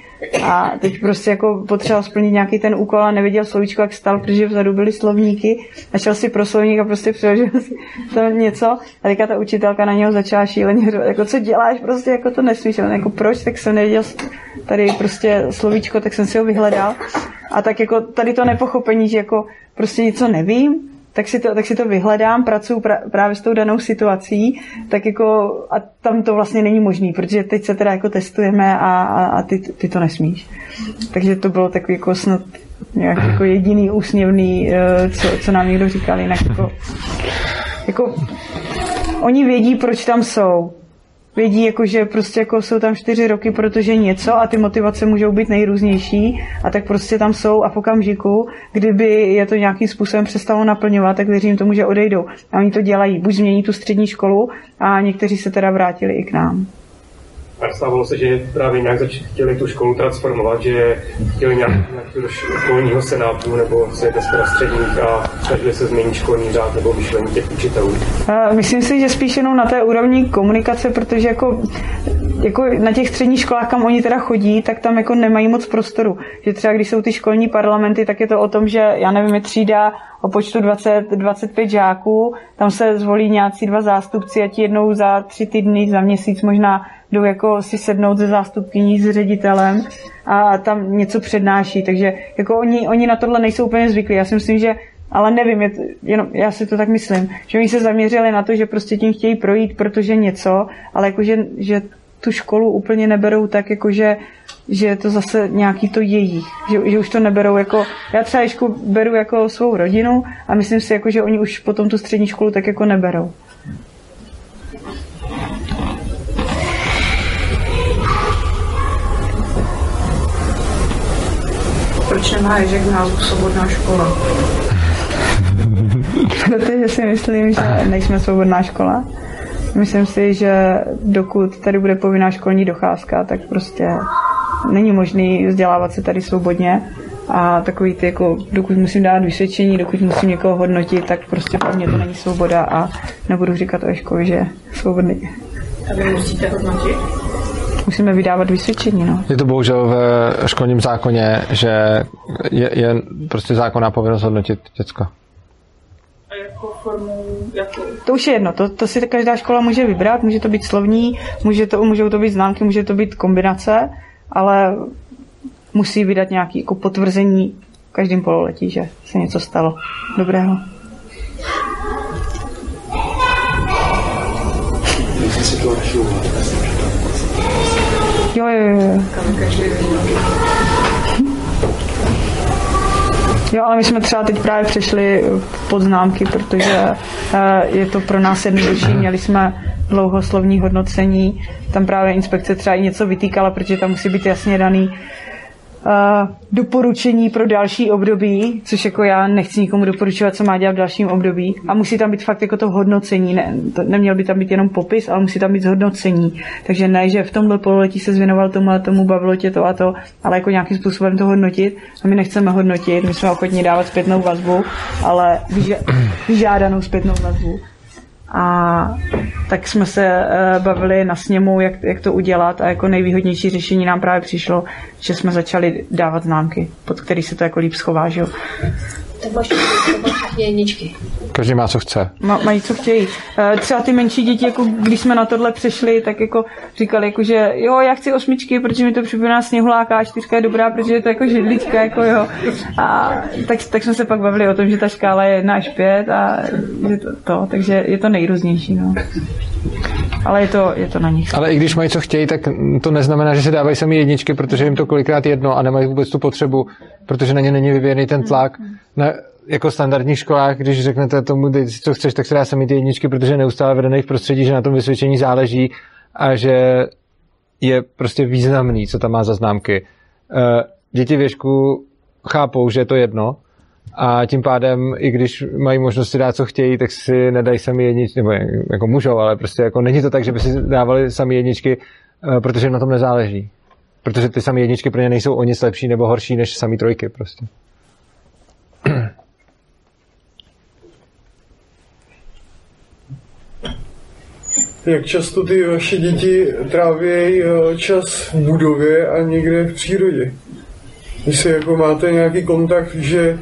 A 0.42 0.72
teď 0.78 1.00
prostě 1.00 1.30
jako 1.30 1.64
potřeboval 1.68 2.02
splnit 2.02 2.30
nějaký 2.30 2.58
ten 2.58 2.74
úkol 2.74 3.02
a 3.02 3.10
nevěděl 3.10 3.44
slovíčko, 3.44 3.82
jak 3.82 3.92
stal, 3.92 4.18
protože 4.18 4.46
vzadu 4.46 4.72
byly 4.72 4.92
slovníky 4.92 5.68
a 5.92 5.98
šel 5.98 6.14
si 6.14 6.28
pro 6.28 6.46
slovník 6.46 6.80
a 6.80 6.84
prostě 6.84 7.12
přeložil 7.12 7.48
si 7.60 7.74
to 8.14 8.20
něco. 8.30 8.66
A 9.02 9.08
teďka 9.08 9.26
ta 9.26 9.38
učitelka 9.38 9.84
na 9.84 9.92
něho 9.92 10.12
začala 10.12 10.46
šíleně 10.46 10.92
jako 11.04 11.24
co 11.24 11.38
děláš, 11.38 11.80
prostě 11.80 12.10
jako 12.10 12.30
to 12.30 12.42
nesmíš. 12.42 12.78
On 12.78 12.92
jako 12.92 13.10
proč, 13.10 13.44
tak 13.44 13.58
jsem 13.58 13.74
nevěděl 13.74 14.02
tady 14.66 14.92
prostě 14.98 15.46
slovíčko, 15.50 16.00
tak 16.00 16.14
jsem 16.14 16.26
si 16.26 16.38
ho 16.38 16.44
vyhledal. 16.44 16.94
A 17.52 17.62
tak 17.62 17.80
jako 17.80 18.00
tady 18.00 18.34
to 18.34 18.44
nepochopení, 18.44 19.08
že 19.08 19.16
jako 19.16 19.46
prostě 19.74 20.02
něco 20.02 20.28
nevím, 20.28 20.97
tak 21.18 21.28
si 21.28 21.40
to, 21.40 21.54
tak 21.54 21.66
si 21.66 21.74
to 21.74 21.88
vyhledám, 21.88 22.44
pracuji 22.44 22.80
pra, 22.80 22.96
právě 23.10 23.36
s 23.36 23.40
tou 23.40 23.54
danou 23.54 23.78
situací, 23.78 24.60
tak 24.88 25.06
jako 25.06 25.26
a 25.70 25.74
tam 26.00 26.22
to 26.22 26.34
vlastně 26.34 26.62
není 26.62 26.80
možný, 26.80 27.12
protože 27.12 27.44
teď 27.44 27.64
se 27.64 27.74
teda 27.74 27.92
jako 27.92 28.08
testujeme 28.08 28.78
a, 28.78 29.02
a, 29.02 29.24
a 29.26 29.42
ty, 29.42 29.58
ty 29.58 29.88
to 29.88 30.00
nesmíš. 30.00 30.46
Takže 31.12 31.36
to 31.36 31.48
bylo 31.48 31.68
takový 31.68 31.94
jako 31.94 32.14
snad 32.14 32.40
nějak 32.94 33.18
jako 33.24 33.44
jediný 33.44 33.90
úsměvný, 33.90 34.74
eh, 34.74 35.10
co, 35.10 35.28
co 35.38 35.52
nám 35.52 35.68
někdo 35.68 35.88
říkal, 35.88 36.20
jinak 36.20 36.38
jako, 36.48 36.72
jako 37.86 38.14
oni 39.20 39.44
vědí, 39.44 39.74
proč 39.74 40.04
tam 40.04 40.22
jsou. 40.22 40.72
Vědí, 41.38 41.64
jako, 41.64 41.86
že 41.86 42.04
prostě 42.04 42.40
jako 42.40 42.62
jsou 42.62 42.78
tam 42.78 42.96
čtyři 42.96 43.26
roky, 43.26 43.50
protože 43.50 43.96
něco 43.96 44.34
a 44.34 44.46
ty 44.46 44.56
motivace 44.56 45.06
můžou 45.06 45.32
být 45.32 45.48
nejrůznější 45.48 46.42
a 46.64 46.70
tak 46.70 46.86
prostě 46.86 47.18
tam 47.18 47.34
jsou 47.34 47.62
a 47.62 47.68
v 47.68 47.76
okamžiku, 47.76 48.48
kdyby 48.72 49.34
je 49.34 49.46
to 49.46 49.54
nějakým 49.54 49.88
způsobem 49.88 50.24
přestalo 50.24 50.64
naplňovat, 50.64 51.16
tak 51.16 51.28
věřím 51.28 51.56
tomu, 51.56 51.72
že 51.72 51.86
odejdou. 51.86 52.26
A 52.52 52.58
oni 52.58 52.70
to 52.70 52.80
dělají. 52.80 53.18
Buď 53.18 53.34
změní 53.34 53.62
tu 53.62 53.72
střední 53.72 54.06
školu 54.06 54.48
a 54.80 55.00
někteří 55.00 55.36
se 55.36 55.50
teda 55.50 55.70
vrátili 55.70 56.14
i 56.14 56.24
k 56.24 56.32
nám. 56.32 56.66
A 57.60 57.74
stávalo 57.74 58.04
se, 58.04 58.16
že 58.18 58.46
právě 58.52 58.82
nějak 58.82 58.98
zač- 58.98 59.22
chtěli 59.32 59.56
tu 59.56 59.66
školu 59.66 59.94
transformovat, 59.94 60.62
že 60.62 61.02
chtěli 61.36 61.56
nějak, 61.56 61.70
nějak 61.70 62.06
do 62.22 62.28
školního 62.28 63.02
senátu 63.02 63.56
nebo 63.56 63.90
se 63.90 64.12
na 64.38 64.46
středních 64.46 64.98
a 64.98 65.24
snažili 65.42 65.72
se 65.72 65.86
změnit 65.86 66.14
školní 66.14 66.52
řád 66.52 66.74
nebo 66.74 66.94
myšlení 66.94 67.34
těch 67.34 67.52
učitelů. 67.52 67.94
Eh, 68.28 68.54
Myslím 68.54 68.82
si, 68.82 69.00
že 69.00 69.08
spíš 69.08 69.36
jenom 69.36 69.56
na 69.56 69.64
té 69.64 69.82
úrovni 69.82 70.24
komunikace, 70.24 70.90
protože 70.90 71.28
jako, 71.28 71.62
jako 72.42 72.64
na 72.78 72.92
těch 72.92 73.08
středních 73.08 73.40
školách, 73.40 73.70
kam 73.70 73.84
oni 73.84 74.02
teda 74.02 74.18
chodí, 74.18 74.62
tak 74.62 74.78
tam 74.78 74.98
jako 74.98 75.14
nemají 75.14 75.48
moc 75.48 75.66
prostoru. 75.66 76.18
Že 76.44 76.52
třeba 76.52 76.72
když 76.74 76.88
jsou 76.90 77.02
ty 77.02 77.12
školní 77.12 77.48
parlamenty, 77.48 78.06
tak 78.06 78.20
je 78.20 78.26
to 78.26 78.40
o 78.40 78.48
tom, 78.48 78.68
že 78.68 78.92
já 78.94 79.10
nevím, 79.10 79.34
je 79.34 79.40
třída 79.40 79.92
o 80.20 80.28
počtu 80.28 80.60
20, 80.60 81.04
25 81.10 81.70
žáků, 81.70 82.34
tam 82.56 82.70
se 82.70 82.98
zvolí 82.98 83.30
nějací 83.30 83.66
dva 83.66 83.80
zástupci 83.80 84.42
a 84.42 84.48
ti 84.48 84.62
jednou 84.62 84.94
za 84.94 85.20
tři 85.20 85.46
týdny, 85.46 85.90
za 85.90 86.00
měsíc 86.00 86.42
možná 86.42 86.86
jdou 87.12 87.24
jako 87.24 87.62
si 87.62 87.78
sednout 87.78 88.18
ze 88.18 88.26
zástupkyní 88.26 89.00
s 89.00 89.10
ředitelem 89.10 89.84
a 90.26 90.58
tam 90.58 90.96
něco 90.96 91.20
přednáší. 91.20 91.82
Takže 91.82 92.12
jako 92.38 92.58
oni, 92.58 92.88
oni 92.88 93.06
na 93.06 93.16
tohle 93.16 93.40
nejsou 93.40 93.66
úplně 93.66 93.90
zvyklí. 93.90 94.14
Já 94.14 94.24
si 94.24 94.34
myslím, 94.34 94.58
že 94.58 94.74
ale 95.10 95.30
nevím, 95.30 95.62
je 95.62 95.70
to, 95.70 95.82
jenom, 96.02 96.28
já 96.32 96.50
si 96.50 96.66
to 96.66 96.76
tak 96.76 96.88
myslím, 96.88 97.30
že 97.46 97.58
oni 97.58 97.68
se 97.68 97.80
zaměřili 97.80 98.32
na 98.32 98.42
to, 98.42 98.56
že 98.56 98.66
prostě 98.66 98.96
tím 98.96 99.14
chtějí 99.14 99.36
projít, 99.36 99.76
protože 99.76 100.16
něco, 100.16 100.66
ale 100.94 101.06
jakože, 101.06 101.46
že 101.56 101.82
tu 102.20 102.32
školu 102.32 102.72
úplně 102.72 103.06
neberou 103.06 103.46
tak, 103.46 103.70
jakože 103.70 104.16
že 104.68 104.86
je 104.86 104.96
to 104.96 105.10
zase 105.10 105.48
nějaký 105.48 105.88
to 105.88 106.00
jejich, 106.00 106.44
že, 106.70 106.90
že 106.90 106.98
už 106.98 107.08
to 107.08 107.20
neberou 107.20 107.56
jako, 107.56 107.84
já 108.14 108.24
třeba 108.24 108.42
Ježku 108.42 108.68
beru 108.86 109.14
jako 109.14 109.48
svou 109.48 109.76
rodinu 109.76 110.24
a 110.48 110.54
myslím 110.54 110.80
si, 110.80 110.92
jako, 110.92 111.10
že 111.10 111.22
oni 111.22 111.38
už 111.38 111.58
potom 111.58 111.88
tu 111.88 111.98
střední 111.98 112.26
školu 112.26 112.50
tak 112.50 112.66
jako 112.66 112.84
neberou. 112.84 113.32
Proč 122.18 122.32
nemá 122.32 122.58
Ježek 122.58 122.90
názvu 122.92 123.16
Svobodná 123.16 123.68
škola? 123.68 124.18
Protože 126.44 126.88
si 126.88 127.06
myslím, 127.06 127.52
že 127.52 127.60
nejsme 127.90 128.20
svobodná 128.20 128.62
škola. 128.62 129.04
Myslím 129.74 130.06
si, 130.06 130.34
že 130.34 130.78
dokud 131.04 131.58
tady 131.58 131.78
bude 131.78 131.94
povinná 131.94 132.30
školní 132.30 132.64
docházka, 132.64 133.24
tak 133.24 133.40
prostě 133.48 133.88
není 134.72 134.92
možný 134.92 135.46
vzdělávat 135.46 135.92
se 135.92 136.02
tady 136.02 136.22
svobodně. 136.22 136.82
A 137.28 137.60
takový 137.60 137.94
ty, 137.94 138.06
jako, 138.06 138.36
dokud 138.52 138.76
musím 138.76 139.02
dát 139.02 139.18
vysvědčení, 139.18 139.78
dokud 139.78 140.00
musím 140.00 140.28
někoho 140.28 140.56
hodnotit, 140.56 141.04
tak 141.04 141.20
prostě 141.30 141.58
pro 141.58 141.72
mě 141.76 141.86
to 141.86 141.98
není 141.98 142.14
svoboda 142.14 142.62
a 142.62 142.88
nebudu 143.28 143.56
říkat 143.56 143.82
o 143.82 143.94
škole, 143.94 144.24
že 144.24 144.34
je 144.34 144.46
svobodný. 144.72 145.30
A 145.90 145.94
vy 145.94 146.14
musíte 146.14 146.48
hodnotit? 146.48 146.96
Musíme 147.88 148.12
vydávat 148.12 148.50
vysvědčení, 148.50 149.04
no. 149.04 149.24
Je 149.30 149.36
to 149.36 149.44
bohužel 149.44 149.86
ve 149.86 150.48
školním 150.48 150.80
zákoně, 150.80 151.42
že 151.50 152.04
je, 152.50 152.70
je 152.78 153.02
prostě 153.28 153.54
zákonná 153.54 153.90
povinnost 153.90 154.22
hodnotit 154.22 154.60
děcko. 154.76 155.04
A 156.30 156.34
jako 156.34 156.74
formu, 156.82 157.24
jako... 157.54 157.82
To 158.06 158.12
už 158.12 158.26
je 158.26 158.32
jedno, 158.32 158.52
to, 158.52 158.68
to 158.68 158.86
si 158.86 159.06
každá 159.06 159.36
škola 159.36 159.60
může 159.60 159.86
vybrat, 159.86 160.22
může 160.22 160.40
to 160.40 160.48
být 160.48 160.64
slovní, 160.64 161.18
může 161.44 161.66
to, 161.66 161.84
můžou 161.84 162.08
to 162.10 162.18
být 162.18 162.30
známky, 162.30 162.64
může 162.64 162.84
to 162.84 162.94
být 162.94 163.14
kombinace, 163.14 163.90
ale 164.32 164.76
musí 165.74 166.04
vydat 166.04 166.30
nějaké 166.30 166.58
jako 166.58 166.74
potvrzení 166.74 167.56
v 167.90 167.92
každém 167.92 168.22
pololetí, 168.22 168.70
že 168.70 168.88
se 169.04 169.18
něco 169.18 169.40
stalo 169.40 169.74
dobrého. 170.18 170.56
Jo, 175.94 176.27
jo, 178.46 179.02
jo. 183.52 183.64
Ale 183.64 183.76
my 183.76 183.84
jsme 183.84 184.00
třeba 184.00 184.22
teď 184.22 184.38
právě 184.38 184.64
přešli 184.64 185.24
pod 185.70 185.82
známky, 185.82 186.24
protože 186.24 186.88
eh, 187.34 187.66
je 187.66 187.86
to 187.86 188.00
pro 188.00 188.20
nás 188.20 188.44
jednodušší. 188.44 188.94
Měli 188.94 189.18
jsme 189.18 189.64
dlouhoslovní 189.88 190.60
hodnocení, 190.60 191.40
tam 191.72 191.86
právě 191.86 192.12
inspekce 192.12 192.54
třeba 192.54 192.76
i 192.76 192.80
něco 192.80 193.06
vytýkala, 193.06 193.50
protože 193.50 193.76
tam 193.76 193.90
musí 193.90 194.08
být 194.08 194.26
jasně 194.26 194.58
daný 194.58 194.90
uh, 195.86 196.28
doporučení 196.52 197.30
pro 197.30 197.46
další 197.46 197.90
období, 197.90 198.62
což 198.64 198.84
jako 198.84 199.02
já 199.02 199.28
nechci 199.28 199.60
nikomu 199.60 199.84
doporučovat, 199.84 200.34
co 200.34 200.44
má 200.44 200.58
dělat 200.58 200.72
v 200.72 200.76
dalším 200.76 201.08
období. 201.08 201.54
A 201.68 201.74
musí 201.74 201.98
tam 201.98 202.10
být 202.10 202.24
fakt 202.24 202.42
jako 202.42 202.56
to 202.56 202.70
hodnocení. 202.70 203.34
Ne, 203.34 203.54
to, 203.76 203.82
neměl 203.82 204.14
by 204.14 204.24
tam 204.24 204.38
být 204.38 204.50
jenom 204.50 204.68
popis, 204.68 205.08
ale 205.08 205.20
musí 205.20 205.38
tam 205.38 205.52
být 205.52 205.62
zhodnocení. 205.62 206.40
Takže 206.66 206.88
ne, 206.88 207.08
že 207.08 207.22
v 207.22 207.30
tomhle 207.30 207.58
pololetí 207.58 207.98
se 207.98 208.12
zvěnoval 208.12 208.50
tomu 208.50 208.70
a 208.70 208.78
tomu, 208.78 209.04
bavilo 209.04 209.36
tě 209.36 209.50
to 209.50 209.64
a 209.64 209.72
to, 209.72 209.94
ale 210.24 210.36
jako 210.36 210.50
nějakým 210.50 210.76
způsobem 210.76 211.18
to 211.18 211.24
hodnotit. 211.24 211.76
A 212.04 212.08
my 212.08 212.14
nechceme 212.14 212.50
hodnotit, 212.50 213.04
my 213.04 213.14
jsme 213.14 213.30
ochotní 213.30 213.62
dávat 213.62 213.86
zpětnou 213.86 214.22
vazbu, 214.22 214.64
ale 215.04 215.40
vyžádanou 216.28 216.82
zpětnou 216.82 217.14
vazbu. 217.22 217.60
A 218.30 218.94
tak 219.50 219.68
jsme 219.68 219.86
se 219.86 220.26
uh, 220.56 220.64
bavili 220.64 221.04
na 221.04 221.16
sněmu, 221.16 221.60
jak, 221.60 221.82
jak 221.82 222.00
to 222.00 222.12
udělat 222.12 222.60
a 222.60 222.68
jako 222.68 222.88
nejvýhodnější 222.88 223.50
řešení 223.50 223.84
nám 223.84 224.00
právě 224.00 224.20
přišlo, 224.20 224.64
že 225.00 225.14
jsme 225.14 225.32
začali 225.32 225.84
dávat 225.90 226.22
známky, 226.22 226.68
pod 226.84 227.00
který 227.00 227.22
se 227.22 227.34
to 227.34 227.44
jako 227.44 227.60
líp 227.60 227.74
schová, 227.74 228.08
že 228.08 228.20
jo. 228.20 228.26
To 229.22 229.28
máš, 229.34 229.48
to 229.48 229.54
máš 230.02 230.12
všechny 230.12 230.44
jedničky. 230.44 230.94
Každý 231.32 231.54
má, 231.54 231.68
co 231.68 231.78
chce. 231.78 232.10
Ma, 232.20 232.40
mají 232.44 232.60
co 232.60 232.74
chtějí. 232.74 233.06
Eh, 233.38 233.56
Třeba 233.56 233.80
ty 233.80 233.92
menší 233.92 234.22
děti, 234.22 234.44
jako 234.44 234.64
když 234.64 235.00
jsme 235.00 235.14
na 235.14 235.26
tohle 235.26 235.52
přešli, 235.52 236.00
tak 236.00 236.20
jako 236.20 236.44
říkali, 236.76 237.06
jako, 237.06 237.22
že 237.22 237.52
jo, 237.54 237.80
já 237.80 237.94
chci 237.94 238.12
osmičky, 238.12 238.60
protože 238.60 238.84
mi 238.84 238.92
to 238.92 239.02
připomíná 239.02 239.42
sněhuláka 239.42 239.98
a 239.98 240.04
čtyřka 240.04 240.36
je 240.36 240.42
dobrá, 240.42 240.70
protože 240.70 240.94
je 240.94 241.02
to 241.02 241.08
jako 241.08 241.26
židlička, 241.26 241.82
jako 241.82 242.02
jo. 242.02 242.26
A 242.78 243.14
tak, 243.48 243.58
tak 243.70 243.82
jsme 243.82 243.94
se 243.94 244.04
pak 244.04 244.20
bavili 244.20 244.48
o 244.48 244.54
tom, 244.54 244.68
že 244.70 244.76
ta 244.78 244.88
škála 244.88 245.24
je 245.24 245.36
1 245.36 245.54
až 245.54 245.68
5 245.68 246.08
a 246.08 246.38
že 246.88 246.96
to, 246.96 247.08
to 247.24 247.46
takže 247.50 247.84
je 247.88 247.98
to 247.98 248.08
nejrůznější, 248.08 248.74
no. 248.74 248.94
Ale 250.24 250.40
je 250.40 250.48
to, 250.48 250.72
je 250.76 250.86
to 250.86 250.98
na 250.98 251.10
nich. 251.10 251.34
Ale 251.34 251.52
i 251.52 251.56
když 251.56 251.76
mají 251.76 251.90
co 251.90 252.00
chtějí, 252.00 252.26
tak 252.26 252.40
to 252.82 252.90
neznamená, 252.90 253.34
že 253.34 253.42
si 253.42 253.50
dávají 253.50 253.76
sami 253.76 253.96
jedničky, 253.96 254.34
protože 254.34 254.64
jim 254.64 254.76
to 254.76 254.86
kolikrát 254.86 255.26
jedno 255.26 255.56
a 255.56 255.62
nemají 255.62 255.86
vůbec 255.86 256.10
tu 256.10 256.18
potřebu, 256.18 256.66
protože 257.08 257.34
na 257.34 257.40
ně 257.40 257.52
není 257.52 257.70
vyvíjený 257.70 258.06
ten 258.06 258.22
tlak. 258.22 258.58
Na, 258.96 259.12
jako 259.46 259.70
standardních 259.70 260.18
školách, 260.18 260.56
když 260.58 260.84
řeknete 260.84 261.22
tomu, 261.22 261.50
co 261.82 261.94
chceš, 261.94 262.14
tak 262.14 262.26
se 262.26 262.34
dá 262.34 262.44
sami 262.44 262.66
ty 262.66 262.74
jedničky, 262.74 263.08
protože 263.08 263.32
je 263.32 263.36
neustále 263.36 263.74
vedený 263.74 264.02
v 264.02 264.06
prostředí, 264.06 264.44
že 264.44 264.52
na 264.52 264.62
tom 264.62 264.74
vysvědčení 264.74 265.18
záleží 265.18 265.72
a 266.14 266.34
že 266.36 266.86
je 267.60 267.82
prostě 267.82 268.26
významný, 268.26 268.86
co 268.86 268.98
tam 268.98 269.10
má 269.10 269.24
za 269.24 269.34
známky. 269.34 269.86
Eh, 270.36 270.62
Děti 270.92 271.16
věšku 271.16 271.84
chápou, 272.28 272.70
že 272.70 272.80
je 272.80 272.84
to 272.84 272.94
jedno 272.94 273.36
a 273.94 274.26
tím 274.26 274.42
pádem, 274.42 274.94
i 274.98 275.10
když 275.10 275.44
mají 275.58 275.78
možnost 275.78 276.10
si 276.10 276.18
dát, 276.18 276.36
co 276.36 276.44
chtějí, 276.44 276.78
tak 276.78 276.90
si 276.90 277.30
nedají 277.30 277.58
sami 277.58 277.84
jedničky, 277.84 278.20
nebo 278.20 278.32
jako 278.72 278.86
můžou, 278.86 279.18
ale 279.18 279.36
prostě 279.36 279.62
jako 279.62 279.80
není 279.80 280.02
to 280.02 280.10
tak, 280.10 280.24
že 280.24 280.32
by 280.32 280.40
si 280.40 280.62
dávali 280.62 281.10
sami 281.10 281.34
jedničky, 281.34 281.78
eh, 282.36 282.40
protože 282.40 282.66
jim 282.66 282.72
na 282.72 282.78
tom 282.78 282.88
nezáleží. 282.88 283.50
Protože 284.08 284.28
ty 284.28 284.42
sami 284.42 284.60
jedničky 284.60 284.90
pro 284.90 285.00
ně 285.00 285.08
nejsou 285.08 285.34
o 285.34 285.44
nic 285.44 285.62
lepší 285.62 285.88
nebo 285.88 286.06
horší 286.06 286.36
než 286.36 286.56
sami 286.56 286.76
trojky 286.76 287.08
prostě. 287.08 287.46
Jak 294.86 295.06
často 295.06 295.44
ty 295.44 295.66
vaše 295.66 295.96
děti 295.96 296.46
tráví 296.70 297.42
čas 297.76 298.32
v 298.32 298.34
budově 298.34 299.08
a 299.08 299.22
někde 299.22 299.64
v 299.64 299.74
přírodě? 299.74 300.32
Jestli 301.26 301.50
jako 301.50 301.76
máte 301.76 302.12
nějaký 302.12 302.42
kontakt, 302.42 302.94
že 302.94 303.38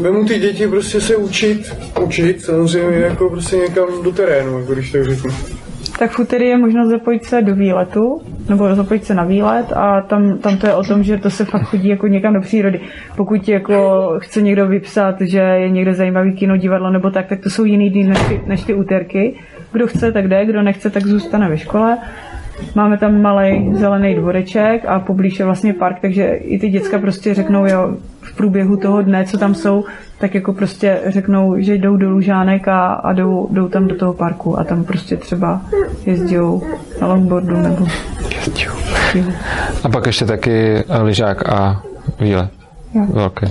vemu 0.00 0.24
ty 0.24 0.38
děti 0.38 0.68
prostě 0.68 1.00
se 1.00 1.16
učit, 1.16 1.76
učit 2.02 2.44
samozřejmě 2.44 2.98
jako 2.98 3.30
prostě 3.30 3.56
někam 3.56 4.02
do 4.02 4.12
terénu, 4.12 4.60
jako 4.60 4.74
když 4.74 4.92
tak 4.92 5.04
řeknu. 5.04 5.57
Tak 5.98 6.10
v 6.10 6.18
úterý 6.18 6.46
je 6.46 6.58
možnost 6.58 6.88
zapojit 6.88 7.24
se 7.24 7.42
do 7.42 7.54
výletu, 7.54 8.20
nebo 8.48 8.74
zapojit 8.74 9.04
se 9.04 9.14
na 9.14 9.24
výlet 9.24 9.72
a 9.72 10.00
tam, 10.00 10.38
tam 10.38 10.56
to 10.56 10.66
je 10.66 10.74
o 10.74 10.84
tom, 10.84 11.02
že 11.02 11.18
to 11.18 11.30
se 11.30 11.44
fakt 11.44 11.62
chodí 11.62 11.88
jako 11.88 12.06
někam 12.06 12.34
do 12.34 12.40
přírody. 12.40 12.80
Pokud 13.16 13.48
jako 13.48 14.08
chce 14.18 14.42
někdo 14.42 14.66
vypsat, 14.66 15.20
že 15.20 15.38
je 15.38 15.70
někde 15.70 15.94
zajímavý 15.94 16.32
kino, 16.32 16.56
divadlo 16.56 16.90
nebo 16.90 17.10
tak, 17.10 17.26
tak 17.26 17.40
to 17.40 17.50
jsou 17.50 17.64
jiný 17.64 17.90
dny 17.90 18.04
než 18.04 18.18
než 18.46 18.64
ty 18.64 18.74
úterky. 18.74 19.34
Kdo 19.72 19.86
chce, 19.86 20.12
tak 20.12 20.28
jde, 20.28 20.46
kdo 20.46 20.62
nechce, 20.62 20.90
tak 20.90 21.06
zůstane 21.06 21.48
ve 21.48 21.58
škole. 21.58 21.98
Máme 22.74 22.98
tam 22.98 23.22
malý 23.22 23.74
zelený 23.74 24.14
dvoreček 24.14 24.84
a 24.86 25.00
poblíž 25.00 25.38
je 25.38 25.44
vlastně 25.44 25.74
park, 25.74 26.00
takže 26.00 26.24
i 26.26 26.58
ty 26.58 26.68
děcka 26.68 26.98
prostě 26.98 27.34
řeknou, 27.34 27.66
jo, 27.66 27.96
průběhu 28.38 28.76
toho 28.76 29.02
dne, 29.02 29.24
co 29.24 29.38
tam 29.38 29.54
jsou, 29.54 29.84
tak 30.18 30.34
jako 30.34 30.52
prostě 30.52 31.00
řeknou, 31.06 31.54
že 31.58 31.74
jdou 31.74 31.96
do 31.96 32.10
Lužánek 32.10 32.68
a, 32.68 32.86
a 32.86 33.12
jdou, 33.12 33.48
jdou 33.50 33.68
tam 33.68 33.88
do 33.88 33.96
toho 33.96 34.12
parku 34.12 34.58
a 34.58 34.64
tam 34.64 34.84
prostě 34.84 35.16
třeba 35.16 35.60
jezdí 36.06 36.36
na 37.00 37.06
longboardu 37.06 37.56
nebo... 37.56 37.86
A 39.84 39.88
pak 39.88 40.06
ještě 40.06 40.24
taky 40.24 40.84
lyžák 41.02 41.48
a 41.48 41.82
výlet. 42.20 42.50
Jo. 42.94 43.06
Velký. 43.12 43.46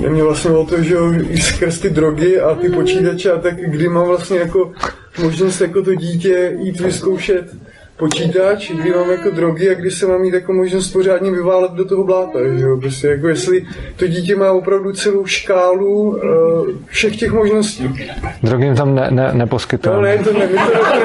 Je 0.00 0.10
mě 0.10 0.22
vlastně 0.22 0.50
o 0.50 0.64
to, 0.66 0.82
že 0.82 0.94
jo, 0.94 1.12
i 1.12 1.38
skrz 1.38 1.80
ty 1.80 1.90
drogy 1.90 2.40
a 2.40 2.54
ty 2.54 2.68
počítače 2.68 3.32
a 3.32 3.38
tak, 3.38 3.54
kdy 3.56 3.88
mám 3.88 4.06
vlastně 4.06 4.38
jako 4.38 4.72
možnost 5.22 5.60
jako 5.60 5.82
to 5.82 5.94
dítě 5.94 6.56
jít 6.58 6.80
vyzkoušet 6.80 7.46
počítač, 7.96 8.70
kdy 8.70 8.90
mám 8.90 9.10
jako 9.10 9.30
drogy 9.30 9.70
a 9.70 9.74
kdy 9.74 9.90
se 9.90 10.06
mám 10.06 10.20
mít 10.20 10.34
jako 10.34 10.52
možnost 10.52 10.90
pořádně 10.92 11.30
vyválet 11.30 11.72
do 11.72 11.84
toho 11.84 12.04
bláta, 12.04 12.38
že 12.58 12.64
jo, 12.64 12.76
prostě 12.76 13.06
jako 13.06 13.28
jestli 13.28 13.66
to 13.96 14.06
dítě 14.06 14.36
má 14.36 14.52
opravdu 14.52 14.92
celou 14.92 15.26
škálu 15.26 16.00
uh, 16.00 16.18
všech 16.86 17.16
těch 17.16 17.32
možností. 17.32 17.90
Drogy 18.42 18.64
jim 18.64 18.76
tam 18.76 18.94
ne, 18.94 19.08
ne, 19.10 19.30
neposkytuje. 19.32 19.96
No 19.96 20.02
ne, 20.02 20.18
to 20.18 20.32
ne, 20.32 20.48
to, 20.48 20.56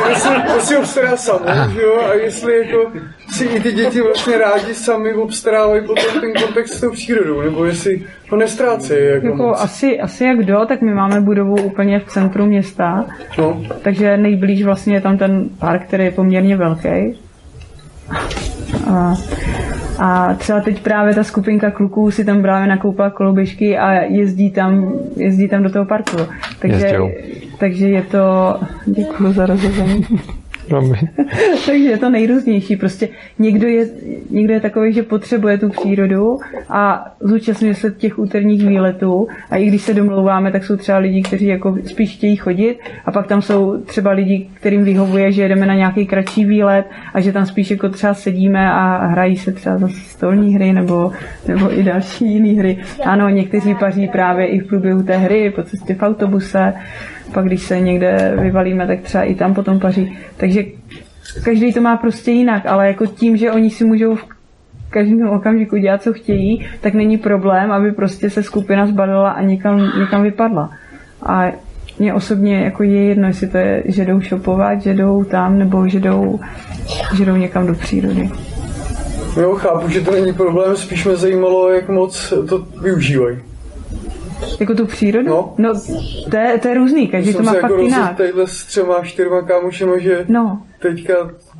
to, 0.01 0.09
jestli, 0.09 0.35
to 0.55 0.61
si 0.61 0.77
obstará 0.77 1.17
samo, 1.17 1.45
že 1.73 1.81
jo, 1.81 2.01
a 2.09 2.13
jestli 2.13 2.57
jako 2.57 2.91
si 3.31 3.45
i 3.45 3.59
ty 3.59 3.71
děti 3.71 4.01
vlastně 4.01 4.37
rádi 4.37 4.73
sami 4.73 5.13
obstarávají 5.13 5.81
potom 5.87 6.21
ten 6.21 6.33
kontext 6.43 6.73
s 6.73 6.81
tou 6.81 6.91
přírodou, 6.91 7.41
nebo 7.41 7.65
jestli 7.65 8.01
ho 8.29 8.37
nestrácejí. 8.37 9.05
Jako, 9.13 9.25
Jako 9.25 9.43
moc. 9.43 9.57
asi, 9.61 9.99
asi 9.99 10.23
jak 10.23 10.37
kdo, 10.37 10.65
tak 10.65 10.81
my 10.81 10.93
máme 10.93 11.21
budovu 11.21 11.55
úplně 11.61 11.99
v 11.99 12.05
centru 12.05 12.45
města, 12.45 13.05
No. 13.37 13.61
takže 13.81 14.17
nejblíž 14.17 14.63
vlastně 14.63 14.93
je 14.95 15.01
tam 15.01 15.17
ten 15.17 15.49
park, 15.59 15.83
který 15.83 16.03
je 16.05 16.11
poměrně 16.11 16.57
velký. 16.57 17.19
A, 18.91 19.13
a 19.99 20.33
třeba 20.33 20.59
teď 20.61 20.81
právě 20.83 21.15
ta 21.15 21.23
skupinka 21.23 21.71
kluků 21.71 22.11
si 22.11 22.25
tam 22.25 22.41
právě 22.41 22.67
nakoupila 22.67 23.09
koloběžky 23.09 23.77
a 23.77 23.91
jezdí 23.93 24.51
tam, 24.51 24.93
jezdí 25.15 25.47
tam 25.47 25.63
do 25.63 25.69
toho 25.69 25.85
parku. 25.85 26.17
Takže, 26.59 26.85
Jezdil. 26.85 27.09
takže 27.59 27.87
je 27.87 28.01
to... 28.01 28.55
Děkuji 28.85 29.33
za 29.33 29.45
rozhodnutí. 29.45 30.19
Takže 31.65 31.83
je 31.83 31.97
to 31.97 32.09
nejrůznější. 32.09 32.75
Prostě 32.75 33.09
někdo 33.39 33.67
je, 33.67 33.87
někdo 34.29 34.53
je 34.53 34.59
takový, 34.59 34.93
že 34.93 35.03
potřebuje 35.03 35.57
tu 35.57 35.69
přírodu 35.69 36.39
a 36.69 37.05
zúčastňuje 37.19 37.75
se 37.75 37.91
těch 37.91 38.19
úterních 38.19 38.67
výletů 38.67 39.27
a 39.49 39.57
i 39.57 39.65
když 39.65 39.81
se 39.81 39.93
domlouváme, 39.93 40.51
tak 40.51 40.63
jsou 40.63 40.77
třeba 40.77 40.97
lidi, 40.97 41.21
kteří 41.21 41.45
jako 41.45 41.77
spíš 41.85 42.15
chtějí 42.15 42.35
chodit 42.35 42.79
a 43.05 43.11
pak 43.11 43.27
tam 43.27 43.41
jsou 43.41 43.81
třeba 43.81 44.11
lidi, 44.11 44.49
kterým 44.53 44.83
vyhovuje, 44.83 45.31
že 45.31 45.41
jedeme 45.41 45.65
na 45.65 45.75
nějaký 45.75 46.05
kratší 46.05 46.45
výlet 46.45 46.85
a 47.13 47.21
že 47.21 47.31
tam 47.31 47.45
spíš 47.45 47.71
jako 47.71 47.89
třeba 47.89 48.13
sedíme 48.13 48.71
a 48.71 49.05
hrají 49.05 49.37
se 49.37 49.51
třeba 49.51 49.77
za 49.77 49.87
stolní 49.87 50.55
hry 50.55 50.73
nebo, 50.73 51.11
nebo 51.47 51.79
i 51.79 51.83
další 51.83 52.33
jiné 52.33 52.59
hry. 52.59 52.77
Ano, 53.05 53.29
někteří 53.29 53.75
paří 53.75 54.07
právě 54.07 54.47
i 54.47 54.59
v 54.59 54.67
průběhu 54.67 55.03
té 55.03 55.17
hry, 55.17 55.53
po 55.55 55.63
cestě 55.63 55.95
v 55.95 56.01
autobuse, 56.01 56.73
pak 57.33 57.45
když 57.45 57.63
se 57.63 57.79
někde 57.79 58.33
vyvalíme, 58.41 58.87
tak 58.87 58.99
třeba 58.99 59.23
i 59.23 59.35
tam 59.35 59.53
potom 59.53 59.79
paří. 59.79 60.17
Takže 60.37 60.63
každý 61.43 61.73
to 61.73 61.81
má 61.81 61.97
prostě 61.97 62.31
jinak, 62.31 62.65
ale 62.65 62.87
jako 62.87 63.05
tím, 63.05 63.37
že 63.37 63.51
oni 63.51 63.69
si 63.69 63.85
můžou 63.85 64.15
v 64.15 64.25
každém 64.89 65.29
okamžiku 65.29 65.77
dělat, 65.77 66.03
co 66.03 66.13
chtějí, 66.13 66.65
tak 66.81 66.93
není 66.93 67.17
problém, 67.17 67.71
aby 67.71 67.91
prostě 67.91 68.29
se 68.29 68.43
skupina 68.43 68.87
zbalila 68.87 69.29
a 69.29 69.41
někam, 69.41 69.91
někam 69.99 70.23
vypadla. 70.23 70.69
A 71.23 71.51
mně 71.99 72.13
osobně 72.13 72.59
jako 72.59 72.83
je 72.83 73.03
jedno, 73.03 73.27
jestli 73.27 73.47
to 73.47 73.57
je, 73.57 73.83
že 73.85 74.05
jdou 74.05 74.21
šopovat, 74.21 74.81
že 74.81 74.93
jdou 74.93 75.23
tam, 75.23 75.59
nebo 75.59 75.87
že 75.87 75.99
jdou, 75.99 76.39
že 77.15 77.25
jdou 77.25 77.35
někam 77.35 77.67
do 77.67 77.73
přírody. 77.73 78.29
Jo, 79.41 79.55
chápu, 79.55 79.89
že 79.89 80.01
to 80.01 80.11
není 80.11 80.33
problém, 80.33 80.75
spíš 80.75 81.05
mě 81.05 81.15
zajímalo, 81.15 81.69
jak 81.69 81.89
moc 81.89 82.33
to 82.49 82.65
využívají. 82.81 83.37
Jako 84.59 84.73
tu 84.75 84.85
přírodu? 84.85 85.27
No. 85.29 85.53
no 85.57 85.73
to, 86.31 86.37
je, 86.37 86.57
to 86.61 86.67
je 86.67 86.73
různý, 86.73 87.07
každý 87.07 87.33
to 87.33 87.43
má 87.43 87.53
se 87.53 87.59
fakt 87.61 87.71
jako 87.71 87.81
jinak. 87.81 87.99
rozhodl 87.99 88.17
tadyhle 88.17 88.47
s 88.47 88.65
třema, 88.65 89.03
čtyřma 89.03 89.41
kámošema, 89.41 89.97
že 89.97 90.25
no. 90.27 90.61
teďka 90.79 91.13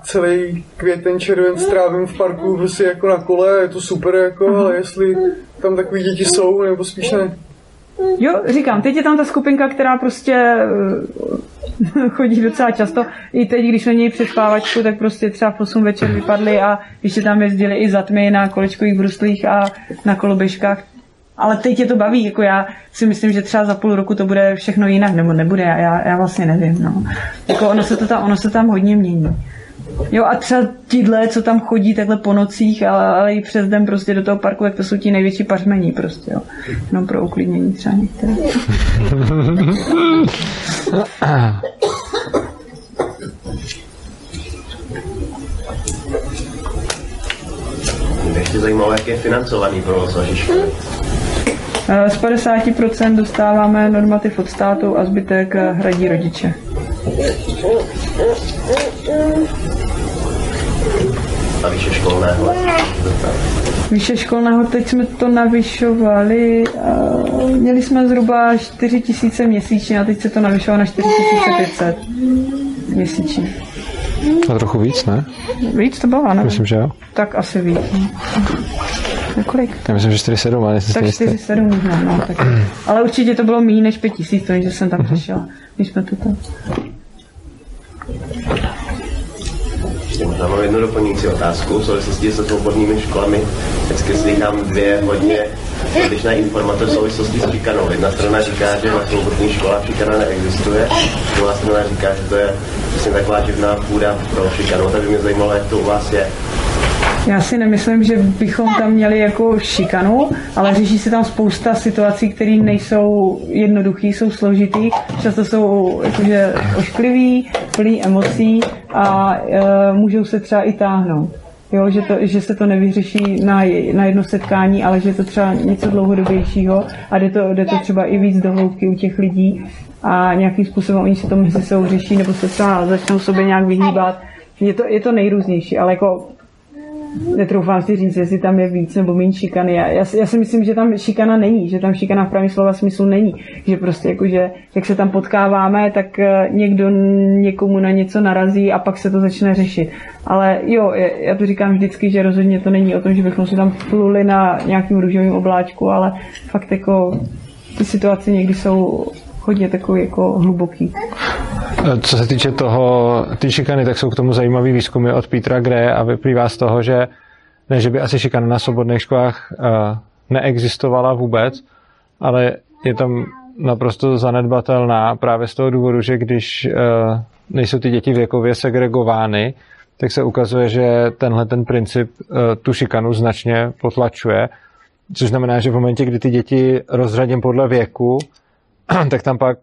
celý 0.04 0.64
květen, 0.78 1.20
červen 1.20 1.58
strávím 1.58 2.08
v 2.08 2.18
parku 2.18 2.58
prostě 2.58 2.84
jako 2.84 3.08
na 3.08 3.18
kole, 3.18 3.62
je 3.62 3.68
to 3.68 3.82
super 3.82 4.16
jako, 4.16 4.48
Mhm. 4.48 4.56
ale 4.56 4.76
jestli 4.76 5.16
tam 5.62 5.76
takový 5.76 6.04
děti 6.04 6.26
jsou, 6.26 6.62
nebo 6.62 6.84
spíš 6.84 7.12
ne. 7.12 7.38
Jo, 8.20 8.42
říkám, 8.46 8.82
teď 8.82 8.96
je 8.96 9.04
tam 9.04 9.18
ta 9.18 9.26
skupinka, 9.26 9.70
která 9.70 9.98
prostě 9.98 10.34
eh, 11.96 12.10
chodí 12.10 12.42
docela 12.42 12.72
často. 12.72 13.06
I 13.34 13.46
teď, 13.46 13.66
když 13.66 13.86
na 13.86 13.94
něj 13.94 14.10
přespávačku, 14.10 14.84
tak 14.84 14.98
prostě 14.98 15.30
třeba 15.30 15.52
v 15.52 15.60
8 15.62 15.84
večer 15.84 16.12
vypadli 16.12 16.62
a 16.62 16.80
ještě 17.04 17.22
tam 17.22 17.42
jezdili 17.42 17.76
i 17.78 17.90
za 17.90 18.02
tmy 18.02 18.32
na 18.32 18.50
kolečkových 18.50 18.98
bruslích 18.98 19.46
a 19.46 19.66
na 20.06 20.16
koloběžkách. 20.16 20.84
Ale 21.40 21.58
teď 21.58 21.80
je 21.80 21.86
to 21.86 21.96
baví, 21.96 22.24
jako 22.24 22.42
já 22.42 22.68
si 22.94 23.06
myslím, 23.06 23.32
že 23.32 23.42
třeba 23.42 23.66
za 23.66 23.76
půl 23.76 23.96
roku 23.96 24.16
to 24.16 24.26
bude 24.26 24.56
všechno 24.56 24.88
jinak, 24.88 25.16
nebo 25.16 25.34
nebude, 25.34 25.64
já, 25.64 26.08
já 26.08 26.18
vlastně 26.18 26.46
nevím, 26.46 26.84
no. 26.84 27.04
Jako 27.48 27.70
ono 27.70 27.84
se 27.84 27.98
to 27.98 28.08
tam, 28.08 28.24
ono 28.24 28.38
se 28.38 28.50
tam 28.50 28.68
hodně 28.68 28.96
mění. 28.96 29.36
Jo 30.12 30.26
a 30.26 30.36
třeba 30.36 30.62
tidle, 30.88 31.28
co 31.28 31.42
tam 31.42 31.60
chodí 31.60 31.96
takhle 31.96 32.18
po 32.18 32.34
nocích, 32.34 32.84
ale, 32.84 33.06
ale 33.06 33.34
i 33.34 33.42
přes 33.42 33.68
den 33.68 33.86
prostě 33.86 34.14
do 34.14 34.24
toho 34.24 34.38
parku, 34.38 34.66
jak 34.66 34.76
to 34.76 34.84
jsou 34.84 34.98
ti 34.98 35.12
největší 35.12 35.44
pařmení 35.44 35.92
prostě, 35.92 36.32
jo. 36.34 36.42
Jenom 36.88 37.08
pro 37.08 37.24
uklidnění 37.24 37.74
třeba 37.74 37.96
některé. 37.96 38.34
Ještě 48.40 48.60
zajímalo, 48.60 48.92
jak 48.92 49.08
je 49.08 49.18
financovaný 49.18 49.82
provoz. 49.82 50.18
Eh, 50.18 51.19
Z 52.08 52.18
50% 52.22 53.16
dostáváme 53.16 53.90
normativ 53.90 54.40
od 54.40 54.50
státu 54.50 54.98
a 54.98 55.06
zbytek 55.06 55.56
eh, 55.56 55.72
hradí 55.72 56.08
rodiče. 56.08 56.54
A 61.64 61.70
výše 61.70 61.94
školného. 61.94 62.54
Výše 63.92 64.18
školného, 64.18 64.64
teď 64.64 64.88
jsme 64.88 65.06
to 65.06 65.28
navyšovali, 65.28 66.64
eh, 66.68 67.58
měli 67.58 67.82
jsme 67.82 68.08
zhruba 68.08 68.58
4 68.58 69.02
tisíce 69.02 69.48
měsíčně 69.48 70.00
a 70.00 70.04
teď 70.04 70.22
se 70.22 70.30
to 70.30 70.40
navyšovalo 70.40 70.80
na 70.80 70.86
4500 70.86 71.98
měsíčně. 72.96 73.54
A 74.50 74.58
trochu 74.60 74.80
víc, 74.80 75.06
ne? 75.06 75.26
Víc 75.74 76.00
to 76.00 76.08
bylo, 76.08 76.34
ne? 76.34 76.44
Myslím, 76.44 76.66
že 76.66 76.76
jo. 76.76 76.92
Tak 77.14 77.36
asi 77.36 77.62
víc. 77.62 77.80
Na 79.40 79.46
kolik? 79.46 79.72
Já 79.88 79.94
myslím, 79.94 80.12
že 80.12 80.18
4,7, 80.18 80.64
ale 80.64 80.72
nejsem 80.74 80.94
Tak 80.94 81.14
si 81.14 81.24
jistý. 81.24 81.54
4,7 81.54 81.68
možná, 81.68 82.02
no. 82.02 82.24
Tak. 82.28 82.48
Ale 82.86 83.04
určitě 83.04 83.36
to 83.36 83.44
bylo 83.44 83.62
méně 83.62 83.82
než 83.82 83.98
5 83.98 84.10
tisíc, 84.10 84.48
to, 84.48 84.54
že 84.54 84.72
jsem 84.72 84.90
tam 84.90 85.06
přišla, 85.06 85.48
když 85.76 85.88
jsme 85.88 86.04
to 86.04 86.16
tam. 86.16 86.38
Ještě 90.08 90.26
možná 90.26 90.48
mám 90.48 90.62
jednu 90.62 90.80
doplňující 90.80 91.28
otázku 91.28 91.80
v 91.80 91.86
souvislosti 91.86 92.32
se 92.32 92.46
svobodnými 92.46 93.02
školami. 93.02 93.40
Vždycky 93.86 94.18
slychám 94.18 94.64
dvě 94.64 95.02
hodně 95.06 95.40
odlišné 96.06 96.36
informace 96.36 96.86
v 96.86 96.90
souvislosti 96.90 97.40
s 97.40 97.52
šikanou. 97.52 97.92
Jedna 97.92 98.12
strana 98.12 98.42
říká, 98.42 98.80
že 98.80 98.88
na 98.88 99.08
svobodných 99.08 99.54
školách 99.56 99.86
šikana 99.86 100.18
neexistuje, 100.18 100.90
druhá 101.36 101.54
strana 101.54 101.80
říká, 101.90 102.16
že 102.16 102.30
to 102.30 102.36
je 102.36 102.50
vlastně 102.92 103.12
taková 103.12 103.46
živná 103.46 103.76
půda 103.76 104.18
pro 104.34 104.50
šikanu, 104.50 104.90
tak 104.90 105.02
by 105.02 105.08
mě 105.08 105.20
zajímalo, 105.20 105.54
jak 105.54 105.66
to 105.66 105.78
u 105.78 105.84
vás 105.84 106.12
je. 106.12 106.28
Já 107.30 107.42
si 107.42 107.58
nemyslím, 107.58 108.04
že 108.04 108.18
bychom 108.18 108.76
tam 108.78 108.92
měli 108.92 109.20
jako 109.20 109.60
šikanu, 109.60 110.30
ale 110.56 110.74
řeší 110.74 111.00
se 111.00 111.12
tam 111.12 111.24
spousta 111.24 111.74
situací, 111.74 112.30
které 112.30 112.56
nejsou 112.56 113.40
jednoduché, 113.48 114.08
jsou 114.08 114.32
složitý, 114.32 114.90
často 115.22 115.46
jsou 115.46 116.02
jakože 116.04 116.54
ošklivý, 116.78 117.50
plný 117.76 118.06
emocí 118.06 118.60
a 118.94 119.36
e, 119.36 119.94
můžou 119.94 120.26
se 120.26 120.40
třeba 120.40 120.62
i 120.62 120.74
táhnout. 120.74 121.30
Jo, 121.72 121.90
že, 121.90 122.02
to, 122.02 122.14
že 122.20 122.42
se 122.42 122.56
to 122.56 122.66
nevyřeší 122.66 123.44
na, 123.46 123.64
na 123.94 124.06
jedno 124.06 124.24
setkání, 124.24 124.84
ale 124.84 125.00
že 125.00 125.10
je 125.10 125.14
to 125.14 125.24
třeba 125.24 125.54
něco 125.54 125.90
dlouhodobějšího 125.90 126.86
a 127.12 127.18
jde 127.18 127.30
to, 127.30 127.54
jde 127.54 127.66
to 127.66 127.80
třeba 127.80 128.06
i 128.06 128.18
víc 128.18 128.38
do 128.38 128.52
hloubky 128.52 128.88
u 128.88 128.96
těch 128.96 129.20
lidí 129.20 129.66
a 130.04 130.34
nějakým 130.34 130.66
způsobem 130.66 131.02
oni 131.02 131.16
si 131.16 131.28
to 131.28 131.36
mezi 131.36 131.62
sebou 131.62 131.86
řeší 131.86 132.18
nebo 132.18 132.34
se 132.34 132.48
třeba 132.48 132.86
začnou 132.86 133.20
sobě 133.20 133.44
nějak 133.46 133.66
vyhýbat. 133.66 134.22
Je 134.60 134.74
to, 134.74 134.84
je 134.88 135.00
to 135.00 135.12
nejrůznější, 135.12 135.78
ale 135.78 135.92
jako 135.92 136.30
netroufám 137.38 137.82
si 137.82 137.96
říct, 137.96 138.18
jestli 138.18 138.38
tam 138.38 138.60
je 138.60 138.70
víc 138.70 138.96
nebo 138.96 139.14
méně 139.14 139.34
šikany. 139.34 139.76
Já, 139.76 139.88
já, 139.88 140.06
já 140.18 140.26
si 140.26 140.38
myslím, 140.38 140.64
že 140.64 140.76
tam 140.76 140.98
šikana 140.98 141.38
není, 141.38 141.70
že 141.70 141.80
tam 141.80 141.94
šikana 141.94 142.26
v 142.26 142.30
pravém 142.30 142.50
slova 142.50 142.74
smyslu 142.74 143.06
není. 143.06 143.34
Že 143.68 143.78
prostě 143.78 144.10
jako, 144.10 144.28
že 144.28 144.52
jak 144.76 144.86
se 144.86 144.96
tam 144.96 145.10
potkáváme, 145.10 145.92
tak 145.92 146.20
eh, 146.20 146.50
někdo 146.52 146.90
někomu 147.40 147.80
na 147.80 147.92
něco 147.92 148.22
narazí 148.22 148.72
a 148.72 148.80
pak 148.80 148.98
se 148.98 149.12
to 149.12 149.20
začne 149.20 149.56
řešit. 149.56 149.90
Ale 150.26 150.60
jo, 150.66 150.94
já 151.20 151.36
to 151.36 151.46
říkám 151.46 151.74
vždycky, 151.74 152.12
že 152.12 152.24
rozhodně 152.24 152.60
to 152.60 152.70
není 152.70 152.96
o 152.96 153.02
tom, 153.02 153.14
že 153.14 153.24
bychom 153.24 153.48
si 153.48 153.56
tam 153.56 153.74
pluli 153.90 154.24
na 154.24 154.58
nějakým 154.66 155.00
růžovým 155.00 155.32
obláčku, 155.32 155.90
ale 155.90 156.14
fakt 156.48 156.72
jako 156.72 157.20
ty 157.78 157.86
situace 157.86 158.32
někdy 158.32 158.54
jsou 158.54 159.06
hodně 159.42 159.70
takový 159.70 160.02
jako 160.02 160.40
hluboký. 160.40 160.94
Co 162.02 162.18
se 162.18 162.28
týče 162.28 162.52
toho, 162.52 163.26
ty 163.40 163.52
šikany, 163.52 163.86
tak 163.86 163.98
jsou 163.98 164.10
k 164.10 164.16
tomu 164.16 164.34
zajímavý 164.34 164.72
výzkumy 164.72 165.14
od 165.14 165.28
Petra 165.28 165.60
Gray 165.60 165.92
a 165.92 166.04
vyplývá 166.04 166.50
z 166.50 166.58
toho, 166.58 166.82
že 166.82 167.08
ne, 167.70 167.82
že 167.82 167.90
by 167.90 168.00
asi 168.00 168.20
šikana 168.20 168.48
na 168.48 168.60
svobodných 168.60 169.02
školách 169.02 169.52
uh, 169.52 169.66
neexistovala 170.30 171.14
vůbec, 171.14 171.64
ale 172.20 172.56
je 172.86 172.94
tam 172.94 173.26
naprosto 173.58 174.18
zanedbatelná 174.18 175.16
právě 175.16 175.48
z 175.48 175.56
toho 175.56 175.70
důvodu, 175.70 176.02
že 176.02 176.18
když 176.18 176.68
uh, 176.68 177.22
nejsou 177.50 177.80
ty 177.80 177.92
děti 177.92 178.14
věkově 178.14 178.56
segregovány, 178.56 179.54
tak 179.98 180.12
se 180.12 180.24
ukazuje, 180.24 180.70
že 180.70 181.12
tenhle 181.18 181.46
ten 181.46 181.66
princip 181.66 182.12
uh, 182.20 182.38
tu 182.62 182.74
šikanu 182.74 183.14
značně 183.14 183.72
potlačuje, 183.82 184.50
což 185.14 185.30
znamená, 185.30 185.60
že 185.60 185.72
v 185.72 185.74
momentě, 185.74 186.06
kdy 186.06 186.20
ty 186.20 186.30
děti 186.30 186.82
rozřadím 186.90 187.42
podle 187.42 187.68
věku, 187.68 188.18
tak 189.10 189.24
tam 189.24 189.38
pak 189.38 189.58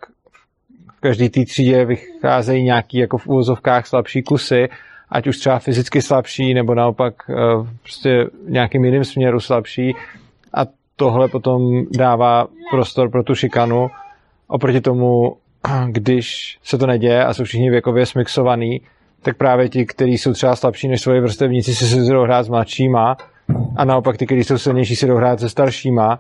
v 1.07 1.09
každé 1.09 1.29
té 1.29 1.45
třídě 1.45 1.85
vycházejí 1.85 2.65
nějaký 2.65 2.99
jako 2.99 3.19
v 3.19 3.27
úvozovkách 3.27 3.87
slabší 3.87 4.23
kusy, 4.23 4.69
ať 5.11 5.27
už 5.27 5.39
třeba 5.39 5.59
fyzicky 5.59 6.03
slabší, 6.03 6.55
nebo 6.55 6.75
naopak 6.75 7.15
eh, 7.31 7.35
prostě 7.83 8.27
nějakým 8.49 8.85
jiným 8.85 9.05
směru 9.05 9.41
slabší. 9.41 9.95
A 10.55 10.61
tohle 10.97 11.29
potom 11.29 11.85
dává 11.97 12.47
prostor 12.71 13.11
pro 13.11 13.23
tu 13.23 13.35
šikanu. 13.35 13.91
Oproti 14.47 14.81
tomu, 14.81 15.37
když 15.87 16.59
se 16.63 16.79
to 16.79 16.87
neděje 16.87 17.25
a 17.25 17.35
jsou 17.35 17.45
všichni 17.45 17.71
věkově 17.71 18.07
smixovaný, 18.07 18.81
tak 19.23 19.37
právě 19.37 19.69
ti, 19.69 19.87
kteří 19.87 20.19
jsou 20.19 20.33
třeba 20.33 20.57
slabší 20.57 20.89
než 20.89 21.01
svoji 21.01 21.21
vrstevníci, 21.21 21.75
si 21.75 21.87
se 21.87 22.13
jdou 22.13 22.23
hrát 22.23 22.43
s 22.43 22.49
mladšíma 22.49 23.17
a 23.77 23.85
naopak 23.85 24.17
ty, 24.17 24.27
kteří 24.27 24.45
jsou 24.45 24.59
silnější, 24.59 24.97
si 24.97 25.07
jdou 25.07 25.17
hrát 25.17 25.41
se 25.41 25.49
staršíma 25.49 26.19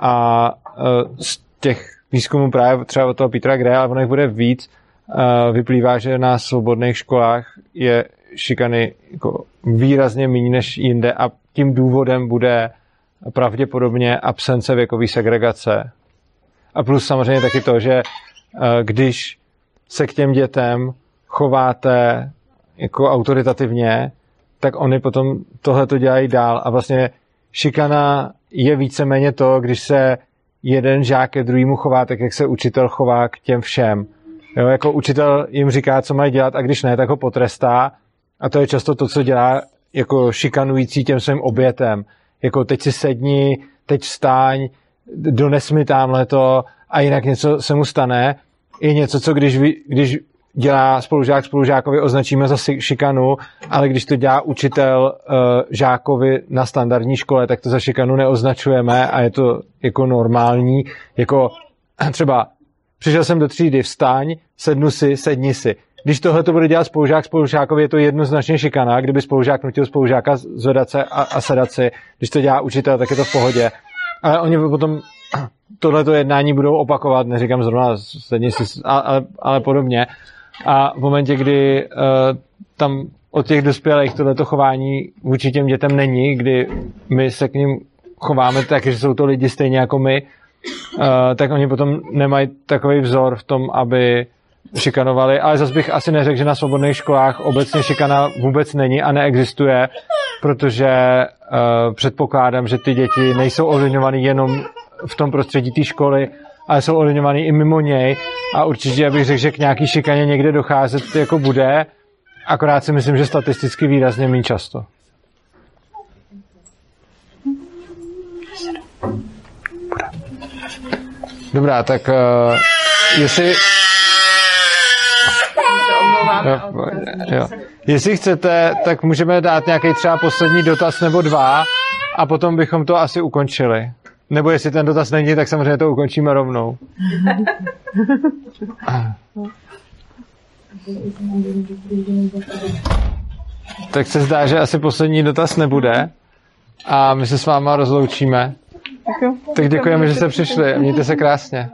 a 0.00 0.54
eh, 0.78 0.82
z 1.18 1.40
těch 1.60 1.94
výzkumů 2.14 2.50
právě 2.50 2.84
třeba 2.84 3.06
od 3.06 3.16
toho 3.16 3.28
Petra 3.28 3.56
Gray, 3.56 3.74
ale 3.74 3.88
ono 3.88 4.00
jich 4.00 4.08
bude 4.08 4.26
víc, 4.26 4.70
vyplývá, 5.52 5.98
že 5.98 6.18
na 6.18 6.38
svobodných 6.38 6.96
školách 6.96 7.46
je 7.74 8.04
šikany 8.36 8.94
jako 9.12 9.44
výrazně 9.64 10.28
méně 10.28 10.50
než 10.50 10.78
jinde 10.78 11.12
a 11.12 11.30
tím 11.52 11.74
důvodem 11.74 12.28
bude 12.28 12.70
pravděpodobně 13.32 14.18
absence 14.18 14.74
věkové 14.74 15.08
segregace. 15.08 15.90
A 16.74 16.82
plus 16.82 17.06
samozřejmě 17.06 17.40
taky 17.40 17.60
to, 17.60 17.80
že 17.80 18.02
když 18.82 19.38
se 19.88 20.06
k 20.06 20.14
těm 20.14 20.32
dětem 20.32 20.92
chováte 21.26 22.30
jako 22.76 23.10
autoritativně, 23.10 24.12
tak 24.60 24.80
oni 24.80 25.00
potom 25.00 25.38
tohle 25.62 25.86
to 25.86 25.98
dělají 25.98 26.28
dál 26.28 26.62
a 26.64 26.70
vlastně 26.70 27.10
šikana 27.52 28.32
je 28.50 28.76
víceméně 28.76 29.32
to, 29.32 29.60
když 29.60 29.80
se 29.80 30.18
jeden 30.66 31.04
žák 31.04 31.30
ke 31.30 31.44
druhému 31.44 31.76
chová 31.76 32.04
tak, 32.04 32.20
jak 32.20 32.32
se 32.32 32.46
učitel 32.46 32.88
chová 32.88 33.28
k 33.28 33.38
těm 33.38 33.60
všem. 33.60 34.06
Jo, 34.56 34.66
jako 34.66 34.92
učitel 34.92 35.46
jim 35.50 35.70
říká, 35.70 36.02
co 36.02 36.14
mají 36.14 36.32
dělat 36.32 36.56
a 36.56 36.62
když 36.62 36.82
ne, 36.82 36.96
tak 36.96 37.08
ho 37.08 37.16
potrestá 37.16 37.92
a 38.40 38.48
to 38.48 38.60
je 38.60 38.66
často 38.66 38.94
to, 38.94 39.08
co 39.08 39.22
dělá 39.22 39.62
jako 39.92 40.32
šikanující 40.32 41.04
těm 41.04 41.20
svým 41.20 41.40
obětem. 41.40 42.04
Jako 42.42 42.64
teď 42.64 42.82
si 42.82 42.92
sedni, 42.92 43.58
teď 43.86 44.02
vstáň, 44.02 44.68
dones 45.16 45.70
mi 45.70 45.84
tamhle 45.84 46.26
to 46.26 46.64
a 46.90 47.00
jinak 47.00 47.24
něco 47.24 47.62
se 47.62 47.74
mu 47.74 47.84
stane. 47.84 48.36
Je 48.80 48.94
něco, 48.94 49.20
co 49.20 49.34
když, 49.34 49.58
vy, 49.58 49.76
když 49.88 50.18
dělá 50.54 51.00
spolužák 51.00 51.44
spolužákovi, 51.44 52.00
označíme 52.00 52.48
za 52.48 52.56
šikanu, 52.78 53.36
ale 53.70 53.88
když 53.88 54.04
to 54.04 54.16
dělá 54.16 54.40
učitel 54.40 55.14
uh, 55.28 55.36
žákovi 55.70 56.40
na 56.48 56.66
standardní 56.66 57.16
škole, 57.16 57.46
tak 57.46 57.60
to 57.60 57.70
za 57.70 57.80
šikanu 57.80 58.16
neoznačujeme 58.16 59.08
a 59.08 59.20
je 59.20 59.30
to 59.30 59.60
jako 59.82 60.06
normální. 60.06 60.84
Jako 61.16 61.50
třeba 62.12 62.48
přišel 62.98 63.24
jsem 63.24 63.38
do 63.38 63.48
třídy, 63.48 63.82
vstaň, 63.82 64.34
sednu 64.56 64.90
si, 64.90 65.16
sedni 65.16 65.54
si. 65.54 65.76
Když 66.04 66.20
tohle 66.20 66.42
to 66.42 66.52
bude 66.52 66.68
dělat 66.68 66.84
spolužák 66.84 67.24
spolužákovi, 67.24 67.82
je 67.82 67.88
to 67.88 67.96
jednoznačně 67.96 68.58
šikana, 68.58 69.00
kdyby 69.00 69.22
spolužák 69.22 69.64
nutil 69.64 69.86
spolužáka 69.86 70.36
zvedat 70.36 70.90
se 70.90 71.04
a, 71.04 71.22
a 71.22 71.40
sedat 71.40 71.70
si. 71.70 71.90
Když 72.18 72.30
to 72.30 72.40
dělá 72.40 72.60
učitel, 72.60 72.98
tak 72.98 73.10
je 73.10 73.16
to 73.16 73.24
v 73.24 73.32
pohodě. 73.32 73.70
Ale 74.22 74.40
oni 74.40 74.58
potom 74.58 75.00
tohleto 75.78 76.12
jednání 76.12 76.54
budou 76.54 76.76
opakovat, 76.76 77.26
neříkám 77.26 77.62
zrovna 77.62 77.96
sedni 77.96 78.50
si, 78.50 78.80
ale, 78.84 79.24
ale 79.38 79.60
podobně. 79.60 80.06
A 80.66 80.92
v 80.96 81.00
momentě, 81.00 81.36
kdy 81.36 81.84
uh, 81.84 82.00
tam 82.76 83.06
od 83.30 83.46
těch 83.46 83.62
dospělých 83.62 84.14
tohleto 84.14 84.44
chování 84.44 85.08
vůči 85.22 85.50
těm 85.50 85.66
dětem 85.66 85.96
není, 85.96 86.36
kdy 86.36 86.68
my 87.08 87.30
se 87.30 87.48
k 87.48 87.54
ním 87.54 87.80
chováme 88.16 88.64
tak, 88.64 88.84
že 88.84 88.98
jsou 88.98 89.14
to 89.14 89.24
lidi 89.24 89.48
stejně 89.48 89.78
jako 89.78 89.98
my, 89.98 90.22
uh, 90.22 91.04
tak 91.36 91.50
oni 91.50 91.68
potom 91.68 92.00
nemají 92.12 92.48
takový 92.66 93.00
vzor 93.00 93.36
v 93.36 93.42
tom, 93.42 93.70
aby 93.72 94.26
šikanovali, 94.78 95.40
ale 95.40 95.58
zase 95.58 95.74
bych 95.74 95.90
asi 95.90 96.12
neřekl, 96.12 96.36
že 96.36 96.44
na 96.44 96.54
svobodných 96.54 96.96
školách 96.96 97.40
obecně 97.40 97.82
šikana 97.82 98.28
vůbec 98.40 98.74
není 98.74 99.02
a 99.02 99.12
neexistuje, 99.12 99.88
protože 100.42 100.88
uh, 100.88 101.94
předpokládám, 101.94 102.66
že 102.68 102.78
ty 102.78 102.94
děti 102.94 103.34
nejsou 103.36 103.66
ovlivňované 103.66 104.18
jenom 104.18 104.64
v 105.06 105.16
tom 105.16 105.30
prostředí 105.30 105.72
té 105.72 105.84
školy, 105.84 106.28
ale 106.68 106.82
jsou 106.82 106.96
ovlivňovaný 106.96 107.46
i 107.46 107.52
mimo 107.52 107.80
něj 107.80 108.16
a 108.54 108.64
určitě 108.64 109.10
bych 109.10 109.24
řekl, 109.24 109.38
že 109.38 109.50
k 109.50 109.58
nějaký 109.58 109.86
šikaně 109.86 110.26
někde 110.26 110.52
docházet 110.52 111.16
jako 111.16 111.38
bude, 111.38 111.86
akorát 112.46 112.84
si 112.84 112.92
myslím, 112.92 113.16
že 113.16 113.26
statisticky 113.26 113.86
výrazně 113.86 114.28
méně 114.28 114.42
často. 114.42 114.84
Dobrá, 121.54 121.82
tak 121.82 122.08
uh, 122.08 122.56
jestli... 123.18 123.54
Jo, 126.44 126.60
jo. 127.30 127.48
Jestli 127.86 128.16
chcete, 128.16 128.74
tak 128.84 129.02
můžeme 129.02 129.40
dát 129.40 129.66
nějaký 129.66 129.94
třeba 129.94 130.16
poslední 130.16 130.62
dotaz 130.62 131.00
nebo 131.00 131.22
dva 131.22 131.64
a 132.16 132.26
potom 132.26 132.56
bychom 132.56 132.84
to 132.84 132.96
asi 132.96 133.20
ukončili. 133.20 133.90
Nebo 134.30 134.50
jestli 134.50 134.70
ten 134.70 134.86
dotaz 134.86 135.10
není, 135.10 135.34
tak 135.36 135.48
samozřejmě 135.48 135.78
to 135.78 135.90
ukončíme 135.90 136.34
rovnou. 136.34 136.76
Tak 143.90 144.06
se 144.06 144.20
zdá, 144.20 144.46
že 144.46 144.58
asi 144.58 144.78
poslední 144.78 145.22
dotaz 145.22 145.56
nebude 145.56 146.10
a 146.86 147.14
my 147.14 147.26
se 147.26 147.38
s 147.38 147.46
váma 147.46 147.76
rozloučíme. 147.76 148.54
Tak. 149.06 149.32
Tak 149.56 149.68
děkujeme, 149.68 150.06
že 150.06 150.14
jste 150.14 150.28
přišli. 150.28 150.78
Mějte 150.78 151.04
se 151.04 151.16
krásně. 151.16 151.70